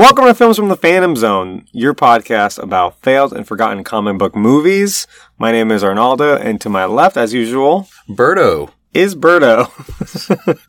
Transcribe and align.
Welcome 0.00 0.24
to 0.24 0.34
Films 0.34 0.56
from 0.56 0.70
the 0.70 0.78
Phantom 0.78 1.14
Zone, 1.14 1.66
your 1.72 1.92
podcast 1.92 2.58
about 2.58 2.98
failed 3.02 3.34
and 3.34 3.46
forgotten 3.46 3.84
comic 3.84 4.16
book 4.16 4.34
movies. 4.34 5.06
My 5.36 5.52
name 5.52 5.70
is 5.70 5.84
Arnaldo, 5.84 6.38
and 6.38 6.58
to 6.62 6.70
my 6.70 6.86
left, 6.86 7.18
as 7.18 7.34
usual, 7.34 7.86
Berto. 8.08 8.70
is 8.94 9.14
Berto. 9.14 9.68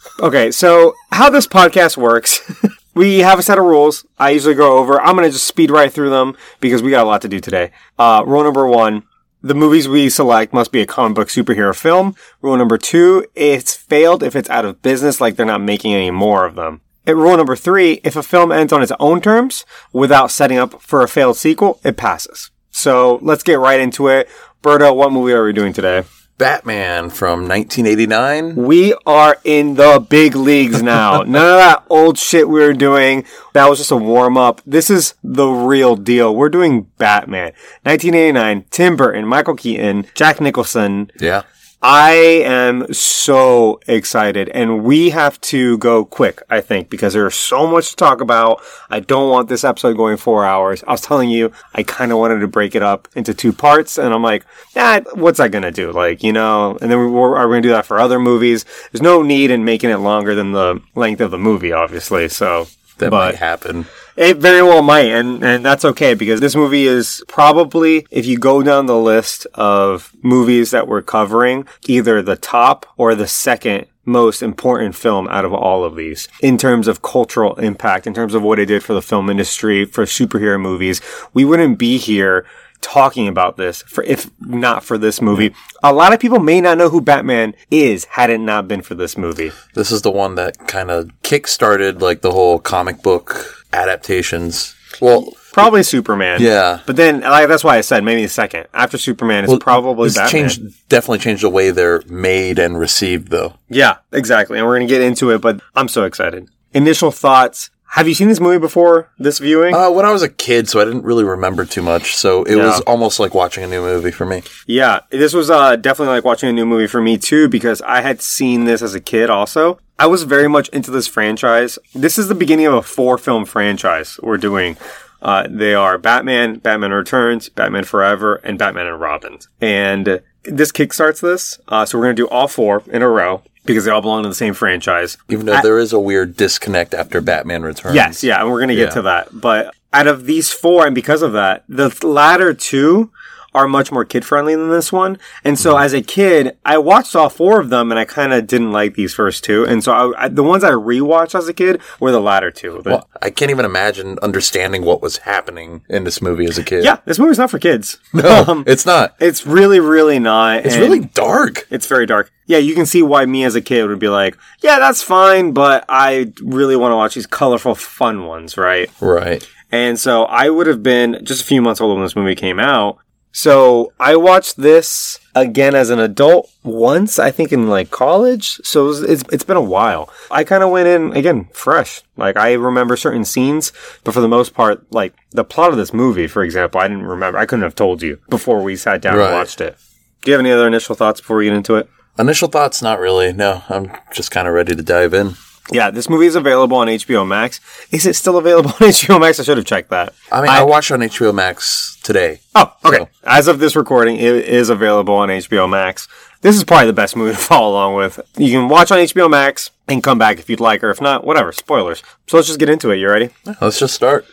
okay, 0.20 0.52
so 0.52 0.96
how 1.14 1.30
this 1.30 1.48
podcast 1.48 1.96
works. 1.96 2.42
We 2.94 3.20
have 3.20 3.40
a 3.40 3.42
set 3.42 3.58
of 3.58 3.64
rules. 3.64 4.06
I 4.20 4.32
usually 4.32 4.54
go 4.54 4.78
over. 4.78 5.00
I'm 5.00 5.16
going 5.16 5.26
to 5.26 5.32
just 5.32 5.48
speed 5.48 5.72
right 5.72 5.94
through 5.94 6.10
them 6.10 6.36
because 6.60 6.84
we 6.84 6.92
got 6.92 7.06
a 7.06 7.08
lot 7.08 7.22
to 7.22 7.30
do 7.30 7.40
today. 7.40 7.72
Uh, 7.98 8.22
rule 8.28 8.44
number 8.44 8.68
one. 8.68 9.04
The 9.42 9.56
movies 9.56 9.88
we 9.88 10.10
select 10.10 10.52
must 10.52 10.74
be 10.74 10.82
a 10.82 10.86
comic 10.86 11.16
book 11.16 11.30
superhero 11.30 11.74
film. 11.74 12.16
Rule 12.42 12.58
number 12.58 12.78
two, 12.78 13.26
it's 13.34 13.78
failed 13.78 14.24
if 14.24 14.36
it's 14.36 14.50
out 14.50 14.66
of 14.66 14.82
business, 14.82 15.22
like 15.22 15.38
they're 15.38 15.46
not 15.46 15.62
making 15.62 15.94
any 15.94 16.12
more 16.12 16.46
of 16.46 16.56
them. 16.56 16.82
And 17.06 17.18
rule 17.18 17.38
number 17.38 17.56
three, 17.56 18.00
if 18.04 18.16
a 18.16 18.24
film 18.24 18.52
ends 18.52 18.72
on 18.72 18.84
its 18.84 18.92
own 19.00 19.22
terms 19.22 19.66
without 19.92 20.32
setting 20.32 20.58
up 20.58 20.82
for 20.82 21.02
a 21.02 21.08
failed 21.08 21.38
sequel, 21.38 21.80
it 21.84 21.98
passes. 21.98 22.52
So 22.70 23.20
let's 23.22 23.44
get 23.44 23.60
right 23.60 23.80
into 23.80 24.08
it. 24.08 24.30
Berto, 24.62 24.96
what 24.96 25.12
movie 25.12 25.34
are 25.34 25.44
we 25.44 25.54
doing 25.54 25.74
today? 25.74 26.04
Batman 26.38 27.12
from 27.12 27.48
1989. 27.48 28.56
We 28.56 28.96
are 29.06 29.38
in 29.44 29.76
the 29.76 30.04
big 30.10 30.36
leagues 30.36 30.82
now. 30.84 31.22
None 31.22 31.28
of 31.28 31.60
that 31.60 31.84
old 31.90 32.18
shit 32.18 32.50
we 32.50 32.60
were 32.62 32.74
doing. 32.74 33.26
That 33.54 33.70
was 33.70 33.78
just 33.78 33.92
a 33.92 33.96
warm 33.96 34.38
up. 34.38 34.60
This 34.66 34.90
is 34.90 35.14
the 35.24 35.48
real 35.48 35.96
deal. 35.96 36.36
We're 36.36 36.50
doing 36.50 36.84
Batman. 36.98 37.52
1989, 37.84 38.66
Tim 38.72 38.96
Burton, 38.96 39.28
Michael 39.28 39.56
Keaton, 39.56 40.08
Jack 40.16 40.42
Nicholson. 40.42 41.12
Yeah. 41.20 41.44
I 41.84 42.12
am 42.46 42.94
so 42.94 43.80
excited 43.88 44.50
and 44.50 44.84
we 44.84 45.10
have 45.10 45.42
to 45.42 45.80
go 45.80 46.06
quick, 46.06 46.44
I 46.48 46.62
think, 46.62 46.92
because 46.92 47.14
there's 47.14 47.34
so 47.34 47.66
much 47.66 47.90
to 47.92 47.96
talk 47.96 48.22
about. 48.22 48.62
I 48.92 49.00
don't 49.00 49.32
want 49.32 49.50
this 49.50 49.64
episode 49.64 49.98
going 49.98 50.18
four 50.18 50.46
hours. 50.46 50.84
I 50.88 50.92
was 50.92 51.02
telling 51.02 51.30
you, 51.32 51.52
I 51.74 51.82
kind 51.82 52.12
of 52.12 52.20
wanted 52.20 52.40
to 52.42 52.48
break 52.48 52.76
it 52.76 52.84
up 52.84 53.08
into 53.16 53.34
two 53.34 53.52
parts 53.52 53.98
and 53.98 54.14
I'm 54.14 54.22
like, 54.22 54.46
nah, 54.76 55.00
what's 55.16 55.40
I 55.40 55.48
going 55.48 55.64
to 55.64 55.72
do? 55.72 55.92
Like, 55.92 56.22
you 56.22 56.32
know, 56.34 56.78
and 56.82 56.92
then 56.92 57.00
we 57.00 57.08
were, 57.08 57.36
are 57.36 57.48
going 57.48 57.64
to 57.64 57.68
do 57.68 57.74
that 57.74 57.88
for 57.88 58.00
other 58.00 58.20
movies. 58.20 58.64
There's 58.92 59.02
no 59.02 59.24
need 59.24 59.50
in 59.50 59.66
making 59.66 59.90
it 59.90 59.98
longer 59.98 60.36
than 60.36 60.52
the 60.52 60.82
length 60.94 61.22
of 61.22 61.32
the 61.32 61.40
movie, 61.40 61.72
obviously. 61.72 62.30
So 62.30 62.68
That 63.00 63.10
but- 63.10 63.32
might 63.34 63.36
happen. 63.36 63.86
It 64.22 64.38
very 64.38 64.62
well 64.62 64.84
might, 64.84 65.08
and, 65.08 65.44
and 65.44 65.66
that's 65.66 65.84
okay 65.84 66.14
because 66.14 66.40
this 66.40 66.56
movie 66.56 66.86
is 66.86 67.24
probably, 67.28 68.06
if 68.12 68.26
you 68.26 68.38
go 68.38 68.62
down 68.62 68.86
the 68.86 68.98
list 68.98 69.48
of 69.56 70.16
movies 70.22 70.72
that 70.72 70.88
we're 70.88 71.02
covering, 71.02 71.68
either 71.88 72.22
the 72.22 72.36
top 72.36 72.86
or 72.98 73.16
the 73.16 73.28
second 73.28 73.88
most 74.06 74.42
important 74.42 74.96
film 74.96 75.28
out 75.28 75.46
of 75.46 75.54
all 75.54 75.84
of 75.84 75.96
these 75.96 76.28
in 76.42 76.58
terms 76.58 76.88
of 76.88 77.02
cultural 77.02 77.56
impact, 77.56 78.06
in 78.06 78.14
terms 78.14 78.34
of 78.34 78.42
what 78.42 78.60
it 78.60 78.66
did 78.66 78.84
for 78.84 78.94
the 78.94 79.02
film 79.02 79.30
industry, 79.30 79.86
for 79.86 80.06
superhero 80.06 80.60
movies. 80.60 81.02
We 81.34 81.46
wouldn't 81.46 81.78
be 81.78 81.98
here 81.98 82.46
talking 82.82 83.28
about 83.28 83.58
this 83.58 83.84
for 83.84 84.04
if 84.06 84.32
not 84.40 84.84
for 84.84 84.98
this 84.98 85.22
movie. 85.22 85.54
A 85.84 85.94
lot 85.94 86.14
of 86.14 86.20
people 86.20 86.40
may 86.40 86.60
not 86.60 86.80
know 86.80 86.90
who 86.90 87.00
Batman 87.00 87.56
is 87.70 88.06
had 88.06 88.32
it 88.32 88.40
not 88.40 88.68
been 88.68 88.82
for 88.82 88.96
this 88.96 89.18
movie. 89.18 89.52
This 89.76 89.92
is 89.92 90.02
the 90.02 90.12
one 90.12 90.34
that 90.36 90.68
kind 90.68 90.90
of 90.90 91.12
kick-started 91.22 92.02
like 92.02 92.22
the 92.22 92.32
whole 92.32 92.58
comic 92.60 93.04
book 93.04 93.61
adaptations. 93.74 94.76
Well, 95.00 95.34
Probably 95.54 95.84
Superman. 95.84 96.42
yeah. 96.42 96.80
But 96.86 96.96
then, 96.96 97.22
like, 97.22 97.48
that's 97.50 97.64
why 97.64 97.78
I 97.78 97.82
said 97.82 98.04
maybe 98.06 98.24
a 98.24 98.30
second. 98.30 98.68
After 98.74 98.98
Superman, 98.98 99.44
it's 99.44 99.62
probably 99.62 100.08
This 100.08 100.16
Batman. 100.16 100.32
changed 100.50 100.90
definitely 100.90 101.20
changed 101.20 101.44
the 101.44 101.50
way 101.50 101.72
they're 101.72 102.02
made 102.08 102.58
and 102.60 102.80
received 102.80 103.30
though. 103.30 103.56
Yeah, 103.70 103.98
exactly. 104.14 104.58
And 104.58 104.66
we're 104.68 104.78
going 104.78 104.88
to 104.88 104.94
get 104.94 105.02
into 105.02 105.32
it, 105.32 105.42
but 105.42 105.60
I'm 105.76 105.88
so 105.90 106.04
excited. 106.06 106.48
Initial 106.74 107.12
thoughts. 107.12 107.70
Have 107.96 108.08
you 108.08 108.14
seen 108.14 108.30
this 108.30 108.40
movie 108.40 108.58
before 108.60 109.10
this 109.20 109.40
viewing? 109.40 109.76
Uh, 109.76 109.92
when 109.92 110.06
I 110.06 110.14
was 110.14 110.24
a 110.24 110.30
kid, 110.30 110.70
so 110.70 110.80
I 110.80 110.86
didn't 110.86 111.04
really 111.04 111.26
remember 111.26 111.66
too 111.66 111.82
much. 111.82 112.16
So 112.16 112.44
it 112.44 112.56
Yeah. 112.56 112.68
was 112.68 112.80
almost 112.82 113.20
like 113.20 113.34
watching 113.34 113.66
a 113.66 113.68
new 113.68 113.82
movie 113.82 114.12
for 114.12 114.26
me. 114.26 114.44
yeah, 114.66 115.02
this 115.10 115.34
was 115.34 115.50
uh, 115.50 115.76
definitely 115.76 116.14
like 116.16 116.24
watching 116.24 116.48
a 116.48 116.54
new 116.54 116.66
movie 116.66 116.88
for 116.88 117.02
me 117.02 117.18
too, 117.18 117.50
because 117.50 117.82
I 117.82 118.00
had 118.00 118.22
seen 118.22 118.64
this 118.64 118.82
as 118.82 118.96
a 118.96 119.02
kid 119.02 119.30
also. 119.30 119.80
I 120.02 120.08
was 120.08 120.24
very 120.24 120.48
much 120.48 120.68
into 120.70 120.90
this 120.90 121.06
franchise. 121.06 121.78
This 121.94 122.18
is 122.18 122.28
the 122.28 122.34
beginning 122.34 122.66
of 122.66 122.74
a 122.74 122.82
four 122.82 123.20
film 123.20 123.46
franchise 123.46 124.20
we're 124.24 124.38
doing. 124.38 124.76
Uh, 125.22 125.48
they 125.48 125.76
are 125.76 126.00
Batman, 126.00 126.58
Batman 126.58 126.90
Returns, 126.92 127.50
Batman 127.50 127.84
Forever, 127.84 128.38
and 128.38 128.58
Batman 128.58 128.88
and 128.88 129.00
Robin. 129.00 129.38
And 129.62 130.24
this 130.44 130.72
kickstarts 130.72 131.22
this. 131.22 131.60
Uh, 131.68 131.86
so 131.86 132.00
we're 132.00 132.06
going 132.06 132.16
to 132.16 132.24
do 132.24 132.28
all 132.30 132.48
four 132.48 132.82
in 132.88 133.04
a 133.04 133.08
row 133.08 133.44
because 133.64 133.86
they 133.86 133.92
all 133.92 134.02
belong 134.02 134.24
to 134.24 134.30
the 134.30 134.34
same 134.34 134.56
franchise. 134.56 135.20
Even 135.30 135.46
though 135.46 135.62
there 135.62 135.78
is 135.78 135.94
a 135.94 136.00
weird 136.00 136.36
disconnect 136.36 136.96
after 136.96 137.22
Batman 137.22 137.62
Returns. 137.62 137.94
Yes, 137.94 138.24
yeah, 138.24 138.42
and 138.42 138.50
we're 138.50 138.58
going 138.58 138.70
to 138.70 138.76
get 138.76 138.88
Yeah. 138.90 138.94
to 138.96 139.02
that. 139.04 139.40
But 139.40 139.72
out 139.94 140.08
of 140.08 140.26
these 140.26 140.52
four, 140.52 140.88
and 140.88 140.96
because 140.96 141.22
of 141.22 141.34
that, 141.34 141.64
the 141.70 141.96
latter 142.02 142.56
two 142.56 143.12
are 143.54 143.68
much 143.68 143.92
more 143.92 144.06
kid 144.06 144.24
friendly 144.24 144.56
than 144.56 144.70
this 144.70 144.92
one. 144.94 145.18
And 145.44 145.60
so 145.60 145.74
Mm-hmm. 145.74 145.84
as 145.84 145.94
a 145.94 146.02
kid, 146.02 146.58
I 146.66 146.78
watched 146.78 147.16
all 147.16 147.30
four 147.30 147.60
of 147.60 147.70
them 147.70 147.92
and 147.92 148.00
I 148.00 148.06
kind 148.06 148.32
of 148.34 148.48
didn't 148.48 148.72
like 148.72 148.96
these 148.96 149.14
first 149.14 149.44
two. 149.44 149.66
And 149.66 149.84
so 149.84 149.92
I, 149.92 150.26
I, 150.26 150.28
the 150.30 150.44
ones 150.44 150.64
I 150.64 150.72
rewatched 150.72 151.36
as 151.36 151.48
a 151.48 151.54
kid 151.54 151.82
were 152.00 152.12
the 152.12 152.22
latter 152.22 152.50
two. 152.52 152.82
Well, 152.86 153.10
I 153.22 153.30
can't 153.30 153.52
even 153.52 153.66
imagine 153.66 154.18
understanding 154.22 154.84
what 154.86 155.02
was 155.02 155.18
happening 155.18 155.84
in 155.90 156.04
this 156.06 156.22
movie 156.22 156.46
as 156.46 156.58
a 156.58 156.64
kid. 156.64 156.84
yeah, 156.84 156.98
this 157.06 157.20
movie's 157.20 157.38
not 157.40 157.50
for 157.52 157.60
kids. 157.60 158.00
No, 158.14 158.64
it's 158.68 158.86
not. 158.86 159.16
It's 159.20 159.46
really, 159.48 159.80
really 159.80 160.20
not. 160.20 160.66
It's 160.66 160.78
really 160.78 161.00
dark. 161.00 161.68
It's 161.72 161.88
very 161.88 162.06
dark. 162.06 162.32
Yeah, 162.46 162.60
you 162.60 162.76
can 162.76 162.86
see 162.86 163.02
why 163.02 163.26
me 163.26 163.44
as 163.46 163.56
a 163.56 163.62
kid 163.62 163.88
would 163.88 164.00
be 164.00 164.10
like, 164.10 164.38
yeah, 164.62 164.78
that's 164.80 165.02
fine, 165.02 165.54
but 165.54 165.86
I 165.90 166.32
really 166.42 166.76
want 166.76 166.92
to 166.92 166.96
watch 166.98 167.16
these 167.16 167.26
colorful, 167.28 167.74
fun 167.76 168.26
ones, 168.26 168.58
right? 168.58 168.90
Right. 169.02 169.48
And 169.72 170.00
so 170.00 170.24
I 170.26 170.50
would 170.50 170.68
have 170.68 170.84
been 170.84 171.20
just 171.24 171.42
a 171.42 171.46
few 171.46 171.62
months 171.62 171.80
old 171.82 171.96
when 171.98 172.06
this 172.06 172.16
movie 172.16 172.36
came 172.36 172.60
out. 172.60 172.98
So 173.32 173.94
I 174.00 174.16
watched 174.18 174.58
this 174.58 175.20
again 175.34 175.74
as 175.74 175.90
an 175.90 176.00
adult 176.00 176.52
once, 176.64 177.18
I 177.18 177.32
think 177.32 177.52
in 177.52 177.70
like 177.70 177.90
college. 177.90 178.60
So 178.64 178.84
it 178.84 178.88
was, 178.88 179.04
it's, 179.04 179.24
it's 179.32 179.44
been 179.44 179.58
a 179.58 179.62
while. 179.62 180.10
I 180.30 180.44
kind 180.44 180.64
of 180.64 180.70
went 180.70 180.88
in 180.88 181.14
again 181.16 181.48
fresh. 181.54 182.02
Like 182.18 182.36
I 182.38 182.54
remember 182.54 182.98
certain 182.98 183.24
scenes, 183.26 183.72
but 184.04 184.14
for 184.14 184.22
the 184.22 184.28
most 184.28 184.54
part, 184.54 184.86
like 184.92 185.14
the 185.32 185.46
plot 185.46 185.72
of 185.72 185.78
this 185.78 185.94
movie, 185.94 186.28
for 186.28 186.44
example, 186.44 186.82
I 186.82 186.88
didn't 186.88 187.06
remember. 187.06 187.38
I 187.38 187.46
couldn't 187.46 187.64
have 187.64 187.76
told 187.76 188.02
you 188.02 188.20
before 188.30 188.62
we 188.62 188.76
sat 188.76 189.02
down 189.02 189.18
and 189.20 189.34
watched 189.34 189.62
it. 189.62 189.78
Do 190.24 190.32
you 190.32 190.34
have 190.34 190.42
any 190.42 190.52
other 190.52 190.68
initial 190.68 190.96
thoughts 190.96 191.22
before 191.22 191.38
we 191.38 191.46
get 191.46 191.54
into 191.54 191.76
it? 191.76 191.90
Initial 192.20 192.50
thoughts, 192.50 192.82
not 192.82 193.00
really. 193.00 193.32
No, 193.34 193.64
I'm 193.70 193.92
just 194.14 194.32
kind 194.32 194.48
of 194.48 194.54
ready 194.54 194.76
to 194.76 194.84
dive 194.84 195.14
in. 195.14 195.36
Yeah, 195.72 195.92
this 195.92 196.10
movie 196.10 196.26
is 196.26 196.36
available 196.36 196.78
on 196.78 196.88
HBO 196.88 197.26
Max. 197.28 197.60
Is 197.92 198.06
it 198.06 198.16
still 198.16 198.38
available 198.38 198.70
on 198.72 198.76
HBO 198.80 199.20
Max? 199.20 199.40
I 199.40 199.44
should 199.44 199.58
have 199.58 199.66
checked 199.66 199.90
that. 199.90 200.14
I 200.32 200.42
mean, 200.42 200.50
I, 200.50 200.64
watched 200.64 200.92
on 200.92 201.00
HBO 201.02 201.34
Max 201.34 201.98
today. 202.04 202.40
Oh, 202.56 202.74
okay. 202.86 202.98
So- 202.98 203.10
As 203.24 203.48
of 203.48 203.60
this 203.60 203.76
recording, 203.76 204.16
it 204.18 204.24
is 204.24 204.70
available 204.70 205.14
on 205.16 205.30
HBO 205.30 205.70
Max. 205.70 206.08
This 206.42 206.56
is 206.56 206.64
probably 206.64 206.88
the 206.88 206.94
best 206.94 207.16
movie 207.16 207.32
to 207.36 207.38
follow 207.38 207.72
along 207.72 207.96
with. 207.96 208.20
You 208.38 208.52
can 208.52 208.68
watch 208.70 208.92
on 208.92 208.98
HBO 208.98 209.30
Max 209.30 209.70
and 209.88 210.04
come 210.04 210.18
back 210.18 210.40
if 210.40 210.50
you'd 210.50 210.60
like, 210.60 210.84
or 210.84 210.90
if 210.90 211.00
not, 211.00 211.26
whatever. 211.26 211.52
Spoilers. 211.52 212.02
So 212.28 212.38
let's 212.38 212.48
just 212.48 212.60
get 212.60 212.70
into 212.70 212.90
it. 212.92 212.98
You 212.98 213.10
ready? 213.10 213.30
Let's 213.62 213.80
just 213.80 213.94
start. 213.94 214.26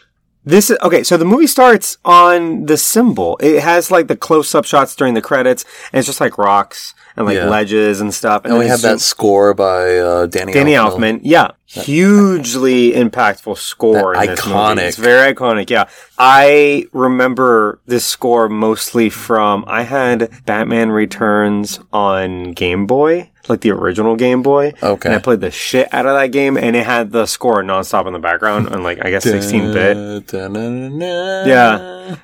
This 0.45 0.71
is 0.71 0.79
okay. 0.83 1.03
So 1.03 1.19
the 1.19 1.27
movie 1.27 1.47
starts 1.49 1.99
on 2.07 2.65
the 2.65 2.79
symbol. 2.79 3.37
It 3.43 3.61
has 3.63 3.91
like 3.91 4.07
the 4.09 4.17
close-up 4.17 4.65
shots 4.65 4.97
during 4.97 5.13
the 5.13 5.21
credits, 5.21 5.65
and 5.93 5.99
it's 5.99 6.07
just 6.07 6.21
like 6.23 6.39
rocks 6.39 6.95
and 7.19 7.27
like 7.27 7.37
Yeah. 7.37 7.49
ledges 7.51 8.01
and 8.01 8.15
stuff. 8.15 8.45
And 8.45 8.55
we 8.55 8.61
then 8.61 8.69
have 8.71 8.81
that 8.83 9.01
score 9.01 9.53
by 9.53 9.99
uh, 9.99 10.27
Danny 10.27 10.53
Danny 10.53 10.73
Elfman. 10.73 11.19
Elfman, 11.19 11.21
yeah, 11.25 11.51
hugely 11.67 12.93
impactful 12.93 13.59
score. 13.59 14.15
That 14.15 14.23
in 14.25 14.31
this 14.31 14.47
movie. 14.47 14.57
iconic. 14.59 14.89
It's 14.89 14.97
very 14.97 15.35
iconic. 15.35 15.69
Yeah, 15.71 15.89
I 16.19 16.87
remember 16.93 17.81
this 17.87 18.05
score 18.07 18.49
mostly 18.49 19.11
from 19.11 19.65
I 19.67 19.83
had 19.83 20.31
Batman 20.47 20.91
Returns 20.91 21.81
on 21.93 22.53
Game 22.53 22.87
Boy, 22.87 23.31
like 23.49 23.61
the 23.63 23.73
original 23.73 24.17
Game 24.17 24.43
Boy. 24.43 24.73
Okay. 24.83 25.09
and 25.09 25.17
I 25.17 25.21
played 25.21 25.41
the 25.41 25.51
shit 25.51 25.93
out 25.93 26.07
of 26.07 26.15
that 26.17 26.29
game, 26.29 26.57
and 26.57 26.77
it 26.77 26.87
had 26.87 27.11
the 27.11 27.27
score 27.27 27.63
nonstop 27.63 28.07
in 28.07 28.13
the 28.13 28.19
background 28.19 28.69
on 28.69 28.83
like 28.83 29.05
I 29.05 29.11
guess 29.11 29.25
sixteen 29.25 29.73
bit. 29.73 29.97
Yeah. 30.33 32.17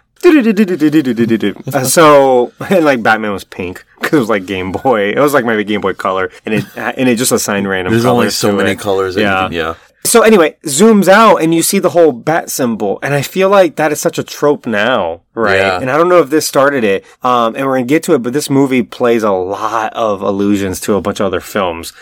Uh, 1.74 1.84
so 1.84 2.52
and 2.70 2.84
like 2.90 3.02
Batman 3.02 3.32
was 3.32 3.44
pink 3.44 3.84
because 4.00 4.14
it 4.14 4.20
was 4.20 4.28
like 4.28 4.46
Game 4.46 4.72
Boy. 4.72 5.10
It 5.10 5.18
was 5.18 5.34
like 5.34 5.44
maybe 5.44 5.64
Game 5.64 5.80
Boy 5.80 5.94
Color, 5.94 6.30
and 6.44 6.54
it 6.54 6.64
and 6.76 7.08
it 7.08 7.16
just 7.16 7.32
assigned 7.32 7.68
random. 7.68 7.92
There's 7.92 8.04
only 8.04 8.30
so 8.30 8.54
many 8.54 8.72
it. 8.72 8.78
colors. 8.78 9.16
Yeah. 9.16 9.48
Yeah. 9.50 9.74
So 10.04 10.22
anyway, 10.22 10.56
zooms 10.64 11.08
out 11.08 11.38
and 11.38 11.54
you 11.54 11.62
see 11.62 11.78
the 11.78 11.90
whole 11.90 12.12
bat 12.12 12.50
symbol, 12.50 12.98
and 13.02 13.14
I 13.14 13.22
feel 13.22 13.48
like 13.48 13.76
that 13.76 13.90
is 13.90 14.00
such 14.00 14.18
a 14.18 14.22
trope 14.22 14.66
now, 14.66 15.22
right? 15.32 15.56
Yeah. 15.56 15.80
And 15.80 15.90
I 15.90 15.96
don't 15.96 16.10
know 16.10 16.20
if 16.20 16.28
this 16.28 16.46
started 16.46 16.84
it, 16.84 17.04
um, 17.22 17.56
and 17.56 17.66
we're 17.66 17.76
gonna 17.76 17.86
get 17.86 18.02
to 18.04 18.14
it, 18.14 18.22
but 18.22 18.34
this 18.34 18.50
movie 18.50 18.82
plays 18.82 19.22
a 19.22 19.32
lot 19.32 19.94
of 19.94 20.20
allusions 20.20 20.78
to 20.80 20.94
a 20.94 21.00
bunch 21.00 21.20
of 21.20 21.26
other 21.26 21.40
films. 21.40 21.94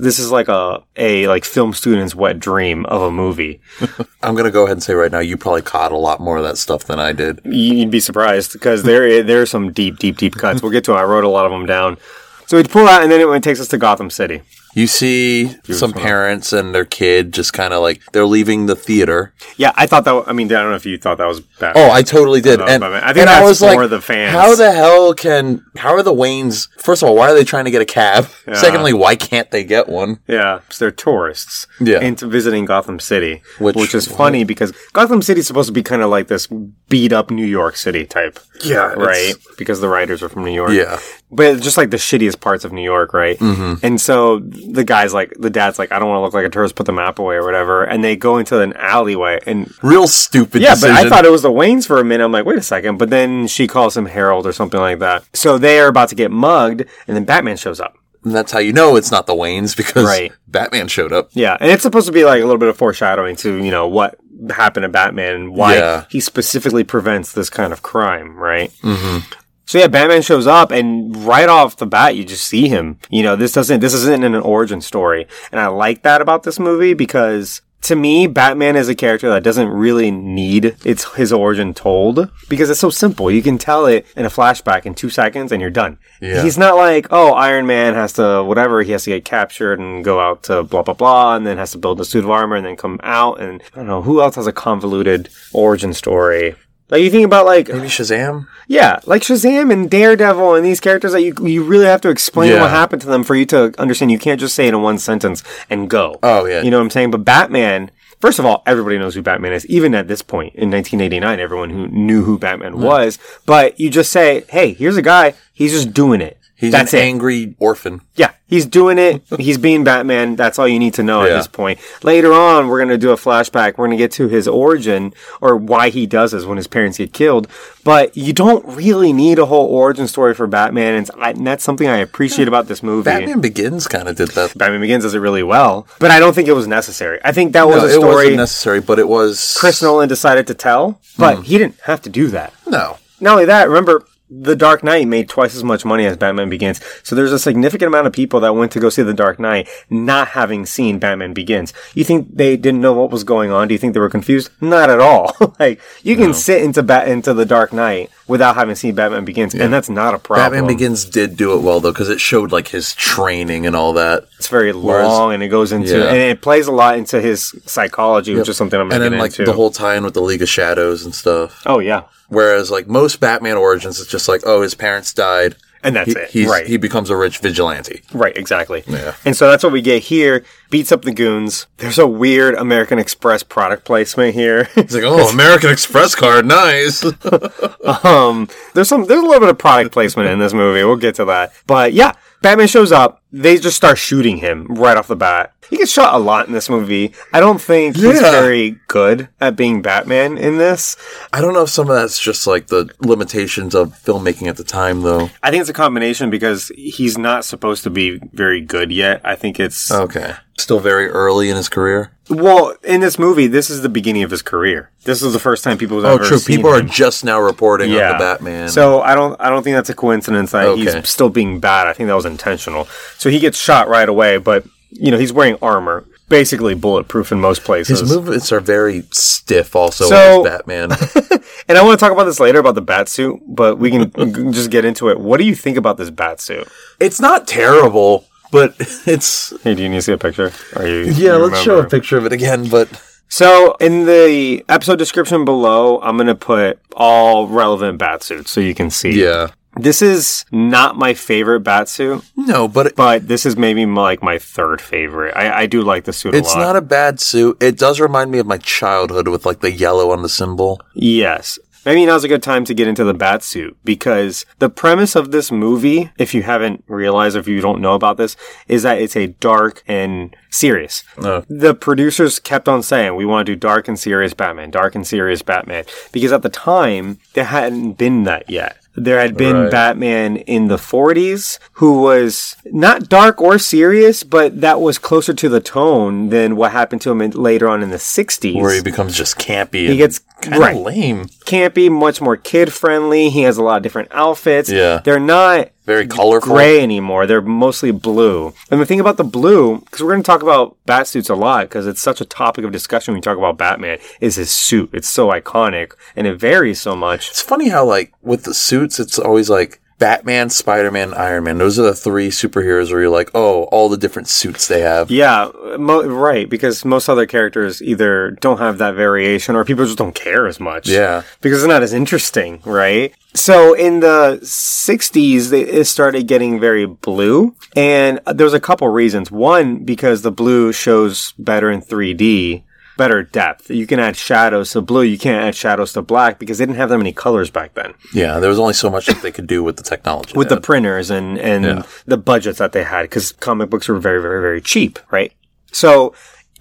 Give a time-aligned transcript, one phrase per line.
[0.00, 3.60] This is like a a like film student's wet dream of a movie.
[4.22, 6.44] I'm gonna go ahead and say right now, you probably caught a lot more of
[6.44, 7.40] that stuff than I did.
[7.44, 10.62] You'd be surprised because there there are some deep, deep, deep cuts.
[10.62, 10.92] We'll get to.
[10.92, 11.00] Them.
[11.00, 11.98] I wrote a lot of them down.
[12.46, 14.42] So we pull out, and then it takes us to Gotham City.
[14.72, 19.34] You see some parents and their kid just kind of like they're leaving the theater.
[19.56, 20.24] Yeah, I thought that.
[20.28, 21.72] I mean, I don't know if you thought that was bad.
[21.76, 22.60] Oh, I totally did.
[22.60, 24.32] know, and I think and I was for like, the fans.
[24.32, 26.68] how the hell can how are the Waynes?
[26.78, 28.26] First of all, why are they trying to get a cab?
[28.54, 30.20] Secondly, why can't they get one?
[30.28, 31.66] Yeah, 'cause they're tourists.
[31.80, 32.00] Yeah.
[32.00, 35.82] into visiting Gotham City, Which- which, is funny because Gotham City is supposed to be
[35.82, 36.46] kind of like this
[36.88, 38.38] beat up New York City type.
[38.64, 39.34] Yeah, right.
[39.58, 40.72] Because the writers are from New York.
[40.72, 40.98] Yeah.
[41.32, 43.38] But it's just like the shittiest parts of New York, right?
[43.38, 43.84] Mm-hmm.
[43.86, 46.50] And so the guy's like, the dad's like, I don't want to look like a
[46.50, 46.74] tourist.
[46.74, 47.84] Put the map away or whatever.
[47.84, 49.72] And they go into an alleyway and.
[49.82, 50.60] Real stupid.
[50.62, 50.96] Yeah, decision.
[50.96, 52.24] but I thought it was the Waynes for a minute.
[52.24, 52.98] I'm like, wait a second.
[52.98, 55.24] But then she calls him Harold or something like that.
[55.34, 57.96] So they are about to get mugged, and then Batman shows up.
[58.24, 60.30] And that's how you know it's not the Waynes because Right.
[60.48, 61.30] Batman showed up.
[61.32, 63.88] Yeah, and it's supposed to be like a little bit of foreshadowing to you know
[63.88, 64.18] what
[64.50, 66.04] happened to Batman and why Yeah.
[66.10, 68.70] he specifically prevents this kind of crime, right?
[68.82, 69.32] Mm-hmm.
[69.66, 72.98] So yeah, Batman shows up, and right off the bat, you just see him.
[73.08, 76.58] You know, this doesn't this isn't an origin story, and I like that about this
[76.58, 77.62] movie because.
[77.84, 82.68] To me, Batman is a character that doesn't really need its his origin told because
[82.68, 83.30] it's so simple.
[83.30, 85.96] You can tell it in a flashback in two seconds and you're done.
[86.20, 86.42] Yeah.
[86.42, 90.04] He's not like, oh, Iron Man has to whatever, he has to get captured and
[90.04, 92.56] go out to blah blah blah, and then has to build a suit of armor
[92.56, 93.40] and then come out.
[93.40, 96.56] And I don't know who else has a convoluted origin story.
[96.90, 98.46] Like you think about like Maybe Shazam.
[98.68, 102.50] yeah, like Shazam and Daredevil and these characters that you you really have to explain
[102.50, 102.60] Yeah.
[102.62, 104.10] what happened to them for you to understand.
[104.10, 106.18] You can't just say it in one sentence and go.
[106.22, 106.62] Oh, yeah.
[106.62, 107.10] you know what I'm saying.
[107.12, 107.90] But Batman,
[108.20, 109.64] first of all, everybody knows who Batman is.
[109.66, 113.18] Even at this point in 1989, everyone who knew who Batman was.
[113.46, 115.34] But you just say, "Hey, here's a guy.
[115.52, 116.38] He's just doing it.
[116.56, 117.04] He's That's an it.
[117.04, 118.02] angry orphan.
[118.16, 119.22] Yeah, he's doing it.
[119.38, 120.36] He's being Batman.
[120.36, 121.78] That's all you need to know at this point.
[122.02, 123.78] Later on, we're going to do a flashback.
[123.78, 126.98] We're going to get to his origin or why he does this when his parents
[126.98, 127.48] get killed.
[127.82, 130.94] But you don't really need a whole origin story for Batman.
[130.96, 133.04] And, I, and that's something I appreciate about this movie.
[133.04, 134.58] Batman Begins kind of did that.
[134.58, 137.18] Batman Begins does it really well, but I don't think it was necessary.
[137.24, 140.08] I think that was No, a it wasn't story necessary, but it was Chris Nolan
[140.10, 141.42] decided to tell, but Hmm.
[141.42, 142.52] he didn't have to do that.
[142.66, 146.48] No, Not only that, remember, The Dark Knight made twice as much money as Batman
[146.48, 146.80] Begins.
[147.02, 149.68] So there's a significant amount of people that went to go see The Dark Knight
[149.90, 151.72] not having seen Batman Begins.
[151.94, 153.66] You think they didn't know what was going on?
[153.66, 154.50] Do you think they were confused?
[154.60, 155.34] Not at all.
[155.58, 159.54] like, you can sit into Bat- into The Dark Knight without having seen Batman Begins,
[159.54, 160.46] and that's not a problem.
[160.52, 163.92] Batman Begins did do it well though because it showed like his training and all
[163.94, 164.24] that.
[164.38, 166.06] It's very long, and it goes into, Yeah.
[166.08, 169.32] and it plays a lot into his psychology, which is something I'm And then like
[169.32, 169.44] into.
[169.44, 171.62] the whole tie-in with the League of Shadows and stuff.
[171.66, 172.04] oh, yeah.
[172.28, 176.18] Whereas like most Batman origins, it's just like, oh, his parents died, And that's he,
[176.18, 176.30] it.
[176.30, 176.66] he's, right.
[176.66, 178.02] he becomes a rich vigilante.
[178.12, 178.84] Right, exactly.
[178.86, 179.14] Yeah.
[179.24, 180.44] And so that's what we get here.
[180.68, 181.66] Beats up the goons.
[181.78, 184.68] There's a weird American Express product placement here.
[184.76, 187.04] It's like, oh, American Express card, nice.
[188.04, 190.82] um, there's some, there's a little bit of product placement in this movie.
[190.84, 191.52] We'll get to that.
[191.66, 192.12] But yeah,
[192.42, 193.22] Batman shows up.
[193.32, 195.52] They just start shooting him right off the bat.
[195.70, 197.12] He gets shot a lot in this movie.
[197.32, 200.96] I don't think he's very good at being Batman in this.
[201.32, 204.64] I don't know if some of that's just like the limitations of filmmaking at the
[204.64, 205.30] time, though.
[205.44, 209.20] I think it's a combination because he's not supposed to be very good yet.
[209.24, 212.10] I think it's Okay, still very early in his career.
[212.28, 213.46] well in this movie.
[213.46, 214.90] This is the beginning of his career.
[215.04, 216.38] This is the first time people have Oh, ever true.
[216.38, 216.86] seen People him.
[216.86, 218.68] are just now reporting on the Batman.
[218.70, 220.80] So I don't I don't think that's a coincidence that Okay.
[221.00, 221.86] he's still being bad.
[221.86, 222.86] I think that was intentional.
[223.18, 226.04] So he gets shot right away, but you know, he's wearing armor.
[226.28, 227.98] Basically bulletproof in most places.
[228.00, 230.92] his movements are very stiff, also So- as Batman.
[231.68, 234.12] and I want to talk about this later about the bat suit, but we can
[234.52, 235.18] just get into it.
[235.18, 236.68] What do you think about this bat suit?
[237.00, 238.74] it's not terrible, but
[239.06, 240.52] it's Hey, do you need to see a picture?
[240.76, 241.36] Are you yeah.
[241.36, 242.88] you let's show a picture of it again, but
[243.28, 248.74] So in the episode description below, I'm gonna put all relevant bat suits so you
[248.76, 249.20] can see.
[249.20, 252.24] yeah, This is not my favorite bat suit.
[252.36, 255.34] no, but it, but this is maybe my, like my third favorite.
[255.36, 256.64] I, I do like the suit it's a lot.
[256.64, 257.62] not a bad suit.
[257.62, 260.80] It does remind me of my childhood with like the yellow on the symbol.
[260.94, 261.58] yes.
[261.86, 265.30] Maybe now's a good time to get into the bat suit because the premise of
[265.30, 268.36] this movie, if you haven't realized, if you don't know about this,
[268.68, 271.02] is that it's a dark and serious.
[271.16, 271.42] Oh.
[271.48, 275.06] The producers kept on saying, we want to do dark and serious Batman, dark and
[275.06, 278.76] serious Batman, because at the time, there hadn't been that yet.
[278.96, 279.70] There had been Right.
[279.70, 285.48] Batman in the 40s who was not dark or serious, but that was closer to
[285.48, 288.60] the tone than what happened to him in, later on in the 60s.
[288.60, 289.88] Where he becomes just campy.
[289.88, 290.76] He gets- kind right.
[290.76, 291.26] of lame.
[291.44, 293.28] campy, much more kid friendly.
[293.30, 294.70] He has a lot of different outfits.
[294.70, 295.00] Yeah.
[295.04, 296.54] They're not Very colorful.
[296.54, 297.26] gray anymore.
[297.26, 298.54] They're mostly blue.
[298.70, 301.34] And the thing about the blue, because we're going to talk about bat suits a
[301.34, 304.52] lot, because it's such a topic of discussion when we talk about Batman, is his
[304.52, 304.90] suit.
[304.92, 307.30] It's so iconic and it varies so much.
[307.30, 311.58] It's funny how like with the suits, it's always like Batman, Spider Man, Iron Man.
[311.58, 315.10] Those are the three superheroes where you're like, oh, all the different suits they have.
[315.10, 316.48] Yeah, mo- right.
[316.48, 320.58] Because most other characters either don't have that variation or people just don't care as
[320.58, 320.88] much.
[320.88, 321.22] Yeah.
[321.42, 323.14] Because it's not as interesting, right?
[323.34, 327.54] So in the 60s, they, it started getting very blue.
[327.76, 329.30] And there's a couple reasons.
[329.30, 332.64] One, because the blue shows better in 3D.
[333.00, 333.70] Better depth.
[333.70, 335.02] You can add shadows to blue.
[335.02, 337.94] You can't add shadows to black because they didn't have that many colors back then.
[338.12, 340.34] Yeah, there was only so much that they could do with the technology.
[340.36, 341.82] with the printers and and Yeah.
[342.06, 345.32] the budgets that they had because comic books were very very very cheap right
[345.72, 346.12] so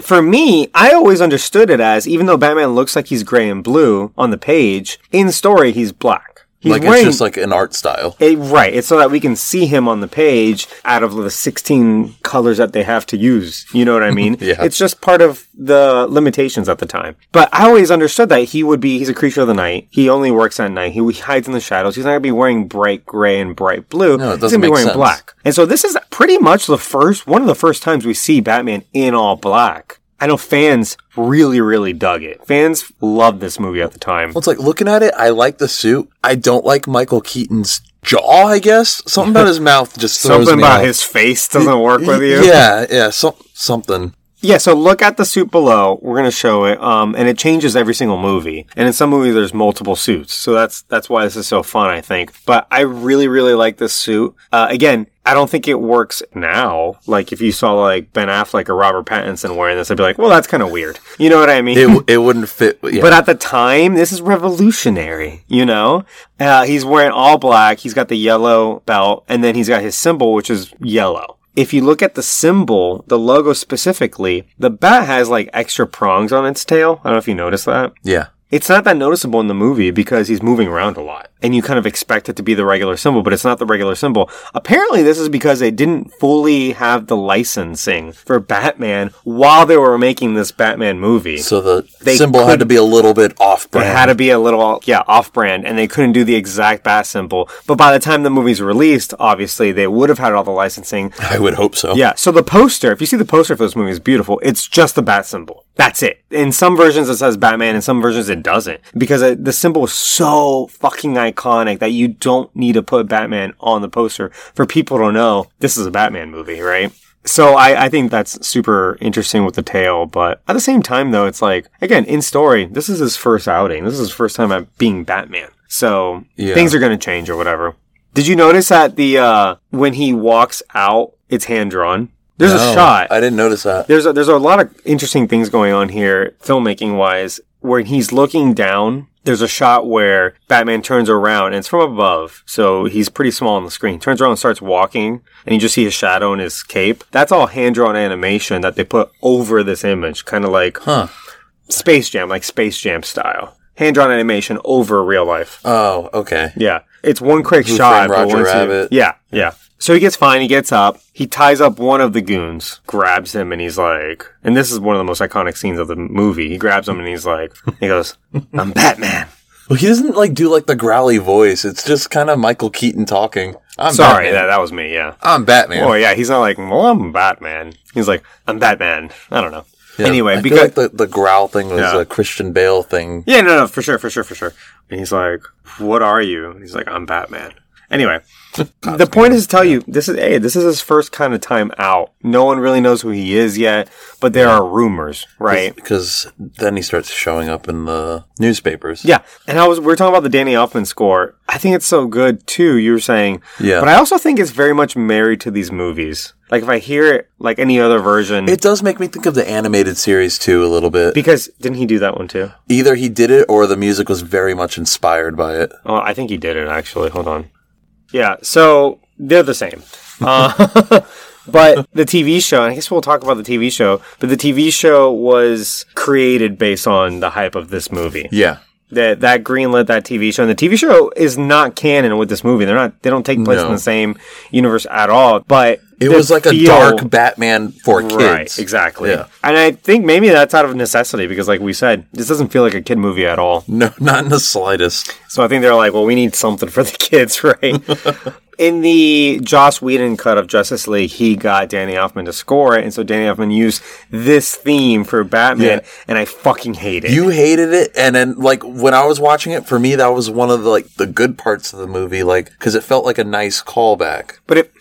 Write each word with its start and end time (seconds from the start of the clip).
for 0.01 0.22
me 0.22 0.69
i 0.74 0.91
always 0.91 1.19
understood 1.27 1.69
it 1.69 1.79
as 1.81 2.08
even 2.08 2.25
though 2.27 2.38
batman 2.38 2.69
looks 2.69 2.96
like 2.96 3.08
he's 3.08 3.24
gray 3.24 3.50
and 3.50 3.63
blue 3.63 4.13
on 4.17 4.29
the 4.31 4.38
page 4.38 4.98
in 5.12 5.31
story 5.31 5.72
he's 5.74 5.91
black 5.91 6.46
he's 6.60 6.72
like 6.72 6.82
wearing 6.82 6.98
it's 7.00 7.06
just 7.06 7.22
like 7.22 7.38
an 7.38 7.51
art 7.54 7.74
style. 7.74 8.16
it, 8.20 8.38
right. 8.38 8.74
It's 8.74 8.88
so 8.88 8.98
that 8.98 9.12
we 9.12 9.20
can 9.20 9.36
see 9.36 9.66
him 9.66 9.88
on 9.88 10.00
the 10.01 10.08
page 10.08 10.68
out 10.86 11.04
of 11.04 11.16
the 11.16 11.30
16 11.30 12.16
colors 12.24 12.58
that 12.58 12.74
they 12.74 12.84
have 12.84 13.06
to 13.08 13.18
use. 13.18 13.66
You 13.74 13.86
know 13.86 13.94
what 13.94 14.04
i 14.04 14.12
mean? 14.12 14.38
Yeah. 14.50 14.63
it's 14.63 14.78
just 14.78 15.01
part 15.01 15.22
of 15.22 15.48
the 15.54 16.08
limitations 16.10 16.70
at 16.70 16.80
the 16.80 16.86
time. 16.86 17.16
But 17.32 17.50
i 17.54 17.66
always 17.68 17.92
understood 17.92 18.30
that 18.30 18.42
he 18.46 18.63
would 18.63 18.80
be 18.80 18.98
he's 19.00 19.10
a 19.10 19.13
creature 19.13 19.42
of 19.42 19.48
the 19.48 19.54
night. 19.54 19.88
He 19.89 20.10
only 20.10 20.32
works 20.32 20.60
at 20.60 20.72
night. 20.72 20.94
He 20.94 21.00
hides 21.13 21.48
in 21.48 21.54
the 21.54 21.60
shadows. 21.60 21.96
He's 21.96 22.06
not 22.06 22.12
going 22.12 22.22
to 22.22 22.28
be 22.28 22.32
wearing 22.32 22.68
bright 22.68 23.06
gray 23.06 23.39
and 23.39 23.56
bright 23.56 23.89
blue. 23.89 24.18
No, 24.18 24.30
it 24.30 24.32
he's 24.34 24.42
doesn't 24.42 24.42
he's 24.42 24.51
going 24.51 24.62
to 24.62 24.68
be 24.68 24.72
wearing 24.72 24.86
sense. 24.88 24.96
black. 24.96 25.34
And 25.46 25.54
so 25.54 25.66
this 25.66 25.84
is 25.84 25.98
pretty 26.10 26.38
much 26.38 26.68
the 26.68 26.78
first 26.78 27.28
one 27.28 27.42
of 27.42 27.48
the 27.48 27.56
first 27.56 27.84
times 27.84 28.06
we 28.06 28.13
see 28.13 28.39
batman 28.42 28.84
in 28.94 29.13
all 29.13 29.36
black 29.36 30.00
I 30.22 30.28
know 30.28 30.38
fans 30.38 30.98
really, 31.16 31.62
really 31.62 31.94
dug 31.94 32.24
it. 32.24 32.46
Fans 32.46 32.92
loved 33.02 33.40
this 33.40 33.60
movie 33.60 33.82
at 33.82 33.92
the 33.94 34.00
time. 34.00 34.30
Well, 34.30 34.40
it's 34.40 34.48
like 34.48 34.60
looking 34.60 34.88
at 34.88 35.02
it, 35.04 35.14
I 35.18 35.30
like 35.30 35.58
the 35.60 35.68
suit. 35.68 36.10
I 36.24 36.36
don't 36.36 36.66
like 36.66 36.88
Michael 36.88 37.22
Keaton's 37.22 37.82
jaw, 38.04 38.48
I 38.48 38.60
guess. 38.60 39.02
Something 39.10 39.32
about 39.32 39.48
his 39.48 39.60
mouth 39.72 39.98
just 39.98 40.20
Something 40.22 40.58
me 40.58 40.64
about 40.64 40.80
off. 40.82 40.86
his 40.86 41.02
face 41.04 41.48
doesn't 41.48 41.80
work 41.80 42.02
with 42.02 42.22
you. 42.24 42.44
Yeah, 42.44 42.86
yeah, 42.90 43.10
so, 43.12 43.36
something. 43.54 44.14
Yeah, 44.41 44.58
so 44.58 44.74
look 44.74 45.01
at 45.01 45.17
the 45.17 45.25
suit 45.25 45.51
below. 45.51 46.00
We're 46.01 46.15
gonna 46.15 46.31
show 46.31 46.65
it, 46.65 46.81
um, 46.81 47.15
and 47.15 47.27
it 47.27 47.38
changes 47.38 47.75
every 47.75 47.93
single 47.93 48.19
movie. 48.19 48.67
And 48.75 48.88
in 48.88 48.93
some 48.93 49.10
movies, 49.10 49.34
there's 49.34 49.53
multiple 49.53 49.96
suits, 49.96 50.34
so 50.34 50.53
that's 50.53 50.84
that's 50.84 51.10
why 51.10 51.25
this 51.25 51.36
is 51.36 51.48
so 51.48 51.63
fun, 51.63 51.89
I 51.89 52.01
think. 52.01 52.34
But 52.46 52.67
I 52.72 52.81
really, 52.81 53.27
really 53.27 53.53
like 53.53 53.77
this 53.77 53.93
suit. 53.93 54.36
Uh, 54.51 54.67
again, 54.69 55.08
I 55.25 55.34
don't 55.34 55.50
think 55.50 55.67
it 55.67 55.79
works 55.79 56.24
now. 56.34 56.96
Like 57.05 57.31
if 57.31 57.39
you 57.39 57.51
saw 57.51 57.74
like 57.74 58.13
Ben 58.13 58.29
Affleck 58.29 58.67
or 58.69 58.75
Robert 58.75 59.05
Pattinson 59.05 59.55
wearing 59.55 59.77
this, 59.77 59.91
I'd 59.91 59.98
be 59.98 60.03
like, 60.03 60.17
well, 60.17 60.29
that's 60.29 60.48
kind 60.48 60.63
of 60.63 60.72
weird. 60.72 61.00
You 61.19 61.29
know 61.29 61.39
what 61.39 61.50
I 61.50 61.62
mean? 61.62 61.77
It, 61.77 62.03
it 62.08 62.17
wouldn't 62.17 62.50
fit. 62.50 62.79
Yeah. 62.81 63.01
But 63.01 63.13
at 63.13 63.25
the 63.25 63.36
time, 63.36 63.93
this 63.93 64.12
is 64.12 64.22
revolutionary, 64.22 65.43
you 65.48 65.65
know? 65.65 66.03
Uh, 66.39 66.63
he's 66.63 66.84
wearing 66.84 67.12
all 67.12 67.38
black, 67.38 67.79
he's 67.79 67.93
got 67.93 68.08
the 68.08 68.15
yellow 68.15 68.81
belt, 68.88 69.25
and 69.27 69.43
then 69.43 69.53
he's 69.53 69.67
got 69.67 69.84
his 69.84 69.96
symbol, 69.96 70.34
which 70.34 70.50
is 70.50 70.74
yellow. 70.79 71.38
If 71.60 71.74
you 71.74 71.84
look 71.84 72.01
at 72.01 72.16
the 72.16 72.24
symbol, 72.24 73.04
the 73.08 73.20
logo 73.20 73.51
specifically, 73.51 74.48
the 74.58 74.70
bat 74.70 75.06
has 75.08 75.28
like 75.28 75.50
extra 75.51 75.86
prongs 75.86 76.32
on 76.32 76.46
its 76.46 76.63
tail. 76.63 77.01
I 77.04 77.10
don't 77.10 77.16
know 77.16 77.20
if 77.20 77.28
you 77.28 77.36
noticed 77.36 77.66
that. 77.66 77.92
yeah. 78.01 78.28
It's 78.51 78.68
not 78.68 78.84
that 78.86 78.98
noticeable 78.98 79.39
in 79.41 79.48
the 79.48 79.53
movie 79.53 79.91
because 79.91 80.27
he's 80.27 80.41
moving 80.41 80.68
around 80.68 80.98
a 80.98 81.01
lot. 81.01 81.29
And 81.41 81.53
you 81.56 81.62
kind 81.62 81.77
of 81.77 81.86
expect 81.86 82.27
it 82.29 82.36
to 82.38 82.44
be 82.44 82.56
the 82.56 82.65
regular 82.65 82.98
symbol, 82.98 83.22
but 83.22 83.32
it's 83.32 83.46
not 83.46 83.60
the 83.60 83.65
regular 83.65 83.94
symbol. 83.94 84.27
Apparently, 84.56 85.03
this 85.03 85.20
is 85.20 85.29
because 85.29 85.60
they 85.60 85.70
didn't 85.70 86.12
fully 86.15 86.72
have 86.72 87.06
the 87.08 87.15
licensing 87.15 88.12
for 88.12 88.39
Batman 88.39 89.12
while 89.24 89.68
they 89.68 89.77
were 89.77 89.98
making 90.00 90.34
this 90.34 90.51
Batman 90.51 91.00
movie. 91.00 91.38
So 91.38 91.62
the 91.62 91.88
They 92.01 92.15
symbol 92.18 92.46
had 92.48 92.60
to 92.60 92.65
be 92.65 92.75
a 92.75 92.84
little 92.84 93.13
bit 93.13 93.39
off 93.39 93.70
brand. 93.70 93.88
It 93.88 93.96
had 93.96 94.08
to 94.08 94.15
be 94.15 94.32
a 94.32 94.39
little, 94.39 94.82
yeah, 94.84 95.03
off 95.08 95.32
brand, 95.32 95.65
and 95.68 95.77
they 95.77 95.88
couldn't 95.88 96.13
do 96.13 96.24
the 96.24 96.36
exact 96.36 96.84
bat 96.84 97.06
symbol. 97.06 97.48
But 97.68 97.77
by 97.77 97.94
the 97.94 98.00
time 98.00 98.24
the 98.24 98.29
movie's 98.32 98.62
released, 98.62 99.13
obviously, 99.20 99.72
they 99.72 99.88
would 99.88 100.10
have 100.10 100.20
had 100.20 100.34
all 100.34 100.44
the 100.44 100.51
licensing. 100.51 101.13
I 101.20 101.38
would 101.38 101.53
hope 101.53 101.75
so. 101.75 101.94
Yeah, 101.94 102.15
so 102.15 102.32
the 102.32 102.44
poster, 102.44 102.91
if 102.91 103.00
you 103.00 103.08
see 103.08 103.15
the 103.15 103.25
poster 103.25 103.56
for 103.56 103.63
this 103.63 103.75
movie, 103.75 103.91
is 103.91 104.00
beautiful. 104.00 104.39
It's 104.44 104.68
just 104.68 104.96
the 104.96 105.03
bat 105.03 105.27
symbol. 105.27 105.65
That's 105.80 106.04
it. 106.04 106.22
In 106.30 106.52
some 106.52 106.76
versions, 106.76 107.08
it 107.08 107.16
says 107.16 107.38
Batman, 107.38 107.74
in 107.74 107.82
some 107.82 108.02
versions, 108.02 108.28
it 108.28 108.44
doesn't. 108.44 108.82
Because 108.98 109.22
the 109.42 109.54
symbol 109.54 109.86
is 109.86 109.94
so 109.94 110.68
fucking 110.68 111.14
iconic 111.14 111.80
that 111.80 111.94
you 111.94 112.10
don't 112.10 112.54
need 112.54 112.74
to 112.74 112.84
put 112.84 113.08
Batman 113.08 113.54
on 113.62 113.82
the 113.82 113.88
poster 113.88 114.28
for 114.30 114.66
people 114.66 114.98
to 114.98 115.10
know 115.10 115.46
this 115.60 115.78
is 115.78 115.86
a 115.86 115.92
Batman 115.92 116.32
movie, 116.32 116.60
right? 116.60 116.92
So 117.24 117.54
I, 117.54 117.86
I 117.86 117.90
think 117.90 118.12
that's 118.12 118.46
super 118.46 118.98
interesting 119.00 119.46
with 119.46 119.56
the 119.56 119.62
tail, 119.62 120.06
but 120.06 120.42
at 120.50 120.54
the 120.54 120.60
same 120.60 120.82
time 120.82 121.12
though, 121.12 121.28
it's 121.28 121.42
like, 121.42 121.70
again, 121.82 122.04
in 122.04 122.22
story, 122.22 122.66
this 122.66 122.90
is 122.90 123.00
his 123.00 123.16
first 123.16 123.48
outing. 123.48 123.86
This 123.86 123.94
is 123.94 124.00
his 124.02 124.12
first 124.12 124.36
time 124.36 124.52
at 124.52 124.78
being 124.78 125.06
Batman. 125.06 125.48
So 125.70 126.26
Yeah. 126.36 126.56
things 126.56 126.76
are 126.76 126.80
gonna 126.80 126.98
change 126.98 127.30
or 127.30 127.38
whatever. 127.38 127.78
Did 128.14 128.28
you 128.28 128.36
notice 128.36 128.68
that 128.68 128.98
the, 128.98 129.18
uh, 129.18 129.56
when 129.70 129.94
he 129.94 130.12
walks 130.12 130.62
out, 130.76 131.14
it's 131.30 131.46
hand 131.46 131.72
drawn? 131.72 132.10
There's 132.39 132.53
a 132.53 132.74
shot. 132.74 133.12
I 133.12 133.19
didn't 133.19 133.36
notice 133.38 133.63
that. 133.63 133.88
There's 133.88 134.05
a, 134.08 134.13
there's 134.13 134.27
a 134.27 134.38
lot 134.38 134.60
of 134.60 134.75
interesting 134.86 135.27
things 135.27 135.50
going 135.50 135.72
on 135.74 135.89
here, 135.89 136.36
filmmaking 136.41 136.98
wise, 136.98 137.39
where 137.60 137.81
he's 137.81 138.12
looking 138.12 138.53
down. 138.53 139.08
There's 139.25 139.41
a 139.41 139.48
shot 139.48 139.88
where 139.88 140.34
Batman 140.48 140.81
turns 140.81 141.10
around 141.10 141.48
and 141.48 141.55
it's 141.58 141.67
from 141.67 141.81
above. 141.81 142.41
So 142.48 142.86
he's 142.86 143.10
pretty 143.10 143.31
small 143.31 143.55
on 143.58 143.65
the 143.65 143.69
screen. 143.72 144.00
Turns 144.00 144.22
around 144.22 144.31
and 144.31 144.39
starts 144.39 144.62
walking 144.62 145.22
and 145.46 145.53
you 145.53 145.60
just 145.60 145.75
see 145.75 145.84
his 145.84 145.93
shadow 145.93 146.31
and 146.31 146.41
his 146.41 146.63
cape. 146.63 147.03
That's 147.12 147.31
all 147.31 147.48
hand 147.48 147.75
drawn 147.75 147.96
animation 147.98 148.62
that 148.62 148.75
they 148.75 148.86
put 148.86 149.12
over 149.22 149.62
this 149.62 149.84
image, 149.84 150.24
kind 150.25 150.46
of 150.46 150.51
like 150.51 150.77
Huh. 150.79 151.08
Space 151.67 152.10
Jam, 152.10 152.29
like 152.29 152.43
Space 152.43 152.79
Jam 152.79 153.03
style. 153.03 153.55
Hand 153.75 153.93
drawn 153.96 154.10
animation 154.12 154.58
over 154.65 155.03
real 155.03 155.25
life. 155.25 155.62
Oh, 155.65 156.10
okay. 156.13 156.51
Yeah. 156.58 156.79
It's 157.03 157.22
one 157.22 157.43
quick 157.43 157.67
Who 157.67 157.75
shot. 157.75 158.10
Roger 158.10 158.25
once 158.27 158.39
you- 158.39 158.46
Rabbit? 158.46 158.88
yeah, 158.91 159.13
yeah. 159.31 159.51
So 159.80 159.94
he 159.94 160.00
gets 160.00 160.16
fine. 160.18 160.42
He 160.42 160.48
gets 160.48 160.72
up. 160.72 161.00
He 161.14 161.26
ties 161.26 161.62
up 161.62 161.80
one 161.80 162.02
of 162.02 162.12
the 162.14 162.22
goons, 162.22 162.82
grabs 162.86 163.34
him, 163.34 163.52
and 163.54 163.62
he's 163.62 163.78
like, 163.78 164.26
and 164.44 164.56
this 164.56 164.72
is 164.72 164.80
one 164.80 164.96
of 164.96 165.00
the 165.00 165.06
most 165.06 165.22
iconic 165.22 165.56
scenes 165.58 165.80
of 165.80 165.88
the 165.88 165.96
movie. 165.96 166.50
He 166.50 166.58
grabs 166.58 166.88
him 166.90 167.00
and 167.00 167.08
he's 167.08 167.26
like, 167.26 167.54
he 167.80 167.88
goes, 167.88 168.18
I'm 168.54 168.72
Batman. 168.72 169.28
Well, 169.70 169.78
he 169.78 169.86
doesn't 169.88 170.16
like 170.16 170.34
do 170.34 170.50
like 170.52 170.66
the 170.66 170.76
growly 170.76 171.18
voice. 171.20 171.64
It's 171.64 171.86
just 171.86 172.10
kind 172.10 172.30
of 172.30 172.40
Michael 172.40 172.70
Keaton 172.72 173.06
talking. 173.06 173.56
I'm 173.78 173.94
Sorry, 173.94 174.26
Batman. 174.26 174.34
that, 174.34 174.46
that 174.48 174.60
was 174.60 174.72
me, 174.74 174.92
yeah. 174.94 175.14
I'm 175.22 175.46
Batman. 175.46 175.84
Oh, 175.84 175.94
yeah. 175.94 176.14
He's 176.16 176.30
not 176.30 176.40
like, 176.40 176.58
well, 176.58 176.88
I'm 176.88 177.12
Batman. 177.14 177.74
He's 177.94 178.08
like, 178.08 178.24
I'm 178.48 178.60
Batman. 178.60 179.12
I 179.32 179.40
don't 179.42 179.52
know. 179.52 179.66
Yeah, 179.98 180.08
anyway, 180.08 180.34
I 180.34 180.42
feel 180.42 180.44
because. 180.56 180.76
like 180.78 180.92
the, 180.92 180.98
the 180.98 181.08
growl 181.08 181.48
thing 181.48 181.70
was 181.70 181.80
Yeah. 181.82 182.02
a 182.02 182.06
Christian 182.06 182.52
Bale 182.52 182.84
thing. 182.84 183.24
yeah, 183.28 183.42
no, 183.42 183.60
no, 183.60 183.68
for 183.68 183.82
sure, 183.82 183.98
for 183.98 184.10
sure, 184.10 184.24
for 184.24 184.34
sure. 184.36 184.54
And 184.90 185.00
he's 185.00 185.12
like, 185.12 185.42
what 185.78 186.02
are 186.02 186.22
you? 186.22 186.52
And 186.52 186.62
he's 186.62 186.74
like, 186.76 186.88
I'm 186.88 187.06
Batman. 187.06 187.54
Anyway, 187.91 188.19
the 188.81 189.10
point 189.12 189.34
is 189.34 189.43
to 189.43 189.50
tell 189.50 189.63
you 189.63 189.81
this 189.88 190.08
is 190.08 190.15
hey, 190.17 190.38
this 190.38 190.55
is 190.55 190.63
his 190.63 190.79
first 190.81 191.12
kind 191.12 191.34
of 191.34 191.41
time 191.41 191.72
out. 191.79 192.12
No 192.22 192.46
one 192.46 192.60
really 192.60 192.81
knows 192.81 193.01
who 193.01 193.10
he 193.10 193.36
is 193.36 193.58
yet, 193.58 193.89
but 194.19 194.34
there 194.34 194.48
are 194.48 194.63
rumors, 194.67 195.25
right? 195.39 195.75
Because 195.75 196.31
then 196.38 196.75
he 196.75 196.81
starts 196.84 197.12
showing 197.12 197.50
up 197.50 197.67
in 197.67 197.86
the 197.86 198.25
newspapers. 198.39 199.03
Yeah, 199.03 199.19
and 199.48 199.58
I 199.58 199.67
was 199.67 199.79
we 199.79 199.91
are 199.91 199.96
talking 199.96 200.13
about 200.13 200.24
the 200.24 200.29
Danny 200.29 200.53
Elfman 200.53 200.86
score. 200.86 201.36
I 201.48 201.58
think 201.58 201.75
it's 201.75 201.88
so 201.88 202.05
good 202.05 202.46
too. 202.46 202.77
You 202.77 202.91
were 202.91 203.00
saying, 203.00 203.41
Yeah. 203.60 203.79
but 203.79 203.89
I 203.89 203.96
also 203.96 204.17
think 204.19 204.39
it's 204.39 204.51
very 204.51 204.74
much 204.74 204.96
married 204.96 205.41
to 205.41 205.51
these 205.51 205.72
movies. 205.72 206.34
Like 206.51 206.62
if 206.63 206.69
I 206.69 206.77
hear 206.79 207.12
it 207.13 207.29
like 207.39 207.58
any 207.60 207.79
other 207.79 208.00
version, 208.00 208.48
It 208.50 208.62
does 208.62 208.84
make 208.84 209.00
me 209.00 209.08
think 209.08 209.25
of 209.25 209.34
the 209.36 209.48
animated 209.50 209.98
series 209.98 210.38
too 210.39 210.63
a 210.63 210.67
little 210.67 210.89
bit. 210.91 211.13
because 211.15 211.48
didn't 211.60 211.77
he 211.77 211.86
do 211.88 211.98
that 212.00 212.17
one 212.17 212.27
too? 212.27 212.51
Either 212.67 212.93
he 212.96 213.10
did 213.10 213.31
it 213.31 213.46
or 213.50 213.65
the 213.67 213.77
music 213.77 214.10
was 214.10 214.22
very 214.22 214.53
much 214.53 214.77
inspired 214.77 215.36
by 215.38 215.55
it. 215.58 215.72
Oh, 215.86 215.96
I 215.96 216.13
think 216.13 216.29
he 216.29 216.38
did 216.38 216.55
it 216.55 216.67
actually. 216.67 217.10
Hold 217.10 217.27
on. 217.27 217.50
Yeah, 218.12 218.38
so 218.42 219.00
they're 219.18 219.44
the 219.44 219.54
same. 219.54 219.84
Uh, 220.22 220.51
but 221.48 221.88
the 221.94 222.06
TV 222.06 222.44
show, 222.44 222.63
I 222.63 222.75
guess 222.75 222.89
we'll 222.89 223.01
talk 223.01 223.24
about 223.24 223.36
the 223.36 223.44
TV 223.44 223.72
show, 223.72 224.01
but 224.20 224.30
the 224.30 224.38
TV 224.38 224.72
show 224.72 225.12
was 225.12 225.86
created 225.96 226.58
based 226.58 226.88
on 226.88 227.20
the 227.20 227.32
hype 227.32 227.56
of 227.56 227.70
this 227.70 227.92
movie. 227.92 228.28
Yeah. 228.32 228.60
That 228.91 229.19
that 229.19 229.43
greenlit 229.43 229.86
that 229.86 230.03
TV 230.03 230.34
show, 230.34 230.41
and 230.43 230.50
the 230.50 230.55
TV 230.55 230.75
show 230.77 231.12
is 231.15 231.38
not 231.38 231.75
canon 231.75 232.17
with 232.17 232.27
this 232.27 232.43
movie. 232.43 232.65
They're 232.65 232.75
not. 232.75 233.00
They 233.03 233.12
don't 233.12 233.25
take 233.25 233.43
place 233.46 233.62
in 233.62 233.72
the 233.72 233.77
same 233.77 234.17
universe 234.50 234.88
at 234.89 235.12
all. 235.12 235.41
But 235.41 235.79
It 236.00 236.10
was 236.10 236.31
like 236.31 236.48
a 236.48 236.65
dark 236.65 237.08
Batman 237.08 237.72
for 237.72 238.01
kids. 238.01 238.15
Right, 238.15 238.60
exactly. 238.60 239.12
Yeah. 239.12 239.27
And 239.43 239.55
I 239.58 239.72
think 239.74 240.05
maybe 240.05 240.29
that's 240.29 240.55
out 240.55 240.65
of 240.65 240.75
necessity 240.75 241.27
because, 241.27 241.48
like 241.48 241.60
we 241.62 241.72
said, 241.74 242.08
this 242.13 242.27
doesn't 242.27 242.48
feel 242.48 242.63
like 242.63 242.74
a 242.74 242.81
kid 242.81 242.98
movie 242.98 243.27
at 243.27 243.38
all. 243.38 243.63
No, 243.67 243.91
not 244.00 244.24
in 244.24 244.29
the 244.31 244.39
slightest. 244.39 245.15
So 245.27 245.43
I 245.43 245.48
think 245.48 245.62
they're 245.62 245.75
like, 245.75 245.93
well, 245.93 246.05
we 246.05 246.15
need 246.15 246.34
something 246.34 246.69
for 246.69 246.81
the 246.84 246.91
kids, 247.00 247.43
right? 247.43 247.75
In 248.60 248.82
the 248.82 249.39
Joss 249.42 249.82
Whedon 249.82 250.18
cut 250.18 250.38
of 250.38 250.46
Justice 250.48 250.88
League, 250.88 251.10
he 251.12 251.36
got 251.36 251.70
Danny 251.70 251.94
Elfman 251.94 252.25
to 252.25 252.34
score 252.34 252.78
it, 252.78 252.84
and 252.84 252.94
so 252.94 253.01
Danny 253.04 253.25
Elfman 253.25 253.56
used 253.56 253.82
this 254.12 254.54
theme 254.54 255.04
for 255.06 255.24
Batman, 255.24 255.80
Yeah. 255.84 255.89
and 256.08 256.18
I 256.18 256.25
fucking 256.25 256.75
hate 256.75 257.06
it. 257.06 257.12
You 257.12 257.30
hated 257.30 257.74
it, 257.74 257.92
and 257.96 258.13
then 258.13 258.36
like 258.36 258.62
when 258.63 258.94
I 258.94 259.06
was 259.06 259.20
watching 259.20 259.54
it, 259.54 259.66
for 259.66 259.80
me 259.80 259.96
that 259.96 260.08
was 260.08 260.30
one 260.30 260.51
of 260.51 260.63
the 260.63 260.70
like 260.70 260.94
the 260.96 261.08
good 261.08 261.38
parts 261.38 261.72
of 261.74 261.80
the 261.80 261.88
movie, 261.88 262.22
like 262.22 262.51
because 262.51 262.75
it 262.75 262.84
felt 262.84 263.06
like 263.06 263.18
a 263.18 263.24
nice 263.24 263.63
callback. 263.63 264.39
but 264.46 264.58
it 264.58 264.74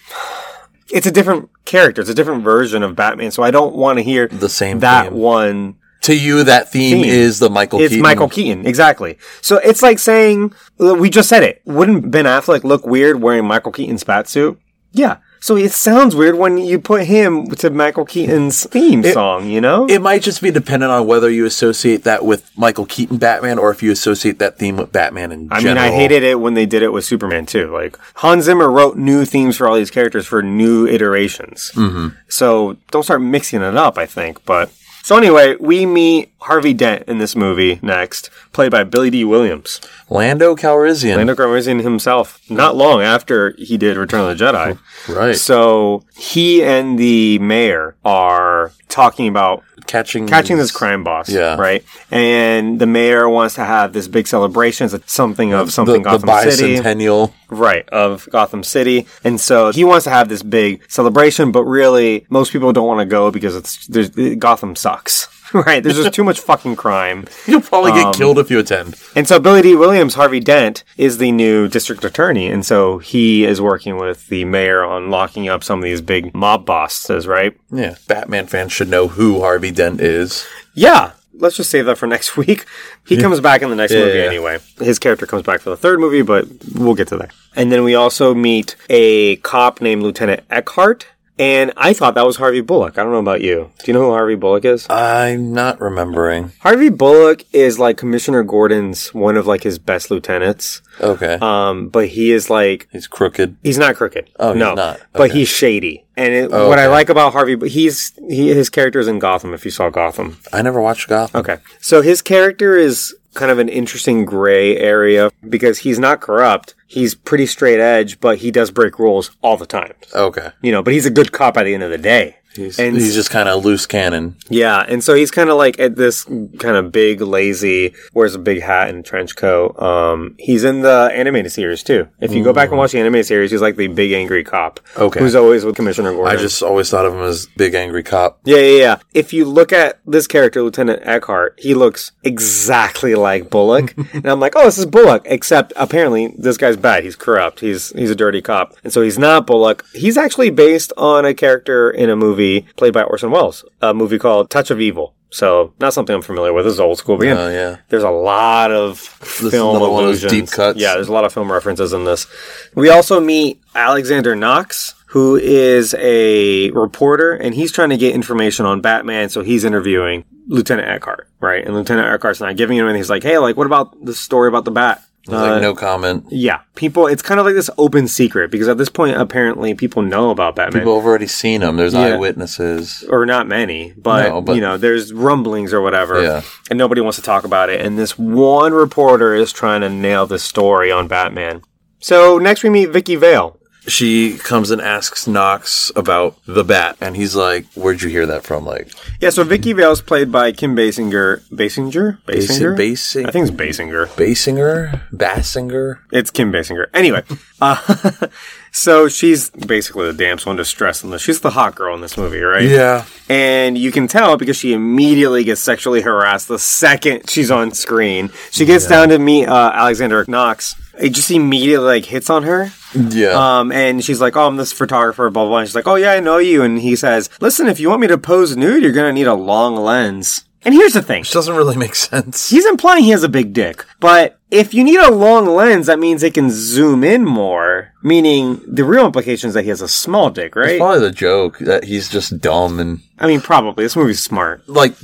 it's 0.90 1.06
a 1.06 1.10
different 1.12 1.50
character. 1.64 2.00
It's 2.00 2.10
a 2.10 2.14
different 2.14 2.42
version 2.42 2.82
of 2.82 2.96
Batman, 2.96 3.30
so 3.30 3.42
I 3.42 3.50
don't 3.50 3.74
want 3.76 3.98
to 3.98 4.02
hear 4.02 4.26
The 4.28 4.48
same 4.48 4.80
that 4.80 5.10
theme. 5.10 5.18
one. 5.18 5.76
To 6.02 6.14
you, 6.16 6.44
that 6.44 6.70
theme, 6.70 7.02
Theme. 7.02 7.10
is 7.10 7.38
the 7.40 7.50
Michael. 7.50 7.80
It's 7.80 7.90
Keaton. 7.90 8.02
Michael 8.02 8.28
Keaton, 8.28 8.66
exactly. 8.66 9.18
So 9.42 9.56
it's 9.58 9.82
like 9.82 9.98
saying 9.98 10.54
we 10.78 11.10
just 11.10 11.28
said 11.28 11.42
it. 11.42 11.60
Wouldn't 11.64 12.10
Ben 12.10 12.24
Affleck 12.24 12.62
look 12.64 12.86
weird 12.86 13.20
wearing 13.20 13.46
Michael 13.46 13.72
Keaton's 13.72 14.04
bat 14.04 14.28
suit? 14.28 14.60
Yeah. 14.92 15.18
So 15.40 15.56
it 15.56 15.70
sounds 15.70 16.16
weird 16.16 16.36
when 16.36 16.58
you 16.58 16.80
put 16.80 17.04
him 17.04 17.46
to 17.46 17.70
Michael 17.70 18.04
Keaton's 18.04 18.64
theme 18.70 19.04
song. 19.04 19.48
You 19.48 19.60
know? 19.60 19.86
It 19.86 20.00
might 20.00 20.22
just 20.22 20.42
be 20.42 20.50
dependent 20.50 20.90
on 20.90 21.06
whether 21.06 21.30
you 21.30 21.46
associate 21.46 22.04
that 22.04 22.24
with 22.24 22.50
Michael 22.56 22.86
Keaton 22.86 23.18
Batman 23.18 23.58
or 23.58 23.70
if 23.70 23.82
you 23.82 23.92
associate 23.92 24.38
that 24.40 24.58
theme 24.58 24.76
with 24.76 24.90
Batman 24.90 25.30
in 25.30 25.48
I 25.52 25.60
general. 25.60 25.84
mean, 25.84 25.92
I 25.92 25.94
hated 25.94 26.22
it 26.24 26.40
when 26.40 26.54
they 26.54 26.66
did 26.66 26.82
it 26.82 26.92
with 26.92 27.04
Superman 27.04 27.46
too. 27.46 27.72
Like 27.72 27.98
Hans 28.16 28.44
Zimmer 28.44 28.70
wrote 28.70 28.96
new 28.96 29.24
themes 29.24 29.56
for 29.56 29.68
all 29.68 29.76
these 29.76 29.90
characters 29.92 30.26
for 30.26 30.42
new 30.42 30.86
iterations. 30.86 31.70
Mm-hmm. 31.74 32.16
So 32.28 32.76
don't 32.90 33.04
start 33.04 33.20
mixing 33.22 33.62
it 33.62 33.76
up. 33.76 33.96
I 33.98 34.06
think, 34.06 34.44
but 34.44 34.72
so 35.02 35.16
anyway, 35.16 35.56
we 35.58 35.86
meet 35.86 36.32
Harvey 36.40 36.74
Dent 36.74 37.04
in 37.08 37.18
this 37.18 37.34
movie 37.34 37.78
next, 37.82 38.30
played 38.52 38.70
by 38.70 38.84
Billy 38.84 39.10
Dee 39.10 39.24
Williams, 39.24 39.80
Lando 40.08 40.54
Calrissian. 40.54 41.16
Lando 41.16 41.34
Calrissian 41.34 41.82
himself. 41.82 42.40
Not 42.50 42.76
long 42.76 43.02
after 43.02 43.52
he 43.58 43.76
did 43.76 43.96
Return 43.96 44.28
of 44.30 44.36
the 44.38 44.44
Jedi. 44.44 44.78
right. 45.08 45.36
So 45.36 46.04
he 46.16 46.62
and 46.62 46.98
the 46.98 47.38
mayor 47.38 47.96
are 48.04 48.72
talking 48.88 49.28
about 49.28 49.62
catching 49.86 50.26
catching 50.26 50.56
this 50.56 50.70
crime 50.70 51.04
boss. 51.04 51.28
Yeah. 51.28 51.56
Right. 51.56 51.84
And 52.10 52.80
the 52.80 52.86
mayor 52.86 53.28
wants 53.28 53.54
to 53.56 53.64
have 53.64 53.92
this 53.92 54.08
big 54.08 54.26
celebration. 54.26 54.88
It's 54.92 55.12
something 55.12 55.52
of 55.52 55.66
the, 55.66 55.72
something 55.72 56.02
the 56.02 56.18
Gotham 56.18 56.50
City. 56.50 56.76
bicentennial. 56.76 57.32
Right, 57.50 57.88
of 57.88 58.28
Gotham 58.30 58.62
City. 58.62 59.06
And 59.24 59.40
so 59.40 59.70
he 59.72 59.82
wants 59.82 60.04
to 60.04 60.10
have 60.10 60.28
this 60.28 60.42
big 60.42 60.82
celebration, 60.90 61.50
but 61.50 61.64
really 61.64 62.26
most 62.28 62.52
people 62.52 62.72
don't 62.72 62.86
want 62.86 63.00
to 63.00 63.06
go 63.06 63.30
because 63.30 63.56
it's 63.56 64.36
Gotham 64.36 64.76
sucks. 64.76 65.28
right? 65.52 65.82
There's 65.82 65.96
just 65.96 66.12
too 66.14 66.24
much 66.24 66.40
fucking 66.40 66.76
crime. 66.76 67.26
You'll 67.46 67.60
probably 67.60 67.92
Um, 67.92 67.98
get 68.12 68.14
killed 68.14 68.38
if 68.38 68.50
you 68.50 68.58
attend. 68.58 68.96
And 69.16 69.26
so 69.28 69.38
Billy 69.38 69.62
Dee 69.62 69.76
Williams, 69.76 70.14
Harvey 70.14 70.40
Dent, 70.40 70.84
is 70.96 71.18
the 71.18 71.32
new 71.32 71.68
district 71.68 72.04
attorney. 72.04 72.48
And 72.48 72.64
so 72.66 72.98
he 72.98 73.44
is 73.44 73.60
working 73.60 73.96
with 73.96 74.28
the 74.28 74.44
mayor 74.44 74.84
on 74.84 75.10
locking 75.10 75.48
up 75.48 75.64
some 75.64 75.78
of 75.78 75.84
these 75.84 76.00
big 76.00 76.34
mob 76.34 76.64
bosses, 76.66 77.26
right? 77.26 77.56
Yeah, 77.70 77.94
Batman 78.06 78.46
fans 78.46 78.72
should 78.72 78.88
know 78.88 79.08
who 79.08 79.40
Harvey 79.40 79.70
Dent 79.70 80.00
is. 80.00 80.46
Yeah. 80.74 81.12
Let's 81.40 81.56
just 81.56 81.70
save 81.70 81.86
that 81.86 81.96
for 81.98 82.08
next 82.08 82.36
week. 82.36 82.64
He 83.06 83.16
comes 83.16 83.38
back 83.40 83.62
in 83.62 83.70
the 83.70 83.76
next 83.76 83.92
Yeah, 83.92 84.00
movie 84.00 84.18
yeah. 84.18 84.24
anyway. 84.24 84.58
His 84.80 84.98
character 84.98 85.24
comes 85.24 85.44
back 85.44 85.60
for 85.60 85.70
the 85.70 85.76
third 85.76 86.00
movie, 86.00 86.22
but 86.22 86.46
we'll 86.74 86.96
get 86.96 87.06
to 87.08 87.16
that. 87.18 87.30
And 87.54 87.70
then 87.70 87.84
we 87.84 87.94
also 87.94 88.34
meet 88.34 88.74
a 88.90 89.36
cop 89.36 89.80
named 89.80 90.02
Lieutenant 90.02 90.42
Eckhart. 90.50 91.06
And 91.38 91.72
I 91.76 91.92
thought 91.92 92.14
that 92.14 92.26
was 92.26 92.36
Harvey 92.36 92.60
Bullock. 92.60 92.98
I 92.98 93.02
don't 93.04 93.12
know 93.12 93.18
about 93.18 93.42
you. 93.42 93.70
Do 93.78 93.84
you 93.86 93.92
know 93.92 94.06
who 94.06 94.10
Harvey 94.10 94.34
Bullock 94.34 94.64
is? 94.64 94.86
I'm 94.90 95.52
not 95.52 95.80
remembering. 95.80 96.50
Harvey 96.60 96.88
Bullock 96.88 97.44
is 97.52 97.78
like 97.78 97.96
Commissioner 97.96 98.42
Gordon's 98.42 99.14
one 99.14 99.36
of 99.36 99.46
like 99.46 99.62
his 99.62 99.78
best 99.78 100.10
lieutenants. 100.10 100.82
Okay, 101.00 101.38
Um, 101.40 101.88
but 101.90 102.08
he 102.08 102.32
is 102.32 102.50
like 102.50 102.88
he's 102.90 103.06
crooked. 103.06 103.56
He's 103.62 103.78
not 103.78 103.94
crooked. 103.94 104.30
Oh, 104.40 104.52
he's 104.52 104.58
no, 104.60 104.74
not. 104.74 105.00
But 105.12 105.30
he's 105.30 105.48
shady. 105.48 106.04
And 106.16 106.34
it, 106.34 106.50
Oh, 106.52 106.68
what 106.68 106.80
I 106.80 106.88
like 106.88 107.08
about 107.08 107.32
Harvey, 107.34 107.54
but 107.54 107.68
he's 107.68 108.12
he 108.28 108.48
his 108.48 108.68
character 108.68 108.98
is 108.98 109.06
in 109.06 109.20
Gotham. 109.20 109.54
If 109.54 109.64
you 109.64 109.70
saw 109.70 109.90
Gotham, 109.90 110.38
I 110.52 110.62
never 110.62 110.80
watched 110.80 111.08
Gotham. 111.08 111.38
okay. 111.40 111.58
So 111.80 112.02
his 112.02 112.20
character 112.20 112.76
is 112.76 113.14
kind 113.34 113.52
of 113.52 113.60
an 113.60 113.68
interesting 113.68 114.24
gray 114.24 114.76
area 114.76 115.30
because 115.48 115.78
he's 115.78 116.00
not 116.00 116.20
corrupt. 116.20 116.74
He's 116.88 117.14
pretty 117.14 117.46
straight 117.46 117.78
edge, 117.80 118.18
but 118.18 118.38
he 118.38 118.50
does 118.50 118.70
break 118.70 118.98
rules 118.98 119.30
all 119.42 119.56
the 119.56 119.66
time. 119.66 119.92
Okay, 120.14 120.48
You 120.62 120.72
know, 120.72 120.82
but 120.82 120.94
he's 120.94 121.06
a 121.06 121.10
good 121.10 121.30
cop 121.32 121.56
at 121.56 121.64
the 121.64 121.74
end 121.74 121.82
of 121.82 121.90
the 121.90 121.98
day. 121.98 122.36
he's, 122.56 122.78
And- 122.80 122.96
he's 122.96 123.14
just 123.14 123.30
kind 123.30 123.48
of 123.48 123.62
loose 123.64 123.84
cannon. 123.86 124.36
Yeah, 124.48 124.84
and 124.88 125.04
so 125.04 125.14
he's 125.14 125.30
kind 125.30 125.50
of 125.50 125.58
like 125.58 125.78
at 125.78 125.96
this 125.96 126.24
kind 126.24 126.76
of 126.76 126.90
big, 126.90 127.20
lazy, 127.20 127.94
wears 128.14 128.34
a 128.34 128.38
big 128.38 128.62
hat 128.62 128.88
and 128.88 129.04
trench 129.04 129.36
coat. 129.36 129.80
Um, 129.80 130.34
he's 130.38 130.64
in 130.64 130.80
the 130.80 131.10
animated 131.12 131.52
series 131.52 131.82
too. 131.82 132.08
If 132.20 132.32
you 132.32 132.42
go 132.42 132.52
back 132.54 132.70
and 132.70 132.78
watch 132.78 132.92
the 132.92 133.00
animated 133.00 133.26
series, 133.26 133.50
he's 133.50 133.60
like 133.60 133.76
the 133.76 133.86
big 133.88 134.12
angry 134.12 134.42
cop. 134.42 134.80
Okay. 134.96 135.20
who's 135.20 135.34
always 135.36 135.64
with 135.66 135.76
Commissioner 135.76 136.12
Gordon. 136.12 136.36
I 136.36 136.40
just 136.40 136.62
always 136.62 136.88
thought 136.90 137.04
of 137.06 137.12
him 137.12 137.20
as 137.22 137.46
big 137.56 137.74
angry 137.74 138.02
cop. 138.02 138.40
Yeah, 138.44 138.56
yeah, 138.56 138.78
yeah. 138.78 138.98
If 139.12 139.32
you 139.34 139.44
look 139.44 139.72
at 139.72 140.00
this 140.06 140.26
character, 140.26 140.62
Lieutenant 140.62 141.02
Eckhart, 141.04 141.54
he 141.58 141.74
looks 141.74 142.12
exactly 142.24 143.14
like 143.14 143.50
Bullock. 143.50 143.94
and 144.14 144.26
I'm 144.26 144.40
like, 144.40 144.54
oh, 144.56 144.64
this 144.64 144.78
is 144.78 144.86
Bullock. 144.86 145.22
Except 145.26 145.72
apparently 145.76 146.34
this 146.38 146.56
guy's 146.56 146.76
bad. 146.82 147.04
He's 147.04 147.16
corrupt. 147.16 147.60
He's 147.60 147.90
he's 147.90 148.10
a 148.10 148.14
dirty 148.14 148.40
cop. 148.42 148.74
And 148.84 148.92
so 148.92 149.02
he's 149.02 149.18
not 149.18 149.46
Bullock. 149.46 149.84
He's 149.94 150.16
actually 150.16 150.50
based 150.50 150.92
on 150.96 151.24
a 151.24 151.34
character 151.34 151.90
in 151.90 152.10
a 152.10 152.16
movie 152.16 152.62
played 152.76 152.92
by 152.92 153.02
Orson 153.02 153.30
Welles, 153.30 153.64
a 153.80 153.92
movie 153.94 154.18
called 154.18 154.50
Touch 154.50 154.70
of 154.70 154.80
Evil. 154.80 155.14
So 155.30 155.74
not 155.78 155.92
something 155.92 156.14
I'm 156.14 156.22
familiar 156.22 156.52
with. 156.52 156.64
This 156.64 156.74
is 156.74 156.80
old 156.80 156.98
school. 156.98 157.18
But 157.18 157.26
yeah, 157.26 157.38
Oh 157.38 157.50
yeah, 157.50 157.76
there's 157.88 158.02
a 158.02 158.10
lot 158.10 158.70
of 158.70 159.00
is 159.42 159.50
film 159.50 159.76
another 159.76 159.90
one 159.92 160.04
of 160.04 160.10
those 160.10 160.30
deep 160.30 160.50
cuts. 160.50 160.78
Yeah, 160.78 160.94
there's 160.94 161.08
a 161.08 161.12
lot 161.12 161.24
of 161.24 161.32
film 161.32 161.52
references 161.52 161.92
in 161.92 162.04
this. 162.04 162.26
We 162.74 162.88
also 162.88 163.20
meet 163.20 163.60
Alexander 163.74 164.34
Knox, 164.34 164.94
who 165.08 165.36
is 165.36 165.94
a 165.98 166.70
reporter, 166.70 167.32
and 167.34 167.54
he's 167.54 167.72
trying 167.72 167.90
to 167.90 167.98
get 167.98 168.14
information 168.14 168.64
on 168.64 168.80
Batman. 168.80 169.28
So 169.28 169.42
he's 169.42 169.64
interviewing 169.64 170.24
Lieutenant 170.46 170.88
Eckhart, 170.88 171.28
right? 171.40 171.62
And 171.64 171.74
Lieutenant 171.74 172.08
Eckhart's 172.08 172.40
not 172.40 172.56
giving 172.56 172.78
him 172.78 172.86
anything. 172.86 173.00
He's 173.00 173.10
like, 173.10 173.22
"Hey, 173.22 173.36
like, 173.36 173.56
what 173.56 173.66
about 173.66 174.02
the 174.02 174.14
story 174.14 174.48
about 174.48 174.64
the 174.64 174.70
bat?" 174.70 175.02
Like 175.28 175.50
uh, 175.52 175.58
no 175.60 175.74
comment. 175.74 176.24
Yeah, 176.30 176.60
people. 176.74 177.06
It's 177.06 177.22
kind 177.22 177.38
of 177.38 177.46
like 177.46 177.54
this 177.54 177.68
open 177.78 178.08
secret 178.08 178.50
because 178.50 178.66
at 178.68 178.78
this 178.78 178.88
point, 178.88 179.16
apparently, 179.16 179.74
people 179.74 180.02
know 180.02 180.30
about 180.30 180.56
Batman. 180.56 180.80
People 180.80 180.96
have 180.96 181.04
already 181.06 181.26
seen 181.26 181.60
him. 181.62 181.76
There's 181.76 181.94
Yeah. 181.94 182.14
eyewitnesses. 182.14 183.04
or 183.10 183.26
not 183.26 183.46
many, 183.46 183.92
but, 183.96 184.28
No, 184.28 184.40
but- 184.40 184.54
you 184.54 184.60
know, 184.60 184.76
there's 184.76 185.12
rumblings 185.12 185.72
or 185.74 185.80
whatever, 185.80 186.22
Yeah. 186.22 186.42
and 186.70 186.78
nobody 186.78 187.00
wants 187.00 187.16
to 187.16 187.22
talk 187.22 187.44
about 187.44 187.68
it. 187.70 187.80
And 187.84 187.98
this 187.98 188.18
one 188.18 188.72
reporter 188.72 189.34
is 189.34 189.52
trying 189.52 189.80
to 189.82 189.88
nail 189.88 190.26
the 190.26 190.38
story 190.38 190.90
on 190.90 191.06
Batman. 191.08 191.62
So 192.00 192.38
next 192.38 192.62
we 192.62 192.70
meet 192.70 192.86
Vicky 192.90 193.16
Vale. 193.16 193.56
She 193.88 194.38
comes 194.38 194.70
and 194.70 194.80
asks 194.80 195.26
Knox 195.26 195.90
about 195.96 196.36
the 196.46 196.64
bat, 196.64 196.96
and 197.00 197.16
he's 197.16 197.34
like, 197.34 197.66
"Where'd 197.74 198.02
you 198.02 198.08
hear 198.08 198.26
that 198.26 198.44
from?" 198.44 198.64
Like, 198.64 198.92
Yeah, 199.20 199.30
so 199.30 199.44
Vicky 199.44 199.72
Vale's 199.72 200.00
played 200.02 200.30
by 200.30 200.52
Kim 200.52 200.76
Basinger. 200.76 201.40
Basinger? 201.50 202.18
Basinger? 202.24 202.76
Basing, 202.76 203.26
I 203.26 203.30
think 203.30 203.48
it's 203.48 203.56
Basinger. 203.56 204.06
Basinger, 204.08 205.00
Bassinger. 205.12 205.98
It's 206.12 206.30
Kim 206.30 206.52
Basinger. 206.52 206.86
Anyway, 206.92 207.22
uh, 207.60 208.26
so 208.72 209.08
she's 209.08 209.50
basically 209.50 210.06
the 210.06 210.12
damsel 210.12 210.50
in 210.50 210.56
distress 210.56 211.02
in 211.02 211.10
this. 211.10 211.22
She's 211.22 211.40
the 211.40 211.50
hot 211.50 211.74
girl 211.74 211.94
in 211.94 212.00
this 212.00 212.16
movie, 212.16 212.40
right? 212.40 212.64
Yeah, 212.64 213.04
And 213.28 213.76
you 213.78 213.90
can 213.92 214.06
tell 214.06 214.36
because 214.36 214.56
she 214.56 214.72
immediately 214.72 215.44
gets 215.44 215.60
sexually 215.60 216.02
harassed 216.02 216.48
the 216.48 216.58
second 216.58 217.28
she's 217.30 217.50
on 217.50 217.72
screen. 217.72 218.30
She 218.50 218.64
gets 218.64 218.86
down 218.86 219.08
to 219.10 219.18
meet 219.18 219.46
uh, 219.46 219.72
Alexander 219.74 220.24
Knox. 220.28 220.74
It 221.00 221.10
just 221.10 221.30
immediately 221.30 221.86
like 221.86 222.04
hits 222.04 222.30
on 222.30 222.42
her. 222.44 222.72
yeah. 222.94 223.58
Um, 223.60 223.70
and 223.72 224.04
she's 224.04 224.20
like, 224.20 224.36
"Oh, 224.36 224.46
I'm 224.46 224.56
this 224.56 224.72
photographer." 224.72 225.28
Blah 225.30 225.44
blah. 225.44 225.48
blah. 225.50 225.58
And 225.58 225.68
she's 225.68 225.74
like, 225.74 225.86
"Oh 225.86 225.94
yeah, 225.96 226.12
I 226.12 226.20
know 226.20 226.38
you." 226.38 226.62
And 226.62 226.80
he 226.80 226.96
says, 226.96 227.28
"Listen, 227.40 227.68
if 227.68 227.78
you 227.80 227.88
want 227.88 228.00
me 228.00 228.06
to 228.08 228.18
pose 228.18 228.56
nude, 228.56 228.82
you're 228.82 228.92
gonna 228.92 229.12
need 229.12 229.26
a 229.26 229.34
long 229.34 229.76
lens." 229.76 230.44
And 230.64 230.74
here's 230.74 230.92
the 230.94 231.02
thing: 231.02 231.20
Which 231.20 231.32
doesn't 231.32 231.54
really 231.56 231.76
make 231.76 231.94
sense. 231.94 232.50
he's 232.50 232.66
implying 232.66 233.04
he 233.04 233.10
has 233.10 233.22
a 233.22 233.28
big 233.28 233.52
dick, 233.52 233.84
but 234.00 234.37
if 234.50 234.72
you 234.74 234.82
need 234.84 234.98
a 235.00 235.10
long 235.10 235.46
lens, 235.46 235.86
that 235.86 235.98
means 235.98 236.22
it 236.22 236.34
can 236.34 236.50
zoom 236.50 237.04
in 237.04 237.24
more. 237.24 237.92
Meaning, 238.00 238.60
the 238.64 238.84
real 238.84 239.04
implication 239.06 239.48
is 239.48 239.54
that 239.54 239.64
he 239.64 239.70
has 239.70 239.80
a 239.82 239.88
small 239.88 240.30
dick, 240.30 240.52
It's 240.54 240.56
right? 240.56 240.78
probably 240.78 241.00
the 241.00 241.10
joke 241.10 241.58
that 241.58 241.82
he's 241.82 242.08
just 242.08 242.38
dumb 242.40 242.78
and 242.78 243.00
I 243.20 243.26
mean, 243.26 243.40
probably. 243.40 243.82
This 243.84 243.96
movie's 243.96 244.22
smart. 244.22 244.68
like 244.68 244.94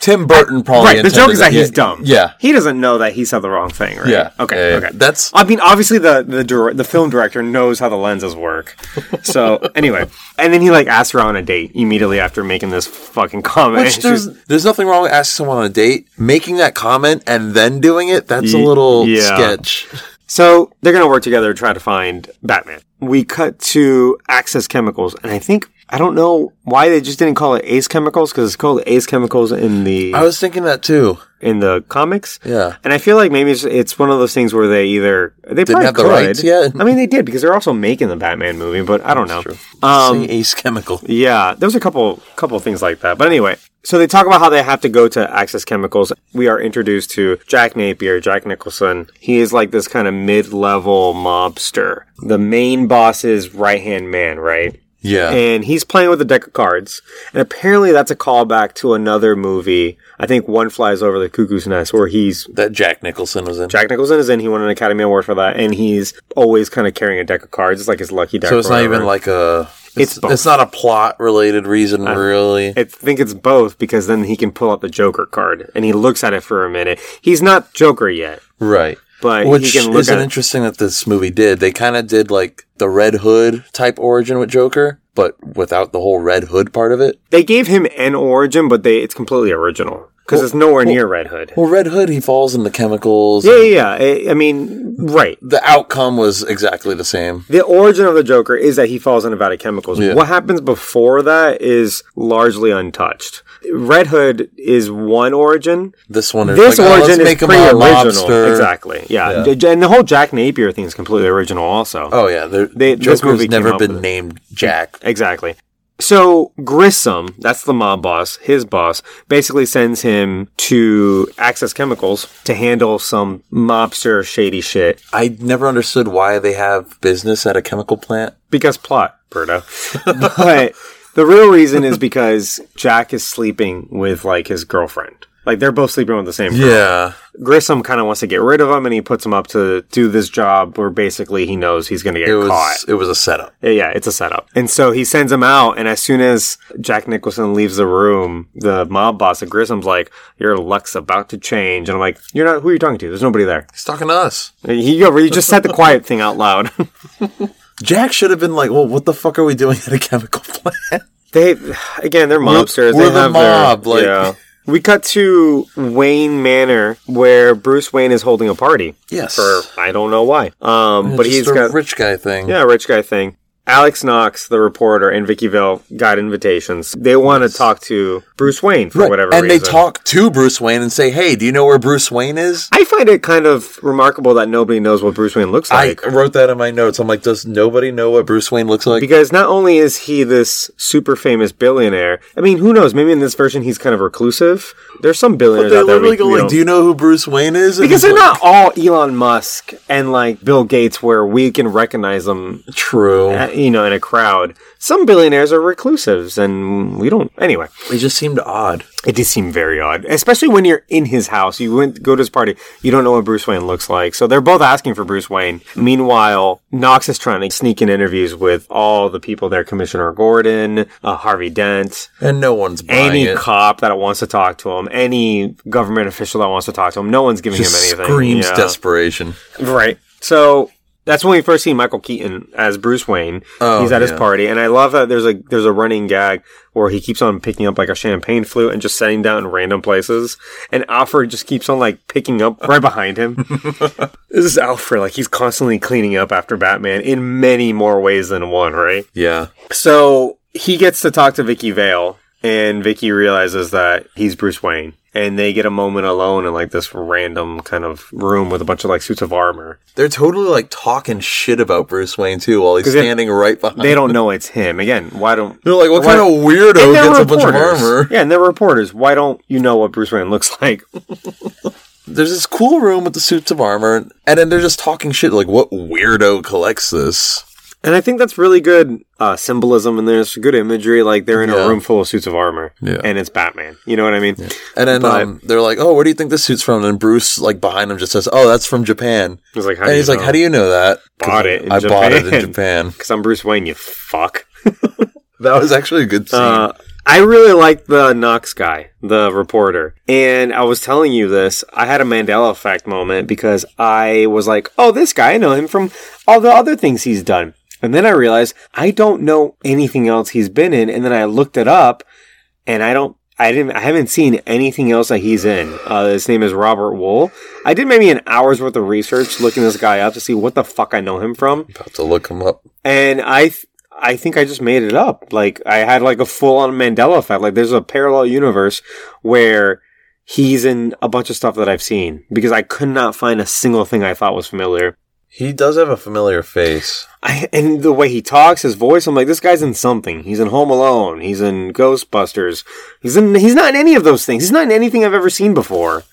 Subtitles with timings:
[0.00, 0.96] Tim Burton probably.
[0.96, 2.02] Right, the joke is that he's dumb.
[2.04, 4.06] Yeah, He doesn't know that he said the wrong thing, right?
[4.08, 4.30] yeah.
[4.38, 4.86] Okay, Yeah, yeah.
[4.88, 4.90] okay.
[4.98, 8.76] That's I mean, obviously the the dir- the film director knows how the lenses work.
[9.22, 12.86] So anyway, and then he like asks her on a date immediately after making this
[12.86, 13.84] fucking comment.
[13.86, 16.74] Which and there's she's- there's nothing wrong with asking someone on a date, making that
[16.74, 18.26] comment and then doing it.
[18.28, 19.36] That's a Ye- little yeah.
[19.36, 19.88] sketch.
[20.26, 22.80] so they're gonna work together to try to find Batman.
[23.00, 27.34] We cut to Axis Chemicals, and I think I don't know why they just didn't
[27.34, 30.82] call it Ace Chemicals because it's called Ace Chemicals in the I was thinking that
[30.82, 31.18] too.
[31.40, 32.40] in the comics.
[32.44, 32.76] Yeah.
[32.82, 35.64] And I feel like maybe it's, it's one of those things where they either they
[35.64, 36.10] probably have the could.
[36.10, 36.72] rights yet.
[36.80, 39.42] I mean, they did because they're also making the Batman movie, but I don't know.
[39.82, 41.00] Um, Say Ace Chemical.
[41.04, 43.18] yeah, there was a couple couple things like that.
[43.18, 46.12] But anyway, so they talk about how they have to go to Axis Chemicals.
[46.32, 49.08] We are introduced to Jack Napier, Jack Nicholson.
[49.20, 54.80] He is like this kind of mid-level mobster, the main boss's right-hand man, right?
[55.06, 55.32] Yeah.
[55.32, 57.02] and he's playing with a deck of cards.
[57.34, 59.98] And apparently, that's a callback to another movie.
[60.18, 63.68] I think One Flies Over the Cuckoo's Nest, where he's that Jack Nicholson was in.
[63.68, 64.40] Jack Nicholson is in.
[64.40, 67.42] He won an Academy Award for that, and he's always kind of carrying a deck
[67.42, 67.80] of cards.
[67.82, 68.48] It's like his lucky deck.
[68.48, 69.68] so it's not even like a.
[69.96, 72.72] It's It's, it's not a plot related reason, really.
[72.76, 75.92] I think it's both because then he can pull out the Joker card and he
[75.92, 76.98] looks at it for a minute.
[77.20, 78.98] He's not Joker yet, right.
[79.22, 80.24] but Which he can look isn't at it.
[80.24, 81.60] interesting that this movie did.
[81.60, 86.00] They kind of did like the Red Hood type origin with Joker, but without the
[86.00, 87.20] whole Red Hood part of it.
[87.30, 91.28] They gave him an origin, but they it's completely original because it's nowhere near Red
[91.28, 91.52] Hood.
[91.56, 93.44] Well, Red Hood, he falls in the chemicals.
[93.44, 94.28] Yeah, yeah, yeah.
[94.28, 95.38] I, I mean, right.
[95.42, 97.44] The outcome was exactly the same.
[97.48, 100.00] The origin of the Joker is that he falls in a vat of chemicals.
[100.00, 100.14] Yeah.
[100.14, 103.42] What happens before that is largely untouched.
[103.72, 105.94] Red Hood is one origin.
[106.08, 108.50] This one is This like, oh, origin is pretty original.
[108.50, 109.06] Exactly.
[109.08, 109.44] Yeah.
[109.44, 112.08] And the whole Jack Napier thing is completely original also.
[112.12, 114.98] Oh yeah, this Joker's movie never been named Jack.
[115.02, 115.56] Exactly.
[116.00, 122.54] So Grissom, that's the mob boss, his boss, basically sends him to Axis Chemicals to
[122.54, 125.00] handle some mobster shady shit.
[125.12, 128.34] I never understood why they have business at a chemical plant.
[128.50, 129.62] Because plot, Berto.
[130.36, 130.74] but
[131.14, 135.26] the real reason is because Jack is sleeping with like his girlfriend.
[135.46, 136.68] Like they're both sleeping with the same girl.
[136.68, 139.46] Yeah, Grissom kind of wants to get rid of him and he puts him up
[139.48, 142.76] to do this job where basically he knows he's going to get it was caught.
[142.88, 143.54] it was a setup.
[143.60, 144.48] Yeah, it's a setup.
[144.54, 148.48] And so he sends him out, and as soon as Jack Nicholson leaves the room,
[148.54, 151.88] the mob boss at Grissom's like, Your luck's about to change.
[151.88, 153.08] And I'm like, You're not, who are you talking to?
[153.08, 153.66] There's nobody there.
[153.72, 154.52] He's talking to us.
[154.66, 156.70] He, you just said the quiet thing out loud.
[157.82, 160.40] Jack should have been like, "Well, what the fuck are we doing at a chemical
[160.44, 161.02] plant?"
[161.32, 161.56] they,
[161.98, 162.94] again, they're mobsters.
[162.94, 164.34] we're they the mob, their, like- yeah.
[164.66, 168.94] We cut to Wayne Manor where Bruce Wayne is holding a party.
[169.10, 169.34] Yes.
[169.34, 170.52] For, I don't know why.
[170.62, 172.48] Um, but he's a got, rich guy thing.
[172.48, 173.36] Yeah, rich guy thing.
[173.66, 176.92] Alex Knox, the reporter, and Vicky Vale got invitations.
[176.98, 179.10] They want to talk to Bruce Wayne for Right.
[179.10, 179.58] whatever and reason.
[179.58, 182.68] they talk to Bruce Wayne and say, "Hey, do you know where Bruce Wayne is?"
[182.72, 186.06] I find it kind of remarkable that nobody knows what Bruce Wayne looks like.
[186.06, 186.98] I wrote that in my notes.
[186.98, 189.00] I'm like, does nobody know what Bruce Wayne looks like?
[189.00, 192.92] because not only is he this super famous billionaire, I mean, who knows?
[192.92, 194.74] Maybe in this version he's kind of reclusive.
[195.00, 195.96] There's some billionaires they out there.
[196.00, 198.20] we- literally go like, don't- you know who Bruce Wayne is?" And because they're like,
[198.20, 203.30] not all Elon Musk and like Bill Gates, where we can recognize them true.
[203.30, 204.56] uh, you know, in a crowd.
[204.78, 207.32] Some billionaires are reclusives, and we don't.
[207.38, 208.84] Anyway, it just seemed odd.
[209.06, 211.60] it did seem very odd, especially when you're in his house.
[211.60, 212.56] You went go to his party.
[212.82, 215.62] You don't know what Bruce Wayne looks like, so they're both asking for Bruce Wayne.
[215.74, 220.86] Meanwhile, Knox is trying to sneak in interviews with all the people there: Commissioner Gordon,
[221.02, 223.36] uh, Harvey Dent, And no one's any it.
[223.38, 227.00] cop that wants to talk to him, any government official that wants to talk to
[227.00, 227.10] him.
[227.10, 228.12] No one's giving just him anything.
[228.14, 228.56] screams Yeah.
[228.56, 229.34] desperation.
[229.60, 229.98] Right.
[230.20, 230.70] So
[231.04, 233.42] that's when we first see Michael Keaton as Bruce Wayne.
[233.60, 236.42] Oh, He's at his party, and I love that there's a there's a running gag
[236.72, 239.50] where he keeps on picking up like a champagne flute and just setting down in
[239.50, 240.38] random places,
[240.72, 243.34] and Alfred just keeps on like picking up right behind him.
[244.30, 248.50] this is Alfred, like he's constantly cleaning up after Batman in many more ways than
[248.50, 249.04] one, right?
[249.12, 249.48] Yeah.
[249.70, 254.94] So he gets to talk to Vicky Vale, and Vicky realizes that he's Bruce Wayne.
[255.16, 258.64] And they get a moment alone in like this random kind of room with a
[258.64, 259.78] bunch of like suits of armor.
[259.94, 263.80] They're totally like talking shit about Bruce Wayne too while he's standing right behind.
[263.80, 264.80] They don't know it's him.
[264.80, 267.80] Again, why don't They're like, what why- kind of weirdo gets a bunch of reporters.
[267.82, 268.08] armor?
[268.10, 268.92] Yeah, and they're reporters.
[268.92, 270.82] Why don't you know what Bruce Wayne looks like?
[272.06, 275.32] There's this cool room with the suits of armor, and then they're just talking shit
[275.32, 277.43] like, what weirdo collects this?
[277.84, 281.02] And I think that's really good uh, symbolism, and there's good imagery.
[281.02, 281.64] Like they're in Yeah.
[281.64, 282.96] a room full of suits of armor, Yeah.
[283.04, 283.76] and it's Batman.
[283.86, 284.36] You know what I mean?
[284.76, 286.82] And then But- um, they're like, oh, where do you think this suit's from?
[286.84, 289.38] And Bruce, like, behind him just says, oh, that's from Japan.
[289.52, 290.26] He's like, how and do he's you like, know?
[290.26, 291.00] how do you know that?
[291.18, 292.88] Bought it in I bought it in Japan." Japan.
[292.92, 293.66] Because I'm Bruce Wayne.
[293.66, 294.46] You fuck.
[295.40, 296.40] That was actually a good scene.
[296.40, 296.72] Uh,
[297.04, 299.94] I really like the Knox guy, the reporter.
[300.08, 304.46] And I was telling you this, I had a Mandela effect moment because I was
[304.46, 305.90] like, oh, this guy, I know him from
[306.26, 307.52] all the other things he's done.
[307.84, 310.88] And then I realized I don't know anything else he's been in.
[310.90, 312.02] And then I looked it up
[312.66, 313.16] and I don't.
[313.38, 313.72] I didn't.
[313.72, 315.76] I haven't seen anything else that he's in.
[315.86, 317.32] Uh, his name is Robert Wuhl.
[317.66, 320.54] I did maybe an hour's worth of research looking this guy up to see what
[320.54, 322.62] the fuck I know him from About to look him up.
[322.84, 323.66] and I th-
[323.96, 325.32] I think I just made it up.
[325.32, 327.42] Like I had like a full on Mandela effect.
[327.42, 328.82] Like there's a parallel universe
[329.22, 329.82] where
[330.24, 333.46] he's in a bunch of stuff that I've seen because I could not find a
[333.46, 334.96] single thing I thought was familiar.
[335.34, 337.08] He does have a familiar face.
[337.20, 340.22] I, and the way he talks, his voice, I'm like, this guy's in something.
[340.22, 341.22] He's in Home Alone.
[341.22, 342.64] He's in Ghostbusters.
[343.00, 343.34] He's in.
[343.34, 344.44] He's not in any of those things.
[344.44, 346.04] He's not in anything I've ever seen before.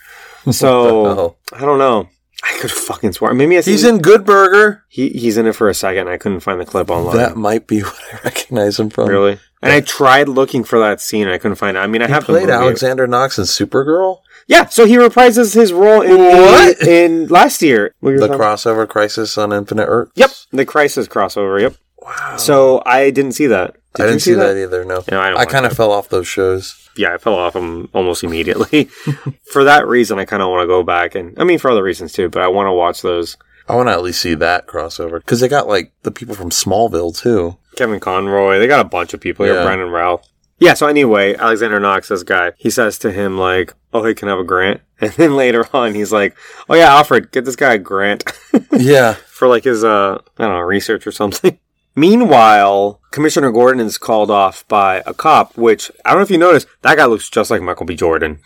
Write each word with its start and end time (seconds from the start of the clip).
So? 0.51 1.35
I 1.53 1.59
don't 1.61 1.77
know. 1.77 2.09
I 2.43 2.57
could 2.59 2.71
fucking 2.71 3.13
swear. 3.13 3.31
Maybe 3.35 3.59
I 3.59 3.61
He's 3.61 3.83
in 3.83 3.99
Good 3.99 4.25
Burger. 4.25 4.83
He, 4.89 5.09
he's 5.09 5.37
in 5.37 5.45
it 5.45 5.53
for 5.55 5.69
a 5.69 5.73
second. 5.75 6.07
I 6.07 6.17
couldn't 6.17 6.39
find 6.39 6.59
the 6.59 6.65
clip 6.65 6.89
online. 6.89 7.15
That 7.15 7.35
might 7.37 7.67
be 7.67 7.81
what 7.83 7.99
I 8.11 8.19
recognize 8.23 8.79
him 8.79 8.89
from. 8.89 9.07
really? 9.07 9.39
And 9.61 9.71
I 9.71 9.81
tried 9.81 10.27
looking 10.27 10.63
for 10.63 10.79
that 10.79 10.99
scene. 10.99 11.27
I 11.27 11.37
couldn't 11.37 11.57
find 11.57 11.77
it. 11.77 11.81
I 11.81 11.85
mean, 11.85 12.01
I 12.01 12.07
He 12.07 12.13
have 12.13 12.23
played. 12.25 12.49
Alexander 12.49 13.05
Knox 13.05 13.37
in 13.37 13.43
Supergirl. 13.43 14.21
Yeah, 14.51 14.65
so 14.65 14.85
he 14.85 14.97
reprises 14.97 15.55
his 15.55 15.71
role 15.71 16.01
in 16.01 16.17
What? 16.17 16.81
in 16.85 17.27
last 17.27 17.61
year. 17.61 17.95
What 18.01 18.17
The 18.17 18.27
crossover 18.27 18.85
Crisis 18.87 19.37
on 19.37 19.53
Infinite 19.53 19.85
Earth. 19.85 20.11
Yep, 20.15 20.31
the 20.51 20.65
Crisis 20.65 21.07
crossover. 21.07 21.61
Yep. 21.61 21.75
Wow. 22.01 22.35
So 22.35 22.83
I 22.85 23.11
didn't 23.11 23.31
see 23.31 23.47
that. 23.47 23.75
Did 23.93 24.03
I 24.03 24.07
didn't 24.07 24.21
see 24.23 24.33
that, 24.33 24.57
either. 24.57 24.83
No. 24.83 25.03
Yeah, 25.09 25.19
I 25.19 25.41
I 25.41 25.45
kind 25.45 25.65
of 25.65 25.71
fell 25.71 25.91
off 25.93 26.09
those 26.09 26.27
shows. 26.27 26.89
Yeah, 26.97 27.13
I 27.13 27.17
fell 27.17 27.35
off 27.35 27.53
them 27.53 27.87
almost 27.93 28.25
immediately. 28.25 28.85
for 29.53 29.63
that 29.63 29.87
reason, 29.87 30.19
I 30.19 30.25
kind 30.25 30.43
of 30.43 30.49
want 30.49 30.63
to 30.63 30.67
go 30.67 30.83
back 30.83 31.15
and 31.15 31.33
I 31.39 31.45
mean 31.45 31.57
for 31.57 31.71
other 31.71 31.83
reasons 31.83 32.11
too, 32.11 32.27
but 32.27 32.41
I 32.41 32.49
want 32.49 32.67
to 32.67 32.73
watch 32.73 33.01
those. 33.01 33.37
I 33.69 33.75
want 33.75 33.87
to 33.87 33.93
at 33.93 34.03
least 34.03 34.21
see 34.21 34.33
that 34.33 34.67
crossover 34.67 35.19
because 35.19 35.39
they 35.39 35.47
got 35.47 35.69
like 35.69 35.93
the 36.03 36.11
people 36.11 36.35
from 36.35 36.49
Smallville 36.49 37.17
too. 37.17 37.57
Kevin 37.77 38.01
Conroy. 38.01 38.59
They 38.59 38.67
got 38.67 38.85
a 38.85 38.89
bunch 38.89 39.13
of 39.13 39.21
people 39.21 39.45
here. 39.45 39.55
Yeah. 39.55 39.63
Brandon 39.63 39.89
Routh. 39.89 40.27
Yeah. 40.61 40.75
So 40.75 40.87
anyway, 40.87 41.35
Alexander 41.35 41.79
Knox, 41.79 42.07
this 42.07 42.23
guy, 42.23 42.51
he 42.55 42.69
says 42.69 42.97
to 42.99 43.11
him 43.11 43.37
like, 43.37 43.73
"Oh, 43.93 44.05
he 44.05 44.13
can 44.13 44.29
have 44.29 44.39
a 44.39 44.43
grant," 44.43 44.79
and 45.01 45.11
then 45.13 45.35
later 45.35 45.65
on, 45.75 45.95
he's 45.95 46.13
like, 46.13 46.37
"Oh 46.69 46.75
yeah, 46.75 46.93
Alfred, 46.95 47.31
get 47.31 47.43
this 47.43 47.57
guy 47.57 47.73
a 47.73 47.77
grant 47.79 48.23
yeah. 48.71 49.13
for 49.13 49.47
like 49.47 49.65
his 49.65 49.83
uh, 49.83 50.19
I 50.37 50.43
don't 50.43 50.53
know, 50.53 50.59
research 50.59 51.05
or 51.05 51.11
something." 51.11 51.59
Meanwhile, 51.95 53.01
Commissioner 53.11 53.51
Gordon 53.51 53.85
is 53.85 53.97
called 53.97 54.31
off 54.31 54.65
by 54.69 55.03
a 55.05 55.13
cop, 55.13 55.57
which 55.57 55.91
I 56.05 56.11
don't 56.11 56.19
know 56.19 56.23
if 56.23 56.31
you 56.31 56.37
noticed, 56.37 56.67
that 56.83 56.95
guy 56.95 57.05
looks 57.05 57.29
just 57.29 57.51
like 57.51 57.61
Michael 57.61 57.85
B. 57.85 57.97
Jordan. 57.97 58.39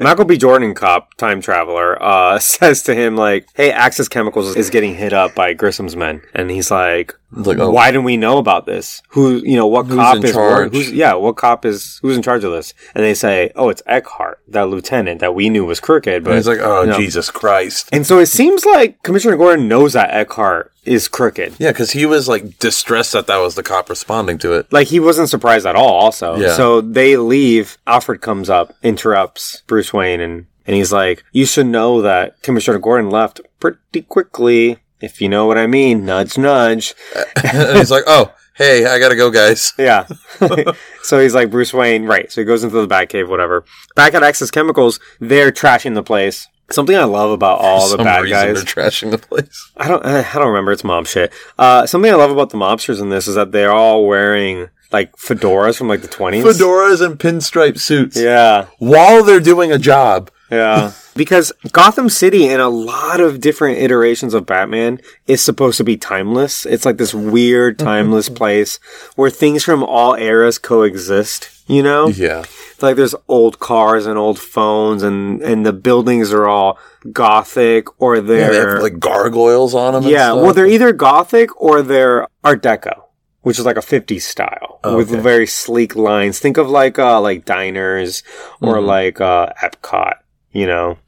Michael 0.00 0.24
B. 0.24 0.36
Jordan, 0.36 0.74
cop, 0.74 1.14
time 1.14 1.40
traveler, 1.40 2.02
uh, 2.02 2.38
says 2.38 2.82
to 2.84 2.94
him 2.94 3.14
like, 3.14 3.46
"Hey, 3.54 3.70
Axis 3.70 4.08
Chemicals 4.08 4.56
is 4.56 4.70
getting 4.70 4.94
hit 4.96 5.12
up 5.12 5.34
by 5.34 5.54
Grissom's 5.54 5.96
men," 5.96 6.22
and 6.34 6.50
he's 6.50 6.70
like, 6.70 7.14
It's 7.36 7.46
like, 7.46 7.58
oh, 7.58 7.70
why 7.70 7.90
didn't 7.90 8.04
we 8.04 8.16
know 8.16 8.38
about 8.38 8.64
this? 8.64 9.02
Who, 9.10 9.36
you 9.36 9.56
know, 9.56 9.66
what 9.66 9.88
cop 9.88 10.16
in 10.16 10.24
is, 10.24 10.32
charge? 10.32 10.72
who's, 10.72 10.90
yeah, 10.92 11.12
what 11.12 11.36
cop 11.36 11.66
is, 11.66 11.98
who's 12.00 12.16
in 12.16 12.22
charge 12.22 12.42
of 12.42 12.52
this? 12.52 12.72
And 12.94 13.04
they 13.04 13.12
say, 13.14 13.52
oh, 13.54 13.68
it's 13.68 13.82
Eckhart, 13.86 14.40
that 14.48 14.68
lieutenant 14.70 15.20
that 15.20 15.34
we 15.34 15.50
knew 15.50 15.66
was 15.66 15.78
crooked, 15.78 16.24
but 16.24 16.30
And 16.30 16.38
he's 16.38 16.48
like, 16.48 16.60
oh, 16.60 16.84
no. 16.84 16.96
Jesus 16.96 17.30
Christ. 17.30 17.90
And 17.92 18.06
so 18.06 18.18
it 18.18 18.26
seems 18.26 18.64
like 18.64 19.02
Commissioner 19.02 19.36
Gordon 19.36 19.68
knows 19.68 19.92
that 19.92 20.10
Eckhart 20.10 20.72
is 20.86 21.06
crooked. 21.06 21.56
Yeah, 21.58 21.70
because 21.72 21.90
he 21.90 22.06
was 22.06 22.28
like 22.28 22.58
distressed 22.58 23.12
that 23.12 23.26
that 23.26 23.36
was 23.36 23.56
the 23.56 23.62
cop 23.62 23.90
responding 23.90 24.38
to 24.38 24.54
it. 24.54 24.72
Like 24.72 24.86
he 24.88 24.98
wasn't 24.98 25.28
surprised 25.28 25.66
at 25.66 25.76
all. 25.76 25.92
Also, 25.94 26.36
Yeah. 26.36 26.54
so 26.54 26.80
they 26.80 27.18
leave. 27.18 27.76
Alfred 27.86 28.22
comes 28.22 28.48
up, 28.48 28.74
interrupts 28.82 29.62
Bruce 29.66 29.92
Wayne, 29.92 30.20
and 30.22 30.46
and 30.66 30.76
he's 30.76 30.90
like, 30.92 31.24
"You 31.32 31.44
should 31.44 31.66
know 31.66 32.00
that 32.02 32.40
Commissioner 32.42 32.78
Gordon 32.78 33.10
left 33.10 33.40
pretty 33.60 34.02
quickly, 34.02 34.78
if 35.00 35.20
you 35.20 35.28
know 35.28 35.46
what 35.46 35.58
I 35.58 35.66
mean." 35.66 36.04
Nudge, 36.04 36.38
nudge. 36.38 36.94
and 37.42 37.76
he's 37.78 37.90
like, 37.90 38.04
oh, 38.06 38.32
hey, 38.58 38.84
I 38.84 38.98
gotta 38.98 39.16
go, 39.16 39.30
guys. 39.30 39.72
Yeah. 39.78 40.06
so 41.02 41.20
he's 41.20 41.34
like 41.34 41.50
Bruce 41.50 41.72
Wayne, 41.72 42.04
right? 42.04 42.30
So 42.30 42.40
he 42.40 42.44
goes 42.44 42.64
into 42.64 42.84
the 42.84 42.92
Batcave, 42.92 43.28
whatever. 43.28 43.64
Back 43.94 44.14
at 44.14 44.22
Axis 44.22 44.50
Chemicals, 44.50 45.00
they're 45.20 45.52
trashing 45.52 45.94
the 45.94 46.02
place. 46.02 46.48
Something 46.70 46.96
I 46.96 47.04
love 47.04 47.30
about 47.30 47.60
all 47.60 47.88
For 47.88 47.96
the 47.96 48.04
bad 48.04 48.28
guys. 48.28 48.56
They're 48.56 48.84
trashing 48.84 49.10
the 49.10 49.18
place. 49.18 49.70
I 49.76 49.88
don't. 49.88 50.04
I 50.04 50.22
don't 50.34 50.48
remember. 50.48 50.72
It's 50.72 50.84
mob 50.84 51.06
shit. 51.06 51.32
Uh, 51.58 51.86
something 51.86 52.10
I 52.10 52.14
love 52.14 52.30
about 52.30 52.50
the 52.50 52.58
mobsters 52.58 53.00
in 53.00 53.08
this 53.08 53.26
is 53.26 53.36
that 53.36 53.52
they're 53.52 53.72
all 53.72 54.06
wearing 54.06 54.68
like 54.92 55.16
fedoras 55.16 55.78
from 55.78 55.88
like 55.88 56.02
the 56.02 56.08
twenties. 56.08 56.44
Fedoras 56.44 57.00
and 57.00 57.18
pinstripe 57.18 57.78
suits. 57.78 58.20
Yeah. 58.20 58.66
While 58.78 59.24
they're 59.24 59.40
doing 59.40 59.72
a 59.72 59.78
job. 59.78 60.30
Yeah. 60.50 60.92
because 61.16 61.52
Gotham 61.72 62.08
City 62.08 62.46
and 62.48 62.60
a 62.62 62.68
lot 62.68 63.20
of 63.20 63.40
different 63.40 63.78
iterations 63.78 64.34
of 64.34 64.46
Batman 64.46 65.00
is 65.26 65.42
supposed 65.42 65.76
to 65.78 65.84
be 65.84 65.96
timeless. 65.96 66.64
It's 66.66 66.84
like 66.84 66.96
this 66.96 67.12
weird 67.14 67.78
timeless 67.78 68.28
place 68.28 68.78
where 69.16 69.30
things 69.30 69.64
from 69.64 69.82
all 69.82 70.14
eras 70.14 70.58
coexist, 70.58 71.50
you 71.68 71.82
know? 71.82 72.08
Yeah. 72.08 72.44
Like 72.80 72.96
there's 72.96 73.14
old 73.26 73.58
cars 73.58 74.06
and 74.06 74.16
old 74.16 74.38
phones 74.38 75.02
and 75.02 75.42
and 75.42 75.66
the 75.66 75.72
buildings 75.72 76.32
are 76.32 76.46
all 76.46 76.78
gothic 77.12 77.88
or 78.00 78.16
Yeah, 78.16 78.20
they 78.22 78.38
they're 78.38 78.74
have 78.74 78.82
like 78.82 78.98
gargoyles 79.00 79.74
on 79.74 79.94
them. 79.94 80.04
Yeah, 80.04 80.32
well 80.32 80.52
they're 80.54 80.66
either 80.66 80.92
gothic 80.92 81.60
or 81.60 81.82
they're 81.82 82.26
art 82.44 82.62
deco. 82.62 83.02
Which 83.42 83.58
is 83.58 83.64
like 83.64 83.76
a 83.76 83.80
50s 83.80 84.22
style 84.22 84.80
with 84.84 85.08
very 85.10 85.46
sleek 85.46 85.96
lines. 85.96 86.38
Think 86.38 86.56
of 86.58 86.68
like 86.68 86.98
uh 86.98 87.20
like 87.20 87.44
diners 87.44 88.22
or 88.60 88.74
Mhm. 88.76 88.86
like 88.86 89.20
uh 89.20 89.52
Epcot, 89.62 90.14
you 90.52 90.66
know. 90.66 90.98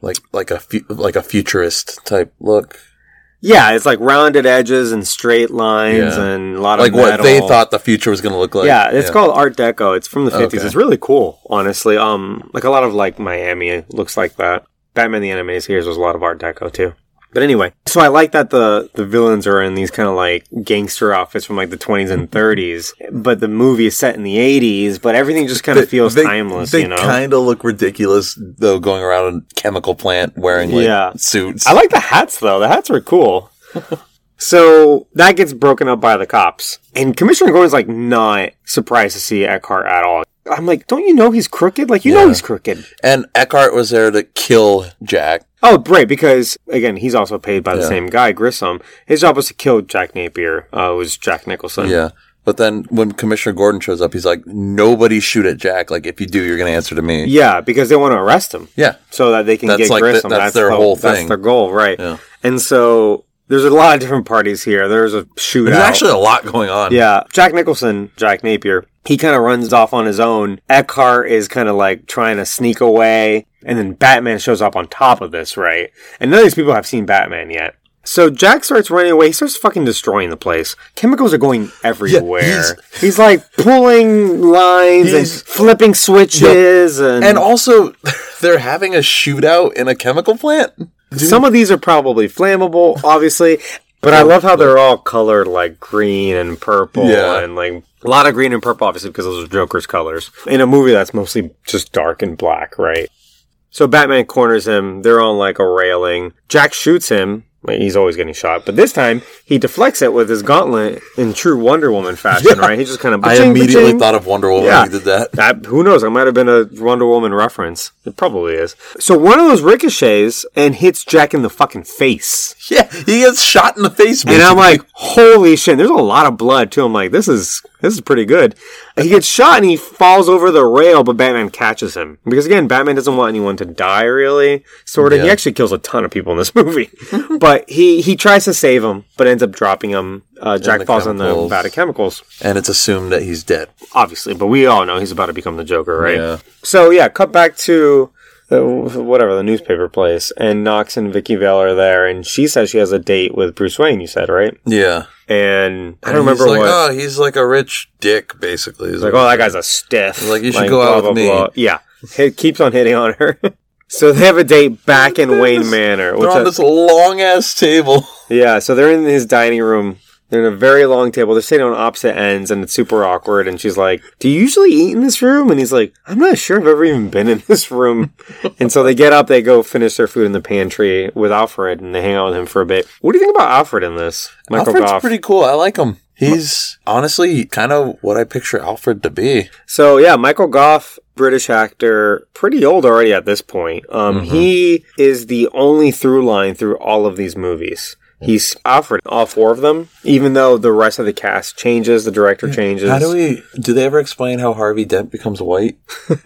like 0.00 0.16
like 0.32 0.50
a 0.50 0.58
fu- 0.60 0.84
like 0.88 1.16
a 1.16 1.22
futurist 1.22 2.04
type 2.04 2.32
look, 2.40 2.78
Yeah, 3.40 3.72
it's 3.72 3.86
like 3.86 3.98
rounded 4.00 4.44
edges 4.46 4.92
and 4.92 5.06
straight 5.06 5.50
lines 5.50 6.16
Yeah. 6.16 6.24
and 6.24 6.56
a 6.56 6.60
lot 6.60 6.78
like 6.78 6.92
of 6.92 6.94
like 6.98 7.18
what 7.18 7.22
they 7.22 7.40
thought 7.40 7.70
the 7.70 7.78
future 7.78 8.10
was 8.10 8.20
going 8.20 8.32
to 8.34 8.38
look 8.38 8.54
like. 8.54 8.66
yeah, 8.66 8.90
it's 8.90 9.10
called 9.10 9.30
Art 9.36 9.56
Deco. 9.56 9.96
It's 9.96 10.08
from 10.08 10.24
the 10.26 10.30
fifties. 10.30 10.60
Okay. 10.60 10.66
It's 10.66 10.74
really 10.76 10.98
cool, 11.00 11.40
honestly. 11.48 11.96
Um, 11.96 12.50
like 12.52 12.64
a 12.64 12.70
lot 12.70 12.84
of 12.84 12.92
like 12.94 13.18
Miami 13.18 13.84
looks 13.90 14.16
like 14.16 14.36
that. 14.36 14.64
Batman 14.94 15.22
the 15.22 15.30
Animated 15.30 15.62
Series 15.64 15.86
was 15.86 15.96
a 15.96 16.00
lot 16.00 16.14
of 16.14 16.22
Art 16.22 16.38
Deco 16.38 16.70
too. 16.72 16.94
But 17.34 17.42
anyway, 17.42 17.72
so 17.86 18.00
I 18.00 18.08
like 18.08 18.30
that 18.32 18.50
the 18.50 18.88
the 18.94 19.04
villains 19.04 19.46
are 19.46 19.60
in 19.60 19.74
these 19.74 19.90
kind 19.90 20.08
of 20.08 20.14
like 20.14 20.46
gangster 20.62 21.12
outfits 21.12 21.44
from 21.44 21.56
like 21.56 21.70
the 21.70 21.76
twenties 21.76 22.10
and 22.10 22.30
thirties, 22.30 22.94
but 23.12 23.40
the 23.40 23.48
movie 23.48 23.86
is 23.86 23.96
set 23.96 24.14
in 24.14 24.22
the 24.22 24.38
eighties. 24.38 24.98
But 25.00 25.16
everything 25.16 25.46
just 25.48 25.64
kind 25.64 25.78
of 25.78 25.88
feels 25.88 26.14
they, 26.14 26.22
timeless, 26.22 26.70
They 26.70 26.82
you 26.82 26.88
know. 26.88 26.96
kind 26.96 27.32
of 27.32 27.40
look 27.42 27.64
ridiculous 27.64 28.38
though, 28.40 28.78
going 28.78 29.02
around 29.02 29.42
a 29.50 29.54
chemical 29.54 29.94
plant 29.96 30.38
wearing 30.38 30.70
like 30.70 30.84
Yeah. 30.84 31.12
suits. 31.16 31.66
I 31.66 31.72
like 31.72 31.90
the 31.90 31.98
hats 32.00 32.38
though. 32.38 32.60
The 32.60 32.68
hats 32.68 32.88
were 32.88 33.00
cool. 33.00 33.50
so 34.38 35.06
that 35.14 35.36
gets 35.36 35.52
broken 35.52 35.88
up 35.88 36.00
by 36.00 36.16
the 36.16 36.26
cops, 36.26 36.78
and 36.94 37.16
Commissioner 37.16 37.52
Gordon's 37.52 37.72
like 37.72 37.88
not 37.88 38.50
surprised 38.64 39.14
to 39.14 39.20
see 39.20 39.44
Eckhart 39.44 39.86
at 39.86 40.04
all. 40.04 40.22
I'm 40.50 40.66
like, 40.66 40.86
don't 40.86 41.06
you 41.06 41.14
know 41.14 41.30
he's 41.30 41.48
crooked? 41.48 41.88
Like 41.90 42.04
you 42.04 42.12
know 42.14 42.28
he's 42.28 42.42
crooked. 42.42 42.84
and 43.02 43.26
Eckhart 43.34 43.74
was 43.74 43.90
there 43.90 44.10
to 44.10 44.22
kill 44.22 44.86
Jack. 45.02 45.42
Oh, 45.62 45.82
right, 45.88 46.06
because 46.06 46.58
again, 46.68 46.96
he's 46.98 47.14
also 47.14 47.38
paid 47.38 47.64
by 47.64 47.74
the 47.76 47.82
Yeah. 47.82 47.88
same 47.88 48.06
guy, 48.08 48.32
Grissom. 48.32 48.80
His 49.06 49.22
job 49.22 49.36
was 49.36 49.46
to 49.48 49.54
kill 49.54 49.80
Jack 49.80 50.14
Napier. 50.14 50.68
Uh, 50.76 50.92
it 50.92 50.96
was 50.96 51.16
Jack 51.16 51.46
Nicholson. 51.46 51.88
Yeah. 51.88 52.10
But 52.44 52.58
then 52.58 52.84
when 52.90 53.12
Commissioner 53.12 53.54
Gordon 53.54 53.80
shows 53.80 54.02
up, 54.02 54.12
he's 54.12 54.26
like, 54.26 54.46
"Nobody 54.46 55.18
shoot 55.18 55.46
at 55.46 55.56
Jack. 55.56 55.90
Like, 55.90 56.04
if 56.04 56.20
you 56.20 56.26
do, 56.26 56.42
you're 56.44 56.58
going 56.58 56.70
to 56.70 56.76
answer 56.76 56.94
to 56.94 57.00
me." 57.00 57.24
Yeah, 57.24 57.62
because 57.62 57.88
they 57.88 57.96
want 57.96 58.12
to 58.12 58.18
arrest 58.18 58.52
him 58.52 58.68
Yeah. 58.76 58.96
so 59.10 59.30
that 59.30 59.46
they 59.46 59.56
can 59.56 59.68
That's 59.68 59.78
get 59.84 59.88
like 59.90 60.02
the- 60.02 60.10
Grissom. 60.12 60.28
that's 60.30 60.52
their 60.54 60.68
the- 60.68 60.76
whole 60.76 60.94
That's 60.96 61.20
thing. 61.20 61.28
their 61.28 61.38
goal, 61.38 61.72
right? 61.72 61.98
Yeah. 61.98 62.18
And 62.42 62.60
so 62.60 63.24
there's 63.48 63.64
a 63.64 63.70
lot 63.70 63.94
of 63.94 64.00
different 64.00 64.26
parties 64.26 64.62
here. 64.64 64.88
There's 64.88 65.14
a 65.14 65.24
shootout. 65.36 65.66
There's 65.66 65.76
actually 65.78 66.10
a 66.12 66.16
lot 66.16 66.44
going 66.44 66.70
on. 66.70 66.92
Yeah, 66.92 67.22
Jack 67.32 67.52
Nicholson, 67.54 68.10
Jack 68.16 68.42
Napier, 68.42 68.86
he 69.04 69.16
kind 69.16 69.34
of 69.36 69.42
runs 69.42 69.72
off 69.72 69.92
on 69.92 70.06
his 70.06 70.18
own. 70.20 70.60
Eckhart 70.68 71.28
is 71.30 71.48
kind 71.48 71.68
of 71.68 71.76
like 71.76 72.06
trying 72.06 72.36
to 72.38 72.46
sneak 72.46 72.80
away, 72.80 73.46
and 73.64 73.78
then 73.78 73.92
Batman 73.92 74.38
shows 74.38 74.62
up 74.62 74.76
on 74.76 74.86
top 74.88 75.20
of 75.20 75.30
this, 75.30 75.56
right? 75.56 75.90
And 76.20 76.30
none 76.30 76.40
of 76.40 76.44
these 76.46 76.54
people 76.54 76.74
have 76.74 76.86
seen 76.86 77.04
Batman 77.06 77.50
yet. 77.50 77.74
So 78.06 78.28
Jack 78.28 78.64
starts 78.64 78.90
running 78.90 79.12
away. 79.12 79.28
He 79.28 79.32
starts 79.32 79.56
fucking 79.56 79.86
destroying 79.86 80.28
the 80.28 80.36
place. 80.36 80.76
Chemicals 80.94 81.32
are 81.32 81.38
going 81.38 81.70
everywhere. 81.82 82.42
he's- 82.42 82.74
he's, 83.00 83.18
like 83.18 83.50
pulling 83.56 84.42
lines 84.42 85.12
and 85.14 85.26
flipping 85.26 85.94
switches, 85.94 87.00
and, 87.00 87.24
And 87.24 87.38
also, 87.38 87.94
they're 88.42 88.58
having 88.58 88.94
a 88.94 88.98
shootout 88.98 89.72
in 89.72 89.88
a 89.88 89.94
chemical 89.94 90.36
plant. 90.36 90.72
Some 91.18 91.44
of 91.44 91.52
these 91.52 91.70
are 91.70 91.78
probably 91.78 92.28
flammable, 92.28 93.02
obviously. 93.04 93.58
But 94.00 94.12
I 94.12 94.20
love 94.22 94.42
how 94.42 94.54
they're 94.54 94.76
all 94.76 94.98
colored 94.98 95.46
like 95.46 95.80
green 95.80 96.36
and 96.36 96.60
purple 96.60 97.08
Yeah. 97.08 97.38
and 97.40 97.56
like 97.56 97.82
a 98.04 98.08
lot 98.08 98.26
of 98.26 98.34
green 98.34 98.52
and 98.52 98.62
purple, 98.62 98.86
obviously, 98.86 99.08
because 99.10 99.24
those 99.24 99.44
are 99.44 99.48
Joker's 99.48 99.86
colors. 99.86 100.30
In 100.46 100.60
a 100.60 100.66
movie 100.66 100.92
that's 100.92 101.14
mostly 101.14 101.50
just 101.66 101.90
dark 101.92 102.20
and 102.20 102.36
black, 102.36 102.76
right? 102.78 103.08
So 103.70 103.86
Batman 103.86 104.26
corners 104.26 104.68
him. 104.68 105.00
They're 105.02 105.22
on 105.22 105.38
like 105.38 105.58
a 105.58 105.66
railing. 105.66 106.32
Jack 106.50 106.74
shoots 106.74 107.08
him, 107.08 107.44
he's 107.68 107.96
always 107.96 108.16
getting 108.16 108.34
shot, 108.34 108.64
but 108.66 108.76
this 108.76 108.92
time 108.92 109.22
he 109.44 109.58
deflects 109.58 110.02
it 110.02 110.12
with 110.12 110.28
his 110.28 110.42
gauntlet 110.42 111.02
in 111.16 111.32
true 111.32 111.58
Wonder 111.58 111.90
Woman 111.92 112.16
fashion, 112.16 112.58
right? 112.58 112.78
He 112.78 112.84
just 112.84 113.00
kind 113.00 113.14
of. 113.14 113.24
I 113.24 113.36
immediately 113.42 113.92
thought 113.98 114.14
of 114.14 114.26
Wonder 114.26 114.50
Woman 114.50 114.66
Yeah. 114.66 114.82
when 114.82 114.90
he 114.92 114.98
did 114.98 115.04
that. 115.06 115.32
That, 115.32 115.66
who 115.66 115.82
knows? 115.82 116.02
It 116.02 116.10
might 116.10 116.26
have 116.26 116.34
been 116.34 116.48
a 116.48 116.64
Wonder 116.72 117.06
Woman 117.06 117.32
reference. 117.34 117.92
It 118.04 118.16
probably 118.16 118.54
is. 118.54 118.76
So 118.98 119.16
one 119.18 119.38
of 119.38 119.46
those 119.46 119.62
ricochets 119.62 120.44
and 120.56 120.74
hits 120.74 121.04
Jack 121.04 121.34
in 121.34 121.42
the 121.42 121.50
fucking 121.50 121.84
face. 121.84 122.54
Yeah, 122.70 122.90
he 122.90 123.20
gets 123.20 123.42
shot 123.42 123.76
in 123.76 123.82
the 123.82 123.90
face. 123.90 124.24
And 124.24 124.42
I'm 124.42 124.56
like, 124.56 124.80
holy 124.92 125.54
shit, 125.56 125.76
there's 125.76 125.90
a 125.90 125.94
lot 125.94 126.26
of 126.26 126.36
blood 126.38 126.72
too. 126.72 126.84
I'm 126.84 126.92
like, 126.94 127.10
this 127.10 127.28
is 127.28 127.62
this 127.84 127.94
is 127.94 128.00
pretty 128.00 128.24
good. 128.24 128.54
He 128.96 129.08
gets 129.08 129.26
shot 129.26 129.58
and 129.58 129.64
he 129.70 129.76
falls 129.76 130.28
over 130.28 130.50
the 130.50 130.64
rail, 130.64 131.04
but 131.04 131.16
Batman 131.16 131.50
catches 131.50 131.96
him. 131.96 132.18
Because 132.24 132.46
again, 132.46 132.66
Batman 132.66 132.94
doesn't 132.96 133.16
want 133.16 133.28
anyone 133.28 133.56
to 133.58 133.64
die 133.64 134.04
really. 134.04 134.64
Sort 134.84 135.12
of. 135.12 135.20
He 135.22 135.30
actually 135.30 135.52
kills 135.52 135.72
a 135.72 135.78
ton 135.78 136.04
of 136.04 136.10
people 136.10 136.32
in 136.32 136.38
this 136.38 136.54
movie. 136.54 136.90
but 137.38 137.68
he 137.68 138.00
he 138.00 138.16
tries 138.16 138.44
to 138.46 138.54
save 138.54 138.82
him, 138.82 139.04
but 139.16 139.26
ends 139.26 139.42
up 139.42 139.52
dropping 139.52 139.90
him. 139.90 140.22
Uh, 140.40 140.58
Jack 140.58 140.80
the 140.80 140.86
falls 140.86 141.06
in 141.06 141.16
the 141.16 141.46
vat 141.48 141.64
of 141.64 141.72
chemicals. 141.72 142.22
and 142.42 142.58
it's 142.58 142.68
assumed 142.68 143.12
that 143.12 143.22
he's 143.22 143.42
dead. 143.44 143.68
Obviously, 143.92 144.34
but 144.34 144.46
we 144.48 144.66
all 144.66 144.84
know 144.84 144.98
he's 144.98 145.12
about 145.12 145.26
to 145.26 145.32
become 145.32 145.56
the 145.56 145.64
Joker, 145.64 145.96
right? 145.98 146.16
Yeah. 146.16 146.38
So 146.62 146.90
yeah, 146.90 147.08
cut 147.08 147.32
back 147.32 147.56
to 147.58 148.10
uh, 148.50 148.60
whatever 148.62 149.34
the 149.34 149.42
newspaper 149.42 149.88
place, 149.88 150.32
and 150.36 150.62
Knox 150.64 150.96
and 150.96 151.12
Vicky 151.12 151.34
Vale 151.36 151.60
are 151.60 151.74
there, 151.74 152.06
and 152.06 152.26
she 152.26 152.46
says 152.46 152.70
she 152.70 152.78
has 152.78 152.92
a 152.92 152.98
date 152.98 153.34
with 153.34 153.54
Bruce 153.54 153.78
Wayne. 153.78 154.00
You 154.00 154.06
said 154.06 154.28
right? 154.28 154.56
Yeah. 154.66 155.04
And 155.28 155.96
I 156.02 156.12
don't 156.12 156.20
remember 156.20 156.46
like, 156.46 156.60
what. 156.60 156.68
Oh, 156.70 156.92
he's 156.92 157.18
like 157.18 157.36
a 157.36 157.46
rich 157.46 157.90
dick, 158.00 158.38
basically. 158.38 158.90
He's 158.90 159.02
like, 159.02 159.14
oh, 159.14 159.26
that 159.26 159.38
guy's 159.38 159.54
a 159.54 159.62
stiff. 159.62 160.28
Like, 160.28 160.42
you 160.42 160.52
should 160.52 160.68
go 160.68 160.82
out 160.82 161.04
with 161.04 161.16
me. 161.16 161.46
Yeah, 161.54 161.78
it 162.18 162.36
keeps 162.36 162.60
on 162.60 162.72
hitting 162.72 162.94
on 162.94 163.14
her. 163.14 163.38
so 163.88 164.12
they 164.12 164.26
have 164.26 164.36
a 164.36 164.44
date 164.44 164.84
back 164.84 165.18
in 165.18 165.28
Wayne 165.40 165.68
Manor, 165.70 166.18
They're 166.18 166.30
on 166.30 166.44
this 166.44 166.58
long 166.58 167.20
ass 167.20 167.54
table. 167.54 168.06
yeah. 168.28 168.58
So 168.58 168.74
they're 168.74 168.92
in 168.92 169.04
his 169.04 169.24
dining 169.26 169.62
room. 169.62 169.98
They're 170.30 170.46
in 170.46 170.52
a 170.52 170.56
very 170.56 170.86
long 170.86 171.12
table. 171.12 171.34
They're 171.34 171.42
sitting 171.42 171.64
on 171.64 171.74
opposite 171.74 172.16
ends, 172.16 172.50
and 172.50 172.62
it's 172.64 172.72
super 172.72 173.04
awkward. 173.04 173.46
And 173.46 173.60
she's 173.60 173.76
like, 173.76 174.02
"Do 174.18 174.28
you 174.28 174.40
usually 174.40 174.72
eat 174.72 174.92
in 174.92 175.00
this 175.02 175.20
room?" 175.22 175.50
And 175.50 175.60
he's 175.60 175.72
like, 175.72 175.92
"I'm 176.06 176.18
not 176.18 176.38
sure 176.38 176.60
I've 176.60 176.66
ever 176.66 176.84
even 176.84 177.10
been 177.10 177.28
in 177.28 177.42
this 177.46 177.70
room." 177.70 178.12
and 178.58 178.72
so 178.72 178.82
they 178.82 178.94
get 178.94 179.12
up, 179.12 179.26
they 179.26 179.42
go 179.42 179.62
finish 179.62 179.96
their 179.96 180.08
food 180.08 180.26
in 180.26 180.32
the 180.32 180.40
pantry 180.40 181.10
with 181.14 181.30
Alfred, 181.30 181.80
and 181.80 181.94
they 181.94 182.02
hang 182.02 182.14
out 182.14 182.28
with 182.30 182.36
him 182.36 182.46
for 182.46 182.62
a 182.62 182.66
bit. 182.66 182.86
What 183.00 183.12
do 183.12 183.18
you 183.18 183.24
think 183.24 183.36
about 183.36 183.50
Alfred 183.50 183.84
in 183.84 183.96
this? 183.96 184.30
Michael 184.50 184.68
Alfred's 184.68 184.90
Gough. 184.92 185.00
pretty 185.02 185.18
cool. 185.18 185.44
I 185.44 185.52
like 185.52 185.76
him. 185.76 185.98
He's 186.16 186.78
honestly 186.86 187.44
kind 187.44 187.72
of 187.72 187.98
what 188.00 188.16
I 188.16 188.22
picture 188.24 188.60
Alfred 188.60 189.02
to 189.02 189.10
be. 189.10 189.50
So 189.66 189.98
yeah, 189.98 190.14
Michael 190.14 190.46
Gough, 190.46 190.96
British 191.16 191.50
actor, 191.50 192.26
pretty 192.34 192.64
old 192.64 192.84
already 192.84 193.12
at 193.12 193.24
this 193.24 193.42
point. 193.42 193.84
Um, 193.90 194.20
Mm-hmm. 194.20 194.24
he 194.34 194.84
is 194.96 195.26
the 195.26 195.48
only 195.52 195.90
through 195.90 196.24
line 196.24 196.54
through 196.54 196.78
all 196.78 197.04
of 197.04 197.16
these 197.16 197.36
movies. 197.36 197.96
He's 198.20 198.56
offered 198.64 199.00
all 199.06 199.26
four 199.26 199.50
of 199.52 199.60
them. 199.60 199.88
Even 200.02 200.32
though 200.32 200.56
the 200.56 200.72
rest 200.72 200.98
of 200.98 201.06
the 201.06 201.12
cast 201.12 201.56
changes, 201.56 202.04
the 202.04 202.10
director 202.10 202.50
changes. 202.52 202.88
How 202.90 202.98
do 202.98 203.12
we? 203.12 203.42
Do 203.60 203.74
they 203.74 203.84
ever 203.84 203.98
explain 203.98 204.38
how 204.38 204.54
Harvey 204.54 204.84
Dent 204.84 205.10
becomes 205.10 205.40
white? 205.42 205.78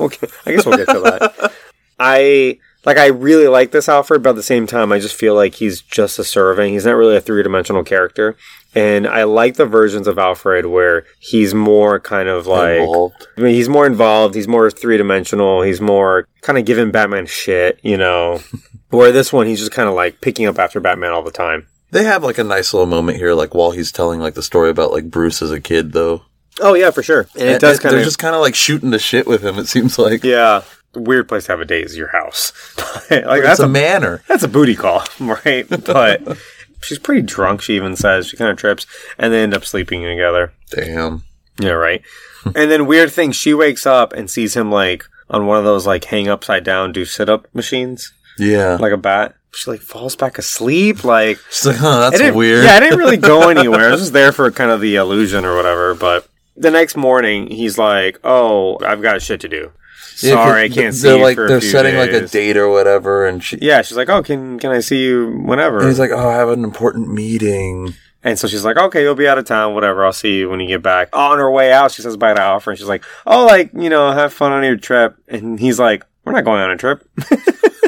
Okay, 0.00 0.28
I 0.46 0.52
guess 0.52 0.64
we'll 0.64 0.76
get 0.76 0.88
to 0.90 1.00
that. 1.00 1.52
I 1.98 2.60
like. 2.88 2.98
I 2.98 3.06
really 3.06 3.48
like 3.48 3.70
this 3.70 3.88
Alfred, 3.88 4.22
but 4.22 4.30
at 4.30 4.36
the 4.36 4.42
same 4.42 4.66
time, 4.66 4.92
I 4.92 4.98
just 4.98 5.14
feel 5.14 5.34
like 5.34 5.54
he's 5.54 5.80
just 5.80 6.18
a 6.18 6.24
servant. 6.24 6.70
He's 6.70 6.84
not 6.84 6.92
really 6.92 7.16
a 7.16 7.20
three 7.20 7.42
dimensional 7.42 7.84
character, 7.84 8.36
and 8.74 9.06
I 9.06 9.24
like 9.24 9.56
the 9.56 9.66
versions 9.66 10.06
of 10.06 10.18
Alfred 10.18 10.66
where 10.66 11.04
he's 11.18 11.54
more 11.54 12.00
kind 12.00 12.28
of 12.28 12.46
like. 12.46 12.80
Involved. 12.80 13.26
I 13.36 13.40
mean, 13.40 13.54
he's 13.54 13.68
more 13.68 13.86
involved. 13.86 14.34
He's 14.34 14.48
more 14.48 14.70
three 14.70 14.96
dimensional. 14.96 15.62
He's 15.62 15.80
more 15.80 16.26
kind 16.42 16.58
of 16.58 16.64
giving 16.64 16.90
Batman 16.90 17.26
shit, 17.26 17.80
you 17.82 17.96
know. 17.96 18.40
Where 18.90 19.12
this 19.12 19.34
one, 19.34 19.46
he's 19.46 19.58
just 19.58 19.72
kind 19.72 19.86
of 19.86 19.94
like 19.94 20.22
picking 20.22 20.46
up 20.46 20.58
after 20.58 20.80
Batman 20.80 21.12
all 21.12 21.22
the 21.22 21.30
time. 21.30 21.66
They 21.90 22.04
have 22.04 22.24
like 22.24 22.38
a 22.38 22.44
nice 22.44 22.72
little 22.72 22.86
moment 22.86 23.18
here, 23.18 23.34
like 23.34 23.54
while 23.54 23.70
he's 23.70 23.92
telling 23.92 24.20
like 24.20 24.34
the 24.34 24.42
story 24.42 24.70
about 24.70 24.92
like 24.92 25.10
Bruce 25.10 25.42
as 25.42 25.50
a 25.50 25.60
kid, 25.60 25.92
though. 25.92 26.22
Oh 26.60 26.74
yeah, 26.74 26.90
for 26.90 27.02
sure. 27.02 27.28
And 27.34 27.48
it 27.48 27.60
does 27.60 27.78
kind 27.78 27.94
They're 27.94 28.04
just 28.04 28.18
kind 28.18 28.34
of 28.34 28.40
like 28.40 28.54
shooting 28.54 28.90
the 28.90 28.98
shit 28.98 29.26
with 29.26 29.44
him. 29.44 29.58
It 29.58 29.68
seems 29.68 29.98
like 29.98 30.24
yeah. 30.24 30.62
Weird 30.94 31.28
place 31.28 31.44
to 31.46 31.52
have 31.52 31.60
a 31.60 31.64
date 31.64 31.84
is 31.86 31.96
your 31.96 32.08
house. 32.08 32.52
like 33.10 33.42
that's 33.42 33.60
a, 33.60 33.64
a 33.64 33.68
manner. 33.68 34.22
That's 34.26 34.42
a 34.42 34.48
booty 34.48 34.74
call, 34.74 35.04
right? 35.20 35.66
But 35.68 36.38
she's 36.82 36.98
pretty 36.98 37.22
drunk, 37.22 37.60
she 37.62 37.76
even 37.76 37.94
says. 37.94 38.26
She 38.28 38.36
kind 38.36 38.50
of 38.50 38.56
trips, 38.56 38.86
and 39.18 39.32
they 39.32 39.42
end 39.42 39.54
up 39.54 39.64
sleeping 39.64 40.02
together. 40.02 40.52
Damn. 40.70 41.24
Yeah, 41.60 41.72
right. 41.72 42.02
and 42.44 42.70
then 42.70 42.86
weird 42.86 43.12
thing, 43.12 43.32
she 43.32 43.52
wakes 43.52 43.84
up 43.86 44.12
and 44.12 44.30
sees 44.30 44.56
him 44.56 44.70
like 44.70 45.04
on 45.28 45.46
one 45.46 45.58
of 45.58 45.64
those 45.64 45.86
like 45.86 46.04
hang 46.04 46.28
upside 46.28 46.64
down, 46.64 46.92
do 46.92 47.04
sit 47.04 47.28
up 47.28 47.46
machines, 47.54 48.12
Yeah. 48.38 48.76
like 48.80 48.92
a 48.92 48.96
bat. 48.96 49.34
She 49.54 49.70
like 49.70 49.80
falls 49.80 50.14
back 50.16 50.38
asleep, 50.38 51.04
like 51.04 51.38
She's 51.50 51.66
like, 51.66 51.76
huh, 51.76 52.10
that's 52.10 52.34
weird. 52.34 52.64
Yeah, 52.64 52.74
I 52.74 52.80
didn't 52.80 52.98
really 52.98 53.16
go 53.16 53.48
anywhere. 53.48 53.88
I 53.88 53.90
was 53.92 54.00
just 54.00 54.12
there 54.12 54.30
for 54.32 54.50
kind 54.50 54.70
of 54.70 54.80
the 54.80 54.96
illusion 54.96 55.44
or 55.44 55.56
whatever. 55.56 55.94
But 55.94 56.28
the 56.56 56.70
next 56.70 56.96
morning, 56.96 57.48
he's 57.50 57.78
like, 57.78 58.18
"Oh, 58.22 58.78
I've 58.84 59.00
got 59.02 59.22
shit 59.22 59.40
to 59.40 59.48
do. 59.48 59.72
Sorry, 60.18 60.64
I 60.64 60.68
can't 60.68 60.94
see 60.94 61.08
They're 61.08 61.18
you 61.18 61.22
like 61.22 61.36
they're 61.36 61.60
setting 61.60 61.96
like 61.96 62.10
a 62.10 62.26
date 62.26 62.56
or 62.56 62.68
whatever, 62.68 63.26
and 63.26 63.42
she. 63.42 63.58
Yeah, 63.60 63.82
she's 63.82 63.96
like, 63.96 64.08
"Oh, 64.08 64.22
can 64.22 64.58
can 64.58 64.70
I 64.70 64.80
see 64.80 65.02
you 65.02 65.42
whenever?" 65.44 65.78
And 65.78 65.88
he's 65.88 65.98
like, 65.98 66.10
"Oh, 66.10 66.28
I 66.28 66.34
have 66.34 66.48
an 66.48 66.64
important 66.64 67.12
meeting." 67.12 67.94
And 68.24 68.36
so 68.36 68.48
she's 68.48 68.64
like, 68.64 68.76
okay, 68.76 69.02
you'll 69.02 69.14
be 69.14 69.28
out 69.28 69.38
of 69.38 69.44
town, 69.44 69.74
whatever. 69.74 70.04
I'll 70.04 70.12
see 70.12 70.38
you 70.38 70.50
when 70.50 70.58
you 70.58 70.66
get 70.66 70.82
back. 70.82 71.08
On 71.12 71.38
her 71.38 71.50
way 71.50 71.72
out, 71.72 71.92
she 71.92 72.02
says 72.02 72.16
bye 72.16 72.34
to 72.34 72.40
Alfred. 72.40 72.72
And 72.72 72.78
she's 72.78 72.88
like, 72.88 73.04
oh, 73.24 73.46
like, 73.46 73.70
you 73.72 73.88
know, 73.88 74.10
have 74.10 74.32
fun 74.32 74.50
on 74.50 74.64
your 74.64 74.76
trip. 74.76 75.16
And 75.28 75.58
he's 75.58 75.78
like, 75.78 76.04
we're 76.24 76.32
not 76.32 76.44
going 76.44 76.60
on 76.60 76.70
a 76.72 76.76
trip. 76.76 77.08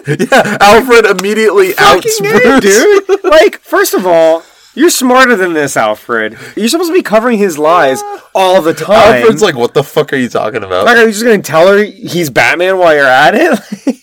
yeah, 0.07 0.57
Alfred 0.61 1.05
immediately 1.05 1.73
outs 1.79 2.21
Bruce. 2.21 2.61
dude. 2.61 3.25
like, 3.25 3.59
first 3.59 3.93
of 3.93 4.07
all, 4.07 4.43
you're 4.75 4.91
smarter 4.91 5.37
than 5.37 5.53
this, 5.53 5.77
Alfred. 5.77 6.39
You're 6.57 6.69
supposed 6.69 6.91
to 6.91 6.95
be 6.95 7.03
covering 7.03 7.39
his 7.39 7.59
lies 7.59 8.03
all 8.35 8.63
the 8.63 8.75
time. 8.75 9.23
Alfred's 9.23 9.43
like, 9.43 9.55
"What 9.57 9.75
the 9.75 9.83
fuck 9.85 10.13
are 10.13 10.17
you 10.17 10.29
talking 10.29 10.63
about?" 10.63 10.87
like, 10.87 10.97
are 10.97 11.05
you 11.07 11.13
just 11.13 11.25
going 11.25 11.43
to 11.43 11.51
tell 11.51 11.69
her 11.69 11.83
he's 11.85 12.31
Batman 12.31 12.79
while 12.79 12.95
you're 12.95 13.07
at 13.07 13.35
it? 13.35 13.97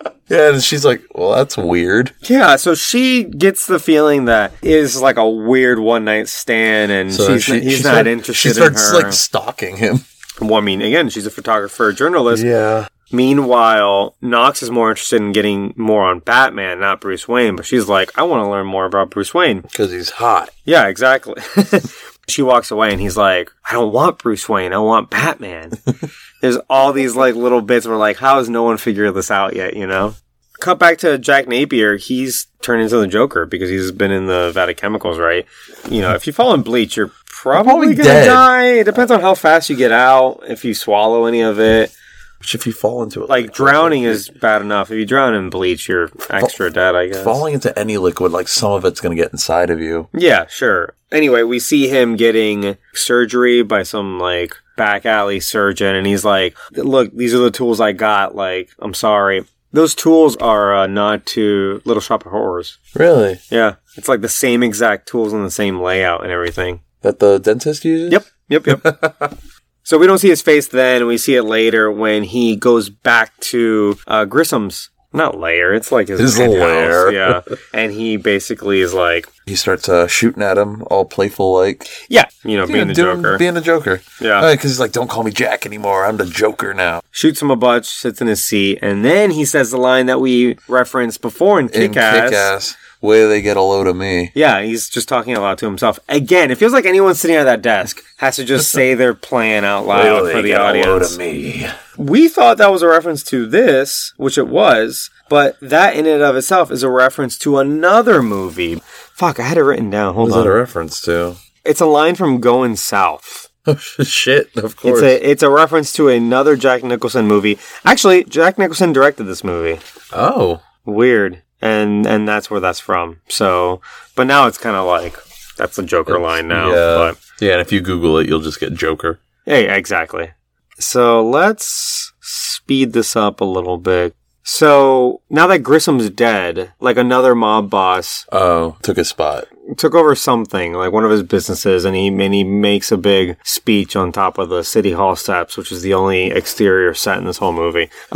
Yeah, 0.28 0.52
and 0.54 0.60
she's 0.60 0.84
like, 0.84 1.02
"Well, 1.14 1.36
that's 1.36 1.56
weird." 1.56 2.12
yeah, 2.28 2.56
so 2.56 2.74
she 2.74 3.22
gets 3.22 3.68
the 3.68 3.78
feeling 3.78 4.24
that 4.24 4.52
is 4.60 5.00
like 5.00 5.18
a 5.18 5.28
weird 5.30 5.78
one 5.78 6.04
night 6.04 6.26
stand 6.26 6.90
and 6.90 7.14
So 7.14 7.34
she's, 7.34 7.44
she- 7.44 7.60
he's 7.60 7.76
she 7.78 7.84
not 7.84 8.08
interested 8.08 8.34
She 8.34 8.48
in 8.48 8.54
starts 8.56 8.90
her. 8.90 8.96
like 9.04 9.12
stalking 9.12 9.76
him. 9.76 10.00
well, 10.40 10.56
I 10.56 10.62
mean, 10.62 10.82
again, 10.82 11.10
she's 11.10 11.26
a 11.26 11.30
photographer, 11.30 11.92
journalist. 11.92 12.42
Yeah. 12.44 12.88
Meanwhile, 13.12 14.16
Knox 14.20 14.62
is 14.62 14.70
more 14.70 14.90
interested 14.90 15.22
in 15.22 15.32
getting 15.32 15.72
more 15.76 16.04
on 16.04 16.20
Batman, 16.20 16.80
not 16.80 17.00
Bruce 17.00 17.28
Wayne. 17.28 17.56
But 17.56 17.66
she's 17.66 17.88
like, 17.88 18.16
I 18.18 18.24
want 18.24 18.44
to 18.44 18.50
learn 18.50 18.66
more 18.66 18.84
about 18.84 19.10
Bruce 19.10 19.32
Wayne. 19.32 19.60
Because 19.60 19.92
he's 19.92 20.10
hot. 20.10 20.50
Yeah, 20.64 20.88
exactly. 20.88 21.40
she 22.28 22.42
walks 22.42 22.70
away 22.70 22.90
and 22.90 23.00
he's 23.00 23.16
like, 23.16 23.52
I 23.68 23.74
don't 23.74 23.92
want 23.92 24.18
Bruce 24.18 24.48
Wayne. 24.48 24.72
I 24.72 24.78
want 24.78 25.10
Batman. 25.10 25.72
There's 26.40 26.56
all 26.68 26.92
these 26.92 27.14
like 27.14 27.34
little 27.34 27.62
bits 27.62 27.86
where 27.86 27.96
like, 27.96 28.16
how 28.16 28.38
has 28.38 28.48
no 28.48 28.64
one 28.64 28.76
figured 28.76 29.14
this 29.14 29.30
out 29.30 29.54
yet, 29.54 29.76
you 29.76 29.86
know? 29.86 30.14
Cut 30.58 30.78
back 30.78 30.98
to 30.98 31.18
Jack 31.18 31.48
Napier. 31.48 31.96
He's 31.96 32.46
turned 32.62 32.82
into 32.82 32.96
the 32.96 33.06
Joker 33.06 33.46
because 33.46 33.68
he's 33.68 33.92
been 33.92 34.10
in 34.10 34.26
the 34.26 34.50
vat 34.52 34.70
of 34.70 34.76
chemicals, 34.76 35.18
right? 35.18 35.46
You 35.90 36.00
know, 36.00 36.14
if 36.14 36.26
you 36.26 36.32
fall 36.32 36.54
in 36.54 36.62
bleach, 36.62 36.96
you're 36.96 37.12
probably, 37.26 37.72
probably 37.72 37.94
gonna 37.94 38.08
dead. 38.08 38.24
die. 38.24 38.66
It 38.78 38.84
depends 38.84 39.12
on 39.12 39.20
how 39.20 39.34
fast 39.34 39.68
you 39.68 39.76
get 39.76 39.92
out, 39.92 40.40
if 40.48 40.64
you 40.64 40.72
swallow 40.72 41.26
any 41.26 41.42
of 41.42 41.60
it. 41.60 41.94
Which, 42.38 42.54
if 42.54 42.66
you 42.66 42.72
fall 42.72 43.02
into 43.02 43.22
it, 43.22 43.28
Like 43.30 43.52
drowning 43.52 44.04
is 44.04 44.28
bad 44.28 44.60
enough. 44.62 44.90
If 44.90 44.98
you 44.98 45.06
drown 45.06 45.34
in 45.34 45.50
bleach, 45.50 45.88
you're 45.88 46.10
extra 46.30 46.70
dead, 46.70 46.94
I 46.94 47.08
guess. 47.08 47.24
falling 47.24 47.54
into 47.54 47.76
any 47.78 47.96
liquid, 47.98 48.30
like 48.32 48.46
some 48.48 48.72
of 48.72 48.84
it's 48.84 49.00
going 49.00 49.16
to 49.16 49.22
get 49.22 49.32
inside 49.32 49.70
of 49.70 49.80
you. 49.80 50.08
Yeah, 50.12 50.46
sure. 50.46 50.94
Anyway, 51.10 51.42
we 51.44 51.58
see 51.58 51.88
him 51.88 52.16
getting 52.16 52.76
surgery 52.94 53.62
by 53.62 53.82
some 53.84 54.18
like 54.18 54.54
back 54.76 55.06
alley 55.06 55.40
surgeon, 55.40 55.94
and 55.94 56.06
he's 56.06 56.24
like, 56.24 56.56
"Look, 56.72 57.14
these 57.16 57.32
are 57.34 57.38
the 57.38 57.50
tools 57.50 57.80
I 57.80 57.92
got. 57.92 58.34
Like, 58.34 58.70
I'm 58.80 58.94
sorry." 58.94 59.44
Those 59.72 59.94
tools 59.94 60.36
are 60.36 60.74
uh, 60.74 60.86
nod 60.86 61.26
to 61.26 61.82
Little 61.84 62.00
Shop 62.00 62.24
of 62.24 62.32
Horrors. 62.32 62.78
Really? 62.94 63.40
Yeah, 63.50 63.74
it's 63.96 64.08
like 64.08 64.20
the 64.20 64.28
same 64.28 64.62
exact 64.62 65.06
tools 65.08 65.32
and 65.32 65.44
the 65.44 65.50
same 65.50 65.80
layout 65.80 66.22
and 66.22 66.32
everything. 66.32 66.80
That 67.02 67.18
the 67.18 67.38
dentist 67.38 67.84
uses? 67.84 68.10
Yep, 68.12 68.24
yep, 68.48 68.66
yep. 68.66 69.38
so 69.86 69.98
we 69.98 70.06
don't 70.08 70.18
see 70.18 70.28
his 70.28 70.42
face 70.42 70.66
then. 70.68 71.06
We 71.06 71.16
see 71.16 71.36
it 71.36 71.44
later 71.44 71.90
when 71.90 72.24
he 72.24 72.56
goes 72.56 72.90
back 72.90 73.38
to 73.52 73.96
uh, 74.08 74.24
Grissom's. 74.26 74.90
Not 75.12 75.38
lair. 75.38 75.72
It's 75.72 75.90
like 75.90 76.08
his, 76.08 76.20
His 76.20 76.38
lair. 76.38 77.10
Yeah, 77.10 77.40
and 77.72 77.90
he 77.92 78.18
basically 78.18 78.80
is 78.80 78.92
like, 78.92 79.26
He 79.46 79.54
starts 79.54 79.88
uh, 79.88 80.06
shooting 80.08 80.42
at 80.42 80.58
him, 80.58 80.82
all 80.90 81.06
playful 81.06 81.54
like. 81.54 81.88
yeah, 82.10 82.24
you 82.44 82.56
know, 82.58 82.66
being 82.66 82.88
the 82.88 82.92
doing- 82.92 83.22
Joker. 83.22 83.38
Being 83.38 83.54
the 83.54 83.62
Joker. 83.62 84.02
Yeah. 84.20 84.50
Because 84.52 84.72
he's 84.72 84.80
like, 84.80 84.92
don't 84.92 85.08
call 85.08 85.22
me 85.22 85.30
Jack 85.30 85.64
anymore. 85.64 86.04
I'm 86.04 86.18
the 86.18 86.26
Joker 86.26 86.74
now. 86.74 87.00
shoots 87.12 87.40
him 87.40 87.50
a 87.50 87.56
bunch, 87.56 87.86
sits 87.86 88.20
in 88.20 88.26
his 88.26 88.42
seat, 88.44 88.80
and 88.82 89.06
then 89.06 89.30
he 89.30 89.46
says 89.46 89.70
the 89.70 89.78
line 89.78 90.04
that 90.06 90.20
we 90.20 90.58
referenced 90.68 91.22
before 91.22 91.60
in 91.60 91.70
In 91.70 91.92
Kick-Ass. 91.94 92.76
Way 93.02 93.26
they 93.26 93.42
get 93.42 93.56
a 93.56 93.62
load 93.62 93.86
of 93.86 93.96
me. 93.96 94.32
Yeah, 94.34 94.62
he's 94.62 94.88
just 94.88 95.08
talking 95.08 95.34
out 95.34 95.42
loud 95.42 95.58
to 95.58 95.66
himself. 95.66 95.98
Again, 96.08 96.50
it 96.50 96.58
feels 96.58 96.72
like 96.72 96.86
anyone 96.86 97.14
sitting 97.14 97.36
at 97.36 97.44
that 97.44 97.62
desk 97.62 98.02
has 98.18 98.36
to 98.36 98.44
just 98.44 98.70
say 98.72 98.94
their 98.94 99.14
plan 99.14 99.64
out 99.64 99.86
loud 99.86 100.32
for 100.32 100.42
the 100.42 100.54
audience. 100.54 101.16
me. 101.18 101.66
We 101.98 102.28
thought 102.28 102.58
that 102.58 102.72
was 102.72 102.82
a 102.82 102.88
reference 102.88 103.22
to 103.24 103.46
this, 103.46 104.12
which 104.16 104.38
it 104.38 104.48
was, 104.48 105.10
but 105.28 105.56
that 105.60 105.94
in 105.96 106.06
and 106.06 106.22
of 106.22 106.36
itself 106.36 106.70
is 106.70 106.82
a 106.82 106.90
reference 106.90 107.38
to 107.38 107.58
another 107.58 108.22
movie. 108.22 108.76
Fuck, 109.12 109.38
I 109.40 109.44
had 109.44 109.58
it 109.58 109.62
written 109.62 109.90
down. 109.90 110.14
Hold 110.14 110.28
What's 110.30 110.38
on. 110.38 110.44
that 110.44 110.50
a 110.50 110.54
reference 110.54 111.00
to? 111.02 111.36
it's 111.64 111.80
a 111.80 111.86
line 111.86 112.14
from 112.14 112.40
Going 112.40 112.76
South. 112.76 113.50
Shit, 114.02 114.56
of 114.56 114.76
course. 114.76 115.00
It's 115.00 115.02
a 115.02 115.30
it's 115.30 115.42
a 115.42 115.50
reference 115.50 115.92
to 115.94 116.08
another 116.08 116.54
Jack 116.56 116.84
Nicholson 116.84 117.26
movie. 117.26 117.58
Actually, 117.84 118.22
Jack 118.24 118.58
Nicholson 118.58 118.92
directed 118.92 119.24
this 119.24 119.42
movie. 119.44 119.80
oh. 120.12 120.62
Weird. 120.84 121.42
And 121.62 122.06
and 122.06 122.28
that's 122.28 122.50
where 122.50 122.60
that's 122.60 122.80
from. 122.80 123.20
So, 123.28 123.80
but 124.14 124.26
now 124.26 124.46
it's 124.46 124.58
kind 124.58 124.76
of 124.76 124.86
like 124.86 125.16
that's 125.56 125.76
the 125.76 125.82
Joker 125.82 126.18
line 126.18 126.48
now. 126.48 126.68
Yeah. 126.68 126.96
But 126.96 127.18
yeah, 127.40 127.52
and 127.52 127.60
if 127.60 127.72
you 127.72 127.80
Google 127.80 128.18
it, 128.18 128.28
you'll 128.28 128.40
just 128.40 128.60
get 128.60 128.74
Joker. 128.74 129.18
Hey, 129.44 129.74
exactly. 129.74 130.32
So 130.78 131.26
let's 131.26 132.12
speed 132.20 132.92
this 132.92 133.16
up 133.16 133.40
a 133.40 133.44
little 133.44 133.78
bit. 133.78 134.14
So 134.42 135.22
now 135.30 135.46
that 135.48 135.62
Grissom's 135.62 136.10
dead, 136.10 136.72
like 136.78 136.96
another 136.96 137.34
mob 137.34 137.70
boss 137.70 138.26
Oh, 138.30 138.76
took 138.82 138.96
his 138.96 139.08
spot. 139.08 139.48
Took 139.76 139.94
over 139.94 140.14
something, 140.14 140.72
like 140.74 140.92
one 140.92 141.04
of 141.04 141.10
his 141.10 141.22
businesses, 141.22 141.84
and 141.84 141.96
he 141.96 142.08
and 142.08 142.34
he 142.34 142.44
makes 142.44 142.92
a 142.92 142.96
big 142.96 143.36
speech 143.44 143.96
on 143.96 144.12
top 144.12 144.38
of 144.38 144.48
the 144.48 144.62
city 144.62 144.92
hall 144.92 145.16
steps, 145.16 145.56
which 145.56 145.72
is 145.72 145.82
the 145.82 145.94
only 145.94 146.26
exterior 146.26 146.94
set 146.94 147.18
in 147.18 147.24
this 147.24 147.38
whole 147.38 147.52
movie. 147.52 147.90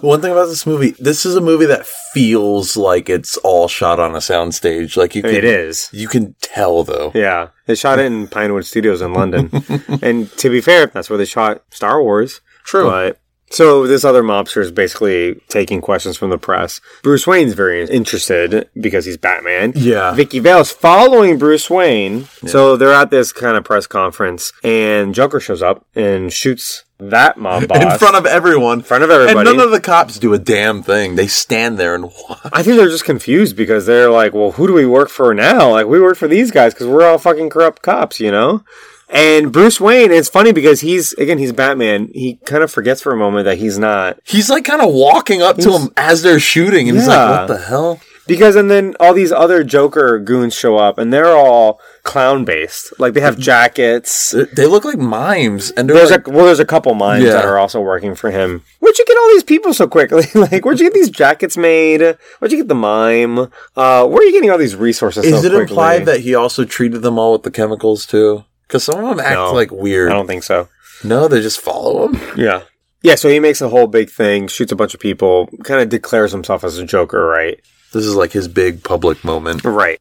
One 0.00 0.20
thing 0.20 0.32
about 0.32 0.46
this 0.46 0.66
movie, 0.66 0.94
this 0.98 1.26
is 1.26 1.36
a 1.36 1.40
movie 1.40 1.66
that 1.66 1.86
feels 1.86 2.76
like 2.76 3.08
it's 3.08 3.36
all 3.38 3.68
shot 3.68 3.98
on 3.98 4.14
a 4.14 4.18
soundstage. 4.18 4.96
Like 4.96 5.14
you 5.14 5.22
can, 5.22 5.34
it 5.34 5.44
is. 5.44 5.90
You 5.92 6.08
can 6.08 6.34
tell 6.40 6.84
though. 6.84 7.10
Yeah, 7.14 7.48
they 7.66 7.74
shot 7.74 7.98
it 7.98 8.06
in 8.06 8.28
Pinewood 8.28 8.64
Studios 8.64 9.00
in 9.00 9.12
London, 9.12 9.50
and 10.02 10.30
to 10.38 10.50
be 10.50 10.60
fair, 10.60 10.86
that's 10.86 11.10
where 11.10 11.18
they 11.18 11.24
shot 11.24 11.64
Star 11.70 12.02
Wars. 12.02 12.40
True. 12.64 12.84
But 12.84 13.18
so 13.54 13.86
this 13.86 14.04
other 14.04 14.22
mobster 14.22 14.60
is 14.60 14.72
basically 14.72 15.40
taking 15.48 15.80
questions 15.80 16.16
from 16.16 16.30
the 16.30 16.38
press. 16.38 16.80
Bruce 17.02 17.26
Wayne's 17.26 17.54
very 17.54 17.88
interested 17.88 18.68
because 18.80 19.04
he's 19.04 19.16
Batman. 19.16 19.72
Yeah. 19.76 20.12
Vicki 20.12 20.40
Vale's 20.40 20.70
following 20.70 21.38
Bruce 21.38 21.70
Wayne. 21.70 22.24
So 22.46 22.76
they're 22.76 22.92
at 22.92 23.10
this 23.10 23.32
kind 23.32 23.56
of 23.56 23.64
press 23.64 23.86
conference, 23.86 24.52
and 24.62 25.14
Joker 25.14 25.40
shows 25.40 25.62
up 25.62 25.86
and 25.94 26.32
shoots 26.32 26.84
that 26.98 27.36
mob 27.36 27.66
boss 27.66 27.82
In 27.82 27.98
front 27.98 28.16
of 28.16 28.24
everyone. 28.24 28.78
In 28.78 28.84
front 28.84 29.04
of 29.04 29.10
everybody. 29.10 29.48
And 29.48 29.58
none 29.58 29.64
of 29.64 29.72
the 29.72 29.80
cops 29.80 30.18
do 30.18 30.32
a 30.32 30.38
damn 30.38 30.82
thing. 30.82 31.16
They 31.16 31.26
stand 31.26 31.78
there 31.78 31.94
and 31.94 32.04
watch. 32.04 32.38
I 32.52 32.62
think 32.62 32.76
they're 32.76 32.88
just 32.88 33.04
confused 33.04 33.56
because 33.56 33.86
they're 33.86 34.10
like, 34.10 34.32
well, 34.32 34.52
who 34.52 34.66
do 34.66 34.72
we 34.72 34.86
work 34.86 35.08
for 35.08 35.34
now? 35.34 35.70
Like, 35.70 35.86
we 35.86 36.00
work 36.00 36.16
for 36.16 36.28
these 36.28 36.50
guys 36.50 36.72
because 36.72 36.86
we're 36.86 37.04
all 37.04 37.18
fucking 37.18 37.50
corrupt 37.50 37.82
cops, 37.82 38.20
you 38.20 38.30
know? 38.30 38.64
And 39.08 39.52
Bruce 39.52 39.80
Wayne, 39.80 40.10
it's 40.10 40.28
funny 40.28 40.52
because 40.52 40.80
he's, 40.80 41.12
again, 41.14 41.38
he's 41.38 41.52
Batman. 41.52 42.08
He 42.14 42.36
kind 42.46 42.62
of 42.64 42.70
forgets 42.72 43.00
for 43.02 43.12
a 43.12 43.16
moment 43.16 43.44
that 43.44 43.58
he's 43.58 43.78
not. 43.78 44.18
He's 44.24 44.48
like 44.50 44.64
kind 44.64 44.82
of 44.82 44.92
walking 44.92 45.42
up 45.42 45.56
to 45.58 45.72
him 45.78 45.90
as 45.96 46.22
they're 46.22 46.40
shooting, 46.40 46.88
and 46.88 46.96
he's 46.98 47.06
like, 47.08 47.40
"What 47.40 47.46
the 47.48 47.58
hell?" 47.64 48.00
Because, 48.26 48.56
and 48.56 48.70
then 48.70 48.96
all 48.98 49.12
these 49.12 49.30
other 49.32 49.62
Joker 49.62 50.18
goons 50.18 50.54
show 50.54 50.78
up 50.78 50.96
and 50.96 51.12
they're 51.12 51.36
all 51.36 51.78
clown 52.04 52.46
based. 52.46 52.98
Like, 52.98 53.12
they 53.12 53.20
have 53.20 53.38
jackets. 53.38 54.30
They- 54.30 54.44
They 54.44 54.66
look 54.66 54.86
like 54.86 54.96
mimes, 54.96 55.70
and 55.72 55.90
There's 55.90 56.10
like, 56.10 56.26
a, 56.26 56.30
well, 56.30 56.46
there's 56.46 56.58
a 56.58 56.64
couple 56.64 56.94
mimes 56.94 57.24
Yeah. 57.24 57.32
that 57.32 57.44
are 57.44 57.58
also 57.58 57.82
working 57.82 58.14
for 58.14 58.30
him. 58.30 58.62
Where'd 58.80 58.98
you 58.98 59.04
get 59.04 59.18
all 59.18 59.28
these 59.28 59.42
people 59.44 59.74
so 59.74 59.86
quickly? 59.86 60.24
like, 60.34 60.64
where'd 60.64 60.80
you 60.80 60.86
get 60.86 60.94
these 60.94 61.10
jackets 61.10 61.58
made? 61.58 62.00
Where'd 62.38 62.50
you 62.50 62.56
get 62.56 62.68
the 62.68 62.74
mime? 62.74 63.38
Uh, 63.76 64.06
where 64.06 64.22
are 64.22 64.24
you 64.24 64.32
getting 64.32 64.50
all 64.50 64.56
these 64.56 64.74
resources 64.74 65.26
Is 65.26 65.32
so 65.32 65.36
it 65.46 65.50
quickly? 65.50 65.60
implied 65.60 66.06
that 66.06 66.20
he 66.20 66.34
also 66.34 66.64
treated 66.64 67.02
them 67.02 67.18
all 67.18 67.32
with 67.32 67.42
the 67.42 67.50
chemicals 67.50 68.06
too? 68.06 68.44
Because 68.66 68.84
some 68.84 69.02
of 69.02 69.08
them 69.08 69.20
act 69.20 69.34
No. 69.34 69.52
like 69.52 69.70
weird. 69.70 70.10
I 70.10 70.14
don't 70.14 70.26
think 70.26 70.42
so. 70.42 70.68
No, 71.02 71.28
they 71.28 71.40
just 71.40 71.60
follow 71.60 72.08
him. 72.08 72.20
Yeah. 72.36 72.62
Yeah, 73.02 73.16
so 73.16 73.28
he 73.28 73.38
makes 73.38 73.60
a 73.60 73.68
whole 73.68 73.86
big 73.86 74.08
thing, 74.10 74.48
shoots 74.48 74.72
a 74.72 74.76
bunch 74.76 74.94
of 74.94 75.00
people, 75.00 75.48
kind 75.62 75.82
of 75.82 75.90
declares 75.90 76.32
himself 76.32 76.64
as 76.64 76.78
a 76.78 76.84
Joker, 76.86 77.26
right? 77.26 77.60
This 77.92 78.06
is 78.06 78.14
like 78.14 78.32
his 78.32 78.48
big 78.48 78.82
public 78.82 79.22
moment. 79.24 79.62
Right. 79.64 80.00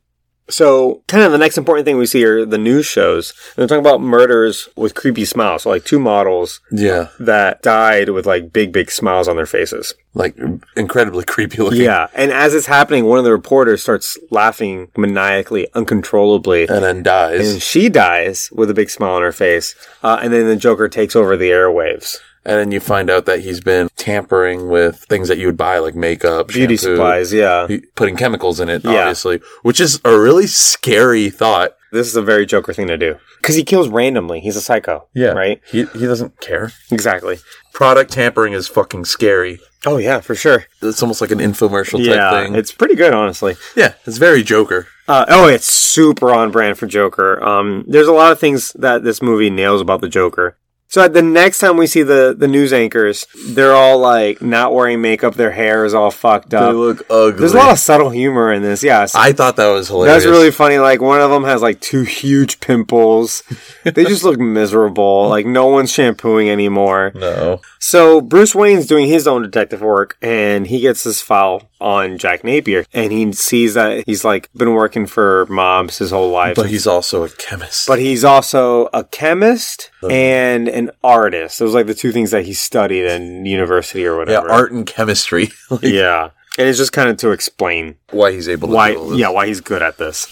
So, 0.49 1.01
kind 1.07 1.23
of 1.23 1.31
the 1.31 1.37
next 1.37 1.57
important 1.57 1.85
thing 1.85 1.97
we 1.97 2.05
see 2.05 2.23
are 2.25 2.45
the 2.45 2.57
news 2.57 2.85
shows. 2.85 3.33
They're 3.55 3.65
talking 3.67 3.79
about 3.85 4.01
murders 4.01 4.67
with 4.75 4.93
creepy 4.93 5.23
smiles. 5.25 5.63
So, 5.63 5.69
like 5.69 5.85
two 5.85 5.99
models 5.99 6.59
Yeah, 6.71 7.07
that 7.19 7.61
died 7.61 8.09
with 8.09 8.25
like 8.25 8.51
big, 8.51 8.71
big 8.73 8.91
smiles 8.91 9.27
on 9.29 9.37
their 9.37 9.45
faces. 9.45 9.93
like 10.13 10.37
incredibly 10.75 11.23
creepy 11.23 11.57
looking. 11.61 11.81
Yeah. 11.81 12.07
And 12.13 12.31
as 12.31 12.53
it's 12.53 12.67
happening, 12.67 13.05
one 13.05 13.17
of 13.19 13.23
the 13.23 13.31
reporters 13.31 13.81
starts 13.81 14.17
laughing 14.31 14.89
maniacally, 14.97 15.67
uncontrollably. 15.73 16.63
and 16.67 16.83
then 16.83 17.03
dies. 17.03 17.53
And 17.53 17.61
she 17.61 17.89
dies 17.89 18.49
with 18.51 18.69
a 18.69 18.73
big 18.73 18.89
smile 18.89 19.13
on 19.15 19.21
her 19.21 19.31
face. 19.31 19.75
Uh, 20.03 20.19
and 20.21 20.31
then 20.33 20.45
the 20.47 20.55
Joker 20.55 20.87
takes 20.89 21.15
over 21.15 21.35
the 21.37 21.49
airwaves. 21.51 22.17
And 22.45 22.59
then 22.59 22.71
you 22.71 22.79
find 22.81 23.09
out 23.09 23.25
that 23.25 23.39
he's 23.39 23.61
been 23.61 23.89
tampering 23.95 24.67
with 24.69 24.97
things 25.05 25.29
that 25.29 25.37
you 25.37 25.45
would 25.47 25.55
buy, 25.57 25.77
like 25.79 25.95
makeup, 25.95 26.49
Beauty 26.49 26.75
shampoo, 26.75 26.95
supplies, 26.95 27.31
yeah. 27.31 27.67
putting 27.95 28.17
chemicals 28.17 28.59
in 28.59 28.67
it, 28.69 28.83
Yeah. 28.83 28.99
obviously, 29.01 29.39
which 29.61 29.79
is 29.79 30.01
a 30.03 30.17
really 30.19 30.47
scary 30.47 31.29
thought. 31.29 31.71
This 31.93 32.07
is 32.07 32.15
a 32.15 32.21
very 32.21 32.45
Joker 32.45 32.73
thing 32.73 32.87
to 32.87 32.97
do. 32.97 33.15
Because 33.41 33.55
he 33.55 33.63
kills 33.63 33.87
randomly. 33.87 34.39
He's 34.41 34.55
a 34.55 34.61
psycho. 34.61 35.07
Yeah. 35.13 35.29
Right? 35.31 35.61
He 35.71 35.83
he 35.93 36.05
doesn't 36.05 36.39
care. 36.41 36.71
Exactly. 36.91 37.37
Product 37.73 38.11
tampering 38.11 38.53
is 38.53 38.67
fucking 38.67 39.05
scary. 39.05 39.59
Oh, 39.85 39.97
yeah, 39.97 40.19
for 40.21 40.33
sure. 40.33 40.65
It's 40.81 41.01
almost 41.03 41.19
like 41.21 41.31
an 41.31 41.39
infomercial 41.39 41.97
type 41.99 42.15
Yeah, 42.15 42.31
thing. 42.31 42.55
it's 42.55 42.71
pretty 42.71 42.95
good, 42.95 43.13
honestly. 43.13 43.55
yeah, 43.75 43.93
it's 44.05 44.17
very 44.17 44.41
Joker. 44.43 44.87
Uh, 45.09 45.25
oh, 45.27 45.47
it's 45.47 45.65
super 45.65 46.31
on 46.31 46.51
brand 46.51 46.77
for 46.77 46.87
Joker. 46.87 47.43
Um, 47.43 47.83
there's 47.87 48.07
a 48.07 48.13
lot 48.13 48.31
of 48.31 48.39
things 48.39 48.71
that 48.73 49.03
this 49.03 49.21
movie 49.21 49.49
nails 49.49 49.81
about 49.81 49.99
the 50.01 50.07
Joker. 50.07 50.57
So 50.93 51.07
the 51.07 51.23
next 51.23 51.57
time 51.57 51.77
we 51.77 51.87
see 51.87 52.03
the, 52.03 52.35
the 52.37 52.47
news 52.47 52.71
anchors, 52.71 53.25
they're 53.47 53.73
all 53.73 53.97
like 53.97 54.43
not 54.43 54.75
wearing 54.75 55.01
makeup. 55.01 55.33
Their 55.33 55.49
hair 55.49 55.85
is 55.85 55.95
all 55.95 56.11
fucked 56.11 56.53
up. 56.53 56.71
They 56.71 56.77
look 56.77 57.01
ugly. 57.09 57.39
There's 57.39 57.55
a 57.55 57.57
lot 57.57 57.71
of 57.71 57.79
subtle 57.79 58.11
humor 58.11 58.53
in 58.53 58.61
this. 58.61 58.83
Yeah, 58.83 59.05
so 59.05 59.17
I 59.19 59.33
thought 59.33 59.55
that 59.55 59.69
was 59.69 59.87
hilarious. 59.87 60.23
that's 60.23 60.29
really 60.29 60.51
funny. 60.51 60.77
Like 60.77 61.01
one 61.01 61.19
of 61.19 61.31
them 61.31 61.45
has 61.45 61.63
like 61.63 61.81
two 61.81 62.03
huge 62.03 62.59
pimples. 62.59 63.41
they 63.83 64.03
just 64.03 64.23
look 64.23 64.39
miserable. 64.39 65.29
Like 65.29 65.47
no 65.47 65.65
one's 65.65 65.91
shampooing 65.91 66.47
anymore. 66.47 67.11
no. 67.15 67.59
So 67.79 68.21
Bruce 68.21 68.53
Wayne's 68.53 68.85
doing 68.85 69.07
his 69.07 69.27
own 69.27 69.41
detective 69.41 69.81
work 69.81 70.15
and 70.21 70.67
he 70.67 70.79
gets 70.79 71.03
this 71.03 71.23
file 71.23 71.71
on 71.81 72.19
Jack 72.19 72.43
Napier 72.43 72.85
and 72.93 73.11
he 73.11 73.33
sees 73.33 73.73
that 73.73 74.03
he's 74.05 74.23
like 74.23 74.47
been 74.53 74.73
working 74.73 75.07
for 75.07 75.47
mobs 75.47 75.97
his 75.97 76.11
whole 76.11 76.29
life. 76.29 76.55
But 76.55 76.69
he's 76.69 76.85
also 76.85 77.23
a 77.23 77.29
chemist. 77.29 77.87
But 77.87 77.97
he's 77.97 78.23
also 78.23 78.89
a 78.93 79.03
chemist 79.03 79.89
Uh-huh. 80.03 80.13
and 80.13 80.67
an 80.67 80.91
artist. 81.03 81.59
Those 81.59 81.73
are 81.73 81.79
like 81.79 81.87
the 81.87 81.93
two 81.93 82.11
things 82.11 82.31
that 82.31 82.45
he 82.45 82.53
studied 82.53 83.05
in 83.05 83.45
university 83.45 84.05
or 84.05 84.17
whatever. 84.17 84.47
yeah, 84.47 84.53
art 84.53 84.71
and 84.71 84.85
chemistry. 84.85 85.51
Like, 85.69 85.83
Yeah. 85.83 86.29
And 86.57 86.67
it's 86.67 86.77
just 86.77 86.91
kind 86.93 87.09
of 87.09 87.17
to 87.17 87.31
explain 87.31 87.95
why 88.11 88.31
he's 88.31 88.47
able 88.47 88.67
to 88.67 88.73
why 88.75 88.91
do 88.91 88.99
all 88.99 89.09
this. 89.09 89.19
yeah, 89.19 89.29
why 89.29 89.47
he's 89.47 89.59
good 89.61 89.81
at 89.81 89.97
this. 89.97 90.27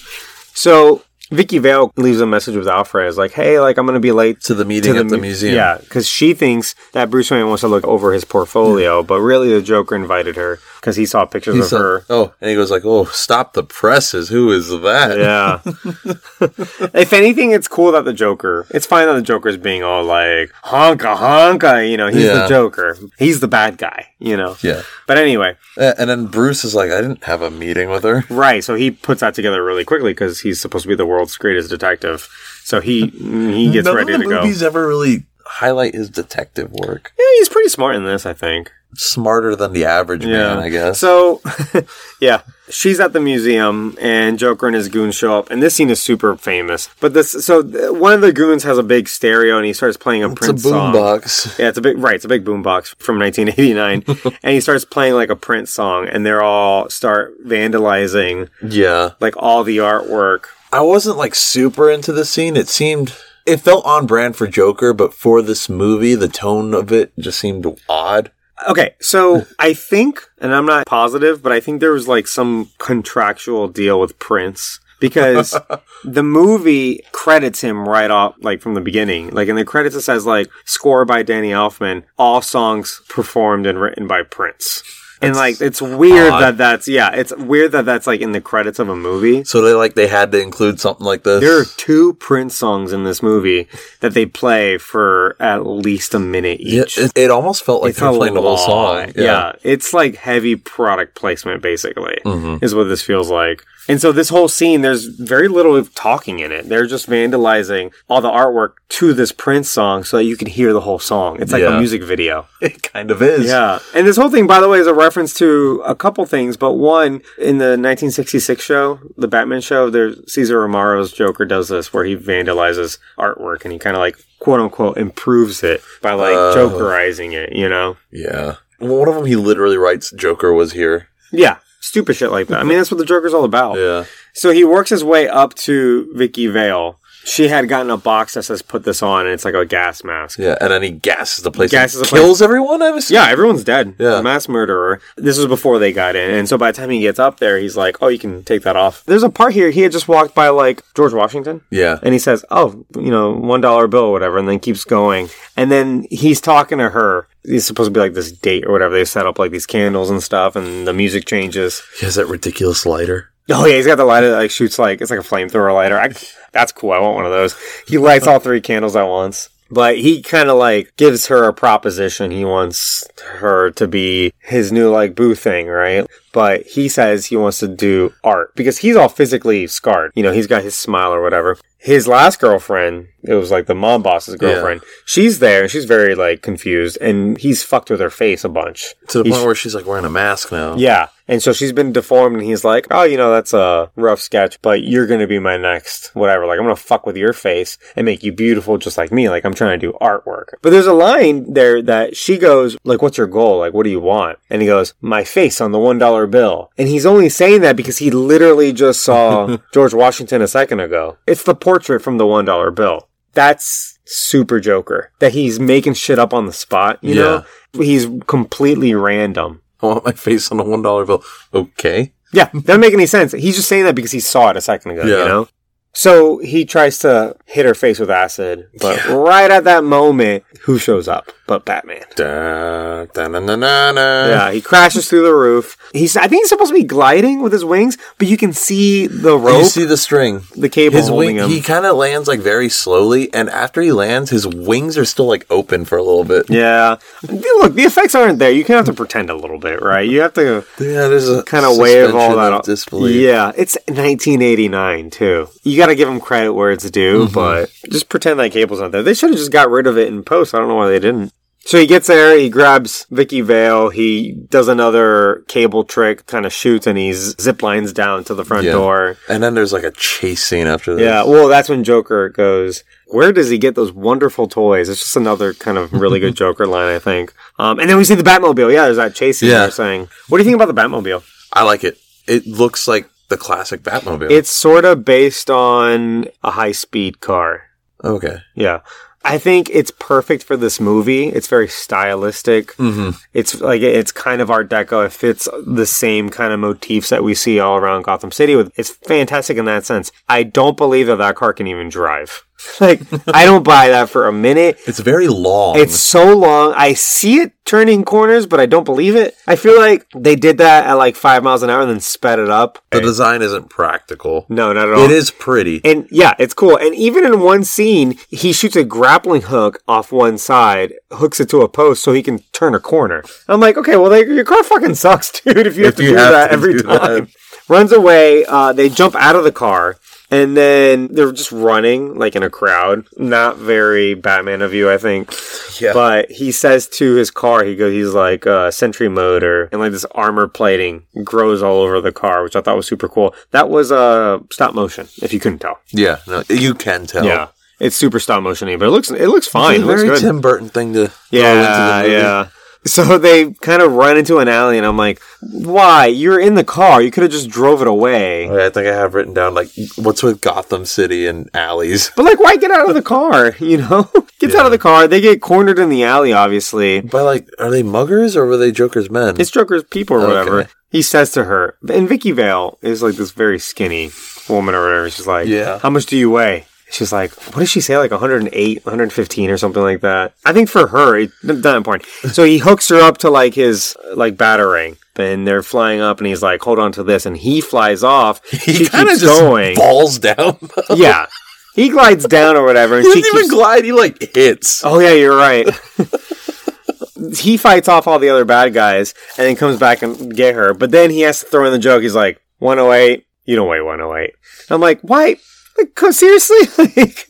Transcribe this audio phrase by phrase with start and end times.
[0.53, 3.15] So Vicki Vale leaves a message with Alfred.
[3.15, 5.55] Like, hey, like I'm gonna be late to the meeting at the mu- museum.
[5.55, 9.49] Yeah, because she thinks that Bruce Wayne wants to look over his portfolio, but really
[9.53, 12.05] the Joker invited her because he saw pictures He of said- her.
[12.09, 14.29] oh, and he goes like, "Oh, stop the presses!
[14.29, 15.59] Who is that?" Yeah.
[16.93, 18.65] if anything, it's cool that the Joker.
[18.71, 21.89] It's fine that the Joker's being all like honka honka.
[21.89, 22.39] You know, he's Yeah.
[22.43, 22.97] the Joker.
[23.17, 24.07] He's the bad guy.
[24.19, 24.57] You know.
[24.61, 24.81] Yeah.
[25.07, 28.23] But anyway, A- And then Bruce is like, "I didn't have a meeting with her."
[28.29, 28.63] right.
[28.63, 31.69] So he puts that together really quickly because he's supposed to be the world's greatest
[31.69, 32.27] detective.
[32.63, 34.41] So he he gets None ready of the to go.
[34.41, 37.13] movies ever really highlight his detective work.
[37.19, 38.71] Yeah, he's pretty smart in this, I think.
[38.95, 40.99] Smarter than the average man, I guess.
[40.99, 41.41] So,
[42.19, 45.89] yeah, she's at the museum, and Joker and his goons show up, and this scene
[45.89, 46.89] is super famous.
[46.99, 49.95] But this, so th- one of the goons has a big stereo, and he starts
[49.95, 50.93] playing a it's a Prince song.
[50.93, 51.57] boombox.
[51.57, 52.15] Yeah, it's a big right.
[52.15, 54.03] It's a big boombox from 1989,
[54.43, 59.11] and he starts playing like a Prince song, and they're all start vandalizing Yeah.
[59.21, 60.45] like all the artwork.
[60.73, 62.55] I wasn't like super into the scene.
[62.55, 63.13] It seemed
[63.45, 67.39] it felt on brand for Joker, but for this movie, the tone of it just
[67.39, 68.31] seemed odd.
[68.67, 72.69] Okay, so I think, and I'm not positive, but I think there was like some
[72.77, 75.57] contractual deal with Prince because
[76.03, 79.31] the movie credits him right off, like from the beginning.
[79.31, 83.81] Like in the credits, it says like score by Danny Elfman, all songs performed and
[83.81, 84.83] written by Prince.
[85.21, 86.41] And like it's weird odd.
[86.41, 89.43] that that's yeah, it's weird that that's like in the credits of a movie.
[89.43, 91.41] So they like they had to include something like this.
[91.41, 93.67] There are two Prince songs in this movie
[93.99, 96.97] that they play for at least a minute yeah, each.
[96.97, 99.11] it, it almost felt like It's they were a playing the whole song.
[99.15, 99.53] Yeah.
[99.63, 102.63] it's like heavy product placement, basically, Mm-hmm.
[102.63, 103.63] is what this feels like.
[103.91, 106.69] And so this whole scene, there's very little talking in it.
[106.69, 110.71] They're just vandalizing all the artwork to this Prince song so that you can hear
[110.71, 111.41] the whole song.
[111.41, 111.75] It's like Yeah.
[111.75, 112.47] a music video.
[112.61, 113.47] it kind of is.
[113.47, 113.79] Yeah.
[113.93, 116.73] And this whole thing, by the way, is a reference to a couple things, but
[116.73, 122.05] one, in the 1966 show, the Batman show, there's Cesar Romero's Joker does this where
[122.05, 126.53] he vandalizes artwork and he kind of like, quote unquote, improves it by like Oh.
[126.55, 127.97] jokerizing it, you know?
[128.11, 128.55] Yeah.
[128.79, 131.57] One of them, he literally writes, "Joker was here." Yeah.
[131.81, 132.59] Stupid shit like that.
[132.59, 133.77] I mean, that's what the Joker's all about.
[133.77, 134.05] Yeah.
[134.33, 136.97] So he works his way up to Vicki Vale.
[137.23, 140.03] She had gotten a box that says "put this on," and it's like a gas
[140.03, 140.39] mask.
[140.39, 141.69] Yeah, and then he gasses the place.
[141.69, 142.21] Gasses and the place.
[142.21, 142.81] kills everyone.
[142.81, 143.93] I was Yeah, everyone's dead.
[143.99, 144.21] Yeah.
[144.21, 145.01] Mass murderer.
[145.17, 146.31] This was before they got in.
[146.31, 148.63] And so by the time he gets up there, he's like, oh, you can take
[148.63, 149.03] that off.
[149.05, 151.61] There's a part here, he had just walked by like George Washington.
[151.69, 151.99] Yeah.
[152.01, 155.29] And he says, oh, you know, one dollar bill or whatever, and then keeps going.
[155.55, 157.27] And then he's talking to her.
[157.43, 158.93] It's supposed to be like this date or whatever.
[158.93, 161.81] They set up like these candles and stuff, and the music changes.
[161.99, 163.31] He has that ridiculous lighter.
[163.49, 165.99] Oh yeah, he's got the lighter that like shoots like it's like a flamethrower lighter.
[165.99, 166.13] I,
[166.51, 166.91] that's cool.
[166.91, 167.55] I want one of those.
[167.87, 169.49] He lights all three candles at once.
[169.71, 172.29] But he kind of like gives her a proposition.
[172.29, 173.07] He wants
[173.39, 176.05] her to be his new like boo thing, right?
[176.33, 180.11] But he says he wants to do art because he's all physically scarred.
[180.15, 181.57] You know, he's got his smile or whatever.
[181.77, 184.81] His last girlfriend, it was like the mom boss's girlfriend.
[185.05, 188.93] She's there and she's very like confused and he's fucked with her face a bunch.
[189.09, 190.75] To the He's- point where she's like wearing a mask now.
[190.75, 191.07] yeah.
[191.27, 194.61] And so she's been deformed and he's like, oh, you know, that's a rough sketch,
[194.61, 196.45] but you're going to be my next whatever.
[196.45, 199.29] Like, I'm going to fuck with your face and make you beautiful just like me.
[199.29, 200.47] Like, I'm trying to do artwork.
[200.61, 203.59] But there's a line there that she goes, like, what's your goal?
[203.59, 204.39] Like, what do you want?
[204.49, 206.71] And he goes, my face on the $1 bill.
[206.77, 211.17] And he's only saying that because he literally just saw George Washington a second ago.
[211.27, 213.07] It's the portrait from the $1 bill.
[213.33, 215.11] That's super Joker.
[215.19, 217.45] That he's making shit up on the spot, you know?
[217.73, 219.61] He's completely random.
[219.81, 221.23] I want my face on a one dollar bill.
[221.53, 222.13] Okay.
[222.33, 223.31] Yeah, doesn't make any sense.
[223.31, 225.23] He's just saying that because he saw it a second ago, you Yeah.
[225.27, 225.47] know?
[225.93, 230.77] So he tries to hit her face with acid, but right at that moment, who
[230.77, 232.03] shows up but Batman?
[232.15, 234.27] Da, da, na, na, na, na.
[234.27, 235.75] Yeah, he crashes through the roof.
[235.91, 239.05] He's I think he's supposed to be gliding with his wings, but you can see
[239.07, 240.43] the rope, You see the string.
[240.55, 241.49] the cable His holding wing, him.
[241.49, 245.25] he kind of lands like very slowly, and after he lands, his wings are still
[245.27, 246.49] like open for a little bit.
[246.49, 246.95] yeah.
[247.27, 248.49] Look, the effects aren't there.
[248.51, 250.07] You kind of have to pretend a little bit, right?
[250.07, 252.63] You have to Yeah, there's a kind of wave all that of up.
[252.65, 253.15] disbelief.
[253.15, 255.47] Yeah, it's 1989 too.
[255.63, 257.33] You got to give them credit where it's due, Mm-hmm.
[257.33, 259.03] but just pretend that cable's not there.
[259.03, 260.53] They should have just got rid of it in post.
[260.55, 261.33] I don't know why they didn't.
[261.63, 266.51] So he gets there, he grabs Vicki Vale, he does another cable trick, kind of
[266.51, 268.71] shoots, and he zip lines down to the front Yeah.
[268.73, 269.17] door.
[269.29, 271.03] And then there's like a chase scene after this.
[271.03, 274.87] Yeah, well, that's when Joker goes, Where does he get those wonderful toys?
[274.89, 277.33] It's just another kind of really good Joker line, I think.
[277.59, 278.73] Um, and then we see the Batmobile.
[278.73, 279.63] Yeah, there's that chase scene Yeah.
[279.63, 280.07] you're saying.
[280.29, 281.21] What do you think about the Batmobile?
[281.53, 281.97] I like it.
[282.27, 284.31] It looks like the classic Batmobile.
[284.31, 287.63] It's sort of based on a high speed car.
[288.03, 288.37] okay.
[288.55, 288.79] Yeah.
[289.23, 291.27] I think it's perfect for this movie.
[291.27, 292.75] It's very stylistic.
[292.77, 293.17] Mm-hmm.
[293.33, 295.05] It's like it's kind of Art Deco.
[295.05, 298.55] It fits the same kind of motifs that we see all around Gotham City.
[298.55, 300.11] With it's fantastic in that sense.
[300.27, 302.45] I don't believe that that car can even drive.
[302.79, 304.79] Like I don't buy that for a minute.
[304.87, 305.77] It's very long.
[305.77, 306.73] It's so long.
[306.75, 309.35] I see it turning corners, but I don't believe it.
[309.45, 312.39] I feel like they did that at like five miles an hour and then sped
[312.39, 312.79] it up.
[312.89, 314.45] the design isn't practical.
[314.49, 315.03] No, not at all.
[315.05, 315.81] It is pretty.
[315.85, 316.75] And yeah, it's cool.
[316.77, 321.49] And even in one scene, he shoots a grappling hook off one side, hooks it
[321.49, 323.23] to a post so he can turn a corner.
[323.47, 326.09] I'm like, okay, well, your car fucking sucks, dude, if you have If to you
[326.11, 327.25] do have that every time.
[327.25, 327.27] that.
[327.69, 328.43] Runs away.
[328.45, 329.97] Uh, they jump out of the car.
[330.31, 333.05] And then they're just running like in a crowd.
[333.17, 335.33] Not very Batman of you, I think.
[335.81, 335.91] Yeah.
[335.93, 339.91] But he says to his car, he goes, he's like uh, Sentry motor, and like
[339.91, 343.35] this armor plating grows all over the car, which I thought was super cool.
[343.51, 345.79] That was uh, stop motion, if you couldn't tell.
[345.91, 347.25] yeah, no, you can tell.
[347.25, 347.47] Yeah,
[347.81, 349.81] it's super stop motiony, but it looks it looks It's fine.
[349.81, 350.21] a It looks very good.
[350.21, 352.21] Tim Burton thing to yeah, into the movie.
[352.23, 352.47] yeah.
[352.83, 356.07] So they kind of run into an alley, and I'm like, "Why?
[356.07, 356.99] You're in the car.
[356.99, 359.69] You could have just drove it away." Oh, I think I have written down like
[359.97, 362.11] what's with Gotham City and alleys.
[362.15, 363.55] But like, why get out of the car?
[363.59, 364.09] You know,
[364.39, 365.07] gets out of the car.
[365.07, 366.33] They get cornered in the alley.
[366.33, 369.39] Obviously, But like, are they muggers or were they Joker's men?
[369.39, 370.61] it's Joker's people or whatever.
[370.61, 370.69] Okay.
[370.89, 374.09] He says to her, and Vicki Vale is like this very skinny
[374.49, 375.09] woman or whatever.
[375.09, 375.77] She's like, Yeah.
[375.79, 377.97] how much do you weigh?" She's like, what does she say?
[377.97, 380.33] Like 108, 115 or something like that.
[380.45, 382.05] I think for her, it, not important.
[382.33, 384.97] So he hooks her up to like his like batarang.
[385.15, 388.43] And they're flying up, and he's like, "Hold on to this," and he flies off.
[388.49, 389.75] he kind of just going.
[389.75, 390.57] falls down.
[390.95, 391.27] yeah,
[391.75, 393.85] he glides down or whatever, and he she doesn't even keeps glide.
[393.85, 394.83] He like hits.
[394.83, 395.67] Oh yeah, you're right.
[397.37, 400.73] he fights off all the other bad guys and then comes back and get her.
[400.73, 402.01] But then he has to throw in the joke.
[402.01, 403.25] He's like, 108.
[403.45, 404.33] You don't weigh 108.
[404.69, 405.37] I'm like, why?
[405.77, 406.57] Like, seriously?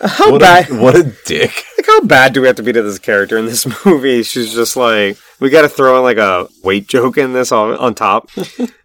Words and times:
Like, 0.00 0.10
how 0.10 0.32
What 0.32 0.40
bad? 0.40 0.70
a, 0.70 0.74
what 0.82 0.96
a 0.96 1.14
dick. 1.26 1.52
Like, 1.76 1.86
how 1.86 2.00
bad 2.02 2.32
do 2.32 2.40
we 2.40 2.46
have 2.46 2.56
to 2.56 2.62
be 2.62 2.72
to 2.72 2.82
this 2.82 2.98
character 2.98 3.36
in 3.36 3.46
this 3.46 3.66
movie? 3.86 4.22
She's 4.22 4.52
just 4.54 4.74
like, 4.76 5.18
we 5.38 5.50
got 5.50 5.62
to 5.62 5.68
throw 5.68 5.98
in 5.98 6.02
like 6.02 6.16
a 6.16 6.48
weight 6.64 6.88
joke 6.88 7.18
in 7.18 7.32
this 7.34 7.52
on, 7.52 7.76
on 7.76 7.94
top. 7.94 8.30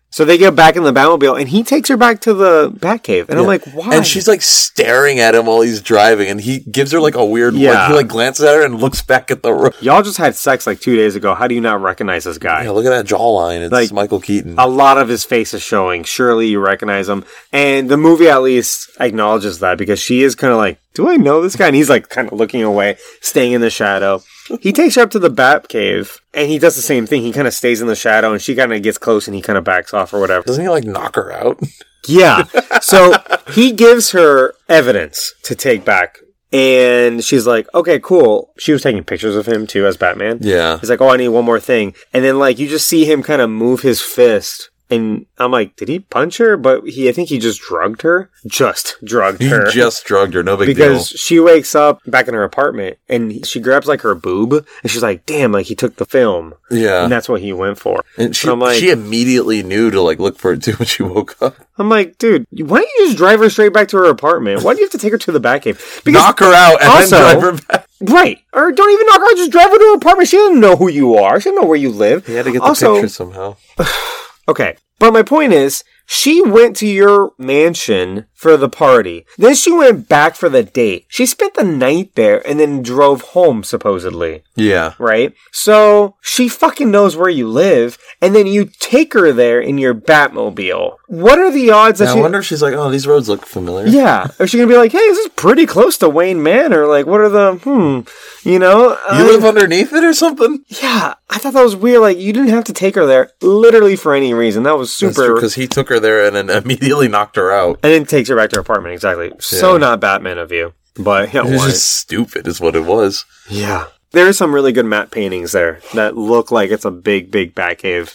So 0.09 0.23
they 0.25 0.37
get 0.37 0.55
back 0.55 0.75
in 0.75 0.83
the 0.83 0.93
Batmobile 0.93 1.39
and 1.39 1.49
he 1.49 1.63
takes 1.63 1.89
her 1.89 1.97
back 1.97 2.21
to 2.21 2.33
the 2.33 2.71
Batcave. 2.71 3.29
And 3.29 3.37
I'm 3.39 3.45
like, 3.45 3.65
why? 3.73 3.95
And 3.95 4.05
she's 4.05 4.27
like 4.27 4.41
staring 4.41 5.19
at 5.19 5.35
him 5.35 5.45
while 5.47 5.61
he's 5.61 5.81
driving, 5.81 6.29
and 6.29 6.39
he 6.39 6.59
gives 6.59 6.91
her 6.91 6.99
like 6.99 7.15
a 7.15 7.25
weird 7.25 7.53
look. 7.53 7.63
Yeah. 7.63 7.87
He 7.89 7.93
like 7.93 8.07
glances 8.07 8.45
at 8.45 8.55
her 8.55 8.63
and 8.65 8.79
looks 8.79 9.01
back 9.01 9.29
at 9.31 9.43
the 9.43 9.53
road. 9.53 9.75
Y'all 9.81 10.01
just 10.03 10.17
had 10.17 10.35
sex 10.35 10.65
like 10.65 10.79
two 10.79 10.95
days 10.95 11.15
ago. 11.15 11.35
How 11.35 11.47
do 11.47 11.55
you 11.55 11.61
not 11.61 11.81
recognize 11.81 12.23
this 12.23 12.37
guy? 12.37 12.63
Yeah, 12.63 12.71
look 12.71 12.85
at 12.85 12.89
that 12.89 13.05
jawline. 13.05 13.61
It's 13.61 13.71
Like, 13.71 13.91
Michael 13.91 14.21
Keaton. 14.21 14.55
a 14.57 14.67
lot 14.67 14.97
of 14.97 15.07
his 15.09 15.23
face 15.25 15.53
is 15.53 15.61
showing. 15.61 16.03
Surely 16.03 16.47
you 16.47 16.59
recognize 16.59 17.09
him. 17.09 17.25
And 17.51 17.89
the 17.89 17.97
movie 17.97 18.29
at 18.29 18.41
least 18.41 18.89
acknowledges 18.99 19.59
that 19.59 19.77
because 19.77 19.99
she 19.99 20.23
is 20.23 20.35
kind 20.35 20.51
of 20.51 20.57
like, 20.57 20.79
do 20.97 21.07
I 21.07 21.15
know 21.15 21.41
this 21.41 21.55
guy? 21.55 21.67
And 21.67 21.75
he's 21.75 21.91
like 21.91 22.09
kind 22.09 22.27
of 22.27 22.33
looking 22.33 22.63
away, 22.63 22.97
staying 23.21 23.53
in 23.53 23.61
the 23.61 23.69
shadow. 23.69 24.21
He 24.61 24.73
takes 24.73 24.95
her 24.95 25.01
up 25.03 25.11
to 25.11 25.19
the 25.19 25.29
Bat 25.29 25.69
Cave 25.69 26.19
and 26.33 26.49
he 26.49 26.57
does 26.57 26.75
the 26.75 26.81
same 26.81 27.05
thing. 27.05 27.21
He 27.21 27.31
kind 27.31 27.47
of 27.47 27.53
stays 27.53 27.81
in 27.81 27.87
the 27.87 27.95
shadow 27.95 28.33
and 28.33 28.41
she 28.41 28.55
kind 28.55 28.73
of 28.73 28.81
gets 28.81 28.97
close 28.97 29.27
and 29.27 29.35
he 29.35 29.41
kind 29.43 29.57
of 29.57 29.63
backs 29.63 29.93
off 29.93 30.11
or 30.11 30.19
whatever. 30.19 30.43
Doesn't 30.43 30.63
he 30.63 30.69
like 30.69 30.85
knock 30.85 31.15
her 31.15 31.31
out? 31.31 31.61
Yeah. 32.07 32.43
So 32.79 33.15
he 33.49 33.71
gives 33.71 34.11
her 34.11 34.53
evidence 34.69 35.33
to 35.43 35.55
take 35.55 35.83
back. 35.83 36.19
And 36.53 37.23
she's 37.23 37.45
like, 37.47 37.67
okay, 37.73 37.99
cool. 37.99 38.53
She 38.57 38.71
was 38.71 38.83
taking 38.83 39.03
pictures 39.03 39.35
of 39.35 39.47
him 39.47 39.67
too 39.67 39.85
as 39.85 39.97
Batman. 39.97 40.39
Yeah. 40.41 40.77
He's 40.79 40.89
like, 40.89 41.01
oh, 41.01 41.09
I 41.09 41.17
need 41.17 41.29
one 41.29 41.43
more 41.43 41.59
thing. 41.59 41.95
And 42.13 42.23
then, 42.23 42.39
like, 42.39 42.59
you 42.59 42.67
just 42.67 42.87
see 42.87 43.03
him 43.03 43.23
kind 43.23 43.41
of 43.41 43.49
move 43.49 43.81
his 43.81 43.99
fist. 44.01 44.69
And 44.89 45.25
I'm 45.37 45.51
like, 45.51 45.75
did 45.75 45.89
he 45.89 45.99
punch 45.99 46.37
her? 46.37 46.55
But 46.55 46.87
he, 46.87 47.09
I 47.09 47.11
think 47.11 47.27
he 47.29 47.39
just 47.39 47.59
drugged 47.61 48.03
her. 48.03 48.29
Just 48.45 48.95
drugged 49.03 49.41
He 49.41 49.49
her. 49.49 49.67
just 49.71 50.05
drugged 50.05 50.33
her. 50.33 50.43
No 50.43 50.55
big 50.55 50.67
deal. 50.67 50.75
because 50.75 51.09
she 51.09 51.39
wakes 51.39 51.75
up 51.75 52.01
back 52.05 52.27
in 52.29 52.33
her 52.33 52.43
apartment 52.43 52.97
and 53.09 53.45
she 53.45 53.59
grabs 53.59 53.87
like 53.87 54.01
her 54.01 54.15
boob 54.15 54.53
and 54.53 54.89
she's 54.91 55.03
like, 55.03 55.25
damn, 55.25 55.51
like 55.51 55.65
he 55.65 55.75
took 55.75 55.97
the 55.97 56.05
film. 56.05 56.53
Yeah. 56.71 57.03
And 57.03 57.11
that's 57.11 57.27
what 57.27 57.41
he 57.41 57.51
went 57.51 57.79
for. 57.79 58.03
And 58.17 58.33
she, 58.35 58.47
I'm 58.49 58.59
like- 58.59 58.79
she 58.79 58.89
immediately 58.89 59.61
knew 59.61 59.91
to 59.91 60.01
like 60.01 60.19
look 60.19 60.37
for 60.37 60.53
it 60.53 60.63
too 60.63 60.71
when 60.77 60.85
she 60.87 61.03
woke 61.03 61.35
up. 61.41 61.55
I'm 61.77 61.89
like, 61.89 62.17
dude, 62.17 62.47
why 62.51 62.79
don't 62.79 62.89
you 62.97 63.05
just 63.07 63.17
drive 63.17 63.39
her 63.39 63.49
straight 63.49 63.73
back 63.73 63.89
to 63.89 63.97
her 63.97 64.05
apartment? 64.05 64.63
Why 64.63 64.73
do 64.73 64.79
you 64.79 64.85
have 64.85 64.91
to 64.93 64.97
take 64.97 65.11
her 65.11 65.17
to 65.17 65.31
the 65.31 65.39
back 65.39 65.63
Batcave? 65.63 66.03
Because 66.03 66.21
knock 66.21 66.39
her 66.39 66.53
out 66.53 66.81
and 66.81 66.89
also- 66.89 67.17
then 67.17 67.39
drive 67.39 67.41
her 67.43 67.61
back. 67.67 67.87
Right. 67.99 68.39
Or 68.53 68.71
don't 68.71 68.91
even 68.91 69.05
knock 69.07 69.19
her 69.21 69.25
out, 69.31 69.37
just 69.37 69.51
drive 69.51 69.69
her 69.71 69.77
to 69.77 69.83
her 69.83 69.95
apartment. 69.95 70.29
She 70.29 70.37
doesn't 70.37 70.59
know 70.59 70.75
who 70.75 70.87
you 70.87 71.15
are. 71.15 71.39
She 71.39 71.49
doesn't 71.49 71.61
know 71.61 71.67
where 71.67 71.77
you 71.77 71.89
live. 71.91 72.25
He 72.27 72.35
had 72.35 72.45
to 72.45 72.51
get 72.51 72.59
the 72.59 72.65
also, 72.65 72.93
picture 72.95 73.09
somehow. 73.09 73.57
Okay. 74.47 74.77
But 74.99 75.13
my 75.13 75.23
point 75.23 75.53
is, 75.53 75.83
she 76.05 76.41
went 76.41 76.75
to 76.77 76.87
your 76.87 77.33
mansion 77.37 78.25
for 78.37 78.55
the 78.55 78.69
party. 78.69 79.25
Then 79.37 79.55
she 79.55 79.71
went 79.71 80.07
back 80.07 80.35
for 80.35 80.47
the 80.47 80.61
date. 80.63 81.05
She 81.09 81.25
spent 81.25 81.55
the 81.55 81.63
night 81.63 82.11
there 82.13 82.47
and 82.47 82.59
then 82.59 82.83
drove 82.83 83.21
home, 83.21 83.63
supposedly. 83.63 84.43
Yeah. 84.55 84.93
Right? 84.99 85.33
So 85.51 86.15
she 86.21 86.47
fucking 86.47 86.89
knows 86.91 87.15
where 87.15 87.29
you 87.29 87.47
live, 87.47 87.97
and 88.21 88.35
then 88.35 88.45
you 88.45 88.69
take 88.79 89.13
her 89.13 89.33
there 89.33 89.59
in 89.59 89.79
your 89.79 89.95
Batmobile. 89.95 90.97
What 91.07 91.39
are 91.39 91.51
the 91.51 91.71
odds 91.71 91.99
that 91.99 92.05
Now, 92.05 92.17
I 92.17 92.21
wonder 92.21 92.39
if 92.39 92.45
she's 92.45 92.61
like, 92.61 92.73
oh, 92.75 92.89
these 92.91 93.07
roads 93.07 93.27
look 93.27 93.45
familiar. 93.45 93.87
yeah. 93.87 94.27
Is 94.39 94.51
she 94.51 94.57
gonna 94.57 94.69
be 94.69 94.77
like, 94.77 94.91
hey, 94.91 94.99
this 94.99 95.17
is 95.19 95.29
pretty 95.29 95.65
close 95.65 95.97
to 95.99 96.09
Wayne 96.09 96.43
Manor? 96.43 96.85
Like, 96.85 97.07
what 97.07 97.21
are 97.21 97.29
the, 97.29 97.53
hmm, 97.55 98.47
you 98.47 98.59
know? 98.59 98.89
You 98.89 98.97
I- 99.07 99.23
live 99.23 99.45
underneath 99.45 99.93
it 99.93 100.03
or 100.03 100.13
something? 100.13 100.63
yeah, 100.67 101.15
I 101.29 101.39
thought 101.39 101.53
that 101.53 101.63
was 101.63 101.75
weird. 101.75 102.01
Like, 102.01 102.17
you 102.17 102.33
didn't 102.33 102.49
have 102.49 102.65
to 102.65 102.73
take 102.73 102.95
her 102.95 103.05
there 103.07 103.31
literally 103.41 103.95
for 103.95 104.13
any 104.13 104.33
reason. 104.33 104.63
That 104.63 104.77
was 104.77 104.93
super. 104.93 105.33
Because 105.33 105.55
he 105.55 105.67
took 105.67 105.89
her 105.89 105.99
there 105.99 106.25
and 106.25 106.35
then 106.35 106.49
immediately 106.49 107.07
knocked 107.07 107.35
her 107.35 107.51
out. 107.51 107.79
And 107.83 107.93
then 107.93 108.05
takes 108.05 108.26
her 108.29 108.35
back 108.35 108.49
to 108.51 108.55
her 108.57 108.61
apartment. 108.61 108.93
Exactly. 108.93 109.31
So 109.39 109.73
Yeah. 109.73 109.77
not 109.79 109.99
Batman 109.99 110.37
of 110.37 110.51
you. 110.51 110.73
But 110.99 111.33
yeah, 111.33 111.41
It 111.45 111.51
was 111.51 111.61
why? 111.61 111.67
just 111.69 111.85
stupid, 111.99 112.47
is 112.47 112.59
what 112.59 112.75
it 112.75 112.85
was. 112.85 113.25
yeah. 113.49 113.85
There 114.13 114.25
are 114.27 114.33
some 114.33 114.53
really 114.55 114.71
good 114.71 114.85
matte 114.85 115.11
paintings 115.11 115.51
there 115.51 115.81
that 115.93 116.15
look 116.17 116.49
like 116.49 116.71
it's 116.71 116.85
a 116.85 116.91
big, 116.91 117.29
big 117.29 117.53
Batcave, 117.53 118.13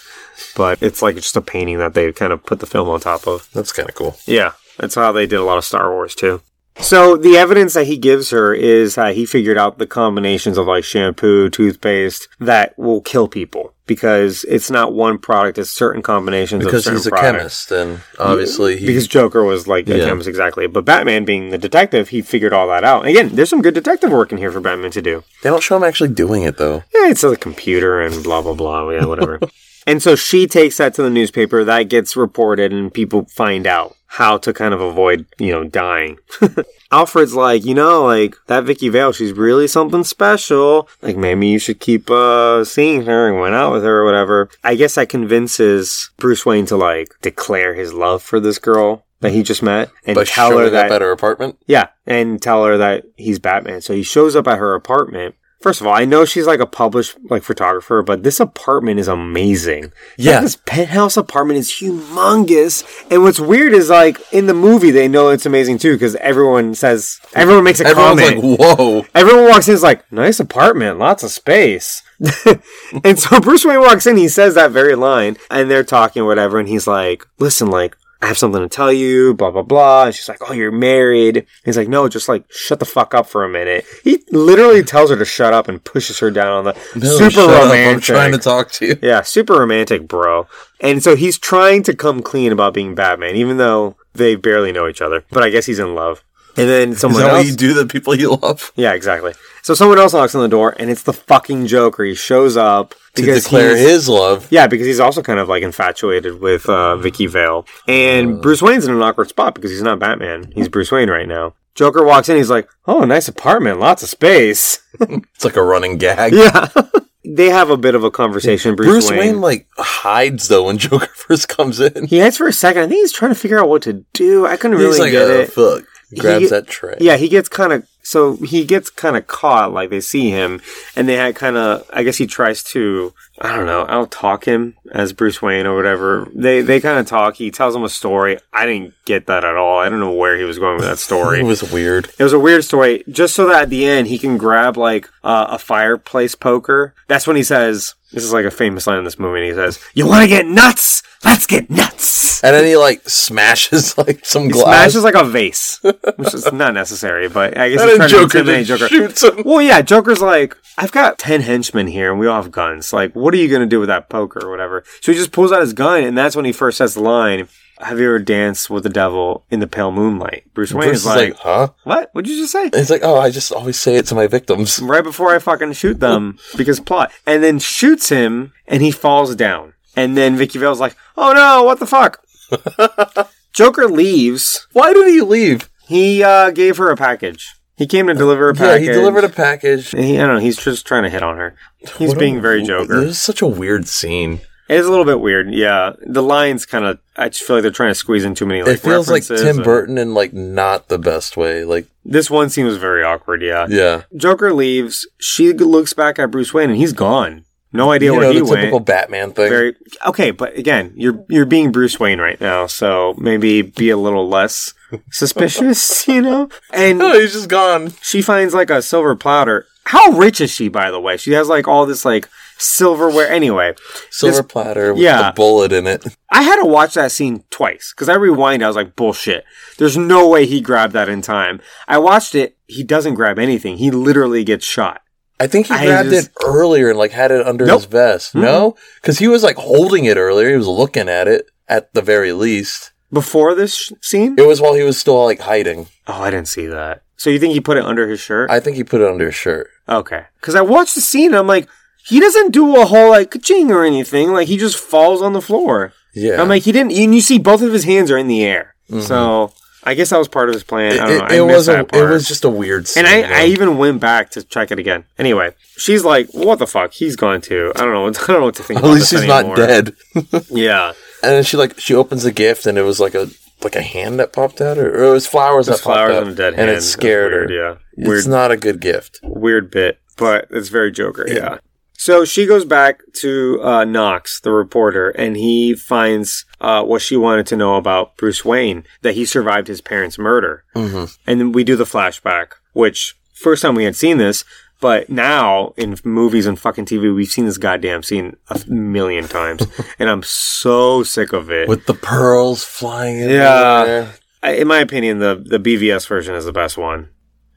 but 0.56 0.82
it's 0.82 1.02
like 1.02 1.16
just 1.16 1.36
a 1.36 1.42
painting 1.42 1.78
that 1.78 1.92
they 1.94 2.10
kind 2.12 2.32
of 2.32 2.44
put 2.44 2.60
the 2.60 2.66
film 2.66 2.88
on 2.88 2.98
top 2.98 3.26
of. 3.28 3.48
That's 3.52 3.72
kind 3.72 3.88
of 3.88 3.94
cool. 3.94 4.16
Yeah, 4.26 4.52
that's 4.78 4.94
how 4.94 5.12
they 5.12 5.26
did 5.26 5.36
a 5.38 5.44
lot 5.44 5.58
of 5.58 5.64
Star 5.66 5.90
Wars 5.92 6.14
too. 6.14 6.40
So 6.80 7.16
the 7.16 7.36
evidence 7.36 7.74
that 7.74 7.86
he 7.86 7.96
gives 7.98 8.30
her 8.30 8.54
is 8.54 8.94
that 8.94 9.14
he 9.14 9.26
figured 9.26 9.58
out 9.58 9.78
the 9.78 9.86
combinations 9.86 10.56
of 10.58 10.66
like 10.66 10.84
shampoo, 10.84 11.50
toothpaste 11.50 12.28
that 12.40 12.76
will 12.78 13.00
kill 13.02 13.28
people 13.28 13.74
because 13.86 14.44
it's 14.44 14.70
not 14.70 14.94
one 14.94 15.18
product; 15.18 15.58
it's 15.58 15.68
certain 15.70 16.00
combinations 16.02 16.64
Because 16.64 16.80
of 16.80 16.84
certain 16.84 16.96
he's 16.98 17.06
a 17.06 17.10
products. 17.10 17.66
chemist, 17.66 17.72
and 17.72 18.00
obviously 18.18 18.78
he. 18.78 18.86
because 18.86 19.06
Joker 19.06 19.44
was 19.44 19.68
like 19.68 19.88
a 19.88 19.98
Yeah. 19.98 20.04
chemist 20.06 20.28
exactly. 20.28 20.66
But 20.66 20.84
Batman 20.86 21.24
being 21.26 21.50
the 21.50 21.58
detective, 21.58 22.08
he 22.08 22.22
figured 22.22 22.52
all 22.54 22.66
that 22.68 22.84
out. 22.84 23.06
Again, 23.06 23.30
there's 23.34 23.50
some 23.50 23.62
good 23.62 23.74
detective 23.74 24.10
work 24.10 24.32
in 24.32 24.38
here 24.38 24.50
for 24.50 24.60
Batman 24.60 24.92
to 24.92 25.02
do. 25.02 25.22
they 25.42 25.50
don't 25.50 25.62
show 25.62 25.76
him 25.76 25.84
actually 25.84 26.10
doing 26.10 26.42
it, 26.42 26.56
though. 26.56 26.84
Yeah, 26.94 27.08
it's 27.10 27.22
a 27.22 27.36
computer 27.36 28.00
and 28.00 28.24
blah 28.24 28.40
blah 28.40 28.54
blah. 28.54 28.88
Yeah, 28.90 29.04
whatever. 29.04 29.40
and 29.86 30.02
so 30.02 30.16
she 30.16 30.46
takes 30.46 30.78
that 30.78 30.94
to 30.94 31.02
the 31.02 31.10
newspaper. 31.10 31.64
That 31.64 31.84
gets 31.90 32.16
reported, 32.16 32.72
and 32.72 32.92
people 32.92 33.26
find 33.26 33.66
out 33.66 33.94
how 34.16 34.36
to 34.36 34.52
kind 34.52 34.74
of 34.74 34.80
avoid, 34.82 35.24
you 35.38 35.50
know, 35.52 35.64
dying. 35.64 36.18
Alfred's 36.92 37.34
like, 37.34 37.64
you 37.64 37.74
know, 37.74 38.04
like 38.04 38.34
that 38.46 38.64
Vicki 38.64 38.90
Vale, 38.90 39.12
she's 39.12 39.32
really 39.32 39.66
something 39.66 40.04
special. 40.04 40.86
Like 41.00 41.16
maybe 41.16 41.46
you 41.48 41.58
should 41.58 41.80
keep 41.80 42.10
uh 42.10 42.62
seeing 42.64 43.06
her 43.06 43.28
and 43.30 43.40
went 43.40 43.54
out 43.54 43.72
with 43.72 43.84
her 43.84 44.00
or 44.00 44.04
whatever. 44.04 44.50
I 44.62 44.74
guess 44.74 44.96
that 44.96 45.08
convinces 45.08 46.10
Bruce 46.18 46.44
Wayne 46.44 46.66
to 46.66 46.76
like 46.76 47.08
declare 47.22 47.74
his 47.74 47.94
love 47.94 48.22
for 48.22 48.38
this 48.38 48.58
girl 48.58 49.06
that 49.20 49.32
he 49.32 49.42
just 49.42 49.62
met 49.62 49.90
and 50.04 50.14
By 50.16 50.24
tell 50.24 50.58
her 50.58 50.68
that 50.68 50.86
up 50.86 50.92
at 50.92 51.00
her 51.00 51.10
apartment. 51.12 51.56
yeah, 51.66 51.86
and 52.06 52.42
tell 52.42 52.64
her 52.66 52.76
that 52.76 53.04
he's 53.16 53.38
Batman. 53.38 53.80
So 53.80 53.94
he 53.94 54.02
shows 54.02 54.36
up 54.36 54.46
at 54.46 54.58
her 54.58 54.74
apartment. 54.74 55.36
First 55.62 55.80
of 55.80 55.86
all, 55.86 55.94
I 55.94 56.04
know 56.04 56.24
she's 56.24 56.46
like 56.46 56.60
a 56.60 56.66
published 56.66 57.16
like 57.30 57.42
photographer, 57.44 58.02
but 58.02 58.22
this 58.24 58.40
apartment 58.40 58.98
is 58.98 59.08
amazing. 59.08 59.92
Yeah. 60.18 60.32
Like, 60.34 60.42
this 60.42 60.56
penthouse 60.66 61.16
apartment 61.16 61.58
is 61.58 61.70
humongous. 61.70 62.84
And 63.10 63.22
what's 63.22 63.38
weird 63.40 63.72
is 63.72 63.88
like 63.88 64.18
in 64.32 64.46
the 64.46 64.54
movie 64.54 64.90
they 64.90 65.08
know 65.08 65.28
it's 65.28 65.46
amazing 65.46 65.78
too 65.78 65.94
because 65.94 66.16
everyone 66.16 66.74
says 66.74 67.20
everyone 67.34 67.64
makes 67.64 67.80
a 67.80 67.86
Everyone's 67.86 68.20
comment. 68.20 68.44
like, 68.44 68.58
whoa. 68.60 69.06
Everyone 69.14 69.48
walks 69.48 69.68
in 69.68 69.74
is 69.74 69.82
like, 69.82 70.10
nice 70.12 70.40
apartment, 70.40 70.98
lots 70.98 71.22
of 71.22 71.30
space. 71.30 72.02
and 73.04 73.18
so 73.18 73.40
Bruce 73.40 73.64
Wayne 73.64 73.80
walks 73.80 74.06
in, 74.06 74.16
he 74.16 74.28
says 74.28 74.54
that 74.54 74.70
very 74.70 74.94
line, 74.94 75.36
and 75.50 75.70
they're 75.70 75.82
talking 75.84 76.24
whatever, 76.24 76.58
and 76.58 76.68
he's 76.68 76.86
like, 76.86 77.26
listen, 77.38 77.68
like, 77.68 77.96
I 78.22 78.26
have 78.26 78.38
something 78.38 78.62
to 78.62 78.68
tell 78.68 78.92
you, 78.92 79.34
blah, 79.34 79.50
blah, 79.50 79.62
blah. 79.62 80.06
And 80.06 80.14
she's 80.14 80.28
like, 80.28 80.38
oh, 80.48 80.52
you're 80.52 80.70
married. 80.70 81.44
He's 81.64 81.76
like, 81.76 81.88
no, 81.88 82.08
just 82.08 82.28
like, 82.28 82.44
shut 82.52 82.78
the 82.78 82.84
fuck 82.84 83.14
up 83.14 83.26
for 83.26 83.44
a 83.44 83.48
minute. 83.48 83.84
He 84.04 84.22
literally 84.30 84.84
tells 84.84 85.10
her 85.10 85.16
to 85.16 85.24
shut 85.24 85.52
up 85.52 85.66
and 85.66 85.82
pushes 85.82 86.20
her 86.20 86.30
down 86.30 86.52
on 86.52 86.64
the 86.64 86.74
No, 86.94 87.16
super 87.16 87.40
romantic. 87.40 87.94
I'm 87.94 88.00
trying 88.00 88.30
to 88.30 88.38
talk 88.38 88.70
to 88.72 88.86
you. 88.86 88.98
Yeah, 89.02 89.22
super 89.22 89.54
romantic, 89.54 90.06
bro. 90.06 90.46
And 90.80 91.02
so 91.02 91.16
he's 91.16 91.36
trying 91.36 91.82
to 91.82 91.96
come 91.96 92.22
clean 92.22 92.52
about 92.52 92.74
being 92.74 92.94
Batman, 92.94 93.34
even 93.34 93.56
though 93.56 93.96
they 94.12 94.36
barely 94.36 94.70
know 94.70 94.86
each 94.86 95.02
other. 95.02 95.24
But 95.30 95.42
I 95.42 95.50
guess 95.50 95.66
he's 95.66 95.80
in 95.80 95.96
love. 95.96 96.22
And 96.56 96.68
then 96.68 96.88
Is 96.90 97.00
someone 97.00 97.22
that 97.22 97.30
else. 97.30 97.38
what 97.40 97.46
you 97.46 97.56
do 97.56 97.74
to 97.80 97.86
people 97.86 98.14
you 98.14 98.34
love? 98.36 98.72
Yeah, 98.76 98.92
exactly. 98.92 99.32
So 99.62 99.74
someone 99.74 99.98
else 99.98 100.12
knocks 100.12 100.34
on 100.34 100.42
the 100.42 100.48
door, 100.48 100.74
and 100.78 100.90
it's 100.90 101.02
the 101.04 101.12
fucking 101.12 101.66
Joker. 101.66 102.04
He 102.04 102.14
shows 102.14 102.56
up 102.56 102.94
To 103.14 103.22
declare 103.22 103.76
he's- 103.76 103.88
his 103.88 104.08
love. 104.08 104.48
Yeah, 104.50 104.66
because 104.66 104.86
he's 104.86 105.00
also 105.00 105.22
kind 105.22 105.38
of 105.40 105.48
like 105.48 105.62
infatuated 105.62 106.40
with 106.40 106.68
uh, 106.68 106.96
Vicki 106.96 107.26
Vale, 107.26 107.66
and 107.88 108.42
Bruce 108.42 108.60
Wayne's 108.60 108.86
in 108.86 108.94
an 108.94 109.02
awkward 109.02 109.28
spot 109.28 109.54
because 109.54 109.70
he's 109.70 109.82
not 109.82 109.98
Batman. 109.98 110.52
He's 110.54 110.68
Bruce 110.68 110.90
Wayne 110.92 111.08
right 111.10 111.28
now. 111.28 111.54
Joker 111.74 112.04
walks 112.04 112.28
in. 112.28 112.36
He's 112.36 112.50
like, 112.50 112.68
"Oh, 112.86 113.04
nice 113.04 113.28
apartment, 113.28 113.80
lots 113.80 114.02
of 114.02 114.08
space." 114.08 114.80
It's 115.00 115.44
like 115.44 115.56
a 115.56 115.62
running 115.62 115.96
gag. 115.96 116.32
yeah. 116.34 116.68
they 117.24 117.48
have 117.48 117.70
a 117.70 117.76
bit 117.78 117.94
of 117.94 118.04
a 118.04 118.10
conversation. 118.10 118.76
Bruce, 118.76 118.88
Bruce 118.88 119.10
Wayne, 119.10 119.18
Wayne 119.20 119.40
like 119.40 119.66
hides 119.78 120.48
though 120.48 120.64
when 120.64 120.76
Joker 120.84 121.06
first 121.14 121.48
comes 121.48 121.80
in. 121.80 122.06
he 122.08 122.20
hides 122.20 122.36
for 122.36 122.46
a 122.46 122.52
second. 122.52 122.82
I 122.82 122.88
think 122.88 123.00
he's 123.00 123.12
trying 123.12 123.30
to 123.30 123.34
figure 123.40 123.58
out 123.58 123.68
what 123.70 123.82
to 123.82 124.04
do. 124.12 124.46
I 124.46 124.56
couldn't 124.56 124.76
really 124.76 124.90
He's 124.90 124.98
like, 124.98 125.12
get 125.12 125.22
"Oh, 125.22 125.40
it. 125.40 125.52
fuck. 125.52 125.84
Grabs 126.18 126.42
He- 126.44 126.48
that 126.48 126.66
tray. 126.68 126.96
Yeah, 127.00 127.16
he 127.16 127.28
gets 127.28 127.48
kind 127.48 127.72
of 127.72 127.86
so 128.02 128.36
he 128.36 128.64
gets 128.64 128.90
kind 128.90 129.16
of 129.16 129.26
caught. 129.26 129.72
Like 129.72 129.90
they 129.90 130.00
see 130.00 130.30
him, 130.30 130.60
and 130.96 131.08
they 131.08 131.16
had 131.16 131.34
kind 131.36 131.56
of. 131.56 131.88
I 131.92 132.02
guess 132.02 132.16
he 132.16 132.26
tries 132.26 132.62
to. 132.64 133.12
I 133.40 133.56
don't 133.56 133.66
know. 133.66 133.82
I'll 133.82 134.06
talk 134.06 134.44
him 134.44 134.76
as 134.92 135.12
Bruce 135.12 135.40
Wayne 135.42 135.66
or 135.66 135.74
whatever. 135.74 136.28
They 136.34 136.60
they 136.62 136.80
kind 136.80 136.98
of 136.98 137.06
talk. 137.06 137.36
He 137.36 137.50
tells 137.50 137.74
him 137.74 137.82
a 137.84 137.88
story. 137.88 138.38
I 138.52 138.66
didn't 138.66 138.94
get 139.04 139.26
that 139.26 139.44
at 139.44 139.56
all. 139.56 139.78
I 139.78 139.88
don't 139.88 140.00
know 140.00 140.12
where 140.12 140.36
he 140.36 140.44
was 140.44 140.58
going 140.58 140.76
with 140.76 140.84
that 140.84 140.98
story. 140.98 141.40
It 141.42 141.44
was 141.44 141.62
weird. 141.72 142.10
It 142.18 142.22
was 142.24 142.32
a 142.32 142.38
weird 142.38 142.64
story, 142.64 143.02
just 143.08 143.34
so 143.34 143.46
that 143.48 143.62
at 143.62 143.70
the 143.70 143.84
end 143.86 144.06
he 144.08 144.18
can 144.18 144.36
grab 144.38 144.76
like 144.76 145.08
uh, 145.24 145.46
a 145.50 145.58
fireplace 145.58 146.34
poker. 146.34 146.94
That's 147.08 147.26
when 147.26 147.36
he 147.36 147.42
says, 147.42 147.94
"This 148.12 148.22
is 148.24 148.32
like 148.32 148.44
a 148.44 148.50
famous 148.50 148.86
line 148.86 148.98
in 148.98 149.04
this 149.04 149.18
movie." 149.18 149.40
And 149.40 149.48
he 149.48 149.54
says, 149.54 149.78
"You 149.94 150.06
want 150.06 150.22
to 150.22 150.28
get 150.28 150.46
nuts? 150.46 151.02
Let's 151.24 151.46
get 151.46 151.68
nuts." 151.70 152.42
And 152.44 152.54
then 152.54 152.64
he 152.64 152.76
like 152.76 153.08
smashes 153.08 153.96
like 154.06 154.24
some 154.24 154.44
He 154.44 154.50
glass. 154.50 154.92
smashes 154.92 155.04
like 155.04 155.14
a 155.14 155.24
vase, 155.24 155.80
which 156.16 156.34
is 156.34 156.52
not 156.52 156.74
necessary, 156.74 157.28
but 157.28 157.56
I 157.56 157.70
guess 157.70 157.80
then 157.98 158.08
trying 158.08 158.10
to 158.10 158.22
intimidate 158.22 158.66
Joker. 158.66 158.88
shoots 158.88 159.22
him. 159.22 159.42
Well, 159.44 159.62
yeah, 159.62 159.82
Joker's 159.82 160.20
like, 160.20 160.56
I've 160.78 160.92
got 160.92 161.18
10 161.18 161.42
henchmen 161.42 161.86
here 161.86 162.10
and 162.10 162.18
we 162.18 162.26
all 162.26 162.42
have 162.42 162.50
guns. 162.50 162.92
Like, 162.92 163.14
what 163.14 163.34
are 163.34 163.36
you 163.38 163.48
going 163.48 163.60
to 163.60 163.66
do 163.66 163.80
with 163.80 163.88
that 163.88 164.08
poker 164.08 164.44
or 164.44 164.50
whatever? 164.50 164.84
So 165.00 165.12
he 165.12 165.18
just 165.18 165.32
pulls 165.32 165.52
out 165.52 165.60
his 165.60 165.72
gun 165.72 166.02
and 166.02 166.16
that's 166.16 166.34
when 166.36 166.44
he 166.44 166.52
first 166.52 166.78
says 166.78 166.94
the 166.94 167.02
line, 167.02 167.48
Have 167.80 167.98
you 167.98 168.06
ever 168.06 168.18
danced 168.18 168.70
with 168.70 168.82
the 168.84 168.88
devil 168.88 169.44
in 169.50 169.60
the 169.60 169.66
pale 169.66 169.92
moonlight? 169.92 170.44
Bruce 170.54 170.72
Wayne 170.72 170.88
Bruce 170.90 171.00
is 171.00 171.06
like, 171.06 171.34
huh? 171.36 171.68
What? 171.84 172.10
What'd 172.12 172.30
you 172.30 172.38
just 172.38 172.52
say? 172.52 172.70
He's 172.72 172.90
like, 172.90 173.02
oh, 173.04 173.18
I 173.18 173.30
just 173.30 173.52
always 173.52 173.76
say 173.78 173.96
it 173.96 174.06
to 174.06 174.14
my 174.14 174.26
victims. 174.26 174.80
Right 174.80 175.04
before 175.04 175.34
I 175.34 175.38
fucking 175.38 175.72
shoot 175.74 176.00
them 176.00 176.38
because 176.56 176.80
plot. 176.80 177.12
And 177.26 177.42
then 177.42 177.58
shoots 177.58 178.08
him 178.08 178.52
and 178.66 178.82
he 178.82 178.90
falls 178.90 179.34
down. 179.36 179.74
And 179.94 180.16
then 180.16 180.36
Vicki 180.36 180.58
Vale's 180.58 180.80
like, 180.80 180.96
Oh 181.16 181.32
no, 181.34 181.64
what 181.64 181.78
the 181.80 181.86
fuck? 181.86 182.24
Joker 183.52 183.86
leaves. 183.88 184.66
Why 184.72 184.92
did 184.94 185.08
he 185.08 185.20
leave? 185.20 185.68
He 185.86 186.22
uh, 186.22 186.50
gave 186.50 186.78
her 186.78 186.90
a 186.90 186.96
package. 186.96 187.54
He 187.82 187.86
came 187.88 188.06
to 188.06 188.12
uh, 188.12 188.16
deliver 188.16 188.48
a 188.48 188.54
package. 188.54 188.86
Yeah, 188.86 188.92
he 188.92 188.98
delivered 188.98 189.24
a 189.24 189.28
package. 189.28 189.90
He, 189.90 190.16
I 190.18 190.24
don't 190.26 190.36
know. 190.36 190.40
He's 190.40 190.56
just 190.56 190.86
trying 190.86 191.02
to 191.02 191.10
hit 191.10 191.22
on 191.24 191.36
her. 191.36 191.56
He's 191.98 192.08
What 192.10 192.16
a- 192.16 192.20
being 192.20 192.40
very 192.40 192.62
It 192.62 192.66
Joker. 192.66 193.00
was 193.00 193.18
such 193.18 193.42
a 193.42 193.46
weird 193.46 193.88
scene. 193.88 194.40
It 194.68 194.76
is 194.76 194.86
a 194.86 194.90
little 194.90 195.04
bit 195.04 195.20
weird. 195.20 195.52
Yeah, 195.52 195.94
the 196.06 196.22
lines 196.22 196.64
kind 196.64 196.84
of. 196.84 196.98
I 197.16 197.28
just 197.28 197.42
feel 197.42 197.56
like 197.56 197.62
they're 197.62 197.72
trying 197.72 197.90
to 197.90 197.94
squeeze 197.96 198.24
in 198.24 198.34
too 198.36 198.46
many. 198.46 198.62
Like, 198.62 198.76
it 198.76 198.80
feels 198.80 199.10
like 199.10 199.24
Tim 199.24 199.56
and- 199.56 199.64
Burton 199.64 199.98
in 199.98 200.14
like 200.14 200.32
not 200.32 200.88
the 200.88 200.98
best 200.98 201.36
way. 201.36 201.64
Like, 201.64 201.86
This 202.04 202.30
one 202.30 202.48
scene 202.48 202.64
was 202.66 202.76
very 202.78 203.02
awkward. 203.02 203.42
Yeah. 203.42 203.66
yeah, 203.68 204.02
Joker 204.16 204.54
leaves. 204.54 205.06
She 205.18 205.52
looks 205.52 205.92
back 205.92 206.18
at 206.20 206.30
Bruce 206.30 206.54
Wayne, 206.54 206.70
and 206.70 206.78
he's 206.78 206.92
gone. 206.92 207.44
No 207.74 207.90
idea 207.90 208.10
you 208.12 208.18
where 208.18 208.22
know 208.28 208.32
he 208.32 208.40
the 208.40 208.46
typical 208.46 208.78
went. 208.78 208.86
Batman 208.86 209.32
thing. 209.32 209.48
Very 209.48 209.76
okay, 210.06 210.30
but 210.30 210.56
again, 210.58 210.92
you're 210.94 211.24
you're 211.28 211.46
being 211.46 211.72
Bruce 211.72 211.98
Wayne 211.98 212.20
right 212.20 212.40
now, 212.40 212.66
so 212.66 213.14
maybe 213.18 213.62
be 213.62 213.88
a 213.90 213.96
little 213.96 214.28
less 214.28 214.74
suspicious, 215.10 216.06
you 216.08 216.22
know. 216.22 216.48
And 216.72 217.00
oh, 217.02 217.18
he's 217.20 217.32
just 217.32 217.48
gone. 217.48 217.92
she 218.02 218.22
finds 218.22 218.54
like 218.54 218.70
a 218.70 218.82
silver 218.82 219.14
platter. 219.16 219.66
How 219.84 220.12
rich 220.12 220.40
is 220.40 220.50
she, 220.50 220.68
by 220.68 220.90
the 220.90 221.00
way? 221.00 221.16
She 221.16 221.32
has 221.32 221.48
like 221.48 221.66
all 221.66 221.86
this 221.86 222.04
like 222.04 222.28
silverware. 222.58 223.28
Anyway, 223.28 223.74
Silver 224.10 224.36
This- 224.42 224.46
platter 224.52 224.94
with 224.94 225.02
yeah. 225.02 225.30
the 225.30 225.32
bullet 225.34 225.72
in 225.72 225.86
it. 225.86 226.04
I 226.30 226.42
had 226.42 226.60
to 226.62 226.66
watch 226.66 226.94
that 226.94 227.10
scene 227.12 227.44
twice 227.50 227.92
because 227.94 228.08
I 228.08 228.14
rewind. 228.14 228.62
I 228.62 228.68
was 228.68 228.76
like, 228.76 228.94
bullshit. 228.96 229.44
There's 229.78 229.96
no 229.96 230.28
way 230.28 230.46
he 230.46 230.60
grabbed 230.60 230.92
that 230.92 231.08
in 231.08 231.20
time. 231.20 231.60
I 231.88 231.98
watched 231.98 232.34
it. 232.34 232.56
He 232.68 232.84
doesn't 232.84 233.14
grab 233.14 233.38
anything. 233.38 233.76
He 233.78 233.90
literally 233.90 234.44
gets 234.44 234.64
shot. 234.64 235.00
I 235.40 235.48
think 235.48 235.66
he 235.66 235.74
I 235.74 235.86
grabbed 235.86 236.10
just- 236.10 236.28
it 236.28 236.32
earlier 236.44 236.90
and 236.90 236.98
like 236.98 237.10
had 237.10 237.32
it 237.32 237.44
under 237.44 237.66
Nope. 237.66 237.80
his 237.80 237.84
vest. 237.86 238.30
Mm-hmm. 238.30 238.42
No, 238.42 238.76
because 239.00 239.18
he 239.18 239.26
was 239.26 239.42
like 239.42 239.56
holding 239.56 240.04
it 240.04 240.16
earlier. 240.16 240.48
He 240.50 240.56
was 240.56 240.68
looking 240.68 241.08
at 241.08 241.26
it 241.26 241.46
at 241.68 241.92
the 241.92 242.02
very 242.02 242.32
least. 242.32 242.92
Before 243.12 243.54
this 243.54 243.76
sh- 243.76 243.92
scene? 244.00 244.36
It 244.38 244.46
was 244.46 244.60
while 244.60 244.74
he 244.74 244.82
was 244.82 244.98
still 244.98 245.22
like 245.24 245.40
hiding. 245.40 245.86
Oh, 246.06 246.22
I 246.22 246.30
didn't 246.30 246.48
see 246.48 246.66
that. 246.66 247.02
So 247.16 247.30
you 247.30 247.38
think 247.38 247.52
he 247.52 247.60
put 247.60 247.76
it 247.76 247.84
under 247.84 248.08
his 248.08 248.20
shirt? 248.20 248.50
I 248.50 248.58
think 248.58 248.76
he 248.76 248.84
put 248.84 249.00
it 249.00 249.06
under 249.08 249.26
his 249.26 249.34
shirt. 249.34 249.68
okay. 249.88 250.24
Because 250.40 250.54
I 250.54 250.62
watched 250.62 250.94
the 250.94 251.00
scene 251.00 251.26
and 251.26 251.36
I'm 251.36 251.46
like, 251.46 251.68
he 252.04 252.18
doesn't 252.18 252.52
do 252.52 252.80
a 252.80 252.84
whole 252.86 253.10
like 253.10 253.30
ka-ching 253.30 253.70
or 253.70 253.84
anything. 253.84 254.32
Like 254.32 254.48
he 254.48 254.56
just 254.56 254.76
falls 254.76 255.22
on 255.22 255.32
the 255.34 255.40
floor. 255.42 255.92
Yeah, 256.14 256.42
I'm 256.42 256.48
like, 256.48 256.64
he 256.64 256.72
didn't. 256.72 256.92
And 256.92 257.14
you 257.14 257.20
see 257.20 257.38
both 257.38 257.62
of 257.62 257.72
his 257.72 257.84
hands 257.84 258.10
are 258.10 258.18
in 258.18 258.26
the 258.28 258.42
air. 258.44 258.74
Mm-hmm. 258.90 259.02
So 259.02 259.52
I 259.84 259.94
guess 259.94 260.10
that 260.10 260.18
was 260.18 260.28
part 260.28 260.48
of 260.48 260.54
his 260.54 260.62
plan. 260.64 260.92
I 260.92 260.94
it, 260.94 260.98
don't 260.98 261.18
know. 261.18 261.24
it, 261.26 261.38
it 261.38 261.54
was 261.54 261.68
a, 261.68 261.80
it 261.80 262.08
was 262.10 262.28
just 262.28 262.44
a 262.44 262.48
weird 262.50 262.86
scene. 262.88 263.04
And 263.06 263.26
I. 263.26 263.42
I 263.42 263.44
even 263.46 263.78
went 263.78 264.00
back 264.00 264.30
to 264.30 264.42
check 264.42 264.70
it 264.70 264.78
again. 264.78 265.04
Anyway, 265.18 265.54
she's 265.76 266.04
like, 266.04 266.28
"What 266.32 266.58
the 266.58 266.66
fuck? 266.66 266.92
He's 266.92 267.16
gone 267.16 267.40
too." 267.40 267.72
I 267.76 267.80
don't 267.80 267.92
know. 267.92 268.06
I 268.08 268.10
don't 268.10 268.28
know 268.40 268.44
what 268.46 268.54
to 268.56 268.62
think. 268.62 268.80
at 268.80 268.84
least 268.84 269.10
he's 269.12 269.24
not 269.26 269.56
dead. 269.56 269.94
Yeah, 270.50 270.92
And 271.22 271.32
then 271.32 271.44
she 271.44 271.56
like 271.56 271.78
she 271.78 271.94
opens 271.94 272.22
the 272.24 272.32
gift 272.32 272.66
and 272.66 272.76
it 272.76 272.82
was 272.82 273.00
like 273.00 273.14
a 273.14 273.28
like 273.62 273.76
a 273.76 273.82
hand 273.82 274.18
that 274.18 274.32
popped 274.32 274.60
out 274.60 274.78
or, 274.78 274.90
or 274.90 275.04
it 275.04 275.12
was 275.12 275.26
flowers 275.26 275.66
there's 275.66 275.78
that 275.78 275.84
popped 275.84 275.96
flowers 275.96 276.16
out 276.16 276.22
and 276.24 276.32
a 276.32 276.34
dead 276.34 276.54
and 276.54 276.62
hand. 276.62 276.70
it 276.70 276.82
scared 276.82 277.32
weird, 277.32 277.50
her. 277.50 277.56
Yeah, 277.56 277.76
It's 277.96 278.08
weird, 278.08 278.26
not 278.26 278.50
a 278.50 278.56
good 278.56 278.80
gift. 278.80 279.20
weird 279.22 279.70
bit, 279.70 280.00
but 280.16 280.48
it's 280.50 280.68
very 280.68 280.90
Joker. 280.90 281.24
Yeah. 281.28 281.58
So 281.94 282.24
she 282.24 282.46
goes 282.46 282.64
back 282.64 283.00
to 283.20 283.60
uh, 283.62 283.84
Knox, 283.84 284.40
the 284.40 284.50
reporter, 284.50 285.10
and 285.10 285.36
he 285.36 285.76
finds 285.76 286.44
uh, 286.60 286.82
what 286.82 287.00
she 287.00 287.16
wanted 287.16 287.46
to 287.46 287.56
know 287.56 287.76
about 287.76 288.16
Bruce 288.16 288.44
Wayne 288.44 288.84
that 289.02 289.14
he 289.14 289.24
survived 289.24 289.68
his 289.68 289.80
parents' 289.80 290.18
murder. 290.18 290.64
Mm-hmm. 290.74 291.04
And 291.28 291.38
then 291.40 291.52
we 291.52 291.62
do 291.62 291.76
the 291.76 291.84
flashback, 291.84 292.54
which 292.72 293.14
first 293.34 293.62
time 293.62 293.76
we 293.76 293.84
had 293.84 293.94
seen 293.94 294.18
this, 294.18 294.44
but 294.82 295.08
now 295.08 295.72
in 295.78 295.96
movies 296.04 296.44
and 296.44 296.58
fucking 296.60 296.84
TV, 296.84 297.14
we've 297.14 297.28
seen 297.30 297.46
this 297.46 297.56
goddamn 297.56 298.02
scene 298.02 298.36
a 298.50 298.60
million 298.66 299.26
times, 299.28 299.66
and 299.98 300.10
I'm 300.10 300.22
so 300.22 301.02
sick 301.02 301.32
of 301.32 301.50
it. 301.50 301.66
With 301.68 301.86
the 301.86 301.94
pearls 301.94 302.62
flying 302.64 303.18
in 303.18 303.30
Yeah. 303.30 304.12
I- 304.42 304.52
in 304.56 304.66
my 304.68 304.80
opinion, 304.80 305.20
the 305.20 305.42
the 305.42 305.58
BVS 305.58 306.06
version 306.06 306.34
is 306.34 306.44
the 306.44 306.52
best 306.52 306.76
one. 306.76 307.08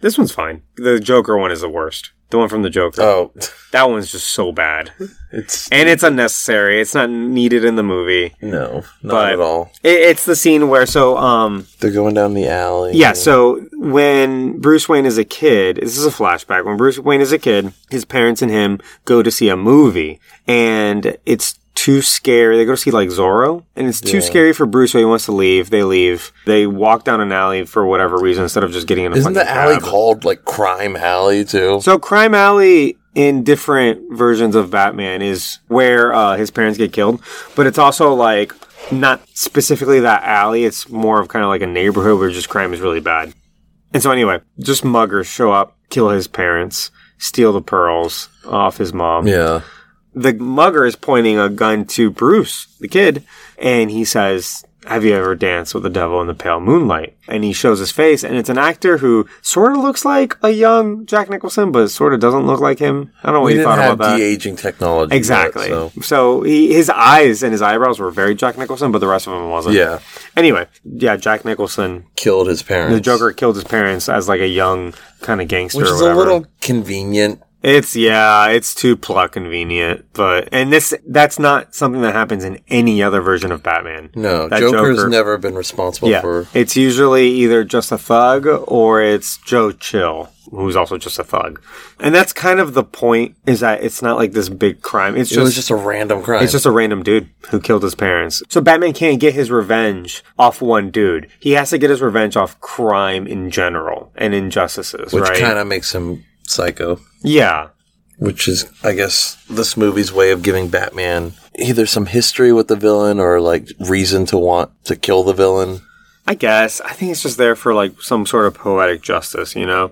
This 0.02 0.18
one's 0.18 0.32
fine. 0.32 0.62
The 0.78 1.00
Joker 1.00 1.36
one 1.38 1.52
is 1.52 1.62
the 1.62 1.70
worst. 1.70 2.12
The 2.32 2.40
one 2.40 2.50
from 2.50 2.64
the 2.64 2.70
Joker. 2.72 3.02
Oh, 3.04 3.32
That 3.72 3.90
one's 3.90 4.12
just 4.12 4.32
so 4.32 4.52
bad, 4.52 4.92
it's 5.32 5.70
and 5.72 5.88
it's 5.88 6.02
unnecessary. 6.04 6.82
It's 6.82 6.96
not 6.96 7.10
needed 7.10 7.64
in 7.64 7.76
the 7.76 7.84
movie. 7.84 8.34
no, 8.42 8.84
not 9.04 9.12
But- 9.12 9.34
at 9.34 9.40
all. 9.40 9.72
It, 9.84 10.00
it's 10.10 10.26
the 10.26 10.36
scene 10.36 10.68
where 10.68 10.86
so 10.88 11.18
um 11.18 11.68
They're 11.80 11.92
going 11.92 12.16
down 12.16 12.34
the 12.34 12.48
alley. 12.48 12.94
Yeah, 12.96 13.14
so 13.14 13.62
when 13.74 14.60
Bruce 14.60 14.90
Wayne 14.90 15.06
is 15.06 15.18
a 15.20 15.24
kid, 15.26 15.78
this 15.78 15.98
is 15.98 16.06
a 16.06 16.10
flashback. 16.10 16.66
When 16.66 16.78
Bruce 16.78 16.98
Wayne 16.98 17.22
is 17.22 17.32
a 17.32 17.38
kid, 17.40 17.74
his 17.92 18.06
parents 18.06 18.42
and 18.42 18.50
him 18.52 18.80
go 19.06 19.22
to 19.22 19.30
see 19.30 19.50
a 19.50 19.56
movie, 19.58 20.20
and 20.48 21.18
it's 21.26 21.60
too 21.76 22.02
scary. 22.02 22.58
They 22.58 22.66
go 22.66 22.72
to 22.72 22.78
see 22.78 22.92
like 22.92 23.10
Zorro, 23.10 23.64
and 23.76 23.88
it's 23.88 24.02
too 24.02 24.18
Yeah. 24.18 24.24
scary 24.24 24.54
for 24.54 24.66
Bruce, 24.66 24.92
so 24.94 25.00
he 25.00 25.06
wants 25.06 25.26
to 25.26 25.32
leave. 25.34 25.70
They 25.70 25.84
leave. 25.84 26.32
They 26.46 26.66
walk 26.66 27.04
down 27.04 27.22
an 27.22 27.32
alley 27.32 27.66
for 27.66 27.86
whatever 27.86 28.18
reason 28.18 28.44
instead 28.44 28.64
of 28.64 28.72
just 28.72 28.88
getting 28.88 29.06
in 29.06 29.14
a 29.14 29.18
Isn't 29.18 29.34
the 29.34 29.50
alley 29.50 29.76
cab. 29.76 29.84
called 29.84 30.26
like 30.26 30.46
Crime 30.46 30.96
Alley 30.96 31.44
too? 31.46 31.80
So 31.82 32.00
Crime 32.00 32.34
Alley 32.34 32.98
in 33.14 33.44
different 33.44 34.02
versions 34.18 34.56
of 34.56 34.72
Batman 34.72 35.22
is 35.22 35.60
where 35.68 36.14
uh, 36.14 36.36
his 36.38 36.50
parents 36.52 36.78
get 36.78 36.92
killed, 36.94 37.22
but 37.56 37.68
it's 37.68 37.78
also 37.78 38.14
like 38.14 38.54
not 38.92 39.22
specifically 39.34 40.00
that 40.00 40.24
alley. 40.24 40.64
It's 40.66 40.90
more 40.90 41.20
of 41.20 41.28
kind 41.28 41.44
of 41.44 41.50
like 41.50 41.62
a 41.62 41.68
neighborhood 41.68 42.20
where 42.20 42.30
just 42.30 42.50
crime 42.50 42.74
is 42.74 42.80
really 42.82 43.00
bad. 43.02 43.34
And 43.94 44.02
so 44.04 44.12
anyway, 44.12 44.40
just 44.60 44.84
muggers 44.84 45.28
show 45.28 45.52
up, 45.52 45.78
kill 45.90 46.10
his 46.10 46.28
parents, 46.28 46.92
steal 47.18 47.54
the 47.54 47.62
pearls 47.62 48.28
off 48.46 48.78
his 48.78 48.94
mom. 48.94 49.28
yeah. 49.28 49.62
The 50.16 50.34
mugger 50.34 50.86
is 50.86 50.96
pointing 50.96 51.38
a 51.38 51.50
gun 51.50 51.86
to 51.88 52.10
Bruce, 52.10 52.68
the 52.80 52.88
kid, 52.88 53.24
and 53.58 53.92
he 53.92 54.06
says, 54.06 54.64
have 54.88 55.04
you 55.04 55.16
ever 55.16 55.34
danced 55.36 55.74
with 55.74 55.82
the 55.82 55.90
devil 55.90 56.22
in 56.22 56.28
the 56.28 56.36
pale 56.36 56.60
moonlight? 56.60 57.18
And 57.28 57.44
he 57.44 57.54
shows 57.54 57.80
his 57.80 57.92
face, 57.92 58.24
and 58.24 58.38
it's 58.38 58.50
an 58.50 58.60
actor 58.60 59.00
who 59.00 59.28
sort 59.42 59.74
of 59.74 59.80
looks 59.80 60.06
like 60.06 60.38
a 60.44 60.52
young 60.52 61.08
Jack 61.08 61.28
Nicholson, 61.30 61.72
but 61.72 61.88
sort 61.90 62.14
of 62.14 62.20
doesn't 62.20 62.46
look 62.46 62.60
like 62.60 62.78
him. 62.78 63.12
I 63.24 63.26
don't 63.26 63.34
know 63.34 63.42
what 63.42 63.48
We 63.48 63.56
you 63.58 63.64
thought 63.64 63.80
about 63.80 63.98
that. 63.98 64.18
de 64.18 64.24
aging 64.24 64.58
technology. 64.58 65.10
yet, 65.12 65.18
Exactly. 65.18 65.68
so. 65.70 65.92
so 66.02 66.44
he, 66.44 66.72
his 66.72 66.90
eyes 66.92 67.42
and 67.42 67.52
his 67.52 67.64
eyebrows 67.64 68.00
were 68.00 68.12
very 68.12 68.36
Jack 68.36 68.60
Nicholson, 68.60 68.92
but 68.92 69.00
the 69.00 69.08
rest 69.08 69.26
of 69.26 69.34
him 69.34 69.50
wasn't. 69.50 69.74
Yeah. 69.76 70.00
Anyway, 70.38 70.68
yeah, 70.84 71.18
Jack 71.18 71.46
Nicholson, 71.46 72.06
Killed 72.16 72.48
his 72.48 72.62
parents. 72.62 72.94
the 72.96 73.02
Joker 73.02 73.34
killed 73.34 73.56
his 73.56 73.64
parents 73.66 74.08
as 74.08 74.28
like 74.30 74.40
a 74.42 74.48
young 74.48 74.94
kind 75.22 75.42
of 75.42 75.48
gangster 75.48 75.80
Which 75.80 75.90
is 75.90 76.00
a 76.02 76.14
little 76.14 76.46
convenient. 76.62 77.42
It's 77.68 77.96
yeah, 77.96 78.50
it's 78.50 78.76
too 78.76 78.96
plot 78.96 79.32
convenient, 79.32 80.06
but 80.14 80.50
and 80.52 80.72
this 80.72 80.94
that's 81.08 81.40
not 81.40 81.74
something 81.74 82.02
that 82.04 82.14
happens 82.14 82.44
in 82.44 82.60
any 82.68 83.02
other 83.02 83.22
version 83.22 83.52
of 83.52 83.64
Batman. 83.64 84.12
No, 84.14 84.48
That 84.48 84.60
Joker's 84.60 84.98
Joker- 84.98 85.10
never 85.10 85.38
been 85.40 85.56
responsible 85.56 86.10
Yeah, 86.10 86.22
for. 86.22 86.48
it's 86.54 86.78
usually 86.78 87.28
either 87.30 87.64
just 87.64 87.92
a 87.92 87.98
thug 87.98 88.46
or 88.68 89.02
it's 89.02 89.38
Joe 89.38 89.72
Chill, 89.72 90.30
who's 90.52 90.76
also 90.76 91.00
just 91.00 91.18
a 91.18 91.24
thug, 91.24 91.60
and 92.00 92.14
that's 92.14 92.34
kind 92.34 92.60
of 92.60 92.76
the 92.76 92.84
point. 92.84 93.36
Is 93.48 93.62
that 93.62 93.84
it's 93.84 94.04
not 94.04 94.18
like 94.18 94.34
this 94.34 94.48
big 94.48 94.84
crime. 94.84 95.18
It's 95.18 95.32
It 95.32 95.36
just 95.36 95.56
just 95.56 95.72
a 95.72 95.76
random 95.76 96.22
crime. 96.22 96.44
it's 96.44 96.52
just 96.52 96.68
a 96.68 96.72
random 96.72 97.02
dude 97.02 97.30
who 97.50 97.60
killed 97.60 97.82
his 97.82 97.96
parents. 97.96 98.44
So 98.48 98.62
Batman 98.62 98.94
can't 98.94 99.20
get 99.20 99.34
his 99.34 99.50
revenge 99.50 100.24
off 100.38 100.62
one 100.62 100.92
dude. 100.92 101.30
He 101.40 101.54
has 101.54 101.72
to 101.72 101.80
get 101.80 101.90
his 101.90 102.02
revenge 102.04 102.38
off 102.38 102.62
crime 102.62 103.26
in 103.26 103.50
general 103.50 104.12
and 104.16 104.36
injustices, 104.36 105.12
which 105.14 105.24
right? 105.24 105.40
kind 105.40 105.58
of 105.58 105.66
makes 105.66 105.96
him 105.96 106.24
psycho. 106.48 107.00
Yeah. 107.24 107.70
which 108.18 108.48
is, 108.48 108.66
I 108.84 108.94
guess, 108.94 109.36
this 109.50 109.76
movie's 109.76 110.14
way 110.14 110.32
of 110.32 110.42
giving 110.44 110.70
Batman 110.70 111.34
either 111.58 111.86
some 111.86 112.06
history 112.06 112.52
with 112.54 112.68
the 112.68 112.76
villain 112.76 113.20
or 113.20 113.42
like 113.42 113.70
reason 113.80 114.26
to 114.28 114.38
want 114.38 114.72
to 114.86 114.96
kill 114.96 115.24
the 115.24 115.34
villain. 115.34 115.82
I 116.28 116.34
guess. 116.36 116.82
I 116.82 116.92
think 116.94 117.12
it's 117.12 117.22
just 117.24 117.38
there 117.38 117.56
for 117.56 117.74
like 117.74 118.02
some 118.02 118.26
sort 118.26 118.46
of 118.46 118.54
poetic 118.54 119.02
justice, 119.02 119.56
you 119.56 119.66
know? 119.66 119.92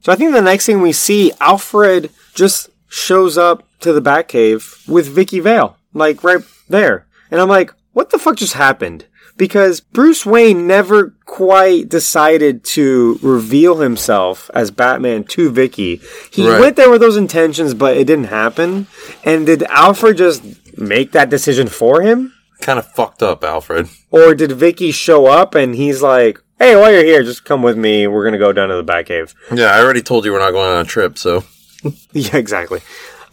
So 0.00 0.12
I 0.12 0.16
think 0.16 0.32
the 0.32 0.40
next 0.42 0.66
thing 0.66 0.80
we 0.80 0.92
see, 0.92 1.32
Alfred 1.40 2.10
just 2.34 2.70
shows 2.88 3.38
up 3.38 3.66
to 3.80 3.92
the 3.92 4.02
Batcave 4.02 4.88
with 4.88 5.06
Vicki 5.08 5.40
Vale, 5.40 5.76
like 5.94 6.24
right 6.24 6.42
there. 6.68 7.06
And 7.30 7.40
I'm 7.40 7.48
like, 7.48 7.72
what 7.92 8.10
the 8.10 8.18
fuck 8.18 8.36
just 8.36 8.54
happened? 8.54 9.06
Because 9.40 9.80
Bruce 9.80 10.26
Wayne 10.26 10.66
never 10.66 11.14
quite 11.24 11.88
decided 11.88 12.62
to 12.76 13.18
reveal 13.22 13.78
himself 13.78 14.50
as 14.52 14.70
Batman 14.70 15.24
to 15.24 15.48
Vicki. 15.50 15.98
He 16.30 16.46
Right. 16.46 16.60
went 16.60 16.76
there 16.76 16.90
with 16.90 17.00
those 17.00 17.16
intentions, 17.16 17.72
but 17.72 17.96
it 17.96 18.04
didn't 18.06 18.26
happen. 18.26 18.86
And 19.24 19.46
did 19.46 19.62
Alfred 19.70 20.18
just 20.18 20.42
make 20.76 21.12
that 21.12 21.30
decision 21.30 21.68
for 21.68 22.02
him? 22.02 22.34
Kind 22.60 22.78
of 22.78 22.86
fucked 22.92 23.22
up, 23.22 23.42
Alfred. 23.42 23.88
Or 24.10 24.34
did 24.34 24.52
Vicki 24.52 24.90
show 24.90 25.24
up 25.24 25.54
and 25.54 25.74
he's 25.74 26.02
like, 26.02 26.38
hey, 26.58 26.76
while 26.76 26.92
you're 26.92 27.02
here, 27.02 27.22
just 27.22 27.46
come 27.46 27.62
with 27.62 27.78
me. 27.78 28.06
We're 28.06 28.24
going 28.24 28.34
to 28.34 28.38
go 28.38 28.52
down 28.52 28.68
to 28.68 28.76
the 28.76 28.84
Batcave. 28.84 29.32
Yeah, 29.54 29.74
I 29.74 29.80
already 29.82 30.02
told 30.02 30.26
you 30.26 30.32
we're 30.32 30.38
not 30.40 30.50
going 30.50 30.68
on 30.68 30.84
a 30.84 30.88
trip, 30.88 31.16
so. 31.16 31.44
Yeah, 32.12 32.36
exactly. 32.36 32.82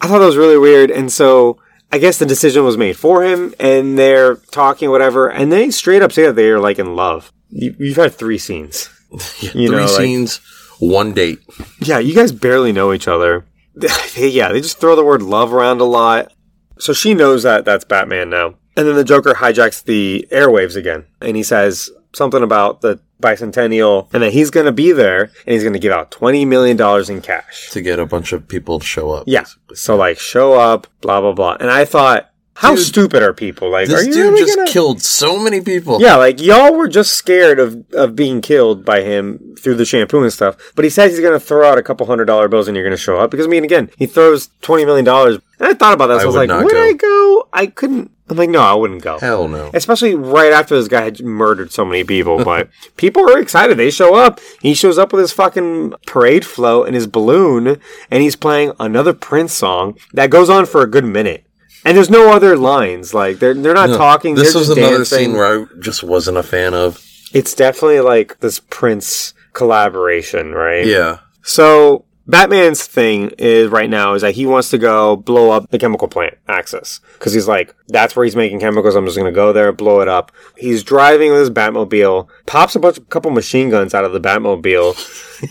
I 0.00 0.06
thought 0.08 0.20
that 0.20 0.24
was 0.24 0.38
really 0.38 0.56
weird. 0.56 0.90
And 0.90 1.12
so 1.12 1.58
I 1.90 1.98
guess 1.98 2.18
the 2.18 2.26
decision 2.26 2.64
was 2.64 2.76
made 2.76 2.96
for 2.96 3.24
him 3.24 3.54
and 3.58 3.98
they're 3.98 4.36
talking, 4.36 4.90
whatever. 4.90 5.28
And 5.30 5.50
they 5.50 5.70
straight 5.70 6.02
up 6.02 6.12
say 6.12 6.26
that 6.26 6.36
they're 6.36 6.60
like 6.60 6.78
in 6.78 6.94
love. 6.96 7.32
You, 7.48 7.74
you've 7.78 7.96
had 7.96 8.14
three 8.14 8.38
scenes. 8.38 8.90
You 9.40 9.68
Three 9.68 9.70
know, 9.70 9.76
like- 9.86 9.88
scenes, 9.88 10.40
one 10.80 11.14
date. 11.14 11.38
Yeah, 11.80 11.98
you 11.98 12.14
guys 12.14 12.30
barely 12.30 12.72
know 12.72 12.92
each 12.92 13.08
other. 13.08 13.46
yeah, 14.16 14.52
they 14.52 14.60
just 14.60 14.78
throw 14.78 14.94
the 14.96 15.04
word 15.04 15.22
love 15.22 15.54
around 15.54 15.80
a 15.80 15.84
lot. 15.84 16.30
So 16.78 16.92
she 16.92 17.14
knows 17.14 17.42
that 17.44 17.64
that's 17.64 17.84
Batman 17.86 18.28
now. 18.28 18.56
And 18.76 18.86
then 18.86 18.96
the 18.96 19.04
Joker 19.04 19.32
hijacks 19.32 19.82
the 19.82 20.28
airwaves 20.30 20.76
again. 20.76 21.06
And 21.22 21.36
he 21.38 21.42
says 21.42 21.90
something 22.12 22.42
about 22.42 22.80
the 22.80 23.00
bicentennial 23.22 24.08
and 24.12 24.22
that 24.22 24.32
he's 24.32 24.50
going 24.50 24.66
to 24.66 24.72
be 24.72 24.92
there 24.92 25.22
and 25.22 25.52
he's 25.52 25.62
going 25.62 25.72
to 25.72 25.78
give 25.78 25.92
out 25.92 26.10
$20 26.10 26.46
million 26.46 26.78
in 27.10 27.20
cash. 27.20 27.70
to 27.70 27.80
get 27.80 27.98
a 27.98 28.06
bunch 28.06 28.32
of 28.32 28.46
people 28.46 28.78
to 28.78 28.86
show 28.86 29.10
up. 29.10 29.24
Yeah. 29.26 29.44
So, 29.74 29.96
like, 29.96 30.18
show 30.18 30.54
up, 30.54 30.86
blah, 31.00 31.20
blah, 31.20 31.32
blah. 31.32 31.56
And 31.60 31.70
I 31.70 31.84
thought, 31.84 32.27
how 32.58 32.74
Dude, 32.74 32.84
stupid 32.84 33.22
are 33.22 33.32
people? 33.32 33.70
Like, 33.70 33.86
This 33.86 34.02
are 34.02 34.04
you 34.04 34.12
dude 34.12 34.32
really 34.32 34.40
just 34.44 34.56
gonna- 34.56 34.68
killed 34.68 35.00
so 35.00 35.38
many 35.38 35.60
people. 35.60 36.00
Yeah, 36.00 36.16
like 36.16 36.40
y'all 36.42 36.74
were 36.74 36.88
just 36.88 37.14
scared 37.14 37.60
of, 37.60 37.84
of 37.92 38.16
being 38.16 38.40
killed 38.40 38.84
by 38.84 39.02
him 39.02 39.54
through 39.56 39.76
the 39.76 39.84
shampoo 39.84 40.24
and 40.24 40.32
stuff. 40.32 40.56
But 40.74 40.84
he 40.84 40.90
says 40.90 41.12
he's 41.12 41.20
going 41.20 41.38
to 41.38 41.44
throw 41.44 41.68
out 41.70 41.78
a 41.78 41.84
couple 41.84 42.06
hundred 42.06 42.24
dollar 42.24 42.48
bills 42.48 42.66
and 42.66 42.76
you're 42.76 42.84
going 42.84 42.96
to 42.96 43.00
show 43.00 43.16
up. 43.16 43.30
Because, 43.30 43.46
I 43.46 43.48
mean, 43.48 43.62
again, 43.62 43.90
he 43.96 44.06
throws 44.06 44.48
$20 44.62 44.86
million. 44.86 45.06
And 45.06 45.68
I 45.68 45.74
thought 45.74 45.94
about 45.94 46.08
that. 46.08 46.16
So 46.16 46.20
I, 46.20 46.22
I 46.22 46.26
was 46.26 46.34
like, 46.34 46.48
would 46.50 46.72
go. 46.72 46.82
I 46.84 46.92
go? 46.94 47.48
I 47.52 47.66
couldn't. 47.66 48.10
I'm 48.28 48.36
like, 48.36 48.50
no, 48.50 48.60
I 48.60 48.74
wouldn't 48.74 49.02
go. 49.02 49.18
Hell 49.20 49.46
no. 49.48 49.70
Especially 49.72 50.14
right 50.16 50.52
after 50.52 50.76
this 50.76 50.88
guy 50.88 51.02
had 51.02 51.22
murdered 51.22 51.72
so 51.72 51.84
many 51.84 52.02
people. 52.04 52.44
But 52.44 52.70
people 52.96 53.22
are 53.30 53.38
excited. 53.38 53.76
They 53.78 53.90
show 53.90 54.16
up. 54.16 54.40
He 54.60 54.74
shows 54.74 54.98
up 54.98 55.12
with 55.12 55.20
his 55.20 55.32
fucking 55.32 55.94
parade 56.06 56.44
float 56.44 56.86
and 56.88 56.94
his 56.96 57.06
balloon. 57.06 57.80
And 58.10 58.22
he's 58.22 58.36
playing 58.36 58.72
another 58.80 59.14
Prince 59.14 59.52
song 59.54 59.96
that 60.12 60.28
goes 60.30 60.50
on 60.50 60.66
for 60.66 60.82
a 60.82 60.86
good 60.86 61.04
minute. 61.04 61.44
And 61.84 61.96
there's 61.96 62.10
no 62.10 62.32
other 62.32 62.56
lines. 62.56 63.14
Like, 63.14 63.38
they're, 63.38 63.54
they're 63.54 63.74
not 63.74 63.96
talking. 63.96 64.34
This 64.34 64.54
was 64.54 64.68
another 64.68 64.98
dancing. 64.98 65.18
scene 65.18 65.32
where 65.34 65.62
I 65.62 65.66
just 65.80 66.02
wasn't 66.02 66.36
a 66.36 66.42
fan 66.42 66.74
of. 66.74 67.04
It's 67.32 67.54
definitely 67.54 68.00
like 68.00 68.40
this 68.40 68.60
Prince 68.60 69.34
collaboration, 69.52 70.52
right? 70.52 70.86
Yeah. 70.86 71.18
So 71.42 72.04
Batman's 72.28 72.84
thing 72.84 73.32
is 73.38 73.70
right 73.70 73.88
now 73.88 74.12
is 74.12 74.20
that 74.20 74.34
he 74.34 74.44
wants 74.44 74.68
to 74.70 74.78
go 74.78 75.16
blow 75.16 75.50
up 75.50 75.70
the 75.70 75.78
chemical 75.78 76.08
plant 76.08 76.36
Axis 76.46 77.00
because 77.14 77.32
he's 77.32 77.48
like 77.48 77.74
that's 77.88 78.14
where 78.14 78.24
he's 78.24 78.36
making 78.36 78.60
chemicals. 78.60 78.94
I'm 78.94 79.06
just 79.06 79.16
gonna 79.16 79.32
go 79.32 79.54
there, 79.54 79.72
blow 79.72 80.00
it 80.02 80.08
up. 80.08 80.30
He's 80.58 80.82
driving 80.82 81.30
with 81.30 81.40
his 81.40 81.50
Batmobile, 81.50 82.28
pops 82.44 82.76
a 82.76 82.80
bunch, 82.80 82.98
couple 83.08 83.30
machine 83.30 83.70
guns 83.70 83.94
out 83.94 84.04
of 84.04 84.12
the 84.12 84.20
Batmobile, 84.20 84.94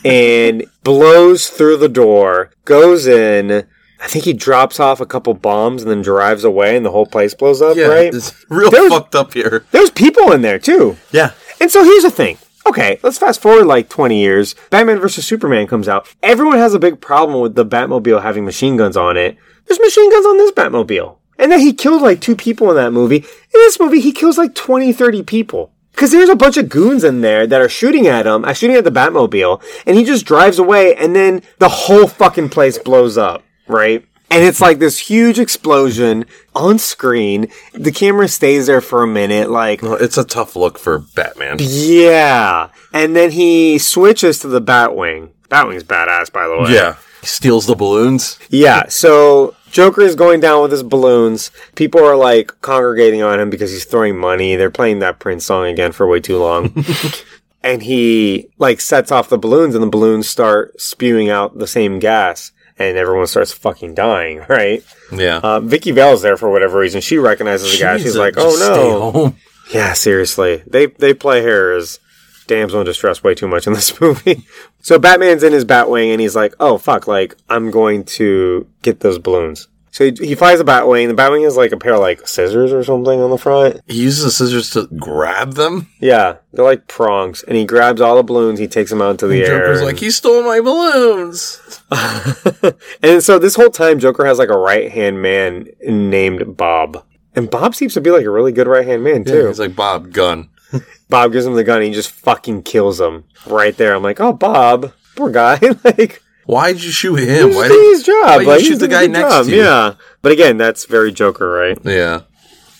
and 0.05 0.65
blows 0.83 1.49
through 1.49 1.77
the 1.77 1.89
door, 1.89 2.51
goes 2.63 3.07
in. 3.07 3.67
I 4.01 4.07
think 4.07 4.25
he 4.25 4.33
drops 4.33 4.79
off 4.79 4.99
a 5.01 5.05
couple 5.05 5.33
bombs 5.33 5.81
and 5.81 5.89
then 5.89 6.01
drives 6.01 6.43
away, 6.43 6.75
and 6.77 6.85
the 6.85 6.91
whole 6.91 7.05
place 7.07 7.33
blows 7.33 7.61
up. 7.61 7.75
Yeah. 7.77 7.85
right? 7.87 8.13
It's 8.13 8.45
real 8.49 8.69
There's- 8.69 8.89
fucked 8.91 9.15
up 9.15 9.33
here. 9.33 9.65
There's 9.71 9.89
people 9.91 10.31
in 10.31 10.41
there 10.41 10.59
too. 10.59 10.97
Yeah. 11.11 11.31
And 11.59 11.71
so 11.71 11.83
here's 11.83 12.03
the 12.03 12.11
thing. 12.11 12.37
Okay, 12.67 12.99
let's 13.01 13.17
fast 13.17 13.41
forward 13.41 13.65
like 13.65 13.87
20 13.89 14.19
years. 14.19 14.53
Batman 14.69 14.99
vs. 14.99 15.25
Superman 15.25 15.67
comes 15.67 15.87
out. 15.87 16.13
Everyone 16.21 16.57
has 16.57 16.73
a 16.73 16.79
big 16.79 16.99
problem 16.99 17.39
with 17.41 17.55
the 17.55 17.65
Batmobile 17.65 18.21
having 18.21 18.43
machine 18.45 18.75
guns 18.77 18.97
on 18.97 19.15
it. 19.17 19.37
There's 19.65 19.79
machine 19.79 20.11
guns 20.11 20.25
on 20.25 20.37
this 20.37 20.51
Batmobile. 20.51 21.15
And 21.39 21.51
then 21.51 21.59
he 21.61 21.71
killed 21.71 22.01
like 22.01 22.19
two 22.19 22.35
people 22.35 22.69
in 22.69 22.75
that 22.75 22.91
movie. 22.91 23.17
In 23.17 23.23
this 23.53 23.79
movie, 23.79 24.01
he 24.01 24.11
kills 24.11 24.37
like 24.37 24.53
20, 24.53 24.91
30 24.91 25.23
people. 25.23 25.71
Cause 25.95 26.11
there's 26.11 26.29
a 26.29 26.35
bunch 26.35 26.57
of 26.57 26.69
goons 26.69 27.03
in 27.03 27.21
there 27.21 27.47
that 27.47 27.59
are 27.61 27.69
shooting 27.69 28.05
at 28.05 28.27
him, 28.27 28.45
uh, 28.45 28.53
shooting 28.53 28.75
at 28.75 28.83
the 28.83 28.91
Batmobile, 28.91 29.63
and 29.87 29.97
he 29.97 30.03
just 30.03 30.25
drives 30.27 30.59
away 30.59 30.93
and 30.95 31.15
then 31.15 31.41
the 31.57 31.69
whole 31.69 32.05
fucking 32.07 32.49
place 32.49 32.77
blows 32.77 33.17
up, 33.17 33.43
right? 33.67 34.05
And 34.29 34.43
it's 34.43 34.59
like 34.59 34.79
this 34.79 34.97
huge 34.99 35.39
explosion 35.39 36.25
on 36.53 36.79
screen. 36.79 37.47
The 37.73 37.93
camera 37.93 38.27
stays 38.27 38.67
there 38.67 38.81
for 38.81 39.01
a 39.01 39.07
minute, 39.07 39.49
like, 39.49 39.81
Well, 39.81 39.93
it's 39.95 40.17
a 40.17 40.25
tough 40.25 40.55
look 40.57 40.77
for 40.77 40.99
Batman. 40.99 41.57
yeah. 41.61 42.69
And 42.93 43.15
then 43.15 43.31
he 43.31 43.77
switches 43.77 44.39
to 44.39 44.47
the 44.49 44.61
Batwing. 44.61 45.29
Batwing's 45.49 45.85
badass, 45.85 46.31
by 46.31 46.45
the 46.47 46.57
way. 46.61 46.73
Yeah. 46.73 46.95
He 47.21 47.27
steals 47.27 47.67
the 47.67 47.75
balloons. 47.75 48.37
Yeah. 48.49 48.87
So 48.89 49.55
Joker 49.71 50.01
is 50.01 50.15
going 50.15 50.41
down 50.41 50.61
with 50.61 50.71
his 50.71 50.83
balloons. 50.83 51.49
People 51.75 52.03
are 52.03 52.17
like 52.17 52.51
congregating 52.61 53.21
on 53.21 53.39
him 53.39 53.49
because 53.49 53.71
he's 53.71 53.85
throwing 53.85 54.17
money. 54.17 54.57
They're 54.57 54.69
playing 54.69 54.99
that 54.99 55.19
Prince 55.19 55.45
song 55.45 55.67
again 55.67 55.93
for 55.93 56.05
way 56.05 56.19
too 56.19 56.37
long. 56.37 56.73
and 57.63 57.81
he 57.81 58.49
like 58.57 58.81
sets 58.81 59.09
off 59.11 59.29
the 59.29 59.37
balloons 59.37 59.73
and 59.73 59.81
the 59.83 59.87
balloons 59.89 60.27
start 60.27 60.79
spewing 60.81 61.29
out 61.29 61.57
the 61.57 61.67
same 61.67 61.99
gas 61.99 62.51
and 62.79 62.97
everyone 62.97 63.27
starts 63.27 63.51
fucking 63.53 63.93
dying, 63.95 64.43
right? 64.49 64.83
Yeah. 65.11 65.37
Uh, 65.43 65.59
Vicki 65.59 65.91
Vale's 65.91 66.21
there 66.21 66.37
for 66.37 66.49
whatever 66.49 66.77
reason. 66.79 67.01
She 67.01 67.17
recognizes 67.17 67.71
the 67.71 67.83
guy. 67.83 67.97
She's 67.97 68.15
like, 68.17 68.35
"Oh 68.37 68.55
no!" 68.59 69.35
Yeah, 69.73 69.93
seriously. 69.93 70.63
They 70.65 70.85
they 70.85 71.13
play 71.13 71.43
her 71.43 71.73
as 71.75 71.99
damsel 72.47 72.79
in 72.79 72.85
distress 72.85 73.21
way 73.23 73.35
too 73.35 73.47
much 73.49 73.67
in 73.67 73.73
this 73.79 73.99
movie. 73.99 74.45
so 74.81 74.97
Batman's 74.97 75.43
in 75.43 75.51
his 75.51 75.65
Batwing 75.65 76.11
and 76.11 76.21
he's 76.21 76.35
like, 76.35 76.53
"Oh 76.59 76.77
fuck! 76.77 77.05
Like 77.07 77.35
I'm 77.49 77.69
going 77.71 78.03
to 78.05 78.67
get 78.81 79.01
those 79.01 79.19
balloons." 79.19 79.67
So 79.97 80.05
he, 80.05 80.27
he 80.27 80.35
flies 80.35 80.59
the 80.59 80.63
Batwing. 80.63 81.07
The 81.07 81.15
Batwing 81.15 81.43
has 81.43 81.57
like 81.57 81.71
a 81.71 81.77
pair 81.77 81.95
of 81.95 82.01
like 82.01 82.27
scissors 82.27 82.71
or 82.71 82.83
something 82.83 83.19
on 83.19 83.31
the 83.31 83.37
front. 83.39 83.81
He 83.87 84.03
uses 84.03 84.25
the 84.25 84.29
scissors 84.29 84.69
to 84.71 84.85
grab 84.95 85.53
them. 85.53 85.87
Yeah, 85.99 86.35
they're 86.53 86.63
like 86.63 86.87
prongs, 86.87 87.41
and 87.41 87.57
he 87.57 87.65
grabs 87.65 87.99
all 87.99 88.15
the 88.15 88.21
balloons. 88.21 88.59
He 88.59 88.67
takes 88.67 88.91
them 88.91 89.01
out 89.01 89.09
into 89.09 89.25
the 89.25 89.41
air. 89.41 89.59
Joker's 89.59 89.81
like, 89.81 89.97
he 89.97 90.11
stole 90.11 90.43
my 90.43 90.59
balloons. 90.59 91.81
and 93.01 93.23
so 93.23 93.39
this 93.39 93.55
whole 93.55 93.71
time, 93.71 93.97
Joker 93.97 94.23
has 94.23 94.37
like 94.37 94.49
a 94.49 94.57
right 94.59 94.91
hand 94.91 95.19
man 95.19 95.67
named 95.81 96.55
Bob, 96.55 97.03
and 97.35 97.49
Bob 97.49 97.73
seems 97.73 97.95
to 97.95 98.01
be 98.01 98.11
like 98.11 98.23
a 98.23 98.29
really 98.29 98.51
good 98.51 98.67
right 98.67 98.85
hand 98.85 99.03
man 99.03 99.23
too. 99.23 99.47
He's 99.47 99.57
like, 99.57 99.75
Bob, 99.75 100.13
gun. 100.13 100.49
Bob 101.09 101.31
gives 101.31 101.47
him 101.47 101.55
the 101.55 101.63
gun. 101.63 101.77
And 101.77 101.87
he 101.87 101.93
just 101.93 102.11
fucking 102.11 102.61
kills 102.61 103.01
him 103.01 103.23
right 103.47 103.75
there. 103.75 103.95
I'm 103.95 104.03
like, 104.03 104.19
oh, 104.19 104.33
Bob, 104.33 104.93
poor 105.15 105.31
guy. 105.31 105.59
like, 105.83 106.21
Why'd 106.47 106.81
you 106.81 106.91
shoot 106.91 107.15
him? 107.19 107.53
Why 107.53 107.67
did 107.67 107.91
his 107.91 108.03
job. 108.03 108.45
why'd 108.45 108.61
you 108.61 108.67
shoot 108.67 108.77
the 108.79 108.87
guy 108.87 109.05
next 109.07 109.31
job. 109.33 109.45
to 109.45 109.51
you? 109.51 109.57
Yeah, 109.63 109.93
but 110.21 110.31
again, 110.31 110.57
that's 110.57 110.85
very 110.85 111.11
Joker, 111.11 111.49
right? 111.49 111.77
Yeah. 111.83 112.21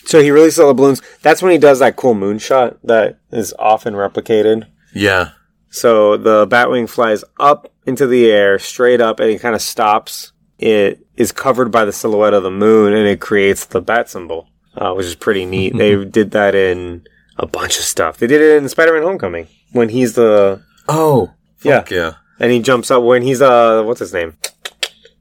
So 0.06 0.22
he 0.22 0.32
releases 0.32 0.60
all 0.60 0.70
the 0.70 0.74
balloons. 0.74 1.02
That's 1.22 1.42
when 1.42 1.52
he 1.52 1.58
does 1.58 1.80
that 1.80 1.98
cool 1.98 2.16
moonshot 2.16 2.78
that 2.86 3.20
is 3.32 3.54
often 3.60 3.94
replicated. 3.94 4.68
Yeah. 4.94 5.32
So 5.70 6.16
the 6.16 6.48
Batwing 6.48 6.90
flies 6.90 7.26
up 7.42 7.72
into 7.86 8.08
the 8.08 8.32
air, 8.32 8.58
straight 8.58 9.02
up, 9.02 9.20
and 9.20 9.30
it 9.30 9.42
kind 9.42 9.54
of 9.54 9.62
stops. 9.62 10.32
It 10.58 11.06
is 11.18 11.34
covered 11.34 11.72
by 11.72 11.84
the 11.84 11.92
silhouette 11.92 12.34
of 12.34 12.44
the 12.44 12.50
moon, 12.52 12.94
and 12.94 13.06
it 13.06 13.20
creates 13.20 13.66
the 13.66 13.82
bat 13.82 14.10
symbol, 14.10 14.48
uh, 14.76 14.94
which 14.94 15.06
is 15.06 15.16
pretty 15.16 15.46
neat. 15.46 15.78
they 15.78 16.04
did 16.20 16.32
that 16.32 16.56
in 16.56 17.06
a 17.36 17.46
bunch 17.46 17.78
of 17.78 17.84
stuff. 17.84 18.18
They 18.18 18.28
did 18.28 18.42
it 18.42 18.58
in 18.64 18.70
Spider-Man: 18.70 19.04
Homecoming 19.04 19.48
when 19.74 19.90
he's 19.90 20.14
the 20.14 20.64
Oh. 20.88 21.34
yeah, 21.64 21.84
yeah. 21.92 22.14
And 22.40 22.52
he 22.52 22.60
jumps 22.60 22.92
up 22.92 23.04
when 23.04 23.22
he's 23.22 23.42
uh, 23.42 23.84
what's 23.84 24.00
his 24.00 24.14
name? 24.14 24.38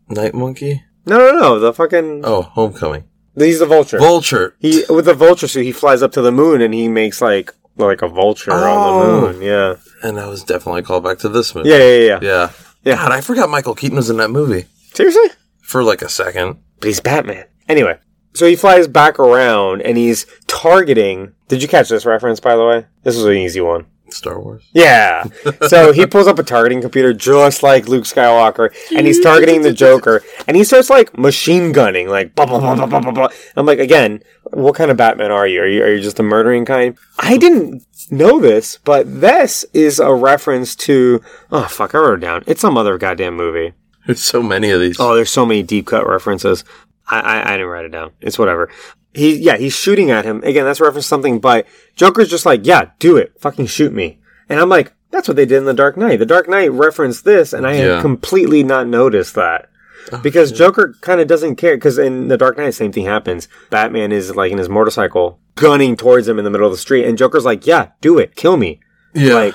Night 0.08 0.34
Monkey? 0.34 0.82
No, 1.06 1.18
no, 1.18 1.32
no, 1.38 1.58
the 1.60 1.72
fucking 1.72 2.22
Oh, 2.24 2.42
Homecoming. 2.42 3.04
he's 3.36 3.58
the 3.60 3.66
vulture. 3.66 3.98
Vulture. 3.98 4.56
he 4.58 4.84
with 4.88 5.04
the 5.04 5.14
vulture 5.14 5.48
suit, 5.48 5.62
he 5.64 5.72
flies 5.72 6.02
up 6.02 6.12
to 6.12 6.22
the 6.22 6.32
moon 6.32 6.60
and 6.60 6.74
he 6.74 6.88
makes 6.88 7.20
like 7.20 7.52
like 7.76 8.02
a 8.02 8.08
vulture 8.08 8.52
on 8.52 8.62
Oh. 8.62 9.26
the 9.26 9.32
moon. 9.32 9.42
Yeah, 9.42 9.76
And 10.02 10.16
that 10.16 10.28
was 10.28 10.42
definitely 10.42 10.80
a 10.80 10.84
callback 10.84 11.18
to 11.20 11.28
this 11.28 11.54
movie. 11.54 11.68
yeah, 11.68 11.76
yeah, 11.78 11.98
yeah. 11.98 12.18
Yeah. 12.22 12.50
Yeah. 12.84 12.96
God, 12.96 13.12
I 13.12 13.20
forgot 13.20 13.50
Michael 13.50 13.74
Keaton 13.74 13.96
was 13.96 14.10
in 14.10 14.16
that 14.18 14.30
movie 14.30 14.66
Seriously. 14.94 15.28
for 15.60 15.82
like 15.84 16.02
a 16.02 16.08
second. 16.08 16.58
But 16.80 16.86
he's 16.88 17.00
Batman. 17.00 17.44
Anyway, 17.68 17.98
so 18.34 18.46
he 18.46 18.54
flies 18.56 18.86
back 18.86 19.18
around 19.18 19.82
and 19.82 19.96
he's 19.98 20.24
targeting. 20.46 21.32
Did 21.48 21.62
you 21.62 21.68
catch 21.68 21.88
this 21.88 22.06
reference, 22.06 22.38
by 22.40 22.54
the 22.56 22.64
way? 22.64 22.86
This 23.02 23.16
was 23.16 23.24
an 23.24 23.32
easy 23.32 23.60
one. 23.60 23.86
Star 24.16 24.40
Wars. 24.40 24.64
Yeah. 24.72 25.24
So 25.68 25.92
he 25.92 26.06
pulls 26.12 26.26
up 26.26 26.38
a 26.38 26.42
targeting 26.42 26.80
computer 26.80 27.12
just 27.12 27.62
like 27.62 27.88
Luke 27.88 28.04
Skywalker, 28.04 28.74
and 28.96 29.06
he's 29.06 29.20
targeting 29.20 29.62
the 29.62 29.72
Joker, 29.72 30.22
and 30.46 30.56
he 30.56 30.64
starts 30.64 30.90
like 30.90 31.16
machine 31.16 31.72
gunning, 31.72 32.08
like 32.08 32.34
blah 32.34 32.46
blah 32.46 32.58
blah 32.58 32.74
blah 32.74 32.86
blah 32.86 33.00
blah. 33.00 33.12
blah. 33.12 33.28
I'm 33.56 33.66
like, 33.66 33.78
again, 33.78 34.22
what 34.52 34.74
kind 34.74 34.90
of 34.90 34.96
Batman 34.96 35.30
are 35.30 35.46
you? 35.46 35.60
Are 35.62 35.66
you 35.66 35.82
are 35.82 35.94
you 35.94 36.00
just 36.00 36.18
a 36.18 36.22
murdering 36.22 36.64
kind? 36.64 36.96
I 37.18 37.36
didn't 37.36 37.84
know 38.10 38.40
this, 38.40 38.78
but 38.84 39.20
this 39.20 39.64
is 39.72 39.98
a 40.00 40.12
reference 40.14 40.74
to 40.76 41.22
oh 41.52 41.64
fuck, 41.68 41.94
I 41.94 41.98
wrote 41.98 42.18
it 42.18 42.26
down. 42.26 42.44
It's 42.46 42.60
some 42.60 42.76
other 42.76 42.98
goddamn 42.98 43.36
movie. 43.36 43.74
There's 44.06 44.22
so 44.22 44.42
many 44.42 44.70
of 44.70 44.80
these. 44.80 45.00
Oh, 45.00 45.14
there's 45.14 45.32
so 45.32 45.44
many 45.44 45.62
deep 45.62 45.86
cut 45.86 46.06
references. 46.06 46.64
I, 47.08 47.20
I, 47.20 47.48
I 47.48 47.52
didn't 47.52 47.66
write 47.68 47.84
it 47.84 47.92
down. 47.92 48.12
It's 48.20 48.38
whatever. 48.38 48.70
He, 49.16 49.36
yeah, 49.38 49.56
he's 49.56 49.74
shooting 49.74 50.10
at 50.10 50.24
him. 50.24 50.42
Again, 50.44 50.64
that's 50.64 50.80
reference 50.80 51.06
something, 51.06 51.40
but 51.40 51.66
Joker's 51.96 52.28
just 52.28 52.46
like, 52.46 52.60
yeah, 52.64 52.90
do 52.98 53.16
it. 53.16 53.32
Fucking 53.40 53.66
shoot 53.66 53.92
me. 53.92 54.18
And 54.48 54.60
I'm 54.60 54.68
like, 54.68 54.92
that's 55.10 55.26
what 55.26 55.36
they 55.36 55.46
did 55.46 55.58
in 55.58 55.64
The 55.64 55.74
Dark 55.74 55.96
Knight. 55.96 56.18
The 56.18 56.26
Dark 56.26 56.48
Knight 56.48 56.70
referenced 56.70 57.24
this, 57.24 57.52
and 57.52 57.66
I 57.66 57.74
had 57.74 58.02
completely 58.02 58.62
not 58.62 58.86
noticed 58.86 59.34
that. 59.34 59.70
Oh, 60.12 60.18
because 60.18 60.52
Joker 60.52 60.94
kind 61.00 61.20
of 61.20 61.26
doesn't 61.26 61.56
care. 61.56 61.76
Because 61.76 61.98
in 61.98 62.28
The 62.28 62.36
Dark 62.36 62.56
Knight, 62.58 62.74
same 62.74 62.92
thing 62.92 63.06
happens. 63.06 63.48
Batman 63.70 64.12
is 64.12 64.36
like 64.36 64.52
in 64.52 64.58
his 64.58 64.68
motorcycle, 64.68 65.40
gunning 65.56 65.96
towards 65.96 66.28
him 66.28 66.38
in 66.38 66.44
the 66.44 66.50
middle 66.50 66.66
of 66.66 66.72
the 66.72 66.78
street, 66.78 67.06
and 67.06 67.18
Joker's 67.18 67.44
like, 67.44 67.66
yeah, 67.66 67.88
do 68.00 68.18
it. 68.18 68.36
Kill 68.36 68.56
me. 68.56 68.80
yeah. 69.14 69.34
Like, 69.34 69.54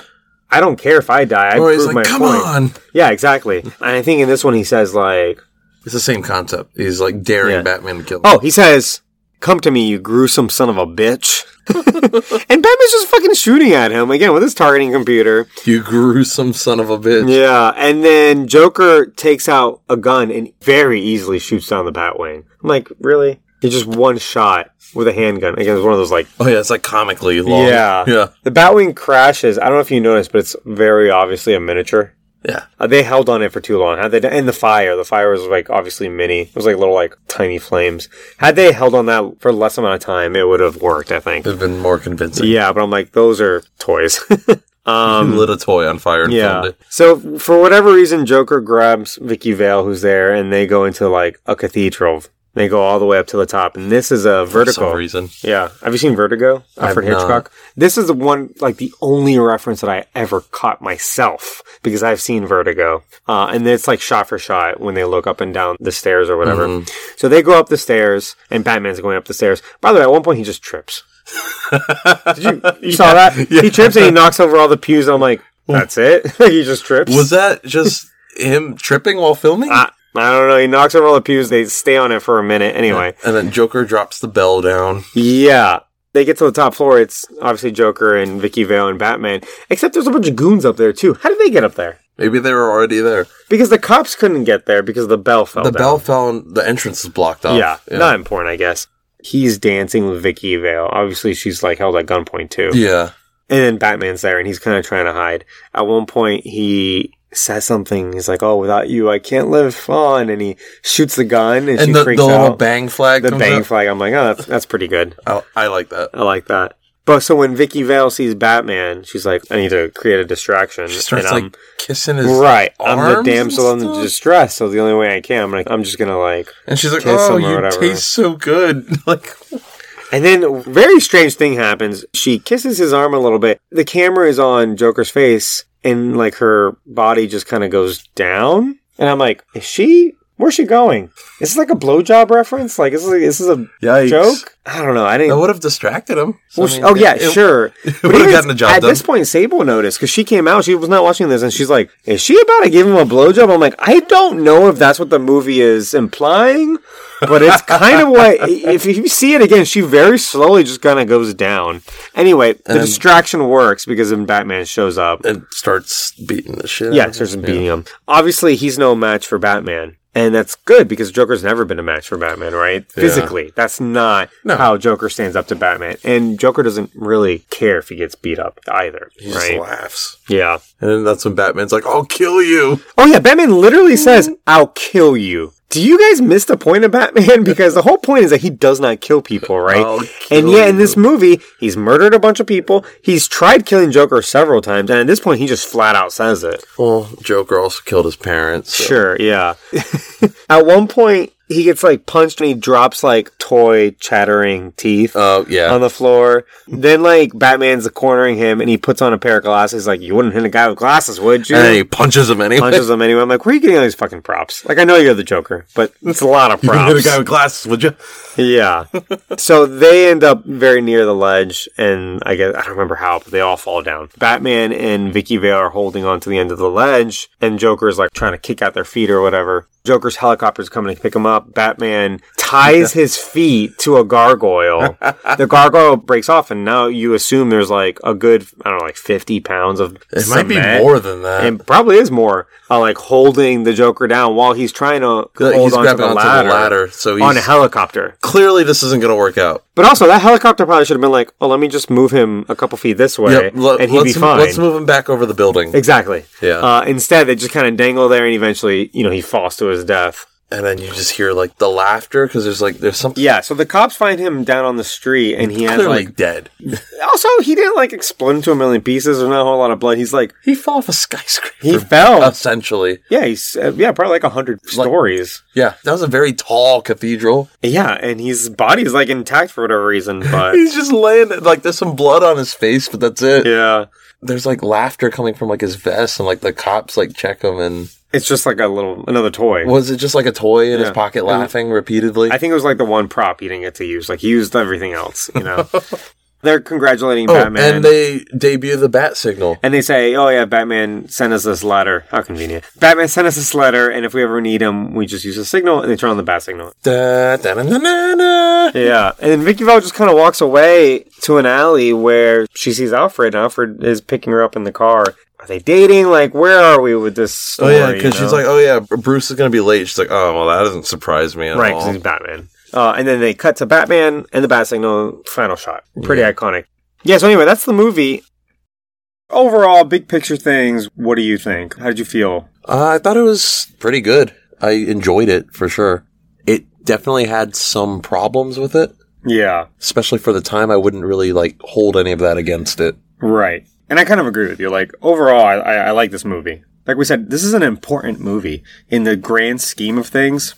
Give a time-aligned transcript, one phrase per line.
[0.50, 1.54] I don't care if I die.
[1.54, 2.44] I or he's like, my come point.
[2.44, 2.70] on.
[2.92, 3.60] Yeah, exactly.
[3.60, 5.40] And I think in this one he says like,
[5.84, 6.72] It's the same concept.
[6.76, 7.62] He's like daring Yeah.
[7.62, 8.22] Batman to kill him.
[8.26, 9.00] Oh, he says,
[9.42, 13.92] "Come to me, you gruesome son of a bitch." and Batman's just fucking shooting at
[13.92, 15.46] him again with his targeting computer.
[15.64, 17.28] You gruesome son of a bitch.
[17.28, 22.44] Yeah, and then Joker takes out a gun and very easily shoots down the Batwing.
[22.62, 23.40] I'm like, really?
[23.60, 25.54] He just one shot with a handgun.
[25.54, 26.26] Again, it's one of those like.
[26.40, 27.66] Oh yeah, it's like comically long.
[27.68, 28.04] Yeah.
[28.08, 28.28] Yeah.
[28.42, 29.58] The Batwing crashes.
[29.58, 32.14] I don't know if you noticed, but it's very obviously a miniature.
[32.44, 32.64] Yeah.
[32.78, 33.98] Uh, they held on it for too long.
[33.98, 36.42] Had they and the fire, the fire was like obviously mini.
[36.42, 38.08] It was like little like tiny flames.
[38.38, 41.12] Had they held on that for less amount of time, it would have worked.
[41.12, 41.46] I think.
[41.46, 42.46] It'd been more convincing.
[42.46, 44.20] Yeah, but I'm like, those are toys.
[44.86, 46.66] um, Lit a toy on fire and yeah.
[46.66, 46.80] it.
[46.88, 51.40] So for whatever reason, Joker grabs Vicki Vale, who's there, and they go into like
[51.46, 52.22] a cathedral.
[52.54, 54.94] They go all the way up to the top, and this is a For some
[54.94, 55.30] reason.
[55.42, 55.70] Yeah.
[55.82, 56.62] Have you seen Vertigo?
[56.76, 57.18] Alfred not.
[57.18, 57.52] Hitchcock.
[57.76, 62.20] This is the one, like the only reference that I ever caught myself because I've
[62.20, 63.04] seen Vertigo.
[63.26, 66.28] Uh, and it's like shot for shot when they look up and down the stairs
[66.28, 66.68] or whatever.
[66.68, 67.14] Mm-hmm.
[67.16, 69.62] So they go up the stairs and Batman's going up the stairs.
[69.80, 71.04] By the way, at one point he just trips.
[72.34, 73.32] Did you, you saw that?
[73.32, 75.08] He trips and he knocks over all the pews.
[75.08, 76.30] I'm like, that's it?
[76.38, 77.14] he just trips.
[77.14, 79.70] Was that just him tripping while filming?
[79.70, 80.58] I, I don't know.
[80.58, 81.48] He knocks over all the pews.
[81.48, 82.76] They stay on it for a minute.
[82.76, 83.14] Anyway.
[83.24, 85.04] and then Joker drops the bell down.
[85.14, 85.80] Yeah.
[86.12, 87.00] They get to the top floor.
[87.00, 89.40] It's obviously Joker and Vicki Vale and Batman.
[89.70, 91.14] Except there's a bunch of goons up there too.
[91.14, 92.00] How did they get up there?
[92.18, 93.26] Maybe they were already there.
[93.48, 95.80] Because the cops couldn't get there because the bell fell the down.
[95.80, 97.56] bell fell and the entrance is blocked off.
[97.58, 98.86] Yeah, not important, I guess.
[99.24, 100.88] He's dancing with Vicki Vale.
[100.92, 102.70] Obviously, she's like held at gunpoint too.
[102.74, 103.12] Yeah.
[103.48, 105.44] And then Batman's there, and he's kind of trying to hide.
[105.74, 108.12] At one point, he says something.
[108.12, 111.78] He's like, "Oh, without you, I can't live on." And he shoots the gun, and,
[111.78, 112.58] she And the, the freaks little out.
[112.58, 113.22] bang flag.
[113.22, 113.66] the bang up.
[113.66, 113.88] flag.
[113.88, 116.10] I'm like, "Oh, that's that's pretty good." I, I like that.
[116.14, 116.76] I like that.
[117.04, 120.86] But so when Vicki Vale sees Batman, she's like, I need to create a distraction.
[120.86, 122.72] She starts and I'm, like kissing his right.
[122.78, 124.54] I'm the damsel in the distress.
[124.54, 126.48] So the only way I can, I'm like, I'm just gonna like.
[126.66, 129.34] and she's like, "Oh, you taste so good." like,
[130.12, 132.04] And then very strange thing happens.
[132.12, 133.60] She kisses his arm a little bit.
[133.70, 138.78] The camera is on Joker's face, and like her body just kind of goes down.
[138.98, 140.12] And I'm like, is she?
[140.42, 141.04] Where's she going?
[141.40, 142.78] Is this like a blowjob reference?
[142.78, 144.08] Like, is this, this is a Yikes.
[144.08, 144.56] joke?
[144.66, 145.04] I don't know.
[145.04, 145.30] I didn't.
[145.30, 146.38] that would have distracted him.
[146.48, 147.72] So, Well, I mean, oh yeah, it- it sure.
[147.84, 148.90] would've gotten the job at done.
[148.90, 150.64] this point, Sable noticed because she came out.
[150.64, 153.04] She was not watching this, and she's like, "Is she about to give him a
[153.04, 156.78] blowjob?" I'm like, I don't know if that's what the movie is implying,
[157.20, 158.36] but it's kind of what.
[158.48, 161.82] If you see it again, she very slowly just kind of goes down.
[162.14, 165.24] Anyway, the And- distraction works because then Batman shows up.
[165.24, 166.92] and starts beating the shit.
[166.94, 167.84] Yeah, starts beating him.
[168.06, 169.96] Obviously, he's no match for Batman.
[170.14, 172.84] And that's good because Joker's never been a match for Batman, right?
[172.92, 173.50] Physically.
[173.56, 174.56] That's not No.
[174.56, 175.96] how Joker stands up to Batman.
[176.04, 180.58] And Joker doesn't really care if he gets beat up either, He just laughs, Yeah.
[180.82, 184.66] and then that's when Batman's like, "I'll kill you." Oh yeah, Batman literally says, "I'll
[184.68, 187.44] kill you." Do you guys miss the point of Batman?
[187.52, 189.78] Because the whole point is that he does not kill people, right?
[189.84, 190.08] I'll and
[190.46, 192.84] kill yet in this movie, he's murdered a bunch of people.
[193.02, 196.44] He's tried killing Joker several times, and at this point, he just flat out says
[196.44, 196.64] it.
[196.78, 198.74] Well, Joker also killed his parents.
[198.76, 199.54] so- Sure, yeah.
[200.50, 205.44] At one point, he gets like punched and he drops like toy chattering teeth Oh
[205.48, 205.72] yeah.
[205.72, 206.44] on the floor.
[206.66, 209.86] then like Batman's cornering him and he puts on a pair of glasses.
[209.86, 211.56] Like you wouldn't hit a guy with glasses, would you?
[211.56, 212.60] and he punches him anyway.
[212.60, 213.20] Punches him anyway.
[213.22, 214.64] I'm like, where are you getting all these fucking props?
[214.64, 216.64] Like I know you're the Joker, but it's a lot of props.
[216.78, 217.94] You wouldn't hit a guy with glasses, would you?
[218.36, 218.84] yeah.
[219.36, 223.18] so they end up very near the ledge, and I guess I don't remember how,
[223.18, 224.08] but they all fall down.
[224.18, 227.98] Batman and Vicki Vale are holding on to the end of the ledge, and Joker's
[227.98, 229.68] like trying to kick out their feet or whatever.
[229.84, 231.41] Joker's helicopter's coming to pick him up.
[231.54, 234.96] Batman ties his feet to a gargoyle.
[235.38, 238.84] the gargoyle breaks off, and now you assume there's like a good, I don't know,
[238.84, 241.44] like 50 pounds of It might be more than that.
[241.44, 245.54] And probably is more, uh, like holding the Joker down while he's trying to Like,
[245.54, 248.16] hold he's onto the onto ladder, the ladder, so on a helicopter.
[248.20, 249.64] clearly this isn't going to work out.
[249.74, 252.44] But also, that helicopter probably should have been like, oh, let me just move him
[252.50, 254.38] a couple feet this way, Yep, let- and he'd be fine.
[254.38, 256.24] let's move him back over the building, Exactly.
[256.42, 256.58] Yeah.
[256.58, 259.66] Uh, instead, they just kind of dangle there, and eventually, you know, he falls to
[259.66, 260.26] his death.
[260.52, 263.40] And then you just hear like the laughter because there's like there's something Yeah.
[263.40, 266.16] So the cops find him down on the street, and he has clearly like.
[266.16, 266.50] dead.
[267.02, 269.18] Also, he didn't like explode into a million pieces.
[269.18, 269.98] There's not a whole lot of blood.
[269.98, 271.54] He's like He fell off a skyscraper.
[271.60, 272.22] he fell.
[272.26, 273.00] essentially.
[273.10, 275.42] yeah, he's uh, yeah, probably like a hundred stories.
[275.52, 277.50] Yeah, that was a very tall cathedral.
[277.60, 281.76] Yeah, and his body's like intact for whatever reason, but He's just laying like there's
[281.76, 283.46] some blood on his face, but that's it.
[283.46, 283.86] yeah,
[284.22, 287.58] There's like laughter coming from like his vest, and like the cops like check him.
[287.58, 289.66] And it's just like a little another toy.
[289.66, 292.30] was it just like a toy in his pocket, laughing repeatedly?
[292.30, 294.08] I think it was like the one prop he didn't get to use.
[294.08, 295.68] Like he used everything else, you know.
[296.42, 297.76] They're congratulating oh, Batman.
[297.76, 299.58] and they debut the bat signal.
[299.62, 302.04] And they say, "Oh yeah, Batman sent us this letter.
[302.10, 302.64] How convenient!
[302.80, 305.44] Batman sent us this letter, and if we ever need him, we just use a
[305.44, 306.72] signal." And they turn on the bat signal.
[306.82, 308.70] Da, da, na, na, na.
[308.74, 312.72] Yeah, and then Vicki Vale just kind of walks away to an alley where she
[312.72, 315.14] sees Alfred, and Alfred is picking her up in the car.
[315.38, 316.08] Are they dating?
[316.08, 319.30] Like, where are we with this Oh yeah, because you she's like, oh yeah, Bruce
[319.30, 319.88] is gonna be late.
[319.88, 321.80] She's like, oh well, that doesn't surprise me at right, all.
[321.80, 322.48] because he's Batman.
[322.72, 325.22] Uh, and then they cut to Batman and the bat signal.
[325.26, 325.84] Final shot.
[326.02, 326.64] Pretty iconic.
[327.02, 327.18] Yeah.
[327.18, 328.22] So anyway, that's the movie.
[329.30, 330.86] Overall, big picture things.
[330.94, 331.78] What do you think?
[331.78, 332.48] How did you feel?
[332.68, 334.34] Uh, I thought it was pretty good.
[334.60, 336.04] I enjoyed it for sure.
[336.46, 338.94] It definitely had some problems with it,
[339.24, 339.66] Yeah.
[339.80, 340.70] especially for the time.
[340.70, 342.94] I wouldn't really like hold any of that against it.
[343.20, 343.66] Right.
[343.88, 344.68] And I kind of agree with you.
[344.70, 346.62] Like, overall, I, I, I like this movie.
[346.86, 350.54] Like we said, this is an important movie in the grand scheme of things.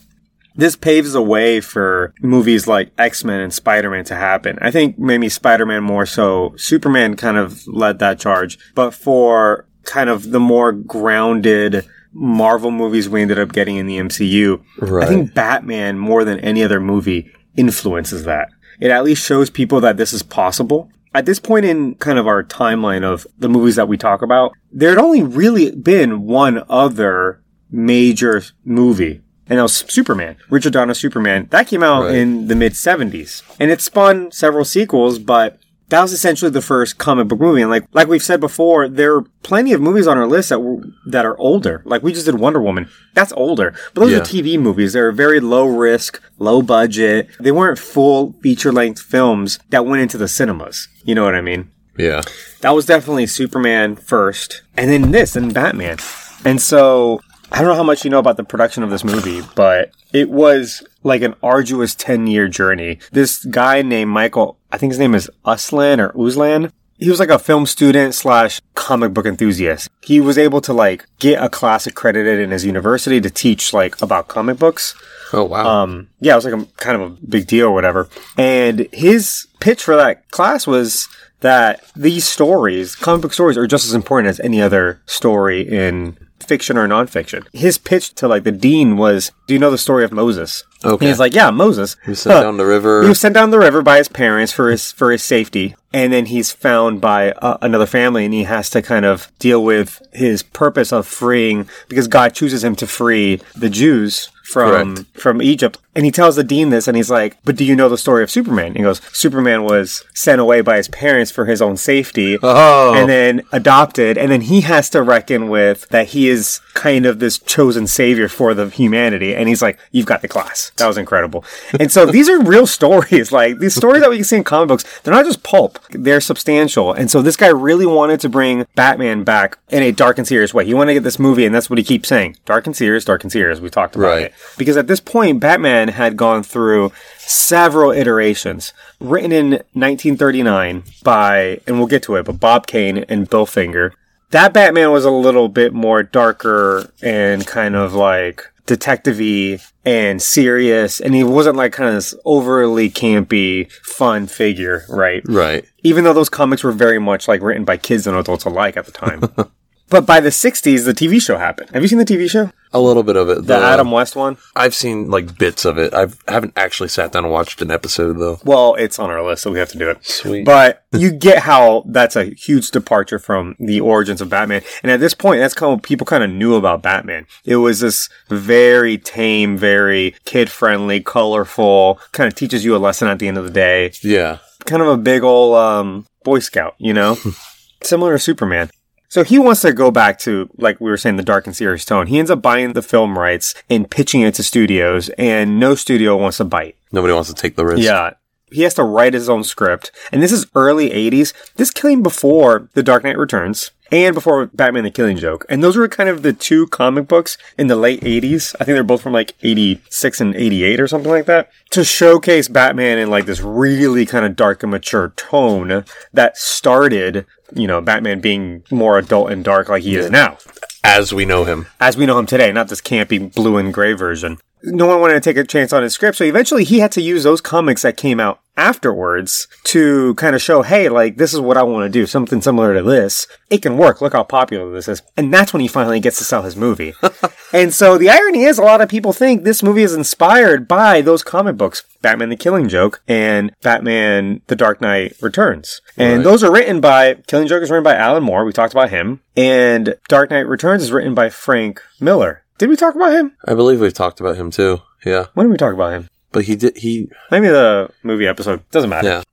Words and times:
This 0.55 0.75
paves 0.75 1.13
the 1.13 1.21
way 1.21 1.59
for 1.59 2.13
movies 2.21 2.67
like 2.67 2.91
X-Men 2.97 3.41
and 3.41 3.53
Spider-Man 3.53 4.05
to 4.05 4.15
happen. 4.15 4.57
I 4.61 4.71
think 4.71 4.97
maybe 4.97 5.27
Spider-Man 5.29 5.83
more 5.83 6.05
so. 6.05 6.53
Superman 6.57 7.15
kind 7.15 7.37
of 7.37 7.67
led 7.67 7.99
that 7.99 8.19
charge. 8.19 8.57
But 8.73 8.93
for 8.93 9.67
kind 9.83 10.09
of 10.09 10.31
the 10.31 10.39
more 10.39 10.71
grounded 10.71 11.85
Marvel 12.13 12.71
movies 12.71 13.09
we 13.09 13.21
ended 13.21 13.37
up 13.37 13.51
getting 13.51 13.75
in 13.75 13.87
the 13.87 13.97
MCU, 13.97 14.63
Right. 14.79 15.03
I 15.03 15.07
think 15.07 15.33
Batman 15.33 15.99
more 15.99 16.23
than 16.23 16.39
any 16.39 16.63
other 16.63 16.79
movie 16.79 17.31
influences 17.57 18.23
that. 18.23 18.49
It 18.79 18.91
at 18.91 19.03
least 19.03 19.25
shows 19.25 19.49
people 19.49 19.81
that 19.81 19.97
this 19.97 20.13
is 20.13 20.23
possible. 20.23 20.89
At 21.13 21.25
this 21.25 21.39
point 21.39 21.65
in 21.65 21.95
kind 21.95 22.19
of 22.19 22.27
our 22.27 22.43
timeline 22.43 23.03
of 23.03 23.25
the 23.37 23.47
movies 23.49 23.75
that 23.77 23.87
we 23.87 23.97
talk 23.97 24.21
about, 24.21 24.53
there 24.71 24.89
had 24.89 24.97
only 24.97 25.23
really 25.23 25.71
been 25.71 26.23
one 26.23 26.63
other 26.67 27.41
major 27.71 28.43
movie. 28.65 29.21
And 29.47 29.59
that 29.59 29.63
was 29.63 29.75
Superman, 29.87 30.37
Richard 30.49 30.73
Donner's 30.73 30.99
Superman. 30.99 31.47
That 31.51 31.67
came 31.67 31.83
out 31.83 32.05
Right. 32.05 32.15
in 32.15 32.47
the 32.47 32.55
mid 32.55 32.73
70s. 32.73 33.43
And 33.59 33.69
it 33.71 33.81
spun 33.81 34.31
several 34.31 34.65
sequels, 34.65 35.19
but 35.19 35.59
that 35.89 36.01
was 36.01 36.11
essentially 36.13 36.49
the 36.49 36.63
first 36.63 36.97
comic 36.97 37.27
book 37.27 37.39
movie. 37.39 37.61
And 37.61 37.69
like 37.69 37.85
like 37.93 38.07
we've 38.07 38.23
said 38.23 38.39
before, 38.39 38.87
there 38.89 39.15
are 39.17 39.23
plenty 39.43 39.71
of 39.71 39.81
movies 39.81 40.07
on 40.07 40.17
our 40.17 40.25
list 40.25 40.49
that 40.49 40.59
were 40.61 40.81
that 41.05 41.25
are 41.27 41.37
older. 41.37 41.83
Like 41.85 42.01
we 42.01 42.11
just 42.11 42.25
did 42.25 42.39
Wonder 42.39 42.59
Woman. 42.59 42.89
That's 43.13 43.31
older. 43.33 43.75
But 43.93 44.01
those 44.01 44.11
Yeah. 44.13 44.17
are 44.17 44.21
TV 44.25 44.57
movies. 44.57 44.93
They're 44.93 45.11
very 45.11 45.39
low 45.39 45.67
risk, 45.67 46.19
low 46.39 46.63
budget. 46.63 47.29
They 47.39 47.51
weren't 47.51 47.77
full 47.77 48.33
feature 48.41 48.71
length 48.71 48.99
films 49.01 49.59
that 49.69 49.85
went 49.85 50.01
into 50.01 50.17
the 50.17 50.27
cinemas. 50.27 50.87
You 51.03 51.13
know 51.13 51.23
what 51.23 51.35
I 51.35 51.41
mean? 51.41 51.67
Yeah. 51.99 52.23
That 52.61 52.71
was 52.71 52.87
definitely 52.87 53.27
Superman 53.27 53.95
first, 53.95 54.63
and 54.75 54.89
then 54.91 55.11
this, 55.11 55.35
and 55.35 55.53
Batman. 55.53 55.97
And 56.43 56.59
so, 56.61 57.21
I 57.51 57.59
don't 57.59 57.67
know 57.67 57.75
how 57.75 57.83
much 57.83 58.03
you 58.03 58.09
know 58.09 58.19
about 58.19 58.37
the 58.37 58.43
production 58.43 58.83
of 58.83 58.89
this 58.89 59.03
movie, 59.03 59.41
but 59.55 59.91
it 60.11 60.29
was 60.29 60.85
like 61.03 61.21
an 61.21 61.35
arduous 61.43 61.95
10 61.95 62.27
year 62.27 62.47
journey. 62.47 62.99
This 63.11 63.45
guy 63.45 63.81
named 63.81 64.11
Michael, 64.11 64.57
I 64.71 64.77
think 64.77 64.91
his 64.91 64.99
name 64.99 65.15
is 65.15 65.29
Uslan 65.45 65.99
or 65.99 66.11
Uzlan. 66.13 66.71
He 66.97 67.09
was 67.09 67.19
like 67.19 67.29
a 67.29 67.39
film 67.39 67.65
student 67.65 68.15
slash 68.15 68.61
comic 68.73 69.13
book 69.13 69.25
enthusiast. 69.25 69.89
He 70.01 70.21
was 70.21 70.37
able 70.37 70.61
to 70.61 70.73
like 70.73 71.05
get 71.19 71.43
a 71.43 71.49
class 71.49 71.85
accredited 71.85 72.39
in 72.39 72.51
his 72.51 72.65
university 72.65 73.19
to 73.19 73.29
teach 73.29 73.73
like 73.73 74.01
about 74.01 74.29
comic 74.29 74.57
books. 74.57 74.95
Oh 75.33 75.43
wow. 75.43 75.67
Um, 75.67 76.07
yeah, 76.19 76.33
it 76.33 76.37
was 76.37 76.45
like 76.45 76.53
a 76.53 76.65
kind 76.77 77.01
of 77.01 77.11
a 77.11 77.15
big 77.27 77.47
deal 77.47 77.67
or 77.67 77.73
whatever. 77.73 78.09
And 78.37 78.87
his 78.93 79.47
pitch 79.59 79.83
for 79.83 79.95
that 79.97 80.29
class 80.31 80.65
was 80.65 81.09
that 81.41 81.83
these 81.95 82.25
stories, 82.25 82.95
comic 82.95 83.21
book 83.21 83.33
stories, 83.33 83.57
are 83.57 83.67
just 83.67 83.85
as 83.85 83.93
important 83.93 84.29
as 84.29 84.39
any 84.39 84.61
other 84.61 85.01
story 85.05 85.61
in 85.61 86.17
fiction 86.39 86.77
or 86.77 86.87
nonfiction. 86.87 87.45
His 87.53 87.77
pitch 87.77 88.13
to 88.15 88.27
like 88.27 88.43
the 88.43 88.51
dean 88.51 88.97
was, 88.97 89.31
"Do 89.47 89.53
you 89.53 89.59
know 89.59 89.71
the 89.71 89.77
story 89.77 90.03
of 90.03 90.11
Moses?" 90.11 90.63
Okay. 90.83 91.05
And 91.05 91.09
he's 91.09 91.19
like, 91.19 91.33
"Yeah, 91.33 91.49
Moses." 91.51 91.95
he 92.03 92.11
was 92.11 92.19
sent 92.19 92.35
Huh. 92.35 92.43
down 92.43 92.57
the 92.57 92.65
river. 92.65 93.01
He 93.03 93.09
was 93.09 93.19
sent 93.19 93.33
down 93.33 93.49
the 93.51 93.59
river 93.59 93.81
by 93.81 93.97
his 93.97 94.07
parents 94.07 94.51
for 94.51 94.69
his 94.69 94.91
for 94.91 95.11
his 95.11 95.23
safety, 95.23 95.75
and 95.93 96.13
then 96.13 96.27
he's 96.27 96.51
found 96.51 97.01
by 97.01 97.31
uh, 97.31 97.57
another 97.61 97.85
family, 97.87 98.25
and 98.25 98.33
he 98.33 98.43
has 98.43 98.69
to 98.71 98.81
kind 98.81 99.05
of 99.05 99.31
deal 99.39 99.63
with 99.63 100.01
his 100.13 100.43
purpose 100.43 100.91
of 100.93 101.07
freeing 101.07 101.67
because 101.89 102.07
God 102.07 102.33
chooses 102.35 102.63
him 102.63 102.75
to 102.77 102.85
free 102.87 103.41
the 103.55 103.69
Jews 103.69 104.29
from 104.43 104.95
Correct. 104.95 105.17
from 105.17 105.41
Egypt. 105.41 105.79
And 105.95 106.03
he 106.05 106.11
tells 106.11 106.35
the 106.35 106.43
dean 106.43 106.69
this, 106.69 106.87
and 106.87 106.97
he's 106.97 107.09
like, 107.09 107.37
"But 107.45 107.55
do 107.55 107.63
you 107.63 107.75
know 107.75 107.87
the 107.87 107.97
story 107.97 108.21
of 108.23 108.29
Superman?" 108.29 108.67
And 108.67 108.77
he 108.77 108.83
goes, 108.83 108.99
"Superman 109.13 109.63
was 109.63 110.03
sent 110.13 110.41
away 110.41 110.61
by 110.61 110.77
his 110.77 110.87
parents 110.89 111.31
for 111.31 111.45
his 111.45 111.61
own 111.61 111.77
safety." 111.77 112.37
oh. 112.43 112.93
and 112.93 113.09
then 113.09 113.41
adopted, 113.51 114.17
and 114.17 114.31
then 114.31 114.41
he 114.41 114.61
has 114.61 114.89
to 114.89 115.01
reckon 115.01 115.49
with 115.49 115.87
that 115.89 116.07
he 116.09 116.27
is 116.29 116.59
kind 116.73 117.05
of 117.05 117.19
this 117.19 117.37
chosen 117.39 117.87
savior 117.87 118.27
for 118.27 118.53
the 118.53 118.69
humanity. 118.69 119.33
And 119.35 119.47
he's 119.47 119.61
like, 119.61 119.79
"You've 119.91 120.05
got 120.05 120.21
the 120.21 120.27
class." 120.27 120.71
That 120.77 120.87
was 120.87 120.97
incredible. 120.97 121.45
And 121.79 121.91
so 121.91 122.05
these 122.05 122.27
are 122.29 122.41
real 122.41 122.67
stories. 122.79 123.31
Like 123.31 123.59
these 123.59 123.75
stories 123.75 124.01
that 124.01 124.09
we 124.09 124.17
can 124.17 124.25
see 124.25 124.35
in 124.37 124.43
comic 124.43 124.67
books, 124.67 124.83
they're 125.01 125.13
not 125.13 125.25
just 125.25 125.43
pulp; 125.43 125.79
they're 125.91 126.21
substantial. 126.21 126.91
And 126.93 127.09
so 127.09 127.21
this 127.21 127.37
guy 127.37 127.47
really 127.47 127.85
wanted 127.85 128.19
to 128.21 128.29
bring 128.29 128.65
Batman 128.75 129.23
back 129.23 129.57
in 129.69 129.81
a 129.81 129.91
dark 129.91 130.17
and 130.17 130.27
serious 130.27 130.53
way. 130.53 130.65
He 130.65 130.73
wanted 130.73 130.91
to 130.91 130.93
get 130.95 131.03
this 131.03 131.19
movie, 131.19 131.45
and 131.45 131.55
that's 131.55 131.69
what 131.69 131.77
he 131.79 131.83
keeps 131.85 132.09
saying: 132.09 132.35
dark 132.45 132.65
and 132.67 132.75
serious, 132.75 133.05
dark 133.05 133.23
and 133.23 133.31
serious. 133.31 133.59
We 133.59 133.69
talked 133.69 133.95
about 133.95 134.07
Right. 134.07 134.23
it 134.25 134.33
because 134.57 134.75
at 134.77 134.87
this 134.87 134.99
point, 134.99 135.39
Batman 135.39 135.84
had 135.89 136.17
gone 136.17 136.43
through 136.43 136.91
several 137.17 137.91
iterations. 137.91 138.73
Written 138.99 139.31
in 139.31 139.49
1939 139.73 140.83
by, 141.03 141.59
and 141.67 141.77
we'll 141.77 141.87
get 141.87 142.03
to 142.03 142.15
it, 142.15 142.25
but 142.25 142.39
Bob 142.39 142.67
Kane 142.67 142.99
and 143.09 143.29
Bill 143.29 143.45
Finger. 143.45 143.93
That 144.31 144.53
Batman 144.53 144.91
was 144.91 145.05
a 145.05 145.11
little 145.11 145.47
bit 145.47 145.73
more 145.73 146.03
darker 146.03 146.91
and 147.01 147.45
kind 147.45 147.75
of 147.75 147.93
like 147.93 148.43
detective-y 148.65 149.59
and 149.85 150.21
serious, 150.21 150.99
and 150.99 151.13
he 151.13 151.23
wasn't 151.23 151.55
like 151.55 151.73
kind 151.73 151.89
of 151.89 151.95
this 151.95 152.15
overly 152.25 152.89
campy, 152.89 153.71
fun 153.71 154.27
figure, 154.27 154.83
right? 154.89 155.21
right. 155.25 155.65
Even 155.83 156.03
though 156.03 156.13
those 156.13 156.29
comics 156.29 156.63
were 156.63 156.71
very 156.71 156.99
much 156.99 157.27
like 157.27 157.41
written 157.41 157.63
by 157.63 157.77
kids 157.77 158.07
and 158.07 158.17
adults 158.17 158.45
alike 158.45 158.75
at 158.77 158.85
the 158.85 158.91
time. 158.91 159.23
But 159.89 160.05
by 160.05 160.19
the 160.19 160.29
60s, 160.29 160.85
the 160.85 160.93
TV 160.93 161.21
show 161.21 161.37
happened. 161.37 161.69
Have 161.71 161.81
you 161.81 161.87
seen 161.87 161.99
the 161.99 162.05
TV 162.05 162.29
show? 162.29 162.51
A 162.73 162.79
little 162.79 163.03
bit 163.03 163.15
of 163.15 163.29
it. 163.29 163.45
The 163.45 163.55
Adam 163.55 163.91
West 163.91 164.15
one? 164.15 164.37
I've 164.55 164.75
seen 164.75 165.09
like 165.09 165.37
bits 165.37 165.63
of 165.63 165.77
it. 165.77 165.93
I've 165.93 166.21
haven't 166.27 166.53
actually 166.57 166.89
sat 166.89 167.13
down 167.13 167.23
and 167.23 167.31
watched 167.31 167.61
an 167.61 167.71
episode 167.71 168.13
though. 168.19 168.39
Well, 168.43 168.75
it's 168.75 168.99
on 168.99 169.09
our 169.09 169.23
list, 169.23 169.43
so 169.43 169.51
we 169.51 169.59
have 169.59 169.69
to 169.69 169.77
do 169.77 169.89
it. 169.89 170.05
Sweet. 170.05 170.43
But 170.43 170.83
you 170.91 171.11
get 171.11 171.43
how 171.43 171.85
that's 171.87 172.17
a 172.17 172.25
huge 172.25 172.71
departure 172.71 173.19
from 173.19 173.55
the 173.59 173.79
origins 173.79 174.19
of 174.19 174.29
Batman. 174.29 174.63
And 174.83 174.91
at 174.91 174.99
this 174.99 175.13
point, 175.13 175.39
that's 175.39 175.53
kind 175.53 175.71
of 175.71 175.77
what 175.77 175.83
people 175.83 176.05
kind 176.05 176.23
of 176.23 176.29
knew 176.29 176.55
about 176.55 176.81
Batman. 176.81 177.27
It 177.45 177.57
was 177.57 177.79
this 177.79 178.09
very 178.27 178.97
tame, 178.97 179.57
very 179.57 180.15
kid 180.25 180.49
friendly, 180.49 180.99
colorful, 180.99 182.01
kind 182.11 182.27
of 182.27 182.35
teaches 182.35 182.65
you 182.65 182.75
a 182.75 182.77
lesson 182.77 183.07
at 183.07 183.19
the 183.19 183.27
end 183.27 183.37
of 183.37 183.45
the 183.45 183.51
day. 183.51 183.93
Yeah. 184.03 184.39
Kind 184.65 184.81
of 184.81 184.89
a 184.89 184.97
big 184.97 185.23
old 185.23 185.55
um, 185.55 186.07
Boy 186.23 186.39
Scout, 186.39 186.75
you 186.79 186.93
know? 186.93 187.17
Similar 187.83 188.13
to 188.13 188.19
Superman. 188.19 188.69
So 189.15 189.23
he 189.23 189.39
wants 189.39 189.61
to 189.61 189.71
go 189.71 189.91
back 189.91 190.19
to, 190.19 190.49
like 190.57 190.81
we 190.81 190.89
were 190.89 190.97
saying, 190.97 191.15
the 191.15 191.23
dark 191.23 191.47
and 191.47 191.55
serious 191.55 191.85
tone. 191.85 192.07
He 192.07 192.19
ends 192.19 192.29
up 192.29 192.41
buying 192.41 192.73
the 192.73 192.81
film 192.81 193.17
rights 193.17 193.55
and 193.69 193.89
pitching 193.89 194.19
it 194.19 194.33
to 194.33 194.43
studios, 194.43 195.07
and 195.17 195.57
no 195.57 195.73
studio 195.73 196.17
wants 196.17 196.35
to 196.39 196.43
bite. 196.43 196.75
Nobody 196.91 197.13
wants 197.13 197.29
to 197.29 197.33
take 197.33 197.55
the 197.55 197.65
risk. 197.65 197.81
Yeah. 197.81 198.15
He 198.51 198.63
has 198.63 198.73
to 198.73 198.83
write 198.83 199.13
his 199.13 199.29
own 199.29 199.45
script. 199.45 199.93
And 200.11 200.21
this 200.21 200.33
is 200.33 200.47
early 200.53 200.89
80s. 200.89 201.31
This 201.55 201.71
came 201.71 202.03
before 202.03 202.67
The 202.73 202.83
Dark 202.83 203.05
Knight 203.05 203.17
Returns 203.17 203.71
and 203.91 204.13
before 204.13 204.47
Batman 204.47 204.83
the 204.83 204.91
Killing 204.91 205.17
Joke. 205.17 205.45
And 205.47 205.63
those 205.63 205.77
were 205.77 205.87
kind 205.87 206.09
of 206.09 206.21
the 206.21 206.33
two 206.33 206.67
comic 206.67 207.07
books 207.07 207.37
in 207.57 207.67
the 207.67 207.75
late 207.75 208.01
80s. 208.01 208.55
I 208.59 208.63
think 208.63 208.75
they're 208.75 208.83
both 208.83 209.01
from 209.01 209.13
like 209.13 209.33
86 209.43 210.21
and 210.21 210.35
88 210.35 210.79
or 210.79 210.87
something 210.87 211.11
like 211.11 211.25
that. 211.25 211.51
To 211.71 211.83
showcase 211.83 212.47
Batman 212.47 212.97
in 212.97 213.09
like 213.09 213.25
this 213.25 213.41
really 213.41 214.05
kind 214.05 214.25
of 214.25 214.35
dark 214.35 214.63
and 214.63 214.71
mature 214.71 215.13
tone 215.15 215.85
that 216.13 216.37
started, 216.37 217.25
you 217.53 217.67
know, 217.67 217.81
Batman 217.81 218.19
being 218.19 218.63
more 218.71 218.97
adult 218.97 219.31
and 219.31 219.43
dark 219.43 219.69
like 219.69 219.83
he 219.83 219.95
is 219.95 220.09
now. 220.09 220.37
As 220.83 221.13
we 221.13 221.25
know 221.25 221.45
him. 221.45 221.67
As 221.79 221.97
we 221.97 222.05
know 222.05 222.17
him 222.19 222.25
today, 222.25 222.51
not 222.51 222.67
this 222.67 222.81
campy 222.81 223.33
blue 223.33 223.57
and 223.57 223.73
gray 223.73 223.93
version 223.93 224.37
no 224.65 224.87
one 224.87 224.99
wanted 224.99 225.15
to 225.15 225.21
take 225.21 225.37
a 225.37 225.43
chance 225.43 225.71
on 225.71 225.83
his 225.83 225.93
script. 225.93 226.17
So 226.17 226.23
eventually 226.23 226.63
he 226.63 226.79
had 226.79 226.91
to 226.93 227.01
use 227.01 227.23
those 227.23 227.41
comics 227.41 227.83
that 227.83 227.97
came 227.97 228.19
out 228.19 228.41
afterwards 228.57 229.47
to 229.65 230.13
kind 230.15 230.35
of 230.35 230.41
show, 230.41 230.61
hey, 230.61 230.89
like, 230.89 231.17
this 231.17 231.33
is 231.33 231.39
what 231.39 231.57
I 231.57 231.63
want 231.63 231.85
to 231.85 231.89
do. 231.99 232.05
Something 232.05 232.41
similar 232.41 232.73
to 232.73 232.83
this. 232.83 233.27
It 233.49 233.61
can 233.61 233.77
work. 233.77 234.01
Look 234.01 234.13
how 234.13 234.23
popular 234.23 234.71
this 234.71 234.87
is. 234.87 235.01
And 235.17 235.33
that's 235.33 235.53
when 235.53 235.61
he 235.61 235.67
finally 235.67 235.99
gets 235.99 236.17
to 236.19 236.23
sell 236.23 236.43
his 236.43 236.55
movie. 236.55 236.93
and 237.53 237.73
so 237.73 237.97
the 237.97 238.09
irony 238.09 238.43
is 238.43 238.57
a 238.57 238.61
lot 238.63 238.81
of 238.81 238.89
people 238.89 239.13
think 239.13 239.43
this 239.43 239.63
movie 239.63 239.83
is 239.83 239.93
inspired 239.93 240.67
by 240.67 241.01
those 241.01 241.23
comic 241.23 241.57
books, 241.57 241.83
Batman 242.01 242.29
the 242.29 242.35
Killing 242.35 242.67
Joke 242.67 243.01
and 243.07 243.51
Batman 243.61 244.41
the 244.47 244.55
Dark 244.55 244.81
Knight 244.81 245.15
Returns. 245.21 245.81
And 245.97 246.17
Right. 246.17 246.23
those 246.23 246.43
are 246.43 246.51
written 246.51 246.81
by, 246.81 247.15
Killing 247.27 247.47
Joke 247.47 247.63
is 247.63 247.71
written 247.71 247.83
by 247.83 247.95
Alan 247.95 248.23
Moore. 248.23 248.45
We 248.45 248.51
talked 248.53 248.73
about 248.73 248.89
him. 248.89 249.21
And 249.37 249.95
Dark 250.07 250.29
Knight 250.29 250.47
Returns 250.47 250.83
is 250.83 250.91
written 250.91 251.13
by 251.13 251.29
Frank 251.29 251.81
Miller. 251.99 252.43
Did 252.57 252.69
we 252.69 252.75
talk 252.77 252.95
about 252.95 253.11
him? 253.13 253.33
I 253.45 253.53
believe 253.53 253.81
we've 253.81 253.93
talked 253.93 254.19
about 254.21 254.37
him 254.37 254.49
too. 254.49 254.81
Yeah. 255.05 255.25
When 255.33 255.47
did 255.47 255.51
we 255.51 255.57
talk 255.57 255.73
about 255.73 255.91
him? 255.91 256.09
But 256.35 256.43
he 256.43 256.57
did 256.57 256.75
he 256.75 257.09
Maybe 257.31 257.47
the 257.47 257.89
movie 258.03 258.27
episode. 258.27 258.69
Doesn't 258.69 258.89
matter. 258.89 259.07
yeah. 259.07 259.23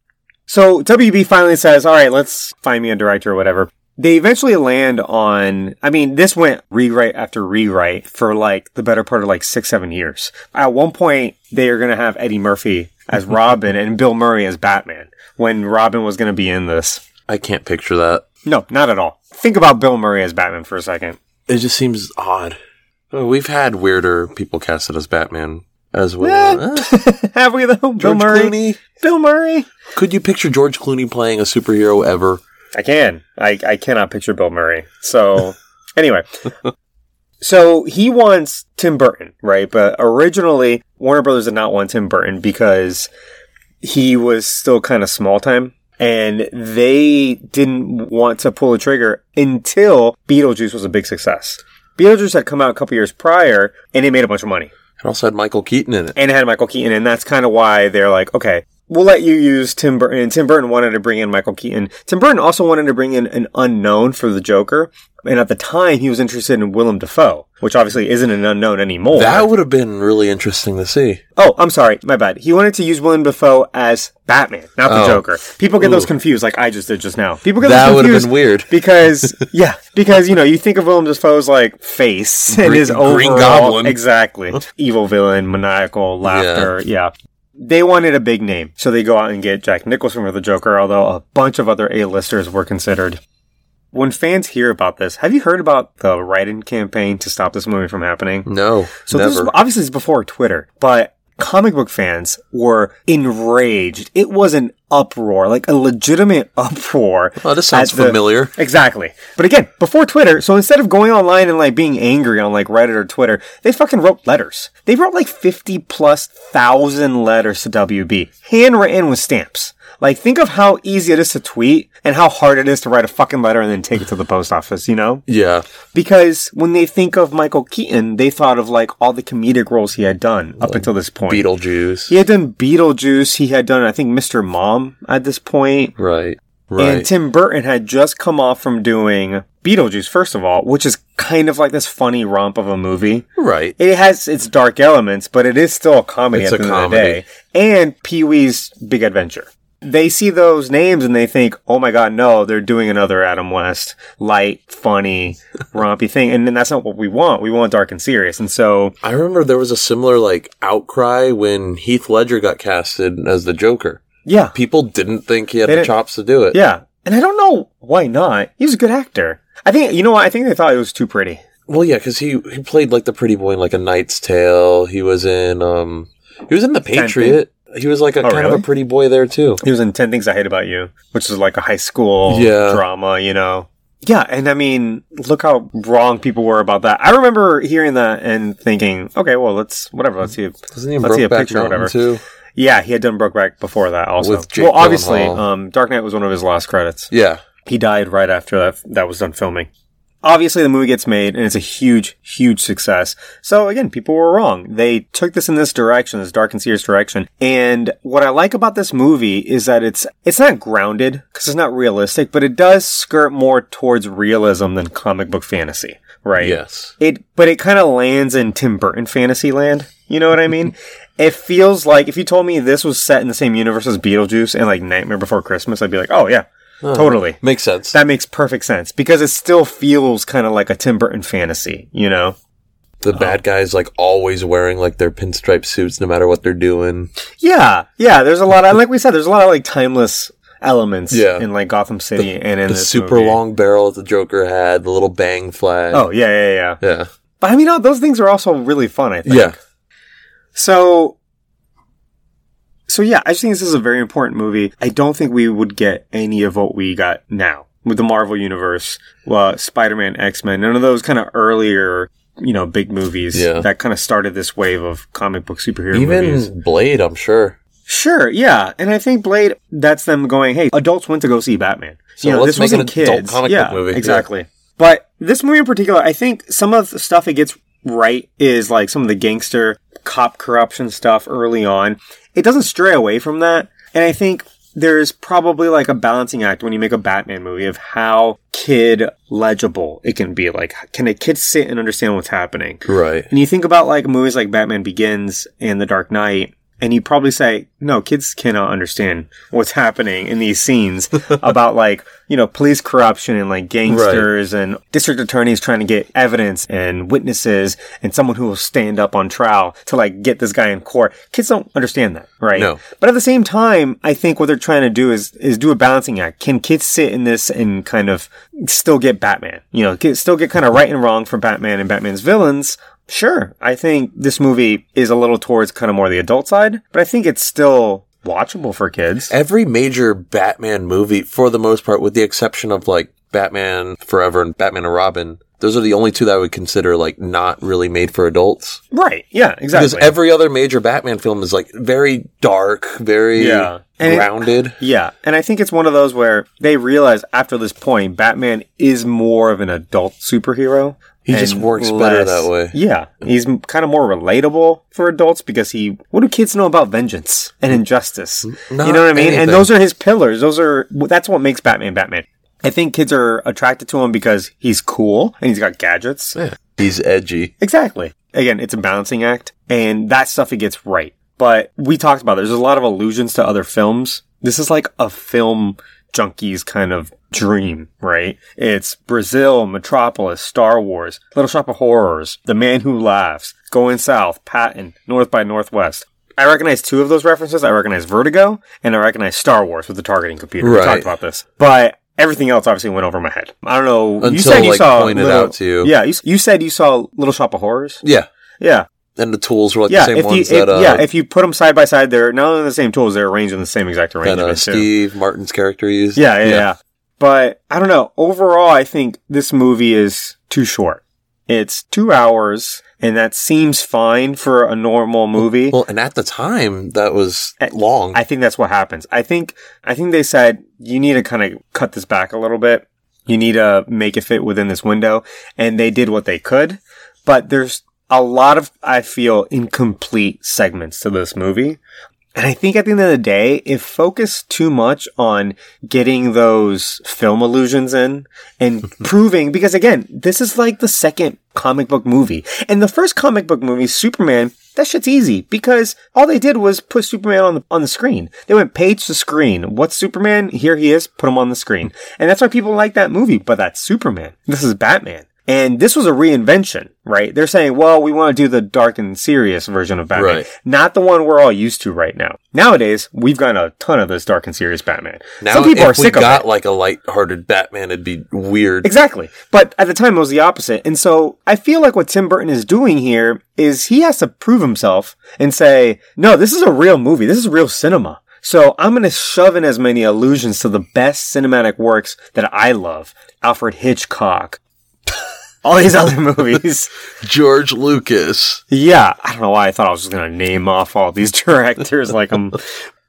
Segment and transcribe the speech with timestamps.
[0.47, 3.71] So WB finally says, all right, let's find me a director or whatever.
[3.99, 9.03] They eventually land on, I mean, this went rewrite after rewrite for like the better
[9.03, 10.31] part of like six, seven years.
[10.55, 14.47] At one point, they are going to have Eddie Murphy as Robin and Bill Murray
[14.47, 17.11] as Batman when Robin was going to be in this.
[17.29, 18.29] I can't picture that.
[18.47, 19.21] No, not at all.
[19.25, 21.19] Think about Bill Murray as Batman for a second.
[21.49, 22.57] It just seems odd.
[23.13, 26.77] Oh, we've had weirder people casted as Batman as well.
[26.77, 27.77] Eh, have we though?
[27.77, 28.41] Bill George Murray?
[28.41, 28.79] Clooney.
[29.03, 29.67] Bill Murray?
[29.95, 32.41] Could you picture George Clooney playing a superhero ever?
[32.77, 33.25] I can.
[33.39, 34.85] I, I cannot picture Bill Murray.
[35.01, 35.55] So,
[35.97, 36.23] anyway.
[37.43, 39.69] So he wants Tim Burton, right?
[39.69, 43.09] But originally, Warner Brothers did not want Tim Burton because
[43.81, 45.75] he was still kind of small time.
[45.99, 51.61] And they didn't want to pull the trigger until Beetlejuice was a big success.
[51.99, 54.71] Beetlejuice had come out a couple years prior and it made a bunch of money
[55.03, 56.13] It also had Michael Keaton in it.
[56.17, 59.23] and it had Michael Keaton, and that's kind of why they're like, okay, we'll let
[59.23, 60.31] you use Tim Burton.
[60.31, 61.89] Tim Burton wanted to bring in Michael Keaton.
[62.07, 64.91] Tim Burton also wanted to bring in an unknown for the Joker,
[65.25, 68.81] and at the time he was interested in Willem Dafoe, which obviously isn't an unknown
[68.81, 69.21] anymore.
[69.21, 71.21] That would have been really interesting to see.
[71.37, 72.39] oh, I'm sorry, my bad.
[72.39, 75.07] He wanted to use Willem Dafoe as Batman, not the Oh.
[75.07, 75.39] Joker.
[75.59, 77.37] People get those confused, like I just did just now.
[77.37, 78.65] People get That those would have confused been weird.
[78.71, 82.91] because yeah, because you know you think of Willem Dafoe's like face and Green- his
[82.91, 83.01] Green
[83.33, 83.87] overall Goblin.
[83.87, 86.83] exactly evil villain, maniacal laughter.
[86.85, 87.11] Yeah.
[87.55, 90.41] They wanted a big name, so they go out and get Jack Nicholson for the
[90.41, 90.79] Joker.
[90.79, 93.21] Although a bunch of other A-listers were considered.
[93.91, 97.67] When fans hear about this, have you heard about the write-in campaign to stop this
[97.67, 98.43] movie from happening?
[98.47, 104.11] No, So this is, obviously it's before Twitter, but comic book fans were enraged.
[104.15, 107.33] It was an uproar, like a legitimate uproar.
[107.45, 108.51] Oh, this sounds the- familiar.
[108.59, 109.13] Exactly.
[109.37, 112.67] But again, before Twitter, so instead of going online and like being angry on like
[112.69, 114.71] Reddit or Twitter, they fucking wrote letters.
[114.85, 119.75] They wrote like 50 plus thousand letters to WB, handwritten with stamps.
[120.03, 122.91] Like, think of how easy it is to tweet and how hard it is to
[122.91, 125.23] write a fucking letter and then take it to the post office, you know?
[125.27, 125.63] Yeah,
[125.95, 129.95] Because when they think of Michael Keaton, they thought of like all the comedic roles
[129.95, 131.33] he had done up until this point.
[131.33, 132.09] Beetlejuice.
[132.09, 133.37] He had done Beetlejuice.
[133.37, 134.45] He had done, I think, Mr.
[134.45, 135.95] Mom at this point.
[135.99, 136.37] Right,
[136.69, 136.89] Right.
[136.97, 137.07] And.
[137.07, 141.49] Tim Burton had just come off from doing Beetlejuice, first of all, which is kind
[141.49, 143.25] of like this funny romp of a movie.
[143.39, 143.77] right.
[143.79, 146.69] It has its dark elements, but it is still a comedy It's at a the
[146.75, 147.13] end of the comedy.
[147.21, 147.27] day.
[147.55, 149.47] And Pee Wee's Big Adventure.
[149.83, 153.51] They see those names and they think, oh my god, no, they're doing another Adam
[153.51, 155.37] West, light, funny,
[155.75, 156.31] rompy thing.
[156.31, 157.43] And then that's not what we want.
[157.43, 158.39] We want dark and serious.
[158.41, 163.27] And so, I remember there was a similar like outcry when Heath Ledger got casted
[163.27, 164.03] as the Joker.
[164.25, 166.55] yeah, People didn't think he had the chops to do it.
[166.55, 166.83] yeah.
[167.05, 168.51] And I don't know why not.
[168.57, 169.41] He was a good actor.
[169.67, 170.25] I think, you know what?
[170.25, 171.41] I think they thought it was too pretty.
[171.67, 174.87] Well, yeah, because he he played like the pretty boy in like A Knight's Tale.
[174.87, 176.09] He was in um
[176.49, 177.53] he was in The Patriot.
[177.77, 179.57] He was like a Oh, kind of a pretty boy there too.
[179.65, 182.39] He was in 10 Things I Hate About You, which is like a high school
[182.39, 182.73] Yeah.
[182.73, 183.69] drama, you know.
[184.05, 187.01] Yeah, and I mean, look how wrong people were about that.
[187.01, 190.45] I remember hearing that and thinking, okay, well, let's, whatever, let's see.
[190.45, 191.89] If, Wasn't he in let's see a picture or whatever.
[191.89, 192.19] too?
[192.57, 194.43] Yeah, he had done Brokeback before that also.
[194.59, 197.09] Well, obviously, um, Dark Knight was one of his last credits.
[197.13, 197.39] Yeah.
[197.67, 199.69] He died right after that, that was done filming.
[200.23, 203.17] Obviously the movie gets made and it's a huge, huge success.
[203.41, 204.67] So again, people were wrong.
[204.75, 207.29] They took this in this direction, this dark and serious direction.
[207.41, 211.57] And what I like about this movie is that it's, it's not grounded because it's
[211.57, 216.49] not realistic, but it does skirt more towards realism than comic book fantasy, right?
[216.49, 216.97] Yes.
[217.01, 219.87] It, but it kind of lands in Tim Burton fantasy land.
[220.09, 220.75] You know what I mean?
[221.19, 223.99] it feels like if you told me this was set in the same universe as
[223.99, 226.47] Beetlejuice and like Nightmare Before Christmas, I'd be like, oh yeah,
[226.83, 227.37] totally.
[227.41, 227.93] Makes sense.
[227.93, 231.89] That makes perfect sense because it still feels kind of like a Tim Burton fantasy,
[231.93, 232.37] you know?
[233.01, 237.11] the bad guys like always wearing like their pinstripe suits no matter what they're doing.
[237.41, 238.23] Yeah, yeah.
[238.23, 240.31] There's a lot of, like we said, there's a lot of like timeless
[240.61, 241.41] elements Yeah.
[241.41, 243.27] in like Gotham City and in The super movie.
[243.27, 245.95] long barrel that the Joker had, the little bang flag.
[245.97, 246.77] Oh yeah, yeah, yeah.
[246.81, 247.05] Yeah.
[247.41, 249.13] But I mean, those things are also really fun.
[249.13, 249.35] I think.
[249.35, 249.55] Yeah.
[250.55, 251.19] So,
[252.93, 254.73] so yeah, I just think this is a very important movie.
[254.81, 258.37] I don't think we would get any of what we got now with the Marvel
[258.37, 258.99] Universe,
[259.29, 263.61] uh, Spider-Man, X-Men, none of those kind of earlier, you know, big movies Yeah.
[263.61, 266.49] that kind of started this wave of comic book superhero Even movies.
[266.51, 267.59] Blade, I'm sure.
[267.85, 269.55] Sure, yeah, and I think Blade.
[269.73, 270.55] That's them going.
[270.55, 271.99] Hey, adults went to go see Batman.
[272.17, 273.31] So you know, let's this make wasn't adult kids.
[273.31, 273.99] comic yeah, book movie.
[273.99, 274.47] exactly.
[274.79, 278.71] But this movie in particular, I think some of the stuff it gets right is
[278.71, 281.99] like some of the gangster cop corruption stuff early on.
[282.35, 284.45] It doesn't stray away from that, and I think
[284.75, 289.05] there's probably like a balancing act when you make a Batman movie of how kid
[289.29, 290.51] legible it can be.
[290.51, 292.81] Like, can a kid sit and understand what's happening?
[292.89, 293.27] Right.
[293.29, 297.01] And you think about like movies like Batman Begins and The Dark Knight, and you
[297.01, 302.49] probably say, no, kids cannot understand what's happening in these scenes about like, you know,
[302.49, 308.13] police corruption and like gangsters and district attorneys trying to get evidence and witnesses and
[308.13, 311.15] someone who will stand up on trial to like get this guy in court.
[311.31, 312.59] Kids don't understand that, right?
[312.59, 312.81] No.
[312.99, 315.71] But at the same time, I think what they're trying to do is, is do
[315.71, 316.41] a balancing act.
[316.41, 318.29] Can kids sit in this and kind of
[318.67, 319.61] still get Batman?
[319.71, 322.77] You know, still get kind of right and wrong from Batman and Batman's villains.
[323.09, 323.55] Sure.
[323.61, 327.01] I think this movie is a little towards kind of more the adult side, but
[327.01, 329.31] I think it's still watchable for kids.
[329.31, 334.43] Every major Batman movie, for the most part, with the exception of like Batman Forever
[334.43, 337.61] and Batman and Robin, those are the only two that I would consider like not
[337.63, 338.83] really made for adults.
[338.91, 339.25] Right.
[339.31, 339.89] Yeah, exactly.
[339.89, 343.81] Because every other major Batman film is like very dark, very Yeah.
[343.99, 344.73] And it- grounded.
[344.81, 348.65] Yeah, and I think it's one of those where they realize after this point, Batman
[348.79, 350.97] is more of an adult superhero.
[351.25, 352.71] He just works better that way.
[352.75, 355.99] Yeah, he's kind of more relatable for adults because he.
[356.11, 357.77] What do kids know about vengeance and mm.
[357.77, 358.45] injustice?
[358.71, 359.27] Not you know what I mean?
[359.29, 359.41] anything.
[359.41, 360.41] And those are his pillars.
[360.41, 362.27] Those are that's what makes Batman Batman.
[362.65, 366.35] I think kids are attracted to him because he's cool and he's got gadgets.
[366.37, 366.55] Yeah.
[366.77, 367.57] He's edgy.
[367.61, 368.13] Exactly.
[368.35, 371.15] Again, it's a balancing act, and that stuff he gets right.
[371.39, 374.23] But we talked about there's a lot of allusions to other films.
[374.41, 375.77] This is like a film
[376.13, 378.39] junkie's kind of dream, right?
[378.57, 384.45] It's Brazil, Metropolis, Star Wars, Little Shop of Horrors, The Man Who Laughs, Going South,
[384.45, 386.05] Patton, North by Northwest.
[386.39, 387.63] I recognize two of those references.
[387.65, 390.71] I recognize Vertigo, and I recognize Star Wars with the targeting computer.
[390.71, 391.45] We talked about this.
[391.59, 393.53] But everything else obviously went over my head.
[393.65, 394.31] I don't know.
[394.31, 395.85] you said you like, saw pointed Little- out to you.
[395.87, 398.01] Yeah, you, you said you saw Little Shop of Horrors.
[398.03, 398.27] Yeah.
[398.61, 398.87] Yeah,
[399.17, 400.01] And the tools were like yeah.
[400.01, 401.85] the same if you, ones if, that uh, yeah, if you put them side by
[401.85, 404.51] side, they're not only the same tools; they're arranged in the same exact that arrangement
[404.51, 404.73] uh, too.
[404.73, 406.17] Steve Martin's character used.
[406.17, 406.77] Yeah, yeah, yeah,
[407.23, 408.11] But I don't know.
[408.17, 411.05] Overall, I think this movie is too short.
[411.47, 415.71] It's two hours, and that seems fine for a normal movie.
[415.71, 418.13] Well, and at the time, that was Eh, long.
[418.17, 419.07] I think that's what happens.
[419.13, 419.55] I think
[419.85, 422.89] I think they said you need to kind of cut this back a little bit.
[423.25, 425.23] You need to make it fit within this window,
[425.57, 426.81] and they did what they could.
[427.25, 431.79] But there's a lot of I feel incomplete segments to this movie.
[432.35, 435.55] And I think at the end of the day, if focused too much on
[435.87, 438.27] getting those film illusions in
[438.59, 442.45] and proving, because again, this is like the second comic book movie.
[442.69, 446.81] And the first comic book movie, Superman, that shit's easy because all they did was
[446.81, 448.31] put Superman on the, on the screen.
[448.47, 449.77] They went page to screen.
[449.77, 450.49] What's Superman?
[450.49, 451.07] Here he is.
[451.07, 451.93] Put him on the screen.
[452.19, 453.39] And that's why people like that movie.
[453.39, 454.33] But that's Superman.
[454.47, 455.27] This is Batman.
[455.49, 457.35] And this was a reinvention, right?
[457.35, 460.61] They're saying, well, we want to do the dark and serious version of Batman, Right.
[460.65, 462.37] not the one we're all used to right now.
[462.53, 465.19] Nowadays, we've got a ton of this dark and serious Batman.
[465.41, 468.87] now, Some people are sick of got like a light-hearted Batman, it'd be weird.
[468.87, 469.31] Exactly.
[469.51, 470.81] But at the time, it was the opposite.
[470.87, 474.29] And so I feel like what Tim Burton is doing here is he has to
[474.29, 477.27] prove himself and say, no, this is a real movie.
[477.27, 478.21] This is real cinema.
[478.45, 482.53] So I'm going to shove in as many allusions to the best cinematic works that
[482.53, 483.15] I love.
[483.43, 484.61] Alfred Hitchcock.
[485.65, 486.91] All these other movies.
[487.23, 488.65] George Lucas.
[488.69, 491.31] Yeah, I don't know why I thought I was just gonna name off all these
[491.45, 492.13] directors.
[492.13, 492.53] like I'm,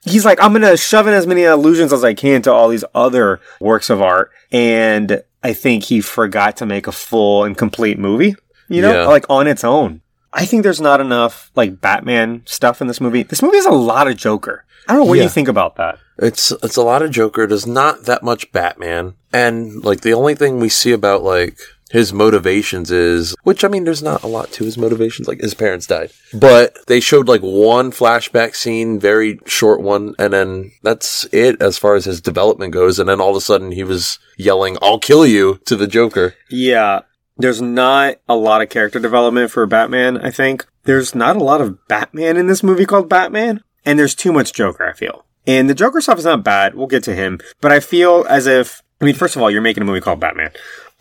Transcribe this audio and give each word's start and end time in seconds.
he's 0.05 0.25
like 0.25 0.41
I'm 0.41 0.53
gonna 0.53 0.77
shove 0.77 1.07
in 1.07 1.13
as 1.13 1.27
many 1.27 1.43
allusions 1.43 1.91
as 1.93 2.03
I 2.03 2.13
can 2.13 2.41
to 2.43 2.51
all 2.53 2.69
these 2.69 2.85
other 2.93 3.39
works 3.59 3.89
of 3.89 4.01
art, 4.01 4.31
and 4.51 5.23
I 5.43 5.53
think 5.53 5.83
he 5.85 5.99
forgot 6.01 6.57
to 6.57 6.65
make 6.65 6.87
a 6.87 6.91
full 6.91 7.43
and 7.43 7.57
complete 7.57 7.97
movie, 7.99 8.35
you 8.69 8.81
know, 8.81 8.93
Yeah. 8.93 9.07
like 9.07 9.25
on 9.29 9.47
its 9.47 9.63
own. 9.63 10.01
I 10.31 10.45
think 10.45 10.63
there's 10.63 10.81
not 10.81 10.99
enough 11.01 11.51
like 11.55 11.81
Batman 11.81 12.41
stuff 12.45 12.81
in 12.81 12.87
this 12.87 13.01
movie. 13.01 13.23
This 13.23 13.41
movie 13.41 13.57
has 13.57 13.65
a 13.65 13.71
lot 13.71 14.07
of 14.07 14.15
Joker. 14.17 14.63
I 14.87 14.93
don't 14.93 15.03
know 15.03 15.09
what 15.09 15.17
Yeah. 15.17 15.23
you 15.23 15.29
think 15.29 15.47
about 15.47 15.75
that. 15.77 15.97
It's 16.17 16.51
it's 16.63 16.77
a 16.77 16.83
lot 16.83 17.01
of 17.01 17.11
Joker. 17.11 17.45
There's 17.47 17.65
not 17.67 18.05
that 18.05 18.21
much 18.23 18.51
Batman, 18.51 19.15
and 19.31 19.83
like 19.83 20.01
the 20.01 20.13
only 20.13 20.35
thing 20.35 20.59
we 20.59 20.69
see 20.69 20.91
about 20.91 21.23
like 21.23 21.57
his 21.93 22.11
motivations 22.11 22.89
is, 22.89 23.35
which 23.43 23.63
I 23.63 23.67
mean, 23.67 23.83
there's 23.83 24.01
not 24.01 24.23
a 24.23 24.27
lot 24.27 24.51
to 24.53 24.65
his 24.65 24.79
motivations. 24.79 25.27
Like 25.27 25.39
his 25.39 25.53
parents 25.53 25.85
died, 25.85 26.11
but 26.33 26.75
they 26.87 26.99
showed 26.99 27.27
like 27.27 27.41
one 27.41 27.91
flashback 27.91 28.55
scene, 28.55 28.99
very 28.99 29.39
short 29.45 29.79
one, 29.79 30.15
and 30.17 30.33
then 30.33 30.71
that's 30.81 31.25
it 31.31 31.61
as 31.61 31.77
far 31.77 31.93
as 31.93 32.05
his 32.05 32.19
development 32.19 32.73
goes. 32.73 32.97
And 32.97 33.07
then 33.07 33.21
all 33.21 33.29
of 33.29 33.37
a 33.37 33.41
sudden 33.41 33.71
he 33.71 33.83
was 33.83 34.17
yelling, 34.37 34.75
"I'll 34.81 34.97
kill 34.97 35.25
you" 35.25 35.59
to 35.65 35.75
the 35.75 35.87
Joker. 35.87 36.33
Yeah. 36.49 37.01
There's 37.37 37.61
not 37.61 38.15
a 38.27 38.35
lot 38.35 38.61
of 38.61 38.69
character 38.69 38.99
development 38.99 39.51
for 39.51 39.65
Batman, 39.65 40.17
I 40.17 40.31
think. 40.31 40.65
There's 40.85 41.15
not 41.15 41.35
a 41.35 41.43
lot 41.43 41.61
of 41.61 41.87
Batman 41.87 42.37
in 42.37 42.47
this 42.47 42.63
movie 42.63 42.85
called 42.85 43.09
Batman, 43.09 43.63
and 43.85 43.97
there's 43.97 44.15
too 44.15 44.31
much 44.31 44.53
Joker, 44.53 44.87
I 44.87 44.93
feel. 44.93 45.25
And 45.45 45.69
the 45.69 45.73
Joker 45.73 46.01
stuff 46.01 46.19
is 46.19 46.25
not 46.25 46.43
bad. 46.43 46.75
We'll 46.75 46.87
get 46.87 47.03
to 47.03 47.15
him. 47.15 47.39
But 47.59 47.71
I 47.71 47.79
feel 47.79 48.25
as 48.29 48.45
if, 48.47 48.81
I 49.01 49.05
mean, 49.05 49.15
first 49.15 49.35
of 49.35 49.41
all, 49.41 49.49
you're 49.51 49.61
making 49.61 49.83
a 49.83 49.85
movie 49.85 49.99
called 49.99 50.19
Batman, 50.19 50.51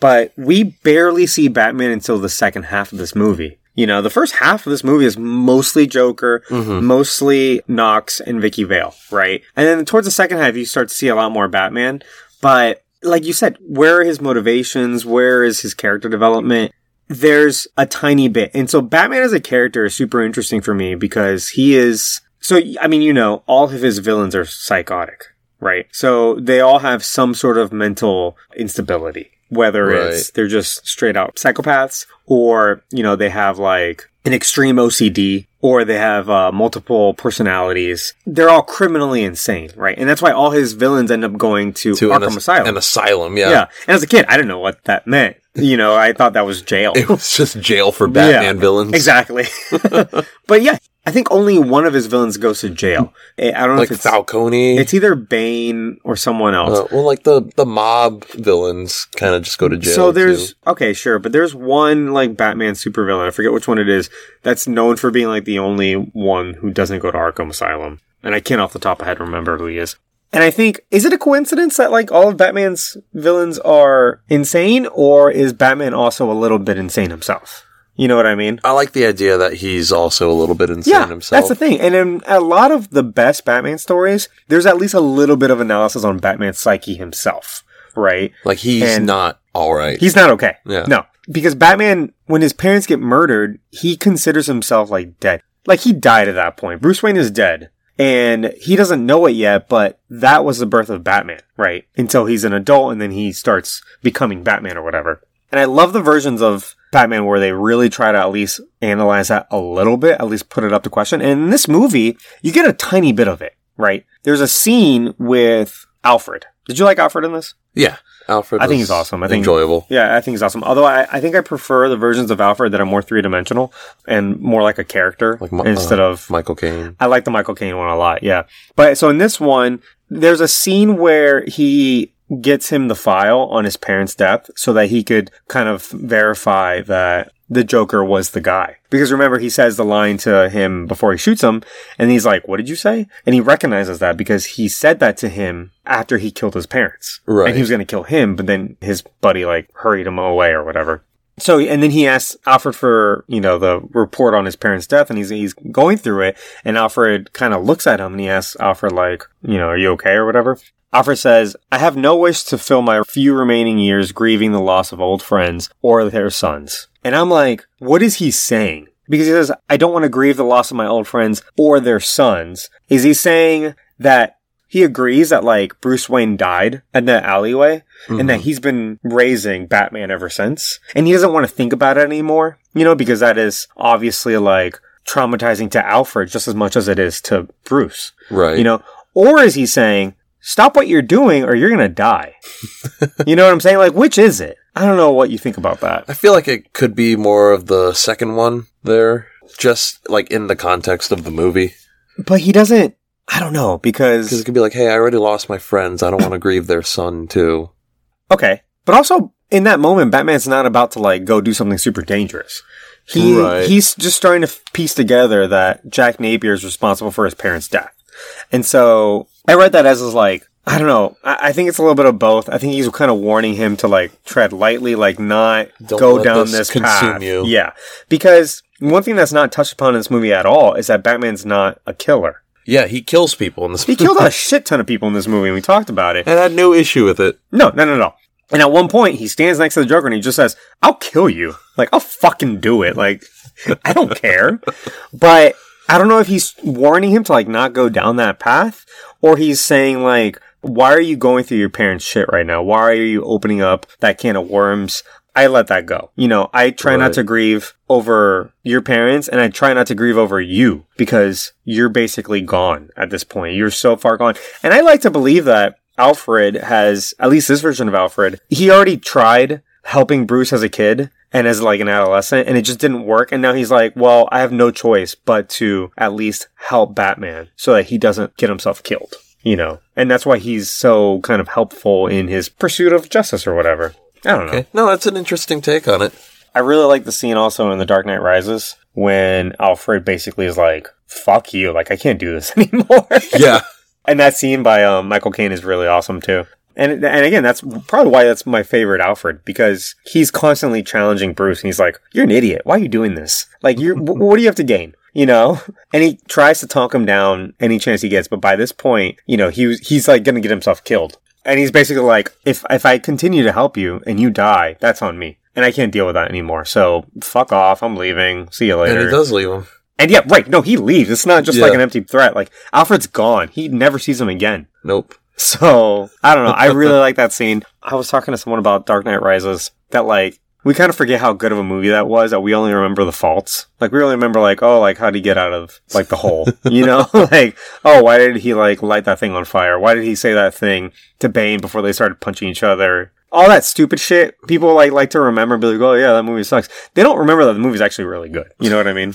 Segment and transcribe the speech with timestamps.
[0.03, 3.57] but we barely see Batman until the second half of this movie.
[3.73, 6.85] You know, the first half of this movie is mostly Joker, mm-hmm.
[6.85, 9.41] mostly Knox and Vicki Vale, right?
[9.55, 12.03] And then towards the second half, you start to see a lot more Batman.
[12.41, 15.05] But like you said, where are his motivations?
[15.05, 16.73] Where is his character development?
[17.07, 18.51] There's a tiny bit.
[18.53, 22.59] And so Batman as a character is super interesting for me because he is, so,
[22.81, 25.27] I mean, you know, all of his villains are psychotic,
[25.61, 25.87] right?
[25.93, 31.35] So they all have some sort of mental instability, whether it's they're just straight out
[31.35, 37.13] psychopaths or, you know, they have like an extreme OCD or they have uh, multiple
[37.13, 38.13] personalities.
[38.25, 39.97] They're all criminally insane, right?
[39.97, 42.67] And that's why all his villains end up going to, To Arkham an, as- Asylum.
[42.69, 43.49] an asylum, yeah.
[43.49, 43.65] yeah.
[43.87, 45.37] And as a kid, I didn't know what that meant.
[45.55, 46.93] You know, I thought that was jail.
[46.97, 48.93] It was just jail for Batman Yeah, villains.
[48.93, 49.45] Exactly.
[50.47, 53.13] but yeah, I think only one of his villains goes to jail.
[53.37, 54.77] I I don't know Like if it's Falcone.
[54.77, 56.79] it's either Bane or someone else.
[56.79, 59.93] Uh, well, like the the mob villains kind of just go to jail.
[59.93, 60.59] so there's too.
[60.67, 63.27] okay, sure, but there's one like Batman supervillain.
[63.27, 64.09] I forget which one it is.
[64.43, 68.33] That's known for being like the only one who doesn't go to Arkham Asylum, and
[68.33, 69.97] I can't off the top of my head remember who he is.
[70.31, 74.87] And I think is it a coincidence that like all of Batman's villains are insane,
[74.87, 77.65] or is Batman also a little bit insane himself?
[77.95, 78.59] You know what I mean?
[78.63, 81.39] I like the idea that he's also a little bit insane yeah, himself.
[81.39, 81.79] that's the thing.
[81.79, 85.51] And in a lot of the best Batman stories, there's at least a little bit
[85.51, 87.63] of analysis on Batman's psyche himself,
[87.95, 88.31] right?
[88.45, 89.99] like he's and- not all right.
[89.99, 90.55] He's not okay.
[90.65, 90.85] Yeah.
[90.87, 91.05] No.
[91.31, 95.41] Because Batman, when his parents get murdered, he considers himself like dead.
[95.65, 96.81] Like he died at that point.
[96.81, 97.69] Bruce Wayne is dead.
[97.99, 101.85] And he doesn't know it yet, but that was the birth of Batman, right?
[101.95, 105.21] Until he's an adult and then he starts becoming Batman or whatever.
[105.51, 109.27] And I love the versions of Batman where they really try to at least analyze
[109.27, 111.21] that a little bit, at least put it up to question.
[111.21, 114.05] And in this movie, you get a tiny bit of it, right?
[114.23, 116.45] There's a scene with Alfred.
[116.65, 117.55] Did you like Alfred in this?
[117.75, 117.97] yeah,
[118.29, 118.61] Alfred.
[118.61, 119.23] I think he's awesome.
[119.23, 119.85] I think- enjoyable.
[119.89, 120.63] Yeah, I think he's awesome.
[120.63, 123.73] Although I, I think I prefer the versions of Alfred that are more three dimensional
[124.07, 126.29] and more like a character Like Mi- instead uh, of.
[126.29, 126.95] Michael Caine.
[126.99, 128.21] I like the Michael Caine one a lot.
[128.23, 128.43] Yeah,
[128.77, 133.65] but so in this one, there's a scene where he gets him the file on
[133.65, 138.41] his parents' death so that he could kind of verify that the Joker was the
[138.41, 138.77] guy.
[138.89, 141.61] Because remember, he says the line to him before he shoots him,
[141.97, 145.17] and he's like, "What did you say?" And he recognizes that because he said that
[145.17, 147.19] to him after he killed his parents.
[147.25, 147.47] Right.
[147.47, 150.51] And he was going to kill him, but then his buddy like hurried him away
[150.51, 151.03] or whatever.
[151.39, 155.09] So, and then he asks Alfred for, you know, the report on his parents' death
[155.09, 156.37] and he's, he's going through it.
[156.63, 159.77] And Alfred kind of looks at him and he asks Alfred, like, you know, are
[159.77, 160.59] you okay or whatever?
[160.93, 164.91] Alfred says, I have no wish to fill my few remaining years grieving the loss
[164.91, 166.87] of old friends or their sons.
[167.03, 168.87] And I'm like, what is he saying?
[169.09, 171.79] Because he says, I don't want to grieve the loss of my old friends or
[171.79, 172.69] their sons.
[172.89, 174.37] Is he saying that
[174.73, 178.43] he agrees that like Bruce Wayne died in the alleyway and that mm-hmm.
[178.43, 180.79] he's been raising Batman ever since.
[180.95, 184.35] And he doesn't want to think about it anymore, you know, because that is obviously
[184.37, 188.57] like traumatizing to Alfred just as much as it is to Bruce, Right.
[188.57, 188.81] you know?
[189.13, 192.35] Or is he saying, stop what you're doing or you're going to die?
[193.25, 193.77] you know what I'm saying?
[193.77, 194.57] Like, which is it?
[194.75, 196.05] I don't know what you think about that.
[196.07, 200.47] I feel like it could be more of the second one there, just like in
[200.47, 201.73] the context of the movie.
[202.17, 202.95] But he doesn't,
[203.27, 206.03] I don't know, Because because, it could be like, hey, I already lost my friends.
[206.03, 207.69] I don't want to grieve their son too.
[208.29, 208.61] okay.
[208.85, 212.61] But also, in that moment, Batman's not about to like go do something super dangerous.
[213.05, 213.65] He Right.
[213.67, 217.93] he's just starting to piece together that Jack Napier is responsible for his parents' death,
[218.51, 221.17] and so I read that as is like I don't know.
[221.23, 222.47] I, I think it's a little bit of both.
[222.49, 226.23] I think he's kind of warning him to like tread lightly, like not Don't go
[226.23, 226.83] down this this, consume
[227.13, 227.21] path.
[227.23, 227.45] you.
[227.45, 227.73] Yeah,
[228.09, 231.45] because one thing that's not touched upon in this movie at all is that Batman's
[231.45, 232.41] not a killer.
[232.65, 233.83] Yeah, he kills people in this.
[233.83, 236.25] He killed a shit ton of people in this movie, and we talked about it.
[236.27, 237.37] and I had no issue with it.
[237.51, 238.13] No, no, no, no.
[238.53, 240.93] And at one point, he stands next to the Joker and he just says, I'll
[240.95, 241.55] kill you.
[241.75, 242.95] Like, I'll fucking do it.
[242.95, 243.25] Like,
[243.83, 244.61] I don't care.
[245.11, 245.55] But
[245.93, 248.83] I don't know if he's warning him to, like, not go down that path
[249.21, 252.63] or he's saying, like, why are you going through your parents' shit right now?
[252.63, 255.03] Why are you opening up that can of worms?
[255.35, 256.09] I let that go.
[256.15, 259.93] You know, I try not to grieve over your parents and I try not to
[259.93, 263.55] grieve over you because you're basically gone at this point.
[263.55, 264.33] You're so far gone.
[264.63, 268.71] And I like to believe that Alfred has, at least this version of Alfred, he
[268.71, 272.79] already tried helping Bruce as a kid and as like an adolescent and it just
[272.79, 273.31] didn't work.
[273.31, 277.49] And now he's like, well, I have no choice but to at least help Batman
[277.55, 279.79] so that he doesn't get himself killed, you know?
[279.95, 283.95] And that's why he's so kind of helpful in his pursuit of justice or whatever.
[284.25, 284.65] I don't know.
[284.73, 286.13] No, that's an interesting take on it.
[286.55, 290.57] I really like the scene also in The Dark Knight Rises when Alfred basically is
[290.57, 293.07] like, fuck you, like I can't do this anymore.
[293.37, 293.61] Yeah.
[294.05, 296.45] and that scene by um, Michael Caine is really awesome too.
[296.75, 301.61] And and again, that's probably why that's my favorite Alfred because he's constantly challenging Bruce,
[301.61, 302.61] and he's like, "You're an idiot.
[302.65, 303.45] Why are you doing this?
[303.61, 305.61] Like, you're what do you have to gain?" You know.
[305.93, 309.19] And he tries to talk him down any chance he gets, but by this point,
[309.27, 311.19] you know, he was, he's like going to get himself killed.
[311.45, 315.03] And he's basically like, "If if I continue to help you and you die, that's
[315.03, 316.65] on me, and I can't deal with that anymore.
[316.65, 317.83] So fuck off.
[317.83, 318.49] I'm leaving.
[318.49, 319.67] See you later." And he does leave him.
[319.99, 320.47] And yeah, right.
[320.47, 321.11] No, he leaves.
[321.11, 322.35] It's not just like an empty threat.
[322.35, 323.49] Like Alfred's gone.
[323.49, 324.67] He never sees him again.
[324.83, 325.13] Nope.
[325.37, 326.51] So I don't know.
[326.51, 327.63] I really like that scene.
[327.81, 331.19] I was talking to someone about Dark Knight Rises that like we kind of forget
[331.19, 332.31] how good of a movie that was.
[332.31, 333.67] That we only remember the faults.
[333.79, 336.17] Like we only remember like oh like how did he get out of like the
[336.17, 336.47] hole?
[336.63, 339.79] You know like oh why did he like light that thing on fire?
[339.79, 343.11] Why did he say that thing to Bane before they started punching each other?
[343.31, 344.35] All that stupid shit.
[344.47, 346.69] People like like to remember and be like oh yeah that movie sucks.
[346.93, 348.51] They don't remember that the movie's actually really good.
[348.59, 349.13] You know what I mean?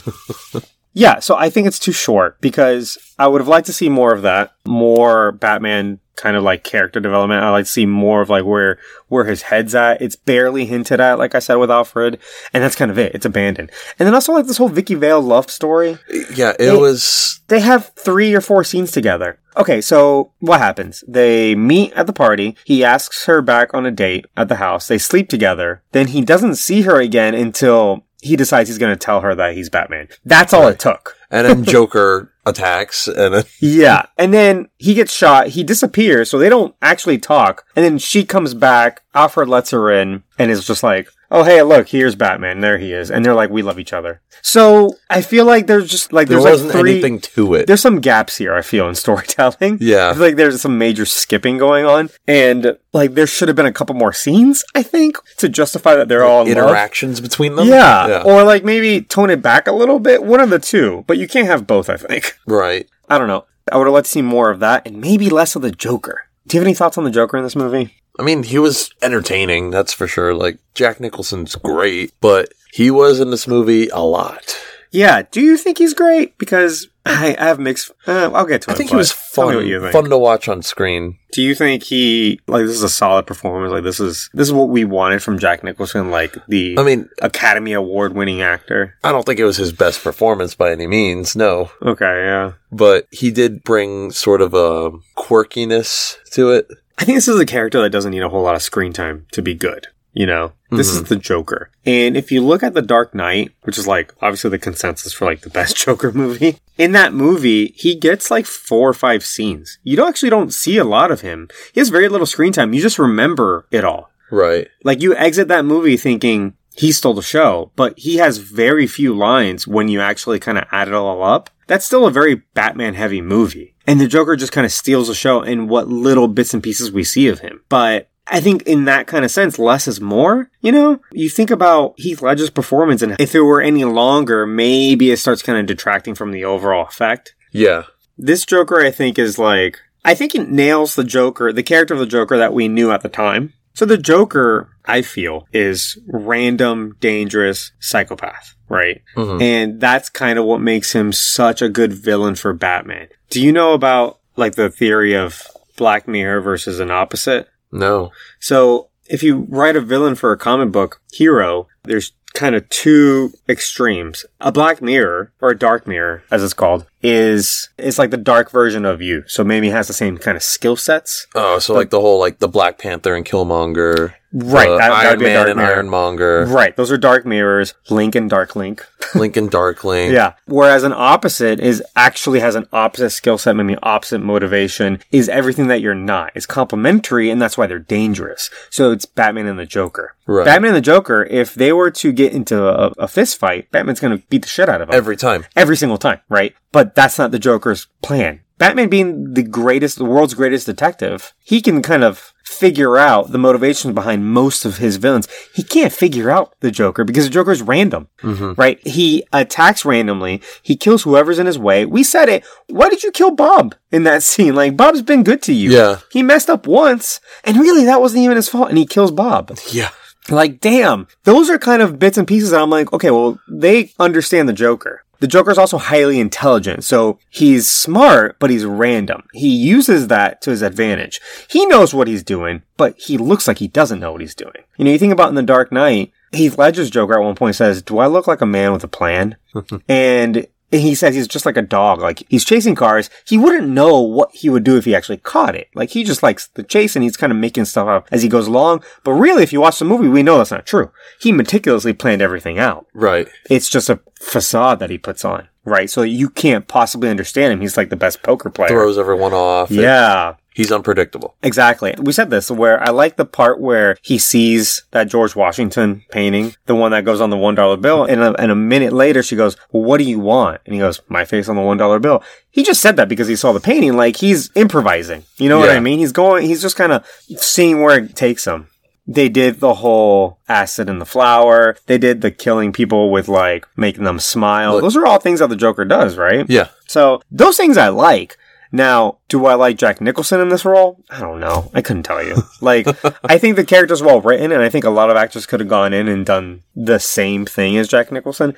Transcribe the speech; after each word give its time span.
Yeah, 0.95 1.21
so 1.21 1.37
I 1.37 1.49
think 1.49 1.69
it's 1.69 1.79
too 1.79 1.93
short 1.93 2.41
because 2.41 2.99
I 3.21 3.29
would 3.29 3.41
have 3.41 3.47
liked 3.47 3.67
to 3.67 3.73
see 3.73 3.89
more 3.89 4.13
of 4.13 4.23
that, 4.23 4.53
more 4.67 5.31
Batman 5.31 6.01
kind 6.19 6.37
of 6.37 6.43
like 6.43 6.65
character 6.65 7.01
development. 7.01 7.43
I'd 7.43 7.51
like 7.51 7.65
to 7.65 7.71
see 7.71 7.87
more 7.87 8.21
of 8.21 8.29
like 8.29 8.45
where 8.45 8.79
where 9.09 9.25
his 9.25 9.43
head's 9.43 9.75
at. 9.75 10.03
It's 10.03 10.17
barely 10.17 10.67
hinted 10.67 11.01
at, 11.01 11.19
like 11.19 11.35
I 11.35 11.39
said 11.39 11.55
with 11.55 11.71
Alfred, 11.71 12.19
and 12.53 12.63
that's 12.63 12.77
kind 12.77 12.91
of 12.91 12.99
it. 12.99 13.15
It's 13.15 13.25
abandoned. 13.25 13.71
And 13.99 14.07
then 14.07 14.15
also 14.15 14.33
like 14.33 14.47
this 14.47 14.59
whole 14.59 14.69
Vicki 14.69 14.95
Vale 14.95 15.21
love 15.23 15.51
story. 15.51 15.99
Yeah, 16.35 16.53
it 16.59 16.75
It- 16.75 16.79
was. 16.79 17.41
They 17.49 17.61
have 17.61 17.93
three 17.97 18.35
or 18.35 18.43
four 18.43 18.63
scenes 18.63 18.91
together. 18.93 19.39
Okay, 19.57 19.81
so 19.81 20.33
what 20.41 20.61
happens? 20.61 21.03
They 21.09 21.55
meet 21.55 21.95
at 21.95 22.07
the 22.07 22.13
party. 22.13 22.55
He 22.67 22.85
asks 22.85 23.25
her 23.25 23.41
back 23.41 23.73
on 23.73 23.87
a 23.87 23.91
date 23.91 24.27
at 24.37 24.49
the 24.49 24.57
house. 24.57 24.87
They 24.87 24.99
sleep 24.99 25.31
together. 25.31 25.83
Then 25.93 26.09
he 26.09 26.21
doesn't 26.21 26.57
see 26.57 26.83
her 26.83 27.01
again 27.01 27.35
until 27.35 28.05
he 28.21 28.37
decides 28.37 28.69
he's 28.69 28.77
going 28.79 28.93
to 28.93 28.99
tell 28.99 29.23
her 29.23 29.35
that 29.35 29.55
he's 29.55 29.71
Batman. 29.71 30.09
That's 30.27 30.53
all 30.53 30.69
it 30.69 30.79
took. 30.79 31.17
And 31.31 31.47
then 31.47 31.65
Joker 31.75 32.31
attacks, 32.49 33.07
and 33.09 33.45
Yeah. 33.61 34.07
And 34.17 34.33
then 34.33 34.69
he 34.79 34.95
gets 34.95 35.13
shot. 35.13 35.49
He 35.49 35.63
disappears. 35.63 36.31
So 36.31 36.39
they 36.39 36.49
don't 36.49 36.75
actually 36.83 37.19
talk. 37.19 37.65
And 37.77 37.85
then 37.85 37.99
she 37.99 38.25
comes 38.25 38.55
back. 38.55 39.03
Alfred 39.15 39.49
lets 39.49 39.71
her 39.71 39.91
in 39.91 40.23
and 40.39 40.51
is 40.51 40.67
just 40.67 40.83
like, 40.83 41.09
oh, 41.31 41.43
hey, 41.45 41.63
look, 41.63 41.89
here's 41.89 42.15
Batman. 42.15 42.61
There 42.61 42.79
he 42.79 42.93
is. 42.93 43.11
And 43.11 43.25
they're 43.25 43.35
like, 43.35 43.51
we 43.51 43.63
love 43.63 43.79
each 43.79 43.93
other. 43.93 44.21
So 44.43 44.97
I 45.11 45.23
feel 45.23 45.45
like 45.45 45.67
there's 45.67 45.91
just 45.91 46.13
like, 46.13 46.29
there 46.29 46.41
there's 46.41 46.51
wasn't 46.51 46.71
like 46.71 46.81
three. 46.81 46.91
anything 46.93 47.21
to 47.21 47.55
it. 47.55 47.67
There's 47.67 47.81
some 47.81 48.01
gaps 48.01 48.37
here, 48.39 48.55
I 48.55 48.63
feel, 48.63 48.89
in 48.89 48.95
storytelling. 48.95 49.79
Yeah. 49.89 50.11
I 50.11 50.13
feel 50.13 50.23
like 50.23 50.37
there's 50.37 50.61
some 50.61 50.77
major 50.79 51.07
skipping 51.07 51.57
going 51.57 51.85
on. 51.85 52.11
And 52.27 52.79
like, 52.93 53.15
there 53.15 53.27
should 53.27 53.49
have 53.49 53.57
been 53.57 53.67
a 53.67 53.73
couple 53.73 53.95
more 53.95 54.13
scenes, 54.13 54.65
I 54.75 54.83
think, 54.83 55.17
to 55.39 55.49
justify 55.49 55.95
that 55.97 56.09
they're 56.09 56.25
all 56.25 56.43
in 56.43 56.55
love. 56.55 56.69
Interactions 56.69 57.21
between 57.21 57.57
them. 57.57 57.69
Yeah. 57.69 58.23
Or 58.25 58.45
like 58.45 58.65
maybe 58.65 59.01
tone 59.03 59.31
it 59.31 59.41
back 59.43 59.67
a 59.67 59.73
little 59.73 59.99
bit. 59.99 60.23
One 60.25 60.41
of 60.41 60.51
the 60.51 60.59
two. 60.59 61.05
But 61.07 61.19
you 61.19 61.27
can't 61.29 61.47
have 61.47 61.67
both, 61.67 61.89
I 61.89 61.97
think. 61.97 62.37
right. 62.47 62.89
I 63.09 63.19
don't 63.19 63.29
know. 63.29 63.45
I 63.71 63.77
would 63.77 63.87
have 63.87 63.95
liked 63.95 64.07
to 64.07 64.11
see 64.11 64.23
more 64.23 64.51
of 64.51 64.61
that 64.61 64.87
and 64.87 65.01
maybe 65.01 65.29
less 65.31 65.55
of 65.57 65.63
the 65.63 65.71
Joker. 65.71 66.23
Do 66.47 66.57
you 66.57 66.61
have 66.61 66.67
any 66.67 66.75
thoughts 66.75 66.97
on 66.99 67.05
the 67.05 67.11
Joker 67.11 67.37
in 67.37 67.45
this 67.45 67.57
movie? 67.57 67.95
I 68.19 68.23
mean, 68.23 68.43
he 68.43 68.59
was 68.59 68.91
entertaining, 69.03 69.71
that's 69.71 69.93
for 69.93 70.07
sure. 70.07 70.35
Like, 70.35 70.59
Jack 70.75 71.01
Nicholson's 71.01 71.55
great, 71.55 72.13
but 72.21 72.53
he 72.73 72.91
was 72.91 73.21
in 73.21 73.31
this 73.31 73.47
movie 73.47 73.89
a 73.89 74.01
lot. 74.01 74.57
Yeah. 74.91 75.23
Do 75.31 75.41
you 75.41 75.57
think 75.57 75.79
he's 75.79 75.95
great? 75.95 76.39
Because 76.39 76.89
I, 77.05 77.37
I 77.39 77.45
have 77.45 77.59
mixed. 77.59 77.91
Uh, 78.07 78.31
I'll 78.33 78.47
get 78.47 78.63
to 78.63 78.71
it. 78.71 78.75
I 78.75 78.77
think 78.77 78.91
he 78.91 78.97
was 78.97 79.13
fun, 79.13 79.55
what 79.55 79.65
you 79.65 79.81
think. 79.81 79.93
fun 79.93 80.09
to 80.11 80.19
watch 80.19 80.49
on 80.49 80.63
screen. 80.63 81.19
Do 81.33 81.43
you 81.43 81.55
think 81.55 81.83
he 81.83 82.41
like 82.47 82.65
this 82.65 82.77
is 82.77 82.83
a 82.83 82.89
solid 82.89 83.27
performance? 83.27 83.73
Like 83.73 83.85
this 83.85 84.01
is 84.01 84.31
this 84.35 84.49
is 84.49 84.53
what 84.53 84.69
we 84.69 84.85
wanted 84.85 85.23
from 85.23 85.39
Jack 85.39 85.65
Nicholson, 85.65 86.11
like 86.11 86.37
the 86.49 86.77
I 86.79 86.83
mean, 86.83 87.09
Academy 87.23 87.73
Award 87.73 88.15
winning 88.15 88.43
actor. 88.43 88.95
I 89.05 89.13
don't 89.13 89.25
think 89.25 89.41
it 89.41 89.45
was 89.45 89.57
his 89.57 89.73
best 89.73 90.03
performance 90.03 90.55
by 90.55 90.71
any 90.73 90.87
means, 90.87 91.37
no. 91.37 91.71
Okay, 91.83 92.25
yeah. 92.25 92.53
But 92.73 93.07
he 93.11 93.31
did 93.31 93.65
bring 93.65 94.11
sort 94.11 94.43
of 94.43 94.55
a 94.55 94.91
quirkiness 95.17 96.17
to 96.33 96.51
it. 96.51 96.69
I 96.99 97.05
think 97.05 97.17
this 97.17 97.29
is 97.29 97.41
a 97.41 97.47
character 97.47 97.81
that 97.81 97.91
doesn't 97.91 98.11
need 98.11 98.23
a 98.23 98.29
whole 98.29 98.43
lot 98.43 98.57
of 98.57 98.63
screen 98.63 98.93
time 98.93 99.27
to 99.33 99.41
be 99.41 99.55
good. 99.55 99.87
You 100.13 100.27
know, 100.27 100.53
this 100.71 100.89
is 100.89 101.03
mm-hmm. 101.03 101.15
the 101.15 101.17
Joker. 101.17 101.71
And 101.87 102.17
if 102.17 102.33
you 102.33 102.45
look 102.45 102.65
at 102.65 102.75
The 102.75 102.83
Dark 102.83 103.15
Knight, 103.15 103.53
which 103.63 103.79
is 103.79 103.87
like 103.87 104.13
obviously 104.21 104.51
the 104.51 104.59
consensus 104.59 105.13
for 105.13 105.27
like 105.27 105.43
the 105.43 105.51
best 105.51 105.77
Joker 105.85 106.11
movie, 106.11 106.59
in 106.77 106.91
that 106.93 107.13
movie, 107.13 107.69
he 107.77 107.95
gets 107.95 108.31
like 108.31 108.47
four 108.47 108.89
or 108.89 108.95
five 108.95 109.25
scenes. 109.25 109.79
You 109.85 109.97
don't 109.97 110.09
actually 110.09 110.31
don't 110.31 110.53
see 110.53 110.77
a 110.77 110.85
lot 110.85 111.13
of 111.13 111.21
him. 111.21 111.49
He 111.73 111.81
has 111.81 111.89
very 111.89 112.09
little 112.09 112.27
screen 112.27 112.53
time. 112.53 112.73
You 112.73 112.83
just 112.83 112.99
remember 112.99 113.67
it 113.71 113.85
all. 113.85 114.11
Right. 114.31 114.69
Like 114.83 115.01
you 115.03 115.15
exit 115.15 115.49
that 115.49 115.65
movie 115.65 115.97
thinking 115.97 116.55
he 116.79 116.93
stole 116.93 117.15
the 117.15 117.23
show, 117.23 117.71
but 117.77 117.99
he 117.99 118.17
has 118.17 118.39
very 118.39 118.87
few 118.87 119.15
lines 119.15 119.67
when 119.67 119.89
you 119.89 120.01
actually 120.01 120.39
kind 120.39 120.59
of 120.59 120.65
add 120.73 120.89
it 120.89 120.95
all 120.95 121.23
up. 121.23 121.51
That's 121.67 121.85
still 121.85 122.07
a 122.07 122.11
very 122.11 122.37
Batman 122.55 122.95
heavy 122.95 123.21
movie. 123.21 123.75
And 123.87 124.01
the 124.01 124.07
Joker 124.07 124.37
just 124.37 124.53
kind 124.53 124.65
of 124.65 124.73
steals 124.73 125.09
the 125.09 125.15
show 125.15 125.43
in 125.43 125.69
what 125.69 125.89
little 125.89 126.29
bits 126.29 126.55
and 126.55 126.63
pieces 126.63 126.91
we 126.93 127.05
see 127.05 127.29
of 127.29 127.41
him. 127.41 127.63
But 127.69 128.09
I 128.27 128.41
think 128.41 128.63
in 128.63 128.85
that 128.85 129.07
kind 129.07 129.25
of 129.25 129.31
sense, 129.31 129.59
less 129.59 129.89
is 129.89 130.01
more. 130.01 130.51
You 130.61 130.73
know, 130.73 131.01
you 131.13 131.29
think 131.29 131.51
about 131.51 131.95
Heath 131.99 132.23
Ledger's 132.23 132.51
performance 132.51 133.03
and 133.03 133.17
if 133.19 133.35
it 133.35 133.41
were 133.41 133.61
any 133.61 133.85
longer, 133.85 134.47
maybe 134.47 135.11
it 135.11 135.19
starts 135.19 135.43
kind 135.43 135.59
of 135.59 135.67
detracting 135.67 136.15
from 136.15 136.31
the 136.33 136.45
overall 136.45 136.87
effect 136.87 137.35
Yeah. 137.53 137.85
this 138.17 138.45
Joker, 138.45 138.81
I 138.81 138.91
think, 138.91 139.19
is 139.19 139.39
like, 139.39 139.79
I 140.05 140.15
think 140.15 140.35
it 140.35 140.49
nails 140.49 140.95
the 140.95 141.05
Joker, 141.05 141.53
the 141.53 141.63
character 141.63 141.95
of 141.95 142.01
the 142.01 142.07
Joker 142.07 142.37
that 142.39 142.53
we 142.55 142.69
knew 142.69 142.91
at 142.91 143.01
the 143.03 143.09
time. 143.09 143.53
So 143.79 143.87
the 143.87 143.97
Joker, 143.97 144.71
I 144.87 145.03
feel, 145.03 145.47
is 145.53 145.97
random, 146.09 146.97
dangerous 146.99 147.71
psychopath, 147.79 148.57
right? 148.69 149.03
Mhm. 149.17 149.41
And 149.41 149.81
that's 149.81 150.09
kind 150.09 150.37
of 150.37 150.47
what 150.47 150.61
makes 150.61 150.91
him 150.91 151.13
such 151.13 151.63
a 151.63 151.69
good 151.69 151.93
villain 151.93 152.35
for 152.35 152.53
Batman. 152.53 153.07
Do 153.31 153.41
you 153.41 153.53
know 153.53 153.75
about, 153.75 154.19
like, 154.35 154.57
the 154.57 154.69
theory 154.69 155.15
of 155.15 155.45
Black 155.77 156.09
Mirror 156.09 156.41
versus 156.41 156.81
an 156.81 156.91
opposite? 156.91 157.47
No. 157.71 158.11
So 158.41 158.89
if 159.07 159.23
you 159.23 159.47
write 159.49 159.77
a 159.77 159.81
villain 159.81 160.17
for 160.17 160.33
a 160.33 160.37
comic 160.37 160.73
book 160.73 161.01
hero, 161.13 161.69
there's 161.85 162.15
kind 162.35 162.57
of 162.57 162.69
two 162.71 163.33
extremes. 163.49 164.27
A 164.41 164.51
black 164.51 164.83
mirror, 164.83 165.33
or 165.41 165.51
a 165.51 165.59
dark 165.59 165.87
mirror, 165.87 166.25
as 166.33 166.43
it's 166.43 166.53
called, 166.53 166.85
is 167.03 167.69
is 167.79 167.99
like 167.99 168.11
the 168.11 168.17
dark 168.17 168.51
version 168.51 168.85
of 168.85 169.01
you. 169.01 169.25
So 169.27 169.45
maybe 169.45 169.71
has 169.71 169.87
the 169.87 169.93
same 169.95 170.19
kind 170.19 170.37
of 170.37 170.43
skill 170.43 170.77
sets. 170.77 171.27
Oh, 171.35 171.59
so 171.59 171.75
like 171.75 171.91
the 171.91 172.01
whole 172.01 172.19
like 172.19 172.39
the 172.39 172.49
Black 172.49 172.79
Panther 172.79 173.15
and 173.15 173.25
Killmonger, 173.25 174.15
Right, 174.31 174.69
that- 174.69 174.93
Iron 174.93 175.21
Man 175.21 175.35
dark 175.37 175.49
and 175.49 175.57
mirror. 175.59 175.75
Ironmonger, 175.75 176.45
Right, 176.47 176.77
those 176.77 176.93
are 176.93 176.99
dark 176.99 177.25
mirrors. 177.25 177.73
Link 177.89 178.15
and 178.15 178.29
Dark 178.29 178.55
Link. 178.57 178.85
Link 179.15 179.37
and 179.39 179.51
Dark 179.51 179.85
Link. 179.85 180.13
Yeah. 180.13 180.35
Whereas 180.47 180.83
an 180.85 180.93
opposite 180.95 181.61
is 181.61 181.83
actually 181.97 182.41
has 182.41 182.55
an 182.55 182.67
opposite 182.73 183.11
skill 183.11 183.39
set, 183.39 183.57
maybe 183.57 183.79
opposite 183.83 184.19
motivation, 184.19 184.99
is 185.11 185.29
everything 185.31 185.69
that 185.69 185.81
you're 185.81 185.95
not. 185.95 186.33
It's 186.35 186.45
complementary, 186.45 187.31
and 187.31 187.41
that's 187.41 187.57
why 187.57 187.67
they're 187.67 187.79
dangerous. 187.79 188.51
So 188.69 188.91
it's 188.91 189.07
Batman 189.07 189.47
and 189.47 189.59
the 189.59 189.65
Joker. 189.65 190.15
Right. 190.27 190.45
Batman 190.45 190.71
and 190.71 190.77
the 190.77 190.83
Joker, 190.83 191.25
if 191.25 191.55
they 191.55 191.73
were 191.73 191.91
to 191.93 192.13
get 192.13 192.35
into 192.35 192.63
a, 192.69 192.89
a 192.99 193.09
fist 193.09 193.39
fight, 193.39 193.71
Batman's 193.71 194.01
going 194.01 194.19
to 194.19 194.23
beat 194.27 194.43
the 194.43 194.49
shit 194.49 194.69
out 194.69 194.83
of 194.83 194.89
them. 194.89 194.97
Every 194.97 195.17
time. 195.17 195.47
Every 195.57 195.77
single 195.77 195.97
time, 195.97 196.21
right? 196.29 196.55
But 196.71 196.88
that's 196.95 197.19
not 197.19 197.31
the 197.31 197.39
Joker's 197.39 197.87
plan. 198.03 198.41
Batman 198.59 198.89
being 198.89 199.35
the 199.35 199.45
greatest, 199.45 199.99
the 199.99 200.05
world's 200.05 200.35
greatest 200.35 200.67
detective, 200.67 201.33
he 201.39 201.63
can 201.63 201.81
kind 201.81 202.03
of 202.03 202.33
figure 202.45 202.97
out 202.97 203.31
the 203.31 203.39
motivations 203.39 203.95
behind 203.95 204.27
most 204.27 204.65
of 204.65 204.79
his 204.79 204.97
villains. 204.97 205.29
He 205.55 205.63
can't 205.63 205.93
figure 205.93 206.29
out 206.29 206.55
the 206.59 206.73
Joker 206.73 207.05
because 207.05 207.25
the 207.25 207.31
Joker 207.31 207.53
is 207.53 207.63
random, 207.63 208.09
mm-hmm. 208.21 208.55
right? 208.61 208.85
He 208.87 209.25
attacks 209.33 209.85
randomly. 209.85 210.43
He 210.61 210.75
kills 210.75 211.05
whoever's 211.05 211.39
in 211.39 211.47
his 211.47 211.59
way. 211.59 211.87
We 211.87 212.03
said 212.03 212.29
it. 212.29 212.45
Why 212.67 212.89
did 212.89 213.05
you 213.05 213.13
kill 213.13 213.31
Bob 213.31 213.77
in 213.93 214.03
that 214.03 214.23
scene? 214.25 214.57
Like, 214.57 214.77
Bob's 214.77 215.03
been 215.03 215.23
good 215.23 215.41
to 215.43 215.53
you. 215.53 215.71
Yeah. 215.71 216.01
He 216.11 216.25
messed 216.25 216.51
up 216.51 216.67
once, 216.67 217.21
and 217.45 217.59
really 217.59 217.85
that 217.85 218.01
wasn't 218.01 218.25
even 218.25 218.37
his 218.37 218.49
fault, 218.49 218.71
and 218.71 218.79
he 218.79 218.87
kills 218.87 219.13
Bob. 219.13 219.57
Yeah. 219.71 219.91
Like, 220.31 220.61
damn. 220.61 221.07
Those 221.25 221.51
are 221.51 221.59
kind 221.59 221.83
of 221.83 221.99
bits 221.99 222.19
and 222.19 222.27
pieces 222.29 222.51
that 222.51 222.61
I'm 222.61 222.71
like, 222.71 222.93
okay, 222.93 223.11
well, 223.11 223.39
they 223.49 223.93
understand 223.99 224.49
the 224.49 224.53
Joker. 224.53 225.05
The 225.21 225.27
Joker 225.27 225.51
is 225.51 225.59
also 225.59 225.79
highly 225.79 226.21
intelligent, 226.21 226.85
so 226.85 227.19
he's 227.29 227.69
smart, 227.69 228.39
but 228.39 228.51
he's 228.51 228.65
random. 228.65 229.25
He 229.33 229.49
uses 229.49 230.07
that 230.09 230.41
to 230.43 230.51
his 230.51 230.63
advantage. 230.63 231.21
He 231.51 231.67
knows 231.67 231.93
what 231.93 232.07
he's 232.07 232.23
doing, 232.23 232.63
but 232.77 232.97
he 232.99 233.19
looks 233.19 233.49
like 233.49 233.59
he 233.59 233.67
doesn't 233.67 233.99
know 233.99 234.13
what 234.13 234.21
he's 234.21 234.37
doing. 234.37 234.63
You 234.77 234.85
know, 234.85 234.93
you 234.93 234.99
think 234.99 235.13
about 235.13 235.31
in 235.31 235.35
The 235.35 235.43
Dark 235.43 235.73
Knight, 235.73 236.13
Heath 236.33 236.57
Ledger's 236.57 236.91
Joker 236.91 237.15
at 237.15 237.25
one 237.25 237.35
point 237.35 237.57
says, 237.57 237.83
Do 237.83 237.99
I 237.99 238.07
look 238.07 238.29
like 238.29 238.41
a 238.41 238.47
man 238.47 238.73
with 238.73 238.85
a 238.85 238.89
plan? 238.89 239.37
and 239.89 240.47
he 240.71 240.95
says 240.95 241.15
he's 241.15 241.29
just 241.29 241.47
like 241.47 241.57
a 241.57 241.63
dog. 241.63 242.01
Like 242.01 242.25
he's 242.29 242.45
chasing 242.45 242.75
cars. 242.75 243.09
He 243.25 243.39
wouldn't 243.39 243.69
know 243.69 244.01
what 244.01 244.35
he 244.35 244.51
would 244.51 244.65
do 244.65 244.77
if 244.77 244.85
he 244.85 244.95
actually 244.95 245.17
caught 245.19 245.55
it. 245.55 245.69
Like 245.75 245.91
he 245.91 246.05
just 246.05 246.23
likes 246.23 246.49
the 246.49 246.63
chase 246.63 246.95
and 246.95 247.03
he's 247.03 247.17
kind 247.17 247.33
of 247.33 247.39
making 247.39 247.65
stuff 247.65 247.89
up 247.89 248.09
as 248.13 248.23
he 248.23 248.29
goes 248.29 248.47
along. 248.47 248.83
But 249.05 249.13
really, 249.13 249.43
if 249.43 249.53
you 249.53 249.61
watch 249.61 249.79
the 249.79 249.85
movie, 249.85 250.09
we 250.09 250.23
know 250.23 250.37
that's 250.39 250.51
not 250.51 250.67
true. 250.67 250.91
He 251.21 251.33
meticulously 251.33 251.93
planned 251.93 252.23
everything 252.23 252.59
out. 252.59 252.87
Right. 252.93 253.29
It's 253.49 253.69
just 253.69 253.89
a 253.89 254.01
facade 254.21 254.79
that 254.81 254.91
he 254.91 254.99
puts 254.99 255.25
on, 255.25 255.49
right? 255.65 255.89
So 255.89 256.03
you 256.03 256.29
can't 256.29 256.69
possibly 256.69 257.09
understand 257.09 257.53
him. 257.53 257.61
He's 257.61 257.77
like 257.77 257.89
the 257.91 257.97
best 257.97 258.23
poker 258.23 258.51
player. 258.51 258.69
Throws 258.69 258.99
everyone 258.99 259.33
off. 259.33 259.71
yeah. 259.71 260.35
He's 260.59 260.73
unpredictable. 260.73 261.37
Exactly. 261.43 261.95
We 262.01 262.13
said 262.13 262.31
this 262.31 262.51
where 262.51 262.83
I 262.83 262.91
like 262.91 263.15
the 263.17 263.25
part 263.25 263.61
where 263.61 263.97
he 264.03 264.19
sees 264.19 264.83
that 264.91 265.09
George 265.09 265.37
Washington 265.37 266.03
painting, 266.11 266.55
the 266.67 266.75
one 266.75 266.91
that 266.91 267.05
goes 267.05 267.21
on 267.21 267.31
the 267.31 267.37
one 267.37 267.55
dollar 267.55 267.77
bill, 267.77 268.03
and 268.05 268.21
a, 268.21 268.35
and 268.43 268.51
a 268.51 268.57
minute 268.57 268.93
later 268.93 269.23
she 269.23 269.37
goes, 269.37 269.57
well, 269.71 269.85
"What 269.85 269.99
do 269.99 270.05
you 270.05 270.19
want?" 270.19 270.61
And 270.67 270.75
he 270.75 270.81
goes, 270.81 271.01
"My 271.09 271.25
face 271.25 271.49
on 271.49 271.55
the 271.55 271.63
one 271.63 271.77
dollar 271.77 272.01
bill." 272.01 272.25
He 272.51 272.65
just 272.65 272.81
said 272.81 272.97
that 272.97 273.09
because 273.09 273.29
he 273.29 273.37
saw 273.37 273.53
the 273.53 273.61
painting. 273.61 273.97
Like 273.97 274.17
he's 274.17 274.51
improvising. 274.57 275.23
You 275.37 275.49
know 275.49 275.59
what 275.61 275.71
I 275.77 275.81
mean? 275.81 276.01
He's 276.01 276.11
going. 276.13 276.45
He's 276.45 276.61
just 276.61 276.75
kind 276.77 276.91
of 276.91 277.07
seeing 277.37 277.81
where 277.83 277.97
it 277.99 278.17
takes 278.17 278.45
him. 278.45 278.67
They 279.11 279.29
did 279.31 279.61
the 279.61 279.73
whole 279.75 280.39
acid 280.51 280.91
in 280.91 280.99
the 280.99 281.07
flower. 281.07 281.77
They 281.87 281.97
did 281.97 282.21
the 282.21 282.31
killing 282.31 282.73
people 282.73 283.11
with 283.11 283.27
like 283.29 283.65
making 283.77 284.05
them 284.05 284.19
smile. 284.19 284.73
Look- 284.73 284.83
Those 284.83 284.97
are 284.97 285.07
all 285.07 285.19
things 285.21 285.39
that 285.41 285.49
the 285.49 285.57
Joker 285.57 285.85
does, 285.87 286.19
right? 286.19 286.45
Yeah. 286.49 286.69
So 286.89 287.23
those 287.31 287.57
things 287.57 287.79
I 287.79 287.89
like. 287.89 288.37
Now, 288.71 289.19
do 289.29 289.47
I 289.47 289.55
like 289.55 289.79
Jack 289.79 290.01
Nicholson 290.01 290.41
in 290.41 290.49
this 290.49 290.65
role? 290.65 291.03
I 291.11 291.21
don't 291.21 291.41
know. 291.41 291.71
I 291.75 291.81
couldn't 291.83 292.03
tell 292.03 292.23
you. 292.23 292.37
Like, 292.61 292.89
I 293.25 293.39
think 293.39 293.55
the 293.55 293.65
character's 293.65 294.03
well 294.03 294.21
written, 294.21 294.51
and 294.51 294.61
I 294.63 294.69
think 294.69 294.85
a 294.85 294.91
lot 294.91 295.11
of 295.11 295.17
actors 295.17 295.47
could 295.47 295.61
have 295.61 295.69
gone 295.69 295.93
in 295.95 296.09
and 296.09 296.27
done 296.27 296.65
the 296.75 296.99
same 296.99 297.47
thing 297.47 297.77
as 297.77 297.87
Jack 297.87 298.11
Nicholson. 298.11 298.57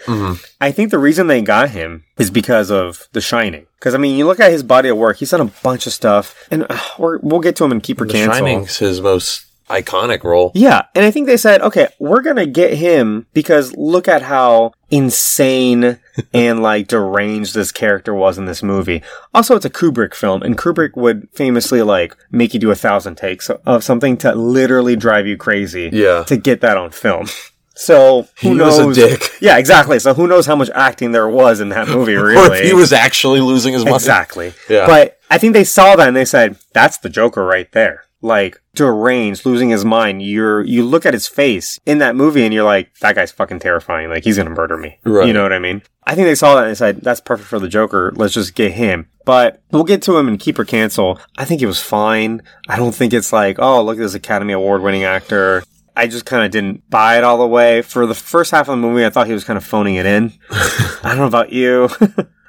I 0.59 0.73
think 0.73 0.91
the 0.91 0.99
reason 0.99 1.27
they 1.27 1.43
got 1.43 1.71
him 1.71 2.05
is 2.17 2.31
because 2.31 2.71
of 2.71 3.09
The 3.13 3.21
Shining. 3.21 3.67
Because 3.79 3.95
I 3.95 3.99
mean, 3.99 4.17
you 4.17 4.27
look 4.27 4.41
at 4.41 4.53
his 4.53 4.63
body 4.63 4.89
of 4.89 4.97
work; 4.97 5.19
he's 5.19 5.31
done 5.31 5.43
a 5.43 5.53
bunch 5.63 5.87
of 5.87 5.93
stuff, 5.93 6.35
and 6.51 6.67
uh, 6.69 6.79
we're, 6.99 7.19
we'll 7.19 7.41
get 7.41 7.57
to 7.57 7.65
him 7.65 7.73
in 7.73 7.83
Keeper 7.83 8.07
The 8.07 8.15
Cancel. 8.15 8.35
Shining's 8.39 8.79
his 8.79 9.03
most 9.03 9.47
iconic 9.71 10.25
role. 10.25 10.53
Yeah, 10.55 10.83
and 10.95 11.05
I 11.05 11.11
think 11.11 11.27
they 11.27 11.37
said, 11.37 11.63
okay, 11.63 11.89
we're 11.99 12.23
gonna 12.23 12.47
get 12.47 12.75
him 12.75 13.27
because 13.33 13.73
look 13.77 14.09
at 14.09 14.23
how 14.23 14.73
insane 14.91 15.99
and 16.35 16.63
like 16.63 16.89
deranged 16.89 17.55
this 17.55 17.73
character 17.73 18.15
was 18.15 18.37
in 18.39 18.45
this 18.47 18.63
movie. 18.63 19.03
Also, 19.35 19.57
it's 19.57 19.65
a 19.65 19.71
Kubrick 19.71 20.15
film, 20.15 20.43
and 20.43 20.59
Kubrick 20.59 20.97
would 20.97 21.29
famously 21.33 21.83
like 21.83 22.17
make 22.31 22.53
you 22.55 22.61
do 22.61 22.71
a 22.71 22.75
thousand 22.75 23.17
takes 23.17 23.49
of 23.51 23.85
something 23.85 24.17
to 24.19 24.35
literally 24.35 24.97
drive 24.97 25.27
you 25.27 25.37
crazy. 25.37 25.91
Yeah. 25.93 26.25
To 26.25 26.37
get 26.37 26.61
that 26.63 26.77
on 26.77 26.91
film. 26.91 27.27
So 27.75 28.23
who 28.43 28.51
He 28.51 28.55
knows? 28.55 28.85
was 28.85 28.99
a 28.99 29.09
dick. 29.09 29.31
Yeah, 29.41 29.57
exactly. 29.57 29.99
So 29.99 30.13
who 30.13 30.27
knows 30.27 30.45
how 30.47 30.55
much 30.57 30.69
acting 30.75 31.13
there 31.13 31.29
was 31.29 31.61
in 31.61 31.71
that 31.71 31.89
movie? 31.89 32.15
Really, 32.15 32.67
he 32.67 32.75
was 32.75 32.93
actually 32.93 33.41
losing 33.41 33.73
his 33.73 33.85
money. 33.85 33.95
Exactly. 33.97 34.53
Yeah. 34.69 34.87
But 34.87 35.19
I 35.31 35.39
think 35.39 35.55
they 35.55 35.65
saw 35.65 35.97
that 35.97 36.07
and 36.09 36.15
they 36.17 36.27
said, 36.27 36.57
that's 36.75 36.99
the 36.99 37.09
Joker 37.09 37.43
right 37.45 37.71
there. 37.73 38.05
Like, 38.23 38.61
deranged, 38.75 39.47
losing 39.47 39.71
his 39.71 39.85
mind. 39.85 40.23
You're, 40.23 40.63
you 40.63 40.85
look 40.85 41.07
at 41.07 41.15
his 41.15 41.27
face 41.27 41.79
in 41.87 41.99
that 41.99 42.17
movie 42.17 42.45
and 42.45 42.53
you're 42.53 42.65
like, 42.65 42.95
that 42.99 43.15
guy's 43.15 43.33
fucking 43.33 43.61
terrifying. 43.61 44.11
Like, 44.11 44.25
he's 44.25 44.37
gonna 44.37 44.51
murder 44.51 44.77
me. 44.77 44.99
Right. 45.05 45.27
You 45.27 45.33
know 45.33 45.43
what 45.43 45.53
I 45.53 45.59
mean? 45.59 45.83
I 46.07 46.15
think 46.15 46.27
they 46.27 46.35
saw 46.35 46.55
that 46.55 46.65
and 46.65 46.71
they 46.71 46.75
said, 46.75 47.01
that's 47.03 47.21
perfect 47.21 47.49
for 47.49 47.59
the 47.59 47.69
Joker. 47.69 48.13
Let's 48.15 48.35
just 48.35 48.55
get 48.55 48.73
him. 48.73 49.09
But 49.25 49.63
we'll 49.71 49.85
get 49.85 50.03
to 50.03 50.17
him 50.17 50.29
in 50.29 50.39
Keep 50.39 50.59
or 50.59 50.65
Cancel. 50.65 51.21
I 51.39 51.45
think 51.45 51.63
it 51.63 51.67
was 51.67 51.81
fine. 51.81 52.43
I 52.69 52.77
don't 52.77 52.95
think 52.95 53.13
it's 53.13 53.33
like, 53.33 53.59
oh, 53.59 53.83
look 53.83 53.97
at 53.97 54.01
this 54.03 54.15
Academy 54.15 54.53
Award 54.53 54.83
winning 54.83 55.05
actor. 55.05 55.63
I 55.97 56.07
just 56.07 56.25
kind 56.25 56.45
of 56.45 56.51
didn't 56.51 56.89
buy 56.89 57.19
it 57.19 57.25
all 57.25 57.39
the 57.39 57.47
way. 57.47 57.83
For 57.83 58.07
the 58.07 58.15
first 58.15 58.51
half 58.51 58.69
of 58.69 58.73
the 58.73 58.77
movie, 58.77 59.05
I 59.05 59.11
thought 59.11 59.27
he 59.27 59.33
was 59.33 59.45
kind 59.45 59.57
of 59.57 59.65
phoning 59.65 59.97
it 59.97 60.07
in. 60.07 60.33
I 60.51 61.01
don't 61.05 61.19
know 61.19 61.27
about 61.27 61.53
you. 61.53 61.89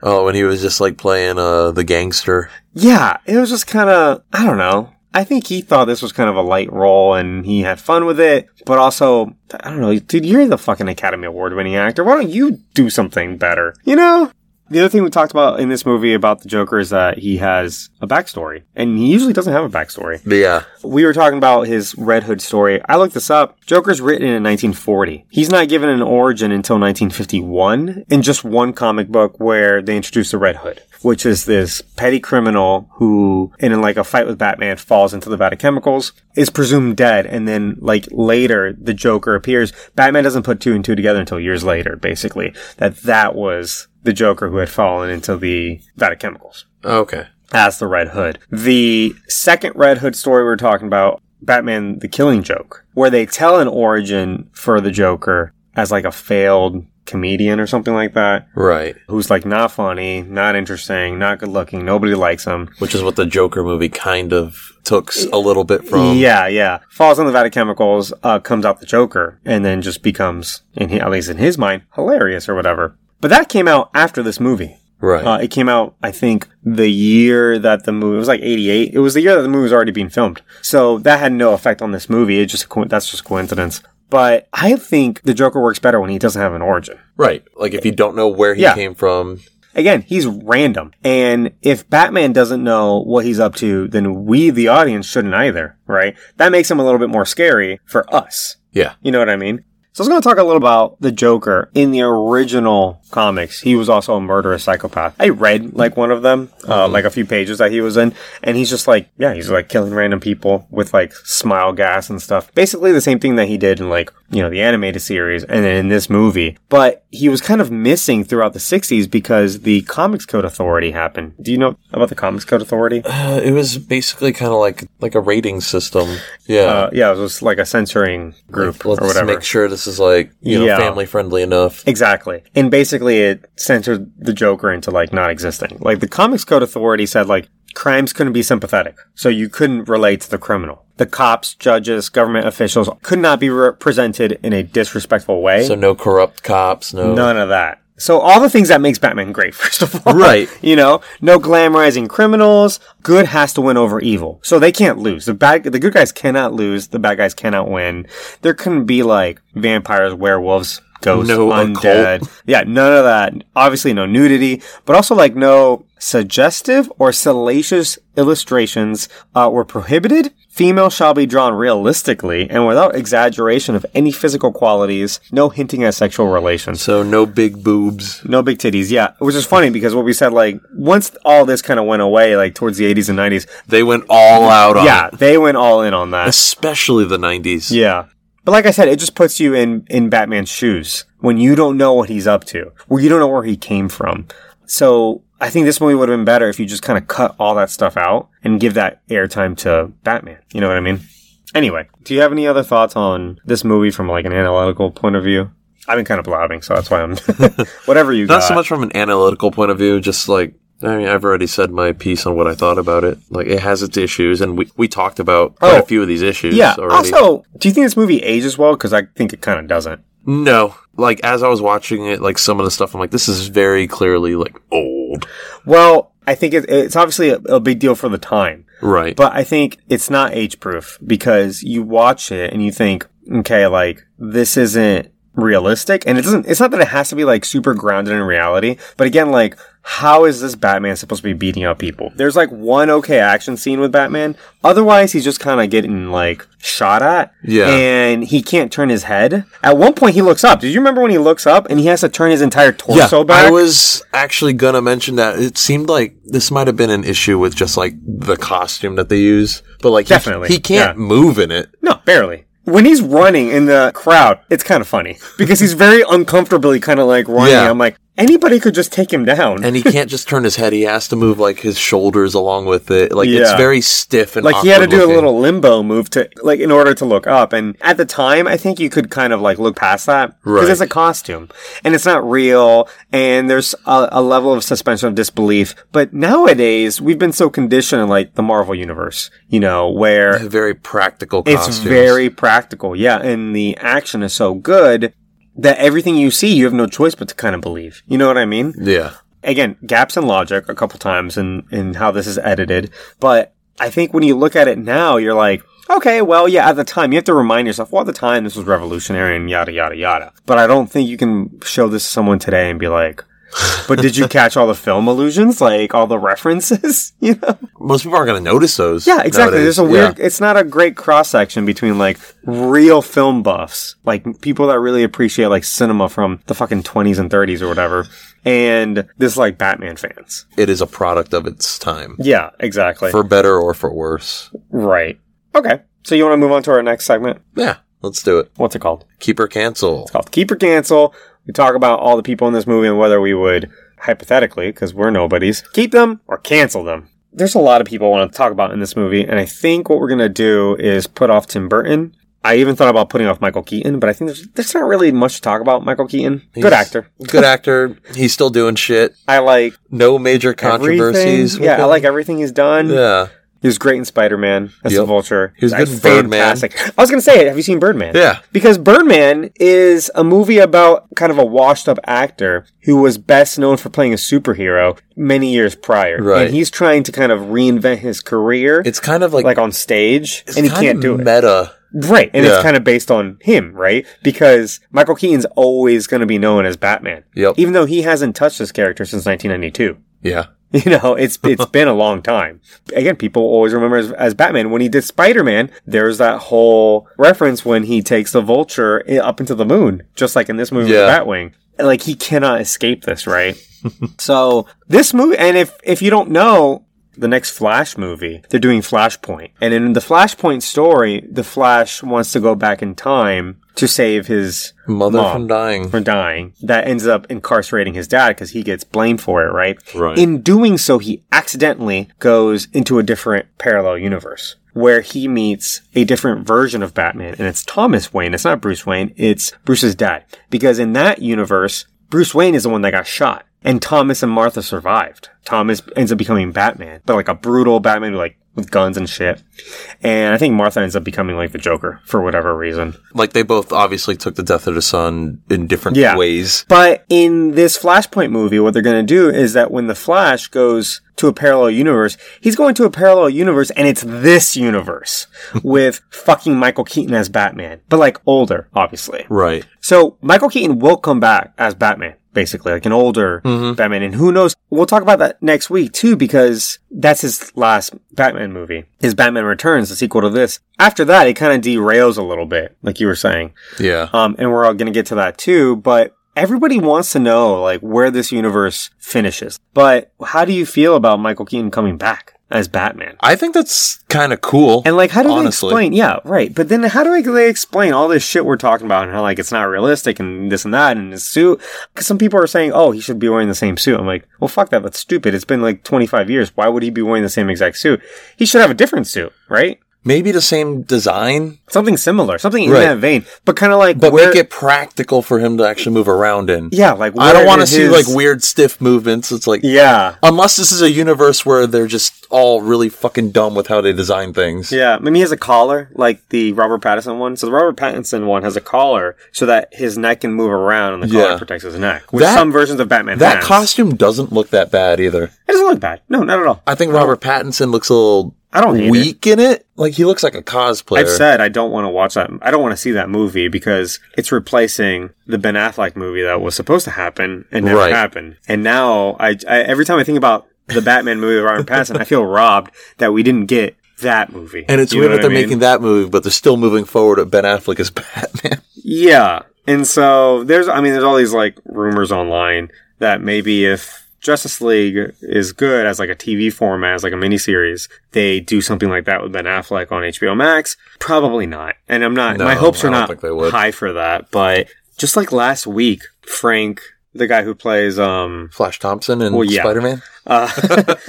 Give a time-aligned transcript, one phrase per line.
[0.04, 2.50] Oh, and he was just like playing uh the gangster.
[2.74, 4.92] Yeah, it was just kind of, I don't know.
[5.14, 8.06] I think he thought this was kind of a light role and he had fun
[8.06, 12.04] with it, but also, I don't know, dude, you're the fucking Academy Award winning actor.
[12.04, 13.76] Why don't you do something better?
[13.84, 14.32] You know?
[14.70, 17.36] The other thing we talked about in this movie about the Joker is that he
[17.38, 20.22] has a backstory, and he usually doesn't have a backstory.
[20.26, 20.64] Yeah.
[20.82, 22.82] We were talking about his Red Hood story.
[22.88, 23.60] I looked this up.
[23.66, 25.26] Joker's written in 1940.
[25.30, 30.32] He's not given an origin until 1951 in just one comic book where they introduce
[30.32, 34.78] the Red Hood, which is this petty criminal who, in like a fight with Batman,
[34.78, 39.36] falls into the vat of chemicals, is presumed dead, and then like later the Joker
[39.36, 39.74] appears.
[39.96, 44.14] Batman doesn't put two and two together until years later, basically, that that was the
[44.14, 47.28] Joker who had fallen into the vat of chemicals Okay.
[47.52, 48.40] as the Red Hood.
[48.52, 53.26] The second Red Hood story we were talking about, Batman the Killing Joke, where they
[53.26, 58.48] tell an origin for the Joker as like a failed comedian or something like that,
[58.56, 58.96] Right.
[59.08, 62.70] who's like not funny, not interesting, not good looking, nobody likes him.
[62.80, 66.18] Which is what the Joker movie kind of took a little bit from.
[66.18, 66.80] yeah, yeah.
[66.90, 70.62] Falls in the vat of chemicals, uh, comes out the Joker, and then just becomes,
[70.76, 72.96] in at least in his mind, hilarious or whatever.
[73.20, 74.78] But that came out after this movie.
[75.00, 75.26] Right.
[75.26, 78.94] Uh, it came out, I think, the year that the movie it was like '88.
[78.94, 81.54] It was the year that the movie was already being filmed, so that had no
[81.54, 82.40] effect on this movie.
[82.40, 83.82] It just that's just coincidence.
[84.12, 87.00] But I think the Joker works better when he doesn't have an origin.
[87.18, 87.44] right.
[87.56, 88.76] Like if you don't know where he Yeah.
[88.76, 89.40] came from.
[89.74, 94.68] Again, he's random, and if Batman doesn't know what he's up to, then we, the
[94.68, 96.14] audience, shouldn't either, right?
[96.36, 98.58] That makes him a little bit more scary for us.
[98.74, 98.96] Yeah.
[99.02, 99.64] You know what I mean?
[99.94, 103.60] So I was going to talk a little about the Joker in the original comics.
[103.60, 105.16] He was also a murderous psychopath.
[105.20, 108.14] I read like one of them, uh, like a few pages that he was in,
[108.42, 112.22] and he's just like, yeah, he's like killing random people with like smile gas and
[112.22, 112.54] stuff.
[112.56, 115.66] Basically the same thing that he did in like, you know, the animated series and
[115.66, 116.58] then in this movie.
[116.70, 121.34] But he was kind of missing throughout the 60s because the Comics Code Authority happened.
[121.42, 123.04] Do you know about the Comics Code Authority?
[123.04, 126.18] Uh, it was basically kind of like like a rating system.
[126.46, 126.62] Yeah.
[126.62, 129.26] Uh, yeah, it was like a censoring group Let's or whatever.
[129.26, 130.78] make sure to this is like you know Yeah.
[130.78, 131.88] family friendly enough.
[131.88, 132.44] Exactly.
[132.56, 135.78] And basically it censored the Joker into like not existing.
[135.82, 138.96] Like the Comics Code Authority said like crimes couldn't be sympathetic.
[139.16, 140.86] So you couldn't relate to the criminal.
[140.98, 145.66] The cops, judges, government officials could not be represented in a disrespectful way.
[145.66, 147.14] So no corrupt cops, no.
[147.16, 147.81] None of that.
[148.02, 150.16] So all the things that makes Batman great, first of all.
[150.16, 150.50] Right.
[150.62, 152.80] You know, no glamorizing criminals.
[153.04, 154.40] Good has to win over evil.
[154.44, 155.26] So they can't lose.
[155.26, 156.88] The bad, the good guys cannot lose.
[156.88, 158.08] The bad guys cannot win.
[158.42, 162.28] There couldn't be like vampires, werewolves, ghosts, No undead.
[162.46, 163.34] Yeah, none of that.
[163.56, 170.34] Obviously no nudity, but also like no suggestive or salacious illustrations uh, were prohibited.
[170.50, 175.94] Female shall be drawn realistically and without exaggeration of any physical qualities, no hinting at
[175.94, 176.82] sexual relations.
[176.82, 178.24] So no big boobs.
[178.26, 179.14] No big titties, yeah.
[179.20, 182.36] Which is funny because what we said, like, once all this kind of went away,
[182.36, 185.20] like, towards the 80s and 90s, They went all out on yeah, it.
[185.20, 186.28] they went all in on that.
[186.28, 187.72] Especially the 90s.
[187.72, 188.06] Yeah.
[188.44, 191.78] But like I said, it just puts you in, in Batman's shoes when you don't
[191.78, 194.28] know what he's up to, where you don't know where he came from.
[194.66, 197.36] So I think this movie would have been better if you just kind of cut
[197.40, 200.38] all that stuff out and give that airtime to Batman.
[200.54, 201.02] You know what I mean?
[201.56, 205.16] Anyway, do you have any other thoughts on this movie from like an analytical point
[205.16, 205.52] of view?
[205.88, 207.18] I've been kind of blabbing, so that's why I'm
[207.86, 208.48] whatever you Not got.
[208.48, 210.54] so much from an analytical point of view, just like
[210.84, 213.20] I mean, I've already said my piece on what I thought about it.
[213.30, 215.80] Like, it has its issues, and we, we talked about quite Oh.
[215.80, 216.74] a few of these issues Yeah.
[216.76, 217.12] already.
[217.14, 218.72] Also, do you think this movie ages well?
[218.74, 220.02] Because I think it kind of doesn't.
[220.26, 223.28] No, like as I was watching it, like some of the stuff, I'm like, this
[223.28, 225.28] is very clearly like old,
[225.66, 229.16] Well, I think it, it's obviously a, a big deal for the time, right?
[229.16, 233.68] but I think it's not age proof because you watch it and you think, okay,
[233.68, 236.48] like this isn't realistic, and it doesn't.
[236.48, 239.58] It's not that it has to be like super grounded in reality, but again, like
[239.84, 242.12] how is this Batman supposed to be beating up people?
[242.16, 244.36] There's like one okay action scene with Batman.
[244.64, 247.34] Otherwise, he's just kind of getting like shot at.
[247.44, 247.68] Yeah.
[247.68, 249.46] And he can't turn his head.
[249.64, 250.60] At one point, he looks up.
[250.60, 253.20] Did you remember when he looks up and he has to turn his entire torso
[253.20, 253.48] yeah, back?
[253.48, 257.40] I was actually gonna mention that it seemed like this might have been an issue
[257.40, 261.04] with just like the costume that they use, but like he- Definitely, he, can't yeah.
[261.04, 261.70] move in it.
[261.82, 262.46] No, barely.
[262.64, 267.00] When he's running in the crowd, it's kind of funny because he's very uncomfortably kind
[267.00, 267.54] of like running.
[267.54, 267.70] Yeah.
[267.70, 269.64] I'm like, anybody could just take him down.
[269.64, 270.74] and he can't just turn his head.
[270.74, 273.12] He has to move like his shoulders along with it.
[273.12, 276.30] Like it's very stiff and like he had to do a little limbo move to
[276.44, 277.54] like in order to look up.
[277.54, 280.64] And at the time, I think you could kind of like look past that because
[280.64, 280.70] Right.
[280.72, 281.50] it's a costume
[281.84, 282.88] and it's not real.
[283.12, 285.76] And there's a, a level of suspension of disbelief.
[285.92, 290.74] But nowadays, we've been so conditioned in like the Marvel universe, you know, where very
[290.76, 291.44] practical.
[291.46, 295.14] It's very practical, yeah, and the action is so good
[295.62, 298.02] that everything you see, you have no choice but to kind of believe.
[298.08, 298.74] You know what I mean?
[298.78, 299.14] yeah.
[299.44, 303.90] Again, gaps in logic a couple times in in how this is edited, but I
[303.90, 307.12] think when you look at it now, you're like, okay, well, yeah, at the time,
[307.12, 309.96] you have to remind yourself, well, at the time, this was revolutionary and yada yada
[309.96, 310.32] yada.
[310.46, 313.24] But I don't think you can show this to someone today and be like.
[313.88, 317.14] But did you catch all the film allusions, like all the references?
[317.22, 319.06] You know, Most people aren't going to notice those.
[319.06, 319.58] yeah, exactly.
[319.60, 319.76] nowadays.
[319.76, 320.20] There's a weird.
[320.20, 325.04] It's not a great cross section between like real film buffs, like people that really
[325.04, 328.08] appreciate like cinema from the fucking 20s and 30s or whatever,
[328.46, 330.46] and this like Batman fans.
[330.58, 333.12] It is a product of its time, Yeah, exactly.
[333.12, 334.50] for better or for worse.
[334.70, 335.20] right.
[335.54, 335.82] Okay.
[336.04, 337.42] So you want to move on to our next segment?
[337.56, 338.50] Yeah, let's do it.
[338.56, 339.06] What's it called?
[339.20, 340.04] Keep or cancel.
[340.04, 341.14] It's called Keep or Cancel.
[341.48, 343.70] We talk about all the people in this movie and whether we would
[344.00, 347.10] hypothetically, because we're nobodies, keep them or cancel them.
[347.34, 349.46] There's a lot of people I want to talk about in this movie, and I
[349.46, 352.16] think what we're gonna do is put off Tim Burton.
[352.44, 355.12] I even thought about putting off Michael Keaton, but I think there's there's not really
[355.12, 356.42] much to talk about Michael Keaton.
[356.54, 357.08] Good actor.
[357.28, 357.98] Good actor.
[358.16, 359.16] He's still doing shit.
[359.28, 361.58] I like No major controversies.
[361.58, 362.90] Yeah, I like everything he's done.
[362.90, 363.28] Yeah.
[363.62, 365.54] He was great in Spider Man as the Vulture.
[365.58, 366.32] He was good in Birdman.
[366.40, 366.76] fantastic.
[366.98, 368.16] I was gonna say, have you seen Birdman?
[368.16, 368.40] Yeah.
[368.52, 373.60] Because Birdman is a movie about kind of a washed up actor who was best
[373.60, 376.22] known for playing a superhero many years prior.
[376.22, 376.48] Right.
[376.48, 379.72] And he's trying to kind of reinvent his career, It's kind of like, like on
[379.72, 381.20] stage, and he can't do it.
[381.20, 381.74] meta.
[381.94, 382.32] Right.
[382.34, 382.54] And Yeah.
[382.56, 384.06] it's kind of based on him, right?
[384.24, 387.26] Because Michael Keaton's always going to be known as Batman.
[387.36, 387.56] Yep.
[387.58, 389.98] Even though he hasn't touched this character since 1992.
[390.24, 390.46] Yeah.
[390.86, 392.62] You know, it's it's been a long time.
[392.96, 394.72] Again, people always remember as, as Batman.
[394.72, 399.42] When he did Spider Man, there's that whole reference when he takes the Vulture up
[399.42, 401.06] into the moon, just like in this movie Yeah.
[401.20, 401.54] with Batwing.
[401.78, 403.58] Like he cannot escape this, right?
[404.18, 406.86] so this movie, and if if you don't know,
[407.18, 409.52] the next Flash movie, they're doing Flashpoint.
[409.62, 414.28] And in the Flashpoint story, the Flash wants to go back in time to save
[414.28, 415.90] his Mother from dying.
[415.90, 416.54] from dying.
[416.62, 419.78] That ends up incarcerating his dad because he gets blamed for it, right?
[419.96, 420.18] Right.
[420.18, 426.04] In doing so, he accidentally goes into a different parallel universe where he meets a
[426.06, 427.36] different version of Batman.
[427.38, 428.34] And it's Thomas Wayne.
[428.34, 429.14] It's not Bruce Wayne.
[429.18, 430.24] It's Bruce's dad.
[430.50, 433.46] Because in that universe, Bruce Wayne is the one that got shot.
[433.64, 435.30] And Thomas and Martha survived.
[435.46, 439.42] Thomas ends up becoming Batman, but like a brutal Batman, like with guns and shit.
[440.02, 442.96] And I think Martha ends up becoming like the Joker for whatever reason.
[443.14, 446.18] Like they both obviously took the death of the son in different Yeah.
[446.18, 446.66] ways.
[446.68, 450.48] But in this Flashpoint movie, what they're going to do is that when the Flash
[450.48, 455.28] goes to a parallel universe, he's going to a parallel universe and it's this universe
[455.64, 459.26] with fucking Michael Keaton as Batman, but like older, obviously.
[459.30, 459.66] Right.
[459.82, 463.74] So Michael Keaton will come back as Batman, basically, like an older Mm-hmm.
[463.74, 464.04] Batman.
[464.04, 464.56] And who knows?
[464.70, 468.86] We'll talk about that next week too, because that's his last Batman movie.
[469.00, 470.60] His Batman Returns, the sequel to this.
[470.80, 473.54] After that, it kind of derails a little bit, like you were saying.
[473.80, 474.08] Yeah.
[474.14, 477.62] Um, and we're all going to get to that too, but everybody wants to know
[477.62, 479.60] like where this universe finishes.
[479.74, 483.16] But how do you feel about Michael Keaton coming back as Batman?
[483.20, 484.84] I think that's kind of cool.
[484.86, 485.70] And like, how do Honestly.
[485.70, 485.94] they explain?
[485.94, 486.54] Yeah, right.
[486.54, 489.40] But then how do they explain all this shit we're talking about and how like
[489.40, 491.62] it's not realistic and this and that and his suit?
[491.94, 494.00] Because some people are saying, oh, he should be wearing the same suit.
[494.00, 494.84] I'm like, well, fuck that.
[494.84, 495.34] That's stupid.
[495.34, 496.56] It's been like 25 years.
[496.56, 498.02] Why would he be wearing the same exact suit?
[498.36, 499.80] He should have a different suit, right?
[500.04, 502.80] Maybe the same design, Something similar, something in Right.
[502.82, 505.94] that vein, but kind of like, but where, make it practical for him to actually
[505.94, 506.70] move around in.
[506.72, 509.32] yeah, like I don't want to see his- like weird stiff movements.
[509.32, 513.54] It's like yeah, unless this is a universe where they're just all really fucking dumb
[513.56, 514.72] with how they design things.
[514.72, 517.38] Yeah, maybe he has a collar like the Robert Pattinson one.
[517.38, 520.96] So the Robert Pattinson one has a collar so that his neck can move around
[520.96, 521.38] and the collar Yeah.
[521.38, 522.04] protects his neck.
[522.12, 523.46] Which That- some versions of Batman That has.
[523.46, 525.26] costume doesn't look that bad either.
[525.48, 526.02] it doesn't look bad.
[526.10, 526.62] No, not at all.
[526.66, 528.92] I think Robert Pattinson looks a little I don't hate it.
[528.92, 529.66] weak in it.
[529.76, 531.00] Like he looks like a cosplayer.
[531.00, 532.30] I've said I don't want to watch that.
[532.42, 536.42] I don't want to see that movie because it's replacing the Ben Affleck movie that
[536.42, 537.94] was supposed to happen and never Right.
[537.94, 538.38] happened.
[538.48, 542.00] And now I, I every time I think about the Batman movie with Robert Pattinson,
[542.00, 544.66] I feel robbed that we didn't get that movie.
[544.68, 545.42] and it's You weird that they're mean?
[545.44, 548.62] making that movie, but they're still moving forward at Ben Affleck as Batman.
[548.76, 549.44] Yeah.
[549.68, 552.70] And so there's, I mean, there's all these like rumors online
[553.00, 557.16] that maybe if Justice League is good as like a TV format, as like a
[557.16, 560.78] miniseries, they do something like that with Ben Affleck on HBO Max.
[561.00, 561.76] Probably not.
[561.90, 563.52] And I'm not, No, my hopes I are not think they would.
[563.52, 564.30] high for that.
[564.32, 564.68] But
[564.98, 566.82] just like last week, Frank,
[567.14, 569.64] the guy who plays, um, Flash Thompson and Well, yeah.
[569.64, 570.02] Spider Man.
[570.28, 570.50] uh,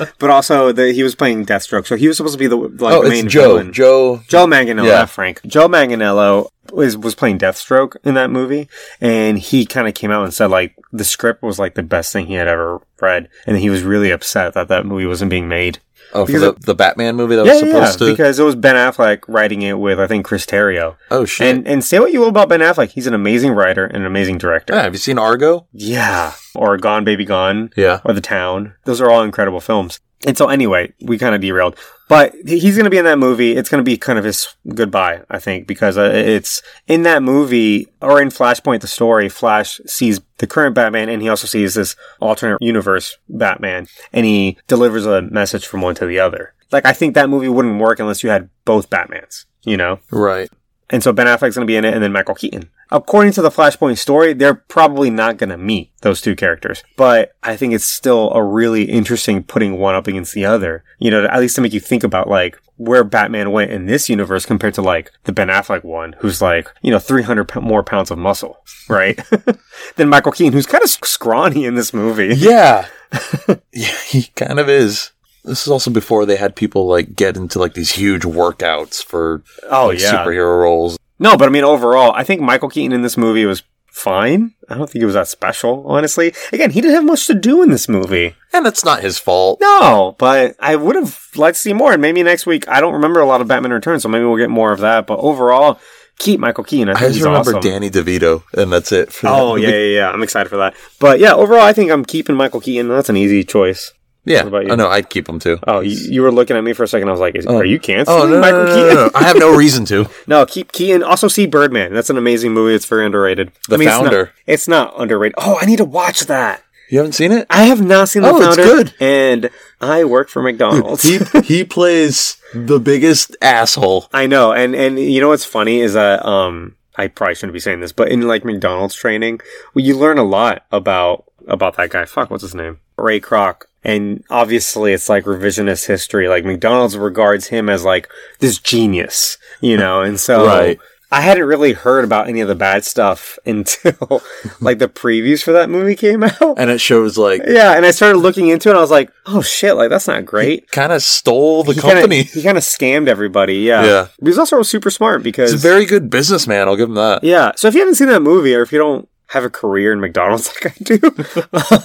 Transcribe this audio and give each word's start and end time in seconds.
but 0.18 0.30
also 0.30 0.72
the, 0.72 0.92
he 0.92 1.02
was 1.02 1.14
playing 1.14 1.44
Deathstroke. 1.44 1.86
So 1.86 1.96
he 1.96 2.08
was 2.08 2.16
supposed 2.16 2.34
to 2.34 2.38
be 2.38 2.46
the, 2.46 2.56
like, 2.56 2.94
Oh, 2.94 3.02
the 3.04 3.10
main 3.10 3.26
it's 3.26 3.34
Joe. 3.34 3.42
villain. 3.48 3.72
Joe. 3.74 4.22
Joe 4.26 4.46
Manganiello, 4.46 4.86
Yeah. 4.86 5.04
Frank. 5.04 5.42
Joe 5.46 5.68
Manganiello 5.68 6.48
was 6.72 6.96
was 6.96 7.14
playing 7.14 7.38
Deathstroke 7.38 7.96
in 8.04 8.14
that 8.14 8.30
movie, 8.30 8.68
and 9.00 9.38
he 9.38 9.66
kind 9.66 9.86
of 9.86 9.92
came 9.94 10.10
out 10.10 10.24
and 10.24 10.32
said 10.32 10.46
like 10.46 10.74
the 10.92 11.04
script 11.04 11.42
was 11.42 11.58
like 11.58 11.74
the 11.74 11.82
best 11.82 12.12
thing 12.12 12.26
he 12.26 12.34
had 12.34 12.48
ever 12.48 12.80
read, 13.00 13.28
and 13.46 13.56
he 13.58 13.70
was 13.70 13.82
really 13.82 14.10
upset 14.10 14.54
that 14.54 14.68
that 14.68 14.86
movie 14.86 15.06
wasn't 15.06 15.30
being 15.30 15.48
made. 15.48 15.78
Oh, 16.14 16.26
for 16.26 16.32
Because 16.32 16.42
the, 16.42 16.66
the 16.66 16.74
Batman 16.74 17.16
movie 17.16 17.36
that 17.36 17.46
Yeah, 17.46 17.52
was 17.54 17.62
yeah, 17.62 17.68
supposed 17.86 17.98
to. 18.00 18.10
because 18.10 18.38
it 18.38 18.42
was 18.42 18.54
Ben 18.54 18.74
Affleck 18.74 19.20
writing 19.28 19.62
it 19.62 19.78
with 19.78 19.98
I 19.98 20.06
think 20.06 20.26
Chris 20.26 20.44
Terrio. 20.44 20.96
oh 21.10 21.24
shit. 21.24 21.46
And 21.46 21.66
and 21.66 21.82
say 21.82 22.00
what 22.00 22.12
you 22.12 22.20
will 22.20 22.28
about 22.28 22.50
Ben 22.50 22.60
Affleck, 22.60 22.90
he's 22.90 23.06
an 23.06 23.14
amazing 23.14 23.52
writer 23.52 23.84
and 23.86 23.96
an 23.98 24.04
amazing 24.06 24.36
director. 24.36 24.74
yeah, 24.74 24.82
have 24.82 24.92
you 24.92 24.98
seen 24.98 25.18
Argo? 25.18 25.66
Yeah, 25.72 26.34
or 26.54 26.76
Gone 26.76 27.04
Baby 27.04 27.24
Gone. 27.24 27.70
Yeah. 27.76 28.00
or 28.04 28.12
The 28.12 28.20
Town. 28.20 28.74
Those 28.84 29.00
are 29.00 29.10
all 29.10 29.22
incredible 29.22 29.60
films. 29.60 30.00
And 30.26 30.36
so 30.38 30.48
anyway, 30.48 30.92
we 31.00 31.18
kind 31.18 31.34
of 31.34 31.40
derailed, 31.40 31.76
but 32.08 32.34
he's 32.46 32.76
going 32.76 32.84
to 32.84 32.90
be 32.90 32.98
in 32.98 33.04
that 33.06 33.18
movie. 33.18 33.56
It's 33.56 33.68
going 33.68 33.84
to 33.84 33.90
be 33.90 33.96
kind 33.96 34.18
of 34.18 34.24
his 34.24 34.54
goodbye, 34.68 35.22
I 35.30 35.38
think, 35.38 35.66
because 35.66 35.98
uh, 35.98 36.12
it's 36.14 36.62
in 36.86 37.02
that 37.02 37.22
movie 37.22 37.88
or 38.00 38.20
in 38.20 38.28
Flashpoint, 38.28 38.82
the 38.82 38.86
story, 38.86 39.28
Flash 39.28 39.80
sees 39.86 40.20
the 40.38 40.46
current 40.46 40.74
Batman 40.74 41.08
and 41.08 41.22
he 41.22 41.28
also 41.28 41.46
sees 41.46 41.74
this 41.74 41.96
alternate 42.20 42.60
universe 42.60 43.16
Batman 43.28 43.86
and 44.12 44.24
he 44.26 44.58
delivers 44.68 45.06
a 45.06 45.22
message 45.22 45.66
from 45.66 45.80
one 45.80 45.94
to 45.96 46.06
the 46.06 46.20
other. 46.20 46.54
Like, 46.70 46.86
I 46.86 46.92
think 46.92 47.14
that 47.14 47.28
movie 47.28 47.48
wouldn't 47.48 47.80
work 47.80 47.98
unless 47.98 48.22
you 48.22 48.30
had 48.30 48.48
both 48.64 48.88
Batmans, 48.88 49.44
you 49.64 49.76
know? 49.76 49.98
Right. 50.10 50.48
And 50.92 51.02
so 51.02 51.12
Ben 51.12 51.26
Affleck's 51.26 51.56
going 51.56 51.66
to 51.66 51.70
be 51.70 51.76
in 51.76 51.86
it 51.86 51.94
and 51.94 52.02
then 52.02 52.12
Michael 52.12 52.34
Keaton. 52.34 52.70
According 52.90 53.32
to 53.32 53.42
the 53.42 53.48
Flashpoint 53.48 53.96
story, 53.96 54.34
they're 54.34 54.54
probably 54.54 55.08
not 55.08 55.38
going 55.38 55.48
to 55.48 55.56
meet 55.56 55.90
those 56.02 56.20
two 56.20 56.36
characters. 56.36 56.84
But 56.96 57.32
I 57.42 57.56
think 57.56 57.72
it's 57.72 57.86
still 57.86 58.30
a 58.32 58.44
really 58.44 58.84
interesting 58.84 59.42
putting 59.42 59.78
one 59.78 59.94
up 59.94 60.06
against 60.06 60.34
the 60.34 60.44
other. 60.44 60.84
You 60.98 61.10
know, 61.10 61.24
at 61.24 61.40
least 61.40 61.56
to 61.56 61.62
make 61.62 61.72
you 61.72 61.80
think 61.80 62.04
about 62.04 62.28
like 62.28 62.60
where 62.76 63.04
Batman 63.04 63.52
went 63.52 63.70
in 63.70 63.86
this 63.86 64.10
universe 64.10 64.44
compared 64.44 64.74
to 64.74 64.82
like 64.82 65.10
the 65.24 65.32
Ben 65.32 65.48
Affleck 65.48 65.82
one, 65.82 66.14
who's 66.18 66.42
like, 66.42 66.68
you 66.82 66.90
know, 66.90 66.98
300 66.98 67.48
p- 67.48 67.60
more 67.60 67.82
pounds 67.82 68.10
of 68.10 68.18
muscle, 68.18 68.58
right? 68.88 69.18
than 69.96 70.10
Michael 70.10 70.32
Keaton, 70.32 70.52
who's 70.52 70.66
kind 70.66 70.84
of 70.84 70.90
scrawny 70.90 71.64
in 71.64 71.74
this 71.74 71.94
movie. 71.94 72.34
Yeah. 72.36 72.88
yeah, 73.72 73.96
he 74.06 74.24
kind 74.36 74.60
of 74.60 74.68
is. 74.68 75.11
This 75.44 75.62
is 75.62 75.68
also 75.68 75.90
before 75.90 76.24
they 76.24 76.36
had 76.36 76.54
people 76.54 76.86
like 76.86 77.16
get 77.16 77.36
into 77.36 77.58
like 77.58 77.74
these 77.74 77.92
huge 77.92 78.22
workouts 78.22 79.02
for 79.04 79.42
Oh, 79.70 79.88
like, 79.88 80.00
yeah. 80.00 80.12
superhero 80.24 80.60
roles. 80.60 80.98
No, 81.18 81.36
but 81.36 81.46
I 81.48 81.50
mean, 81.52 81.64
overall, 81.64 82.12
I 82.14 82.24
think 82.24 82.40
Michael 82.40 82.68
Keaton 82.68 82.92
in 82.92 83.02
this 83.02 83.16
movie 83.16 83.44
was 83.44 83.62
fine. 83.90 84.54
I 84.68 84.74
don't 84.76 84.88
think 84.88 85.02
it 85.02 85.06
was 85.06 85.14
that 85.14 85.28
special, 85.28 85.84
honestly. 85.86 86.32
Again, 86.52 86.70
he 86.70 86.80
didn't 86.80 86.94
have 86.94 87.04
much 87.04 87.26
to 87.26 87.34
do 87.34 87.62
in 87.62 87.70
this 87.70 87.88
movie. 87.88 88.34
And 88.52 88.64
that's 88.64 88.84
not 88.84 89.02
his 89.02 89.18
fault. 89.18 89.60
No, 89.60 90.16
but 90.18 90.56
I 90.60 90.76
would 90.76 90.96
have 90.96 91.28
liked 91.36 91.56
to 91.56 91.60
see 91.60 91.72
more. 91.72 91.92
And 91.92 92.00
maybe 92.02 92.22
next 92.22 92.46
week, 92.46 92.66
I 92.68 92.80
don't 92.80 92.94
remember 92.94 93.20
a 93.20 93.26
lot 93.26 93.40
of 93.40 93.48
Batman 93.48 93.72
Returns, 93.72 94.02
so 94.02 94.08
maybe 94.08 94.24
we'll 94.24 94.36
get 94.38 94.50
more 94.50 94.72
of 94.72 94.80
that. 94.80 95.06
But 95.06 95.18
overall, 95.20 95.78
keep 96.18 96.40
Michael 96.40 96.64
Keaton. 96.64 96.88
I 96.88 96.92
I 96.92 96.94
just 97.00 97.14
he's 97.16 97.22
remember 97.24 97.50
awesome. 97.56 97.60
Danny 97.60 97.90
DeVito, 97.90 98.42
and 98.54 98.72
that's 98.72 98.92
it. 98.92 99.12
For 99.12 99.28
Oh, 99.28 99.56
yeah, 99.56 99.68
yeah, 99.68 99.96
yeah. 99.98 100.10
I'm 100.10 100.22
excited 100.22 100.48
for 100.48 100.56
that. 100.56 100.74
But 100.98 101.18
yeah, 101.20 101.34
overall, 101.34 101.62
I 101.62 101.72
think 101.72 101.90
I'm 101.90 102.04
keeping 102.04 102.34
Michael 102.36 102.60
Keaton. 102.60 102.88
That's 102.88 103.10
an 103.10 103.16
easy 103.16 103.44
choice. 103.44 103.92
Yeah. 104.24 104.44
What 104.44 104.48
about 104.48 104.66
you? 104.66 104.72
I 104.72 104.76
know, 104.76 104.88
I'd 104.88 105.10
keep 105.10 105.26
them 105.26 105.38
too. 105.38 105.58
Oh, 105.66 105.80
you, 105.80 105.96
you 106.10 106.22
were 106.22 106.30
looking 106.30 106.56
at 106.56 106.62
me 106.62 106.72
for 106.74 106.84
a 106.84 106.88
second. 106.88 107.08
I 107.08 107.10
was 107.10 107.20
like, 107.20 107.34
is, 107.34 107.44
are 107.46 107.64
you 107.64 107.80
canceling 107.80 108.22
Oh, 108.22 108.26
no, 108.28 108.40
Michael 108.40 108.64
no, 108.64 108.66
no, 108.66 108.88
Keaton? 109.06 109.10
I 109.14 109.24
have 109.24 109.36
no 109.38 109.56
reason 109.56 109.84
to. 109.86 110.06
No, 110.28 110.46
keep 110.46 110.70
Keaton. 110.72 111.02
Also, 111.02 111.26
see 111.28 111.46
Birdman. 111.46 111.92
That's 111.92 112.08
an 112.10 112.16
amazing 112.16 112.52
movie. 112.52 112.74
It's 112.74 112.86
very 112.86 113.04
underrated. 113.04 113.50
The 113.68 113.74
it's 113.76 113.84
not- 113.84 114.00
Founder. 114.02 114.32
It's 114.46 114.68
not, 114.68 114.94
underrated. 114.96 115.34
Oh, 115.38 115.58
I 115.60 115.66
need 115.66 115.78
to 115.78 115.84
watch 115.84 116.20
that. 116.26 116.62
You 116.88 116.98
haven't 116.98 117.14
seen 117.14 117.32
it? 117.32 117.46
I 117.50 117.64
have 117.64 117.80
not 117.80 118.10
seen 118.10 118.22
The 118.22 118.28
Oh, 118.28 118.36
it's 118.36 118.46
Founder. 118.56 118.62
good. 118.62 118.94
And 119.00 119.50
I 119.80 120.04
work 120.04 120.28
for 120.28 120.42
McDonald's. 120.42 121.02
He 121.02 121.18
he 121.42 121.64
plays 121.78 122.36
the 122.54 122.78
biggest 122.78 123.34
asshole. 123.40 124.08
I 124.12 124.26
know, 124.26 124.52
and 124.52 124.74
and 124.74 124.98
you 125.00 125.20
know 125.22 125.28
what's 125.28 125.46
funny 125.46 125.80
is 125.80 125.94
that 125.94 126.22
um 126.26 126.76
I 126.94 127.06
probably 127.08 127.34
shouldn't 127.34 127.54
be 127.54 127.60
saying 127.60 127.80
this, 127.80 127.92
but 127.92 128.08
in 128.10 128.20
like 128.28 128.44
McDonald's 128.44 128.94
training, 128.94 129.40
well, 129.74 129.82
you 129.82 129.96
learn 129.96 130.18
a 130.18 130.22
lot 130.22 130.66
about 130.70 131.24
about 131.48 131.76
that 131.78 131.88
guy. 131.88 132.04
Fuck, 132.04 132.30
what's 132.30 132.42
his 132.42 132.54
name? 132.54 132.80
Ray 132.98 133.20
Kroc. 133.20 133.62
And 133.84 134.22
obviously 134.30 134.92
it's 134.92 135.08
like 135.08 135.24
revisionist 135.24 135.86
history. 135.86 136.28
Like 136.28 136.44
McDonald's 136.44 136.96
regards 136.96 137.48
him 137.48 137.68
as 137.68 137.84
like 137.84 138.08
this 138.38 138.58
genius, 138.58 139.38
you 139.60 139.76
know, 139.76 140.02
and 140.02 140.18
so 140.20 140.46
Right. 140.46 140.78
I 141.14 141.20
hadn't 141.20 141.44
really 141.44 141.74
heard 141.74 142.04
about 142.06 142.26
any 142.28 142.40
of 142.40 142.48
the 142.48 142.54
bad 142.54 142.86
stuff 142.86 143.38
until 143.46 144.22
like 144.62 144.78
the 144.78 144.88
previews 144.88 145.42
for 145.42 145.52
that 145.52 145.68
movie 145.68 145.94
came 145.94 146.22
out. 146.22 146.54
And 146.58 146.70
it 146.70 146.80
shows 146.80 147.18
like 147.18 147.42
Yeah, 147.46 147.72
and 147.76 147.84
I 147.84 147.90
started 147.90 148.18
looking 148.18 148.48
into 148.48 148.68
it 148.68 148.72
and 148.72 148.78
I 148.78 148.80
was 148.80 148.90
like, 148.90 149.10
oh 149.26 149.42
shit, 149.42 149.76
like 149.76 149.90
that's 149.90 150.08
not 150.08 150.24
great. 150.24 150.70
kind 150.70 150.90
of 150.92 151.02
stole 151.02 151.64
the 151.64 151.74
He 151.74 151.80
kinda- 151.80 151.94
company. 152.02 152.22
he 152.22 152.42
kind 152.42 152.56
of 152.56 152.64
scammed 152.64 153.08
everybody, 153.08 153.56
yeah. 153.56 153.84
Yeah. 153.84 154.06
But 154.20 154.28
he's 154.28 154.38
also 154.38 154.62
super 154.62 154.90
smart 154.90 155.22
because 155.22 155.50
He's 155.52 155.62
a 155.62 155.68
very 155.68 155.84
good 155.84 156.08
businessman. 156.08 156.66
I'll 156.68 156.76
give 156.76 156.88
him 156.88 156.94
that. 156.94 157.24
yeah. 157.24 157.52
So 157.56 157.68
if 157.68 157.74
you 157.74 157.80
haven't 157.80 157.96
seen 157.96 158.08
that 158.08 158.22
movie, 158.22 158.54
or 158.54 158.62
if 158.62 158.72
you 158.72 158.78
don't 158.78 159.06
have 159.26 159.44
a 159.44 159.50
career 159.50 159.92
in 159.92 160.00
McDonald's 160.00 160.50
like 160.64 160.74
I 160.80 160.84
do, 160.84 161.00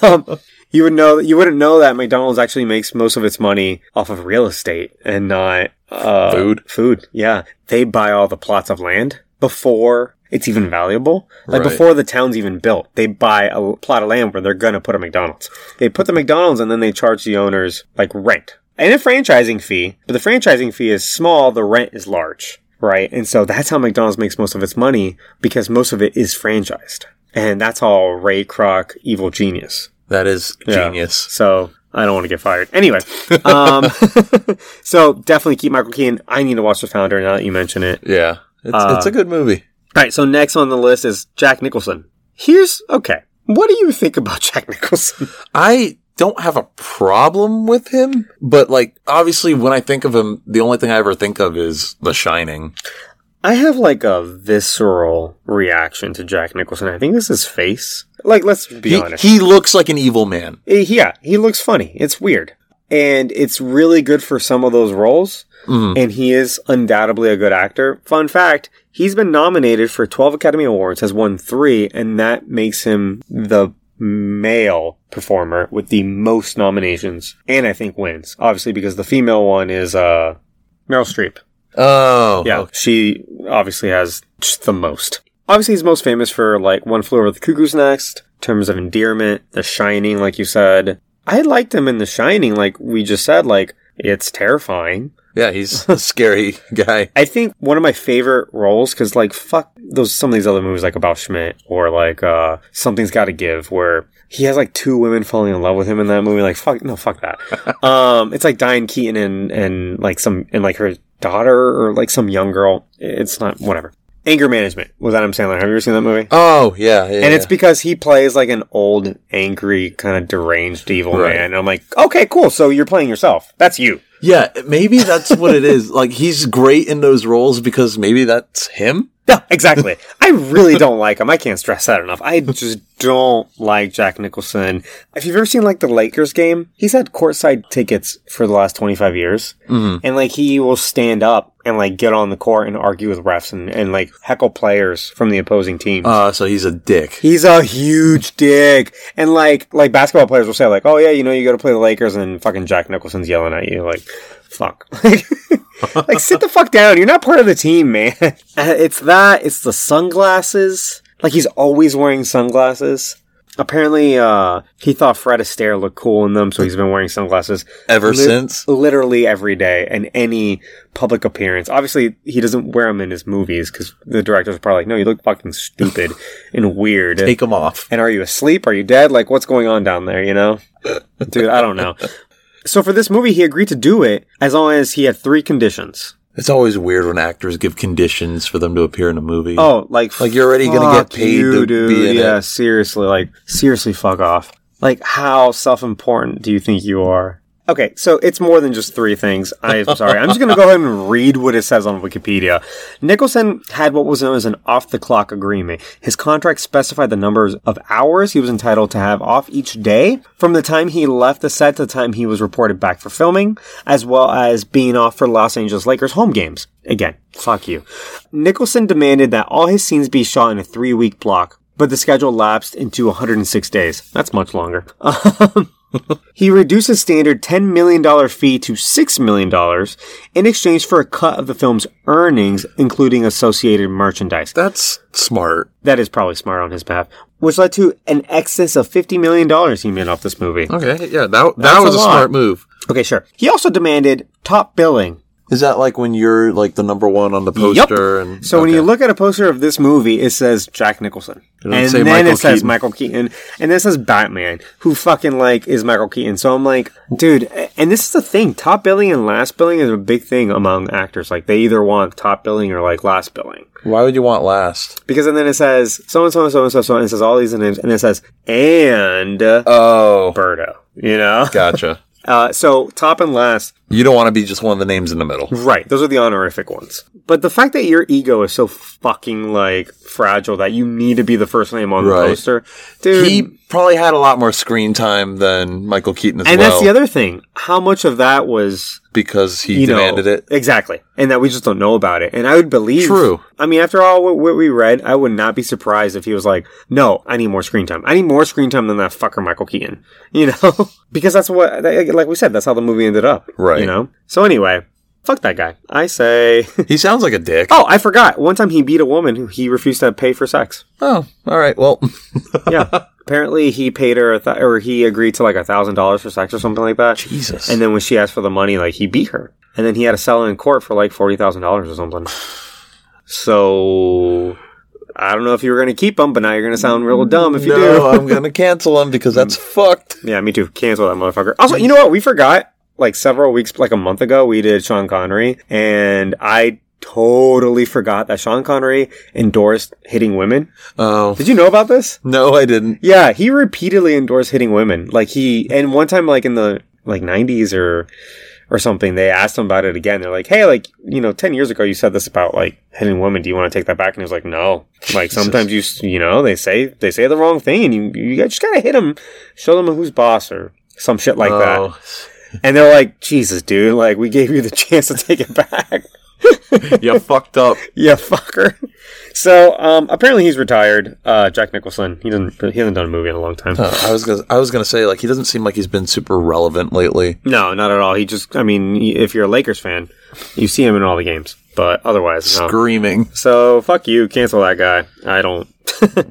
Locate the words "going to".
200.39-200.55, 325.77-325.93, 326.61-326.77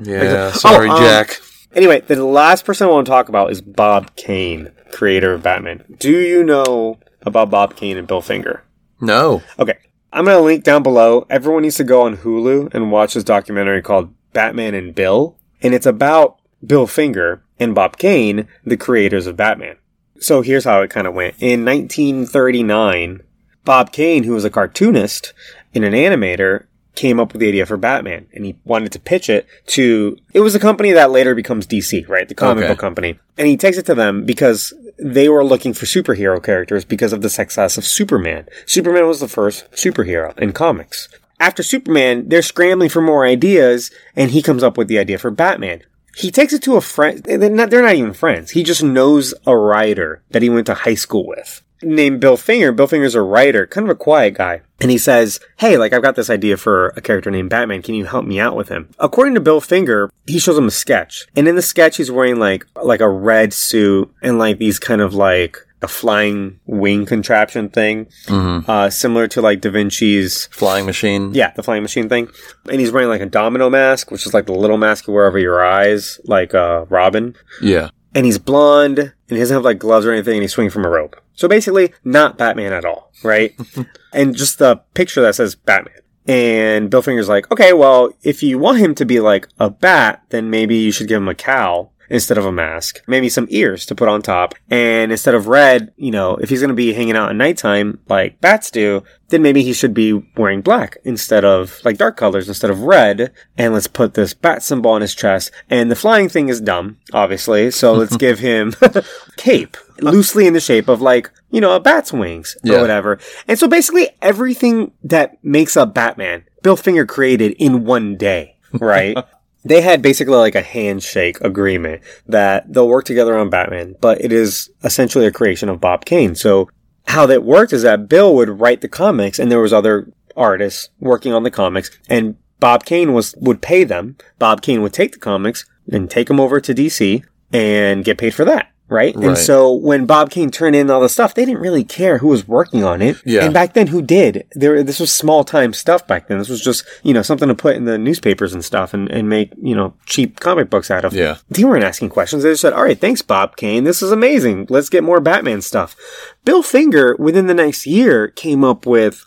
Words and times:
Yeah, 0.02 0.50
sorry, 0.52 0.88
um, 0.88 0.98
Jack. 0.98 1.40
anyway, 1.74 2.00
the 2.00 2.24
last 2.24 2.64
person 2.64 2.86
I 2.86 2.90
want 2.90 3.06
to 3.06 3.10
talk 3.10 3.28
about 3.28 3.50
is 3.50 3.60
Bob 3.60 4.14
Kane, 4.16 4.70
creator 4.92 5.32
of 5.32 5.42
Batman. 5.42 5.84
Do 5.98 6.10
you 6.10 6.42
know 6.42 6.98
about 7.22 7.50
Bob 7.50 7.76
Kane 7.76 7.96
and 7.96 8.06
Bill 8.06 8.22
Finger? 8.22 8.62
No. 9.00 9.42
Okay. 9.58 9.78
I'm 10.12 10.24
going 10.24 10.36
to 10.36 10.42
link 10.42 10.64
down 10.64 10.82
below. 10.82 11.26
Everyone 11.28 11.62
needs 11.62 11.76
to 11.76 11.84
go 11.84 12.02
on 12.02 12.18
Hulu 12.18 12.72
and 12.72 12.90
watch 12.90 13.14
this 13.14 13.24
documentary 13.24 13.82
called 13.82 14.14
Batman 14.32 14.74
and 14.74 14.94
Bill. 14.94 15.36
And 15.60 15.74
it's 15.74 15.86
about 15.86 16.38
Bill 16.64 16.86
Finger 16.86 17.42
and 17.58 17.74
Bob 17.74 17.98
Kane, 17.98 18.48
the 18.64 18.76
creators 18.76 19.26
of 19.26 19.36
Batman. 19.36 19.76
So 20.18 20.42
here's 20.42 20.64
how 20.64 20.80
it 20.82 20.90
kind 20.90 21.06
of 21.06 21.14
went. 21.14 21.36
In 21.40 21.64
1939, 21.64 23.22
Bob 23.64 23.92
Kane, 23.92 24.24
who 24.24 24.32
was 24.32 24.44
a 24.44 24.50
cartoonist 24.50 25.34
and 25.74 25.84
an 25.84 25.92
animator, 25.92 26.66
came 26.96 27.20
up 27.20 27.32
with 27.32 27.40
the 27.40 27.48
idea 27.48 27.64
for 27.66 27.76
Batman 27.76 28.26
and 28.32 28.44
he 28.44 28.56
wanted 28.64 28.90
to 28.92 28.98
pitch 28.98 29.30
it 29.30 29.46
to 29.66 30.16
it 30.32 30.40
was 30.40 30.54
a 30.54 30.58
company 30.58 30.90
that 30.92 31.10
later 31.12 31.34
becomes 31.34 31.66
DC, 31.66 32.08
right? 32.08 32.28
The 32.28 32.34
comic 32.34 32.64
Okay. 32.64 32.72
book 32.72 32.78
company. 32.80 33.18
And 33.38 33.46
he 33.46 33.56
takes 33.56 33.76
it 33.78 33.86
to 33.86 33.94
them 33.94 34.24
because 34.24 34.72
they 34.98 35.28
were 35.28 35.44
looking 35.44 35.74
for 35.74 35.84
superhero 35.86 36.42
characters 36.42 36.84
because 36.84 37.12
of 37.12 37.20
the 37.22 37.30
success 37.30 37.76
of 37.78 37.84
Superman. 37.84 38.48
Superman 38.66 39.06
was 39.06 39.20
the 39.20 39.28
first 39.28 39.70
superhero 39.72 40.36
in 40.38 40.52
comics. 40.52 41.08
After 41.38 41.62
Superman, 41.62 42.28
they're 42.28 42.42
scrambling 42.42 42.88
for 42.88 43.02
more 43.02 43.26
ideas 43.26 43.90
and 44.16 44.30
he 44.30 44.42
comes 44.42 44.62
up 44.62 44.76
with 44.78 44.88
the 44.88 44.98
idea 44.98 45.18
for 45.18 45.30
Batman. 45.30 45.82
He 46.16 46.30
takes 46.30 46.54
it 46.54 46.62
to 46.62 46.76
a 46.76 46.80
friend. 46.80 47.22
They're 47.24 47.50
not, 47.50 47.68
they're 47.68 47.82
not 47.82 47.94
even 47.94 48.14
friends. 48.14 48.52
He 48.52 48.62
just 48.62 48.82
knows 48.82 49.34
a 49.46 49.54
writer 49.54 50.22
that 50.30 50.40
he 50.40 50.48
went 50.48 50.64
to 50.68 50.74
high 50.74 50.94
school 50.94 51.26
with 51.26 51.60
named 51.82 52.20
Bill 52.20 52.36
Finger. 52.36 52.72
Bill 52.72 52.86
Finger's 52.86 53.14
a 53.14 53.22
writer, 53.22 53.66
kind 53.66 53.86
of 53.86 53.90
a 53.90 53.98
quiet 53.98 54.34
guy. 54.34 54.62
And 54.80 54.90
he 54.90 54.98
says, 54.98 55.40
Hey, 55.58 55.76
like, 55.78 55.92
I've 55.92 56.02
got 56.02 56.16
this 56.16 56.30
idea 56.30 56.56
for 56.56 56.88
a 56.96 57.00
character 57.00 57.30
named 57.30 57.50
Batman. 57.50 57.82
Can 57.82 57.94
you 57.94 58.04
help 58.04 58.24
me 58.26 58.38
out 58.38 58.56
with 58.56 58.68
him? 58.68 58.90
According 58.98 59.34
to 59.34 59.40
Bill 59.40 59.60
Finger, 59.60 60.10
he 60.26 60.38
shows 60.38 60.58
him 60.58 60.66
a 60.68 60.70
sketch. 60.70 61.26
And 61.34 61.48
in 61.48 61.56
the 61.56 61.62
sketch, 61.62 61.96
he's 61.96 62.10
wearing 62.10 62.36
like, 62.38 62.66
like 62.82 63.00
a 63.00 63.08
red 63.08 63.52
suit 63.52 64.12
and 64.22 64.38
like 64.38 64.58
these 64.58 64.78
kind 64.78 65.00
of 65.00 65.14
like 65.14 65.58
a 65.82 65.88
flying 65.88 66.58
wing 66.66 67.04
contraption 67.04 67.68
thing, 67.68 68.06
uh, 68.28 68.88
similar 68.88 69.28
to 69.28 69.42
like 69.42 69.60
Da 69.60 69.70
Vinci's 69.70 70.46
Flying 70.46 70.86
machine. 70.86 71.34
yeah, 71.34 71.52
the 71.52 71.62
flying 71.62 71.82
machine 71.82 72.08
thing. 72.08 72.28
And 72.70 72.80
he's 72.80 72.90
wearing 72.92 73.10
like 73.10 73.20
a 73.20 73.26
domino 73.26 73.68
mask, 73.68 74.10
which 74.10 74.26
is 74.26 74.32
like 74.32 74.46
the 74.46 74.54
little 74.54 74.78
mask 74.78 75.06
you 75.06 75.12
wear 75.12 75.26
over 75.26 75.38
your 75.38 75.64
eyes, 75.64 76.18
like 76.24 76.54
uh, 76.54 76.86
Robin. 76.88 77.34
Yeah. 77.60 77.90
And 78.14 78.24
he's 78.24 78.38
blonde, 78.38 79.12
and 79.28 79.36
he 79.36 79.38
doesn't 79.38 79.54
have 79.54 79.64
like 79.64 79.78
gloves 79.78 80.06
or 80.06 80.12
anything, 80.12 80.34
and 80.34 80.42
he's 80.42 80.52
swinging 80.52 80.70
from 80.70 80.84
a 80.84 80.88
rope. 80.88 81.20
So 81.34 81.48
basically, 81.48 81.92
not 82.04 82.38
Batman 82.38 82.72
at 82.72 82.84
all, 82.84 83.12
right? 83.22 83.54
and 84.12 84.36
just 84.36 84.58
the 84.58 84.76
picture 84.94 85.22
that 85.22 85.34
says 85.34 85.54
Batman. 85.54 86.00
And 86.28 86.90
Bill 86.90 87.02
Finger's 87.02 87.28
like, 87.28 87.50
okay, 87.52 87.72
well, 87.72 88.12
if 88.22 88.42
you 88.42 88.58
want 88.58 88.78
him 88.78 88.94
to 88.96 89.04
be 89.04 89.20
like 89.20 89.46
a 89.60 89.70
bat, 89.70 90.22
then 90.30 90.50
maybe 90.50 90.76
you 90.76 90.90
should 90.90 91.08
give 91.08 91.22
him 91.22 91.28
a 91.28 91.34
cowl 91.34 91.92
instead 92.10 92.38
of 92.38 92.44
a 92.44 92.52
mask. 92.52 93.02
Maybe 93.06 93.28
some 93.28 93.46
ears 93.50 93.86
to 93.86 93.94
put 93.94 94.08
on 94.08 94.22
top. 94.22 94.54
And 94.70 95.10
instead 95.12 95.34
of 95.34 95.46
red, 95.48 95.92
you 95.96 96.10
know, 96.10 96.36
if 96.36 96.48
he's 96.48 96.60
going 96.60 96.68
to 96.68 96.74
be 96.74 96.92
hanging 96.92 97.16
out 97.16 97.30
at 97.30 97.36
nighttime 97.36 97.98
like 98.08 98.40
bats 98.40 98.70
do, 98.70 99.02
then 99.28 99.42
maybe 99.42 99.62
he 99.64 99.72
should 99.72 99.92
be 99.92 100.12
wearing 100.36 100.60
black 100.62 100.98
instead 101.04 101.44
of 101.44 101.80
like 101.84 101.96
dark 101.98 102.16
colors 102.16 102.46
instead 102.48 102.70
of 102.70 102.82
red. 102.82 103.32
And 103.58 103.74
let's 103.74 103.88
put 103.88 104.14
this 104.14 104.34
bat 104.34 104.62
symbol 104.62 104.90
on 104.92 105.00
his 105.00 105.14
chest. 105.14 105.50
And 105.68 105.90
the 105.90 105.96
flying 105.96 106.28
thing 106.28 106.48
is 106.48 106.60
dumb, 106.60 106.98
obviously. 107.12 107.70
So 107.72 107.92
let's 107.94 108.16
give 108.26 108.38
him 108.38 108.72
cape 109.36 109.76
loosely 110.00 110.46
in 110.46 110.52
the 110.52 110.60
shape 110.60 110.88
of 110.88 111.00
like, 111.00 111.30
you 111.50 111.60
know, 111.60 111.74
a 111.74 111.80
bat's 111.80 112.12
wings 112.12 112.56
or 112.64 112.72
Yeah. 112.74 112.80
whatever. 112.80 113.18
And 113.48 113.58
so 113.58 113.66
basically 113.66 114.10
everything 114.22 114.92
that 115.04 115.42
makes 115.42 115.76
up 115.76 115.94
Batman, 115.94 116.44
Bill 116.62 116.76
Finger 116.76 117.06
created 117.06 117.52
in 117.58 117.84
one 117.84 118.16
day, 118.16 118.56
right? 118.72 119.16
they 119.66 119.80
had 119.80 120.00
basically 120.00 120.36
like 120.36 120.54
a 120.54 120.62
handshake 120.62 121.40
agreement 121.40 122.02
that 122.26 122.72
they'll 122.72 122.88
work 122.88 123.04
together 123.04 123.36
on 123.36 123.50
Batman, 123.50 123.96
but 124.00 124.20
it 124.20 124.32
is 124.32 124.70
essentially 124.84 125.26
a 125.26 125.32
creation 125.32 125.68
of 125.68 125.80
Bob 125.80 126.04
Kane. 126.04 126.34
So 126.34 126.68
how 127.08 127.26
that 127.26 127.42
worked 127.42 127.72
is 127.72 127.82
that 127.82 128.08
Bill 128.08 128.34
would 128.36 128.60
write 128.60 128.80
the 128.80 128.88
comics 128.88 129.38
and 129.38 129.50
there 129.50 129.60
was 129.60 129.72
other 129.72 130.12
artists 130.36 130.90
working 131.00 131.32
on 131.32 131.42
the 131.42 131.50
comics 131.50 131.90
and 132.08 132.36
Bob 132.60 132.84
Kane 132.84 133.12
was, 133.12 133.34
would 133.38 133.60
pay 133.60 133.84
them. 133.84 134.16
Bob 134.38 134.62
Kane 134.62 134.82
would 134.82 134.92
take 134.92 135.12
the 135.12 135.18
comics 135.18 135.64
and 135.90 136.10
take 136.10 136.28
them 136.28 136.40
over 136.40 136.60
to 136.60 136.74
DC 136.74 137.24
and 137.52 138.04
get 138.04 138.18
paid 138.18 138.34
for 138.34 138.44
that. 138.44 138.70
Right? 138.88 139.16
And 139.16 139.36
so 139.36 139.72
when 139.72 140.06
Bob 140.06 140.30
Kane 140.30 140.50
turned 140.50 140.76
in 140.76 140.90
all 140.90 141.00
the 141.00 141.08
stuff, 141.08 141.34
they 141.34 141.44
didn't 141.44 141.60
really 141.60 141.82
care 141.82 142.18
who 142.18 142.28
was 142.28 142.46
working 142.46 142.84
on 142.84 143.02
it. 143.02 143.16
Yeah. 143.24 143.44
And 143.44 143.52
back 143.52 143.74
then, 143.74 143.88
who 143.88 144.00
did? 144.00 144.46
There, 144.52 144.80
this 144.84 145.00
was 145.00 145.12
small 145.12 145.42
time 145.42 145.72
stuff 145.72 146.06
back 146.06 146.28
then. 146.28 146.38
This 146.38 146.48
was 146.48 146.62
just, 146.62 146.84
you 147.02 147.12
know, 147.12 147.22
something 147.22 147.48
to 147.48 147.54
put 147.54 147.74
in 147.74 147.84
the 147.84 147.98
newspapers 147.98 148.54
and 148.54 148.64
stuff 148.64 148.94
and, 148.94 149.10
and 149.10 149.28
make, 149.28 149.52
you 149.60 149.74
know, 149.74 149.94
cheap 150.06 150.38
comic 150.38 150.70
books 150.70 150.88
out 150.88 151.04
of. 151.04 151.14
Yeah. 151.14 151.38
They 151.48 151.64
weren't 151.64 151.82
asking 151.82 152.10
questions. 152.10 152.44
They 152.44 152.50
just 152.50 152.62
said, 152.62 152.74
all 152.74 152.84
right, 152.84 153.00
thanks, 153.00 153.22
Bob 153.22 153.56
Kane. 153.56 153.82
This 153.82 154.02
is 154.02 154.12
amazing. 154.12 154.68
Let's 154.70 154.88
get 154.88 155.02
more 155.02 155.20
Batman 155.20 155.62
stuff. 155.62 155.96
Bill 156.44 156.62
Finger, 156.62 157.16
within 157.18 157.48
the 157.48 157.54
next 157.54 157.86
year, 157.86 158.28
came 158.28 158.62
up 158.62 158.86
with 158.86 159.24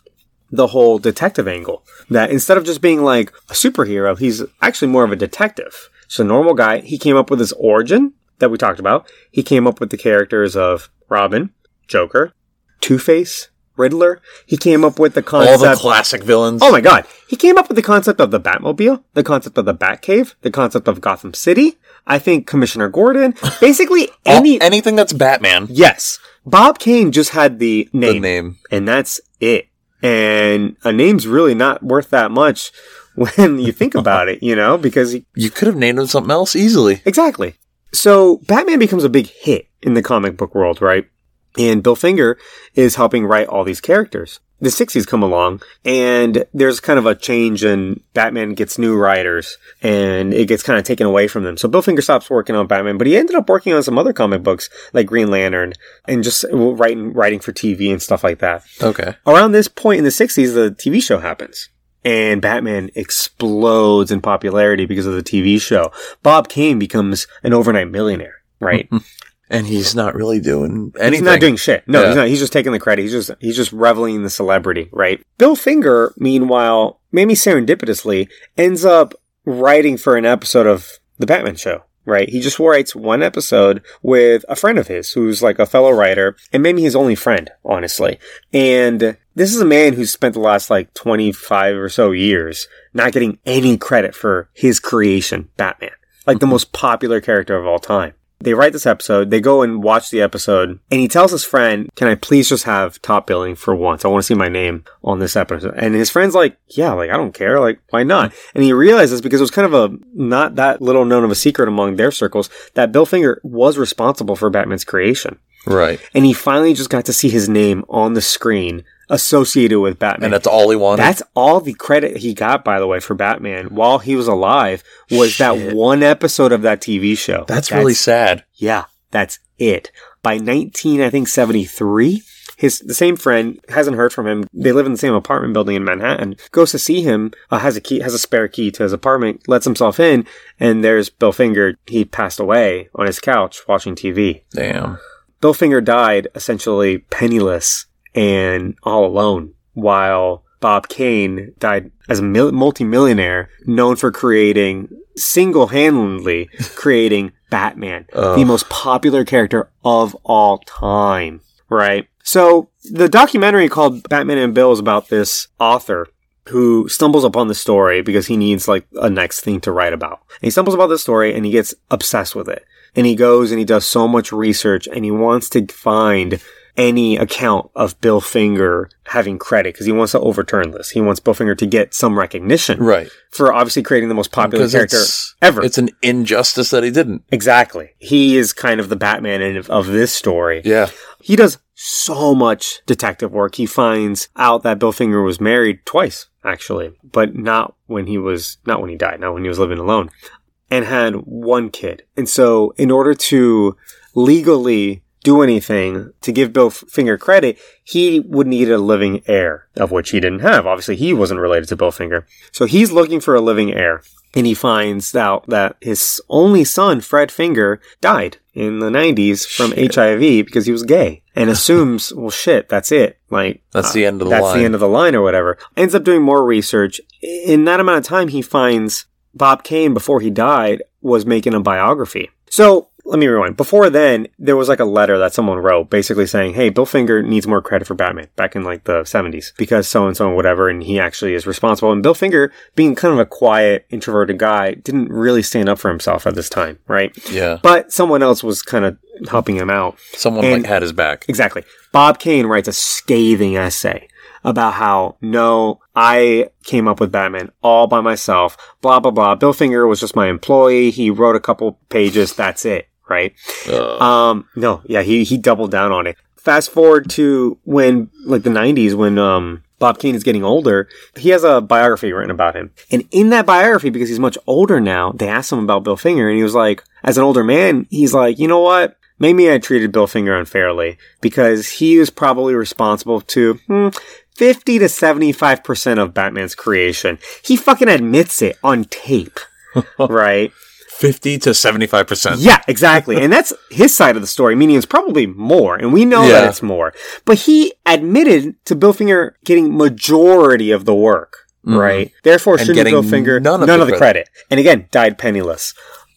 the 0.51 0.67
whole 0.67 0.99
detective 0.99 1.49
angle. 1.49 1.83
That 2.09 2.31
instead 2.31 2.57
of 2.57 2.63
just 2.63 2.81
being 2.81 3.03
like 3.03 3.31
a 3.49 3.53
superhero, 3.53 4.17
he's 4.17 4.41
actually 4.61 4.87
more 4.87 5.03
of 5.03 5.11
a 5.11 5.17
detective. 5.17 5.89
So 6.07 6.23
normal 6.23 6.53
guy. 6.53 6.79
He 6.79 6.97
came 6.97 7.17
up 7.17 7.29
with 7.29 7.39
his 7.39 7.51
origin 7.53 8.13
that 8.39 8.49
we 8.49 8.57
talked 8.57 8.79
about. 8.79 9.09
He 9.31 9.43
came 9.43 9.67
up 9.67 9.79
with 9.79 9.89
the 9.89 9.97
characters 9.97 10.55
of 10.55 10.89
Robin, 11.09 11.51
Joker, 11.87 12.33
Two 12.81 12.97
Face, 12.99 13.49
Riddler. 13.77 14.21
He 14.45 14.57
came 14.57 14.83
up 14.83 14.99
with 14.99 15.13
the 15.13 15.23
concept. 15.23 15.51
All 15.63 15.69
the 15.69 15.75
classic 15.75 16.23
villains. 16.23 16.61
Oh 16.63 16.71
my 16.71 16.81
god. 16.81 17.05
He 17.27 17.35
came 17.35 17.57
up 17.57 17.67
with 17.67 17.75
the 17.75 17.81
concept 17.81 18.19
of 18.19 18.31
the 18.31 18.39
Batmobile, 18.39 19.03
the 19.13 19.23
concept 19.23 19.57
of 19.57 19.65
the 19.65 19.73
Batcave, 19.75 20.35
the 20.41 20.51
concept 20.51 20.87
of 20.87 20.99
Gotham 21.01 21.33
City, 21.33 21.77
I 22.07 22.19
think 22.19 22.47
Commissioner 22.47 22.89
Gordon, 22.89 23.35
basically 23.61 24.09
any. 24.25 24.59
anything 24.61 24.95
that's 24.95 25.13
Batman. 25.13 25.67
yes. 25.69 26.19
Bob 26.45 26.79
Kane 26.79 27.11
just 27.11 27.31
had 27.31 27.59
the 27.59 27.87
name, 27.93 28.13
The 28.13 28.19
name. 28.19 28.57
and 28.71 28.87
that's 28.87 29.19
it. 29.39 29.67
And 30.01 30.77
a 30.83 30.91
name's 30.91 31.27
really 31.27 31.53
not 31.53 31.83
worth 31.83 32.09
that 32.11 32.31
much 32.31 32.71
when 33.15 33.59
you 33.59 33.71
think 33.73 33.93
about 33.95 34.29
it, 34.29 34.41
you 34.41 34.55
know, 34.55 34.77
because 34.77 35.11
he, 35.11 35.25
You 35.35 35.49
could 35.51 35.67
have 35.67 35.75
named 35.75 35.99
him 35.99 36.07
something 36.07 36.31
else 36.31 36.55
easily. 36.55 37.01
Exactly. 37.05 37.55
So 37.91 38.37
Batman 38.47 38.79
becomes 38.79 39.03
a 39.03 39.09
big 39.09 39.27
hit 39.27 39.67
in 39.81 39.93
the 39.93 40.03
comic 40.03 40.37
book 40.37 40.53
world, 40.53 40.81
right? 40.81 41.05
And 41.57 41.83
Bill 41.83 41.95
Finger 41.95 42.37
is 42.75 42.95
helping 42.95 43.25
write 43.25 43.47
all 43.47 43.63
these 43.63 43.81
characters. 43.81 44.39
The 44.61 44.69
60s 44.69 45.07
come 45.07 45.23
along 45.23 45.61
and 45.85 46.43
there's 46.53 46.81
kind 46.81 46.99
of 46.99 47.05
a 47.05 47.15
change 47.15 47.63
and 47.63 48.03
Batman 48.13 48.55
gets 48.55 48.77
new 48.77 48.97
writers 48.97 49.57
and 49.81 50.33
it 50.33 50.49
gets 50.49 50.63
kind 50.63 50.77
of 50.77 50.83
taken 50.83 51.07
away 51.07 51.29
from 51.29 51.43
them. 51.43 51.55
So 51.55 51.69
Bill 51.69 51.81
Finger 51.81 52.01
stops 52.01 52.29
working 52.29 52.57
on 52.57 52.67
Batman, 52.67 52.97
but 52.97 53.07
he 53.07 53.15
ended 53.15 53.37
up 53.37 53.47
working 53.47 53.73
on 53.73 53.83
some 53.83 53.97
other 53.97 54.11
comic 54.11 54.43
books 54.43 54.69
like 54.91 55.07
Green 55.07 55.31
Lantern 55.31 55.73
and 56.09 56.25
just 56.25 56.43
writing, 56.51 57.13
writing 57.13 57.39
for 57.39 57.53
TV 57.53 57.89
and 57.89 58.01
stuff 58.01 58.21
like 58.21 58.39
that. 58.39 58.63
Okay. 58.83 59.15
Around 59.25 59.53
this 59.53 59.69
point 59.69 59.99
in 59.99 60.03
the 60.03 60.09
60s, 60.09 60.53
the 60.53 60.75
TV 60.77 61.01
show 61.01 61.19
happens. 61.19 61.69
And 62.05 62.41
Batman 62.41 62.89
explodes 62.95 64.11
in 64.11 64.21
popularity 64.21 64.85
because 64.85 65.05
of 65.05 65.13
the 65.13 65.23
TV 65.23 65.59
show. 65.61 65.91
Bob 66.23 66.47
Kane 66.47 66.79
becomes 66.79 67.27
an 67.43 67.53
overnight 67.53 67.89
millionaire, 67.89 68.41
right? 68.59 68.89
And 69.51 69.65
he's 69.65 69.95
not 69.95 70.13
really 70.13 70.39
doing 70.39 70.93
anything. 70.99 71.13
He's 71.13 71.21
not 71.23 71.39
doing 71.39 71.55
shit. 71.55 71.83
No, 71.87 72.01
Yeah. 72.01 72.07
he's 72.09 72.15
not. 72.15 72.27
He's 72.27 72.37
just 72.39 72.53
taking 72.53 72.71
the 72.71 72.77
credit. 72.79 73.01
He's 73.01 73.11
just 73.11 73.31
he's 73.39 73.55
just 73.55 73.71
reveling 73.71 74.13
in 74.13 74.21
the 74.21 74.29
celebrity, 74.29 74.89
right? 74.91 75.25
Bill 75.39 75.55
Finger, 75.55 76.13
meanwhile, 76.17 76.99
maybe 77.11 77.33
serendipitously, 77.33 78.29
ends 78.59 78.85
up 78.85 79.15
writing 79.45 79.97
for 79.97 80.17
an 80.17 80.25
episode 80.27 80.67
of 80.67 80.99
the 81.17 81.25
Batman 81.25 81.55
show. 81.55 81.81
Right? 82.05 82.29
He 82.29 82.39
just 82.39 82.59
writes 82.59 82.95
one 82.95 83.21
episode 83.21 83.83
with 84.01 84.43
a 84.49 84.55
friend 84.55 84.79
of 84.79 84.87
his 84.87 85.11
who's 85.11 85.43
like 85.43 85.59
a 85.59 85.65
fellow 85.65 85.91
writer 85.91 86.35
and 86.51 86.63
maybe 86.63 86.81
his 86.81 86.95
only 86.95 87.15
friend, 87.15 87.51
honestly. 87.63 88.17
And 88.51 89.17
this 89.35 89.53
is 89.53 89.61
a 89.61 89.65
man 89.65 89.93
who's 89.93 90.11
spent 90.11 90.33
the 90.33 90.39
last 90.39 90.69
like 90.69 90.93
25 90.95 91.75
or 91.77 91.89
so 91.89 92.11
years 92.11 92.67
not 92.93 93.11
getting 93.11 93.37
any 93.45 93.77
credit 93.77 94.15
for 94.15 94.49
his 94.53 94.79
creation, 94.79 95.49
Batman. 95.55 95.91
Like 96.25 96.39
the 96.39 96.45
mm-hmm. 96.45 96.51
most 96.51 96.73
popular 96.73 97.21
character 97.21 97.55
of 97.57 97.67
all 97.67 97.79
time. 97.79 98.13
They 98.41 98.53
write 98.53 98.71
this 98.71 98.85
episode, 98.85 99.31
they 99.31 99.41
go 99.41 99.61
and 99.61 99.83
watch 99.83 100.11
the 100.11 100.21
episode, 100.21 100.79
and 100.89 100.99
he 101.01 101.09
tells 101.09 101.31
his 101.31 101.43
friend, 101.43 101.89
Can 101.95 102.07
I 102.07 102.15
please 102.15 102.47
just 102.47 102.63
have 102.63 103.01
top 103.01 103.27
billing 103.27 103.55
for 103.55 103.75
once? 103.75 104.05
I 104.05 104.07
want 104.07 104.23
to 104.23 104.25
see 104.25 104.33
my 104.33 104.47
name 104.47 104.85
on 105.03 105.19
this 105.19 105.35
episode. 105.35 105.73
And 105.75 105.93
his 105.93 106.09
friend's 106.09 106.35
like, 106.35 106.57
Yeah, 106.67 106.93
like, 106.93 107.09
I 107.09 107.17
don't 107.17 107.33
care. 107.33 107.59
Like, 107.59 107.81
why 107.89 108.03
not? 108.03 108.33
And 108.55 108.63
he 108.63 108.71
realizes 108.71 109.21
because 109.21 109.41
it 109.41 109.43
was 109.43 109.51
kind 109.51 109.65
of 109.65 109.73
a 109.73 109.97
not 110.13 110.55
that 110.55 110.81
little 110.81 111.03
known 111.03 111.25
of 111.25 111.31
a 111.31 111.35
secret 111.35 111.67
among 111.67 111.97
their 111.97 112.11
circles 112.11 112.49
that 112.75 112.93
Bill 112.93 113.05
Finger 113.05 113.41
was 113.43 113.77
responsible 113.77 114.37
for 114.37 114.49
Batman's 114.49 114.85
creation. 114.85 115.37
Right. 115.65 115.99
And 116.13 116.25
he 116.25 116.33
finally 116.33 116.73
just 116.73 116.89
got 116.89 117.05
to 117.05 117.13
see 117.13 117.29
his 117.29 117.49
name 117.49 117.83
on 117.89 118.13
the 118.13 118.21
screen 118.21 118.83
associated 119.09 119.79
with 119.79 119.99
Batman. 119.99 120.25
And 120.25 120.33
that's 120.33 120.47
all 120.47 120.69
he 120.69 120.75
wanted. 120.75 121.01
That's 121.03 121.23
all 121.35 121.59
the 121.59 121.73
credit 121.73 122.17
he 122.17 122.33
got, 122.33 122.63
by 122.63 122.79
the 122.79 122.87
way, 122.87 122.99
for 122.99 123.15
Batman 123.15 123.67
while 123.67 123.99
he 123.99 124.15
was 124.15 124.27
alive 124.27 124.83
was 125.09 125.37
that 125.39 125.73
one 125.73 126.03
episode 126.03 126.51
of 126.51 126.61
that 126.61 126.81
TV 126.81 127.17
show. 127.17 127.45
that's 127.47 127.71
really 127.71 127.93
sad. 127.93 128.43
yeah, 128.55 128.85
that's 129.11 129.39
it. 129.57 129.91
By 130.21 130.37
19, 130.37 131.01
I 131.01 131.09
think 131.09 131.27
73, 131.27 132.21
his 132.57 132.79
the 132.79 132.93
same 132.93 133.15
friend 133.15 133.57
hasn't 133.69 133.95
heard 133.95 134.11
from 134.11 134.27
him. 134.27 134.45
They 134.53 134.73
live 134.73 134.85
in 134.85 134.91
the 134.91 134.97
same 134.97 135.13
apartment 135.13 135.53
building 135.53 135.75
in 135.77 135.83
Manhattan. 135.85 136.35
Goes 136.51 136.71
to 136.71 136.79
see 136.79 137.01
him. 137.01 137.31
Uh, 137.49 137.59
has 137.59 137.77
a 137.77 137.81
key, 137.81 138.01
has 138.01 138.13
a 138.13 138.19
spare 138.19 138.49
key 138.49 138.69
to 138.71 138.83
his 138.83 138.91
apartment. 138.91 139.47
Lets 139.47 139.63
himself 139.65 139.97
in, 139.99 140.25
and 140.59 140.83
there's 140.83 141.09
Bill 141.09 141.31
Finger. 141.31 141.75
He 141.87 142.03
passed 142.03 142.39
away 142.39 142.89
on 142.93 143.05
his 143.05 143.19
couch 143.21 143.61
watching 143.67 143.95
TV. 143.95 144.41
Damn. 144.51 144.99
Bill 145.41 145.53
Finger 145.53 145.81
died 145.81 146.27
essentially 146.35 146.99
penniless 146.99 147.85
and 148.15 148.75
all 148.83 149.05
alone, 149.05 149.53
while 149.73 150.43
Bob 150.59 150.89
Kane 150.89 151.53
died 151.59 151.91
as 152.09 152.19
a 152.19 152.23
mil- 152.23 152.51
multimillionaire 152.51 153.49
known 153.65 153.95
for 153.95 154.11
creating 154.11 154.89
single-handedly 155.15 156.49
creating 156.75 157.31
Batman, 157.49 158.05
Ugh. 158.13 158.37
the 158.37 158.45
most 158.45 158.69
popular 158.69 159.25
character 159.25 159.69
of 159.83 160.15
all 160.23 160.59
time, 160.59 161.41
right? 161.69 162.07
So 162.23 162.69
the 162.91 163.09
documentary 163.09 163.69
called 163.69 164.07
Batman 164.07 164.37
and 164.37 164.53
Bill 164.53 164.71
is 164.71 164.79
about 164.79 165.09
this 165.09 165.47
author 165.59 166.07
who 166.49 166.87
stumbles 166.89 167.23
upon 167.23 167.47
the 167.47 167.55
story 167.55 168.01
because 168.01 168.27
he 168.27 168.37
needs 168.37 168.67
like 168.67 168.85
a 169.01 169.09
next 169.09 169.41
thing 169.41 169.61
to 169.61 169.71
write 169.71 169.93
about. 169.93 170.19
And 170.19 170.47
he 170.47 170.49
stumbles 170.49 170.75
about 170.75 170.87
the 170.87 170.99
story 170.99 171.33
and 171.33 171.45
he 171.45 171.51
gets 171.51 171.73
obsessed 171.91 172.35
with 172.35 172.49
it. 172.49 172.65
And 172.99 173.05
he 173.07 173.15
goes 173.15 173.49
and 173.51 173.59
he 173.59 173.65
does 173.65 173.85
so 173.85 174.07
much 174.09 174.33
research 174.33 174.85
and 174.93 175.05
he 175.05 175.11
wants 175.11 175.47
to 175.51 175.65
find 175.67 176.41
any 176.75 177.15
account 177.17 177.69
of 177.75 177.99
Bill 178.01 178.19
Finger 178.21 178.89
having 179.05 179.37
credit 179.39 179.73
because 179.73 179.85
he 179.85 179.91
wants 179.91 180.11
to 180.13 180.19
overturn 180.19 180.71
this. 180.71 180.89
He 180.91 180.99
wants 181.01 181.19
Bill 181.19 181.33
Finger 181.33 181.55
to 181.55 181.65
get 181.65 181.93
some 181.93 182.17
recognition 182.19 182.79
Right. 182.79 183.09
for 183.31 183.51
obviously 183.53 183.83
creating 183.83 184.09
the 184.09 184.15
most 184.15 184.31
popular 184.31 184.63
Because 184.63 184.73
character 184.73 184.97
it's, 184.97 185.35
ever. 185.41 185.63
It's 185.63 185.77
an 185.77 185.89
injustice 186.01 186.69
that 186.71 186.83
he 186.83 186.91
didn't. 186.91 187.23
exactly. 187.31 187.91
He 187.99 188.37
is 188.37 188.51
kind 188.53 188.79
of 188.81 188.89
the 188.89 188.95
Batman 188.95 189.55
of, 189.57 189.69
of 189.69 189.87
this 189.87 190.11
story. 190.13 190.61
Yeah. 190.65 190.89
He 191.21 191.35
does 191.35 191.57
so 191.75 192.35
much 192.35 192.81
detective 192.85 193.31
work. 193.31 193.55
He 193.55 193.65
finds 193.65 194.27
out 194.35 194.63
that 194.63 194.79
Bill 194.79 194.91
Finger 194.91 195.21
was 195.21 195.39
married 195.41 195.85
twice, 195.85 196.27
actually, 196.45 196.91
but 197.03 197.35
not 197.35 197.75
when 197.87 198.07
he 198.07 198.17
was, 198.17 198.57
not 198.65 198.81
when 198.81 198.89
he 198.89 198.95
died, 198.97 199.19
not 199.21 199.33
when 199.33 199.43
he 199.43 199.49
was 199.49 199.59
living 199.59 199.79
alone, 199.79 200.09
and 200.71 200.85
had 200.85 201.15
one 201.25 201.69
kid. 201.69 202.03
And 202.15 202.27
so 202.29 202.73
in 202.77 202.91
order 202.91 203.13
to 203.13 203.75
legally 204.15 205.03
do 205.23 205.41
anything 205.41 206.13
to 206.21 206.31
give 206.31 206.53
Bill 206.53 206.69
Finger 206.69 207.17
credit, 207.17 207.59
he 207.83 208.19
would 208.21 208.47
need 208.47 208.69
a 208.71 208.77
living 208.77 209.21
heir, 209.27 209.67
of 209.75 209.91
which 209.91 210.11
he 210.11 210.19
didn't 210.19 210.39
have. 210.39 210.65
Obviously, 210.65 210.95
he 210.95 211.13
wasn't 211.13 211.39
related 211.39 211.67
to 211.69 211.75
Bill 211.75 211.91
Finger. 211.91 212.25
So 212.51 212.65
he's 212.65 212.91
looking 212.91 213.19
for 213.19 213.35
a 213.35 213.41
living 213.41 213.73
heir. 213.73 214.01
And 214.35 214.45
he 214.45 214.53
finds 214.53 215.15
out 215.15 215.47
that 215.47 215.75
his 215.81 216.21
only 216.29 216.63
son, 216.63 217.01
Fred 217.01 217.31
Finger, 217.31 217.81
died 217.99 218.37
in 218.53 218.77
the 218.77 218.91
90s 218.91 219.47
from 219.47 219.71
Shit. 219.71 219.95
HIV 219.95 220.45
because 220.45 220.67
he 220.67 220.71
was 220.71 220.83
gay 220.83 221.23
and 221.35 221.49
assumes, 221.55 222.13
well, 222.13 222.29
shit, 222.29 222.69
that's 222.69 222.91
it. 222.91 223.17
Like, 223.31 223.63
That's 223.71 223.89
uh, 223.89 223.93
the 223.93 224.05
end 224.05 224.21
of 224.21 224.27
the 224.27 224.35
that's 224.35 224.43
line. 224.43 224.59
the 224.59 224.65
end 224.65 224.75
of 224.75 224.81
the 224.81 224.87
line 224.87 225.15
or 225.15 225.23
whatever. 225.23 225.57
Ends 225.75 225.95
up 225.95 226.03
doing 226.03 226.21
more 226.21 226.45
research. 226.45 227.01
In 227.23 227.65
that 227.65 227.79
amount 227.79 227.97
of 227.97 228.03
time, 228.05 228.27
he 228.27 228.43
finds 228.43 229.05
Bob 229.33 229.63
Kane, 229.63 229.93
before 229.93 230.21
he 230.21 230.29
died, 230.29 230.83
was 231.01 231.25
making 231.25 231.53
a 231.53 231.59
biography. 231.59 232.29
So, 232.49 232.87
let 233.05 233.17
me 233.17 233.25
rewind. 233.27 233.57
Before 233.57 233.89
then, 233.89 234.27
there 234.37 234.55
was 234.57 234.69
like 234.69 234.79
a 234.79 234.85
letter 234.85 235.17
that 235.17 235.33
someone 235.33 235.57
wrote 235.57 235.89
basically 235.89 236.27
saying, 236.27 236.53
hey, 236.53 236.69
Bill 236.69 236.85
Finger 236.85 237.23
needs 237.23 237.47
more 237.47 237.61
credit 237.61 237.87
for 237.87 237.95
Batman 237.95 238.27
back 238.35 238.55
in 238.55 238.63
like 238.63 238.83
the 238.83 239.01
70s 239.01 239.51
because 239.57 239.87
so 239.87 240.05
and 240.05 240.15
so 240.15 240.27
and 240.27 240.35
whatever, 240.35 240.69
and 240.69 240.83
he 240.83 240.99
actually 240.99 241.33
is 241.33 241.47
responsible. 241.47 241.91
And 241.91 242.03
Bill 242.03 242.13
Finger, 242.13 242.51
being 242.75 242.93
kind 242.93 243.13
of 243.13 243.19
a 243.19 243.25
quiet, 243.25 243.87
introverted 243.89 244.37
guy, 244.37 244.73
didn't 244.75 245.09
really 245.09 245.41
stand 245.41 245.69
up 245.69 245.79
for 245.79 245.89
himself 245.89 246.27
at 246.27 246.35
this 246.35 246.49
time, 246.49 246.77
right? 246.87 247.11
Yeah. 247.31 247.57
But 247.63 247.91
someone 247.91 248.21
else 248.21 248.43
was 248.43 248.61
kind 248.61 248.85
of 248.85 248.97
helping 249.27 249.55
him 249.55 249.71
out. 249.71 249.97
Someone 250.13 250.45
And- 250.45 250.61
like 250.63 250.69
had 250.69 250.83
his 250.83 250.93
back. 250.93 251.25
Exactly. 251.27 251.63
Bob 251.91 252.19
Kane 252.19 252.45
writes 252.45 252.67
a 252.67 252.73
scathing 252.73 253.57
essay 253.57 254.07
about 254.43 254.73
how, 254.75 255.17
no, 255.19 255.79
I 256.01 256.49
came 256.63 256.87
up 256.87 257.01
with 257.01 257.11
Batman 257.11 257.51
all 257.61 257.85
by 257.85 257.99
myself, 257.99 258.55
blah, 258.79 259.01
blah, 259.01 259.11
blah. 259.11 259.35
Bill 259.35 259.51
Finger 259.51 259.85
was 259.85 259.99
just 259.99 260.15
my 260.15 260.29
employee. 260.29 260.91
He 260.91 261.09
wrote 261.09 261.35
a 261.35 261.41
couple 261.41 261.73
pages. 261.89 262.33
That's 262.33 262.63
it. 262.63 262.87
Right. 263.09 263.33
Ugh. 263.67 264.01
Um, 264.01 264.47
no, 264.55 264.81
yeah, 264.85 265.01
he, 265.01 265.25
he 265.25 265.37
doubled 265.37 265.71
down 265.71 265.91
on 265.91 266.07
it. 266.07 266.15
Fast 266.37 266.71
forward 266.71 267.09
to 267.11 267.59
when, 267.65 268.09
like 268.25 268.43
the 268.43 268.49
90s, 268.49 268.93
when, 268.93 269.17
um, 269.17 269.61
Bob 269.77 269.99
Kane 269.99 270.15
is 270.15 270.23
getting 270.23 270.43
older, 270.43 270.87
he 271.17 271.29
has 271.29 271.43
a 271.43 271.59
biography 271.59 272.13
written 272.13 272.31
about 272.31 272.55
him. 272.55 272.71
And 272.91 273.05
in 273.11 273.29
that 273.31 273.45
biography, 273.45 273.89
because 273.89 274.07
he's 274.07 274.19
much 274.19 274.37
older 274.47 274.79
now, 274.79 275.11
they 275.11 275.27
asked 275.27 275.51
him 275.51 275.59
about 275.59 275.83
Bill 275.83 275.97
Finger, 275.97 276.29
and 276.29 276.37
he 276.37 276.43
was 276.43 276.55
like, 276.55 276.81
as 277.03 277.17
an 277.17 277.25
older 277.25 277.43
man, 277.43 277.87
he's 277.89 278.13
like, 278.13 278.39
you 278.39 278.47
know 278.47 278.59
what? 278.59 278.95
Maybe 279.19 279.51
I 279.51 279.57
treated 279.57 279.91
Bill 279.91 280.07
Finger 280.07 280.33
unfairly 280.35 280.97
because 281.19 281.69
he 281.69 281.99
was 281.99 282.09
probably 282.09 282.55
responsible 282.55 283.19
to 283.21 283.55
hmm, 283.67 283.89
50 284.39 284.79
to 284.79 284.85
75% 284.85 286.01
of 286.01 286.13
Batman's 286.13 286.55
creation. 286.55 287.19
He 287.43 287.57
fucking 287.57 287.89
admits 287.89 288.41
it 288.41 288.57
on 288.63 288.85
tape. 288.85 289.37
right? 289.99 290.53
50 290.87 291.39
to 291.39 291.49
75%. 291.49 292.37
Yeah, 292.39 292.61
exactly. 292.69 293.21
and 293.21 293.33
that's 293.33 293.51
his 293.69 293.93
side 293.93 294.15
of 294.15 294.21
the 294.21 294.27
story, 294.29 294.55
meaning 294.55 294.77
it's 294.77 294.85
probably 294.85 295.27
more, 295.27 295.75
and 295.75 295.91
we 295.91 296.05
know 296.05 296.25
that 296.25 296.47
it's 296.47 296.63
more. 296.63 296.93
But 297.25 297.39
he 297.39 297.73
admitted 297.85 298.55
to 298.63 298.75
Bill 298.75 298.93
Finger 298.93 299.37
getting 299.43 299.77
majority 299.77 300.71
of 300.71 300.85
the 300.85 300.95
work, 300.95 301.39
mm-hmm. 301.65 301.75
right? 301.75 302.11
Therefore, 302.23 302.55
And 302.55 302.65
shouldn't 302.65 302.87
Bill 302.87 303.03
Finger 303.03 303.41
none 303.41 303.59
none 303.59 303.69
of 303.69 303.81
of 303.81 303.87
the 303.87 303.93
the, 303.93 303.97
credit. 303.97 304.29
And 304.49 304.57
again, 304.57 304.87
died 304.89 305.17
penniless. 305.17 305.73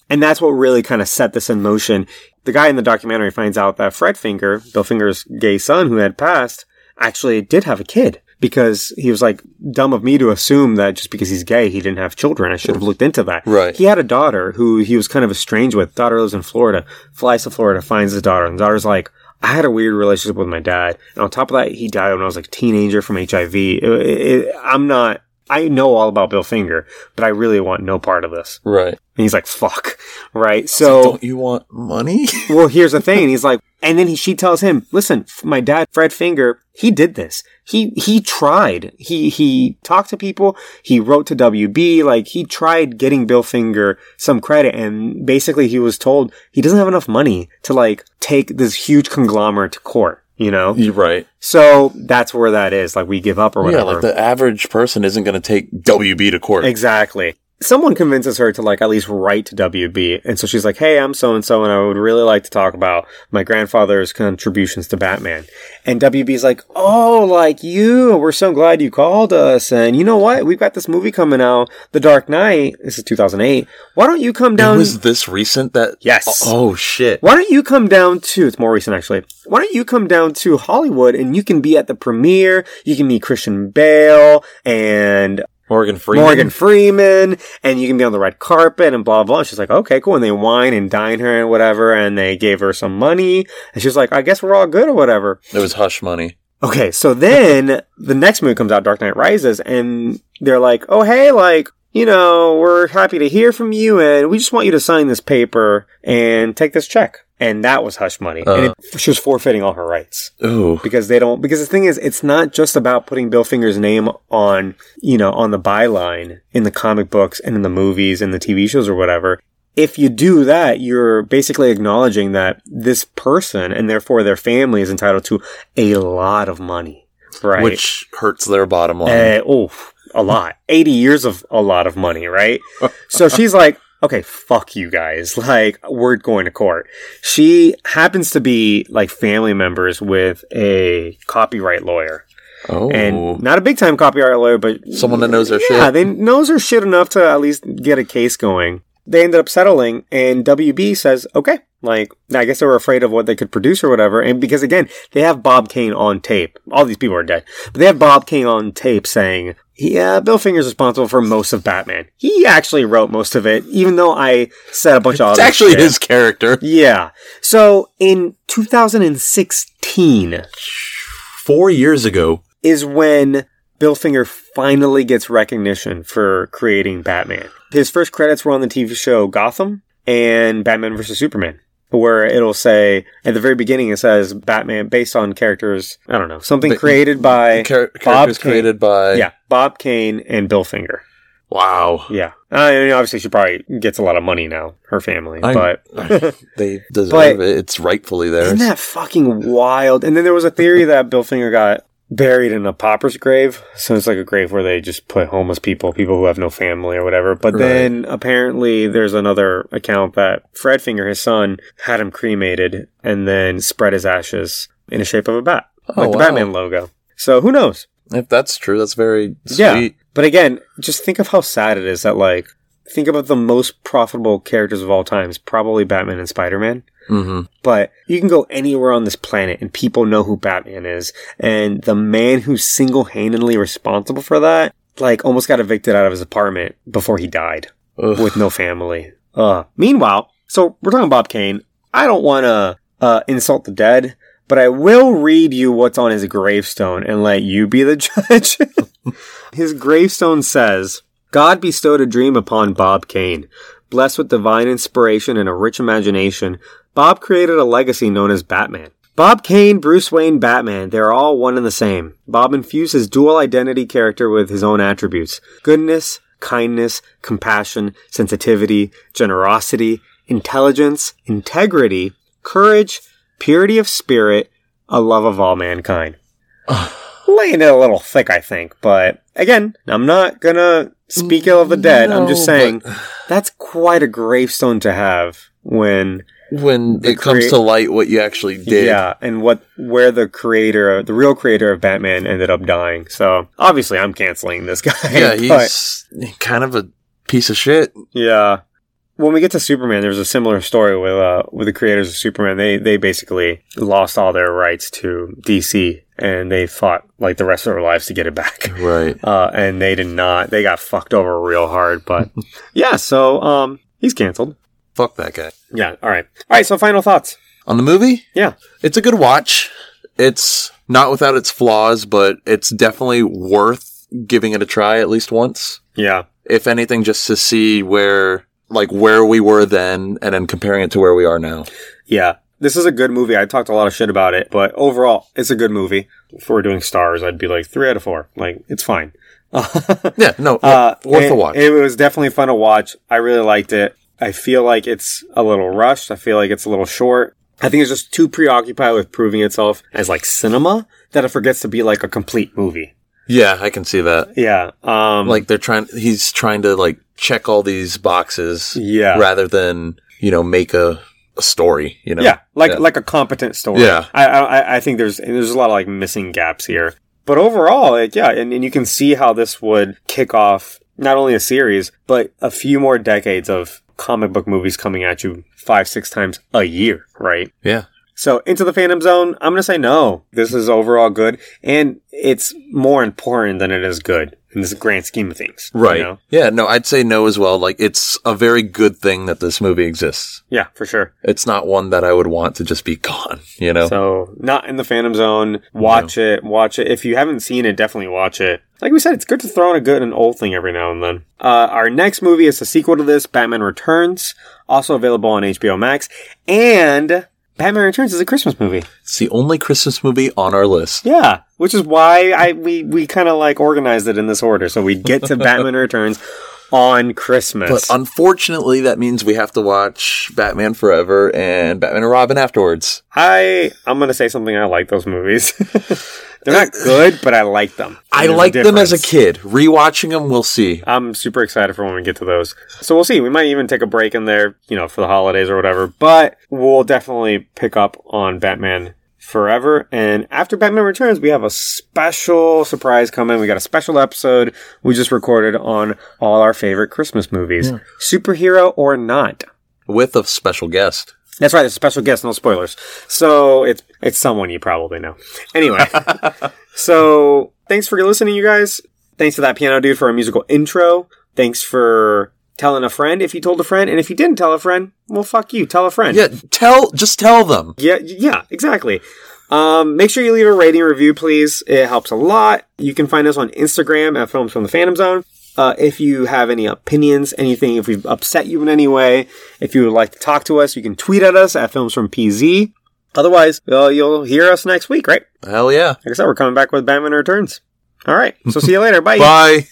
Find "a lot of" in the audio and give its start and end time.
125.77-126.61, 131.51-131.97, 193.99-194.23, 333.69-333.95, 365.51-365.73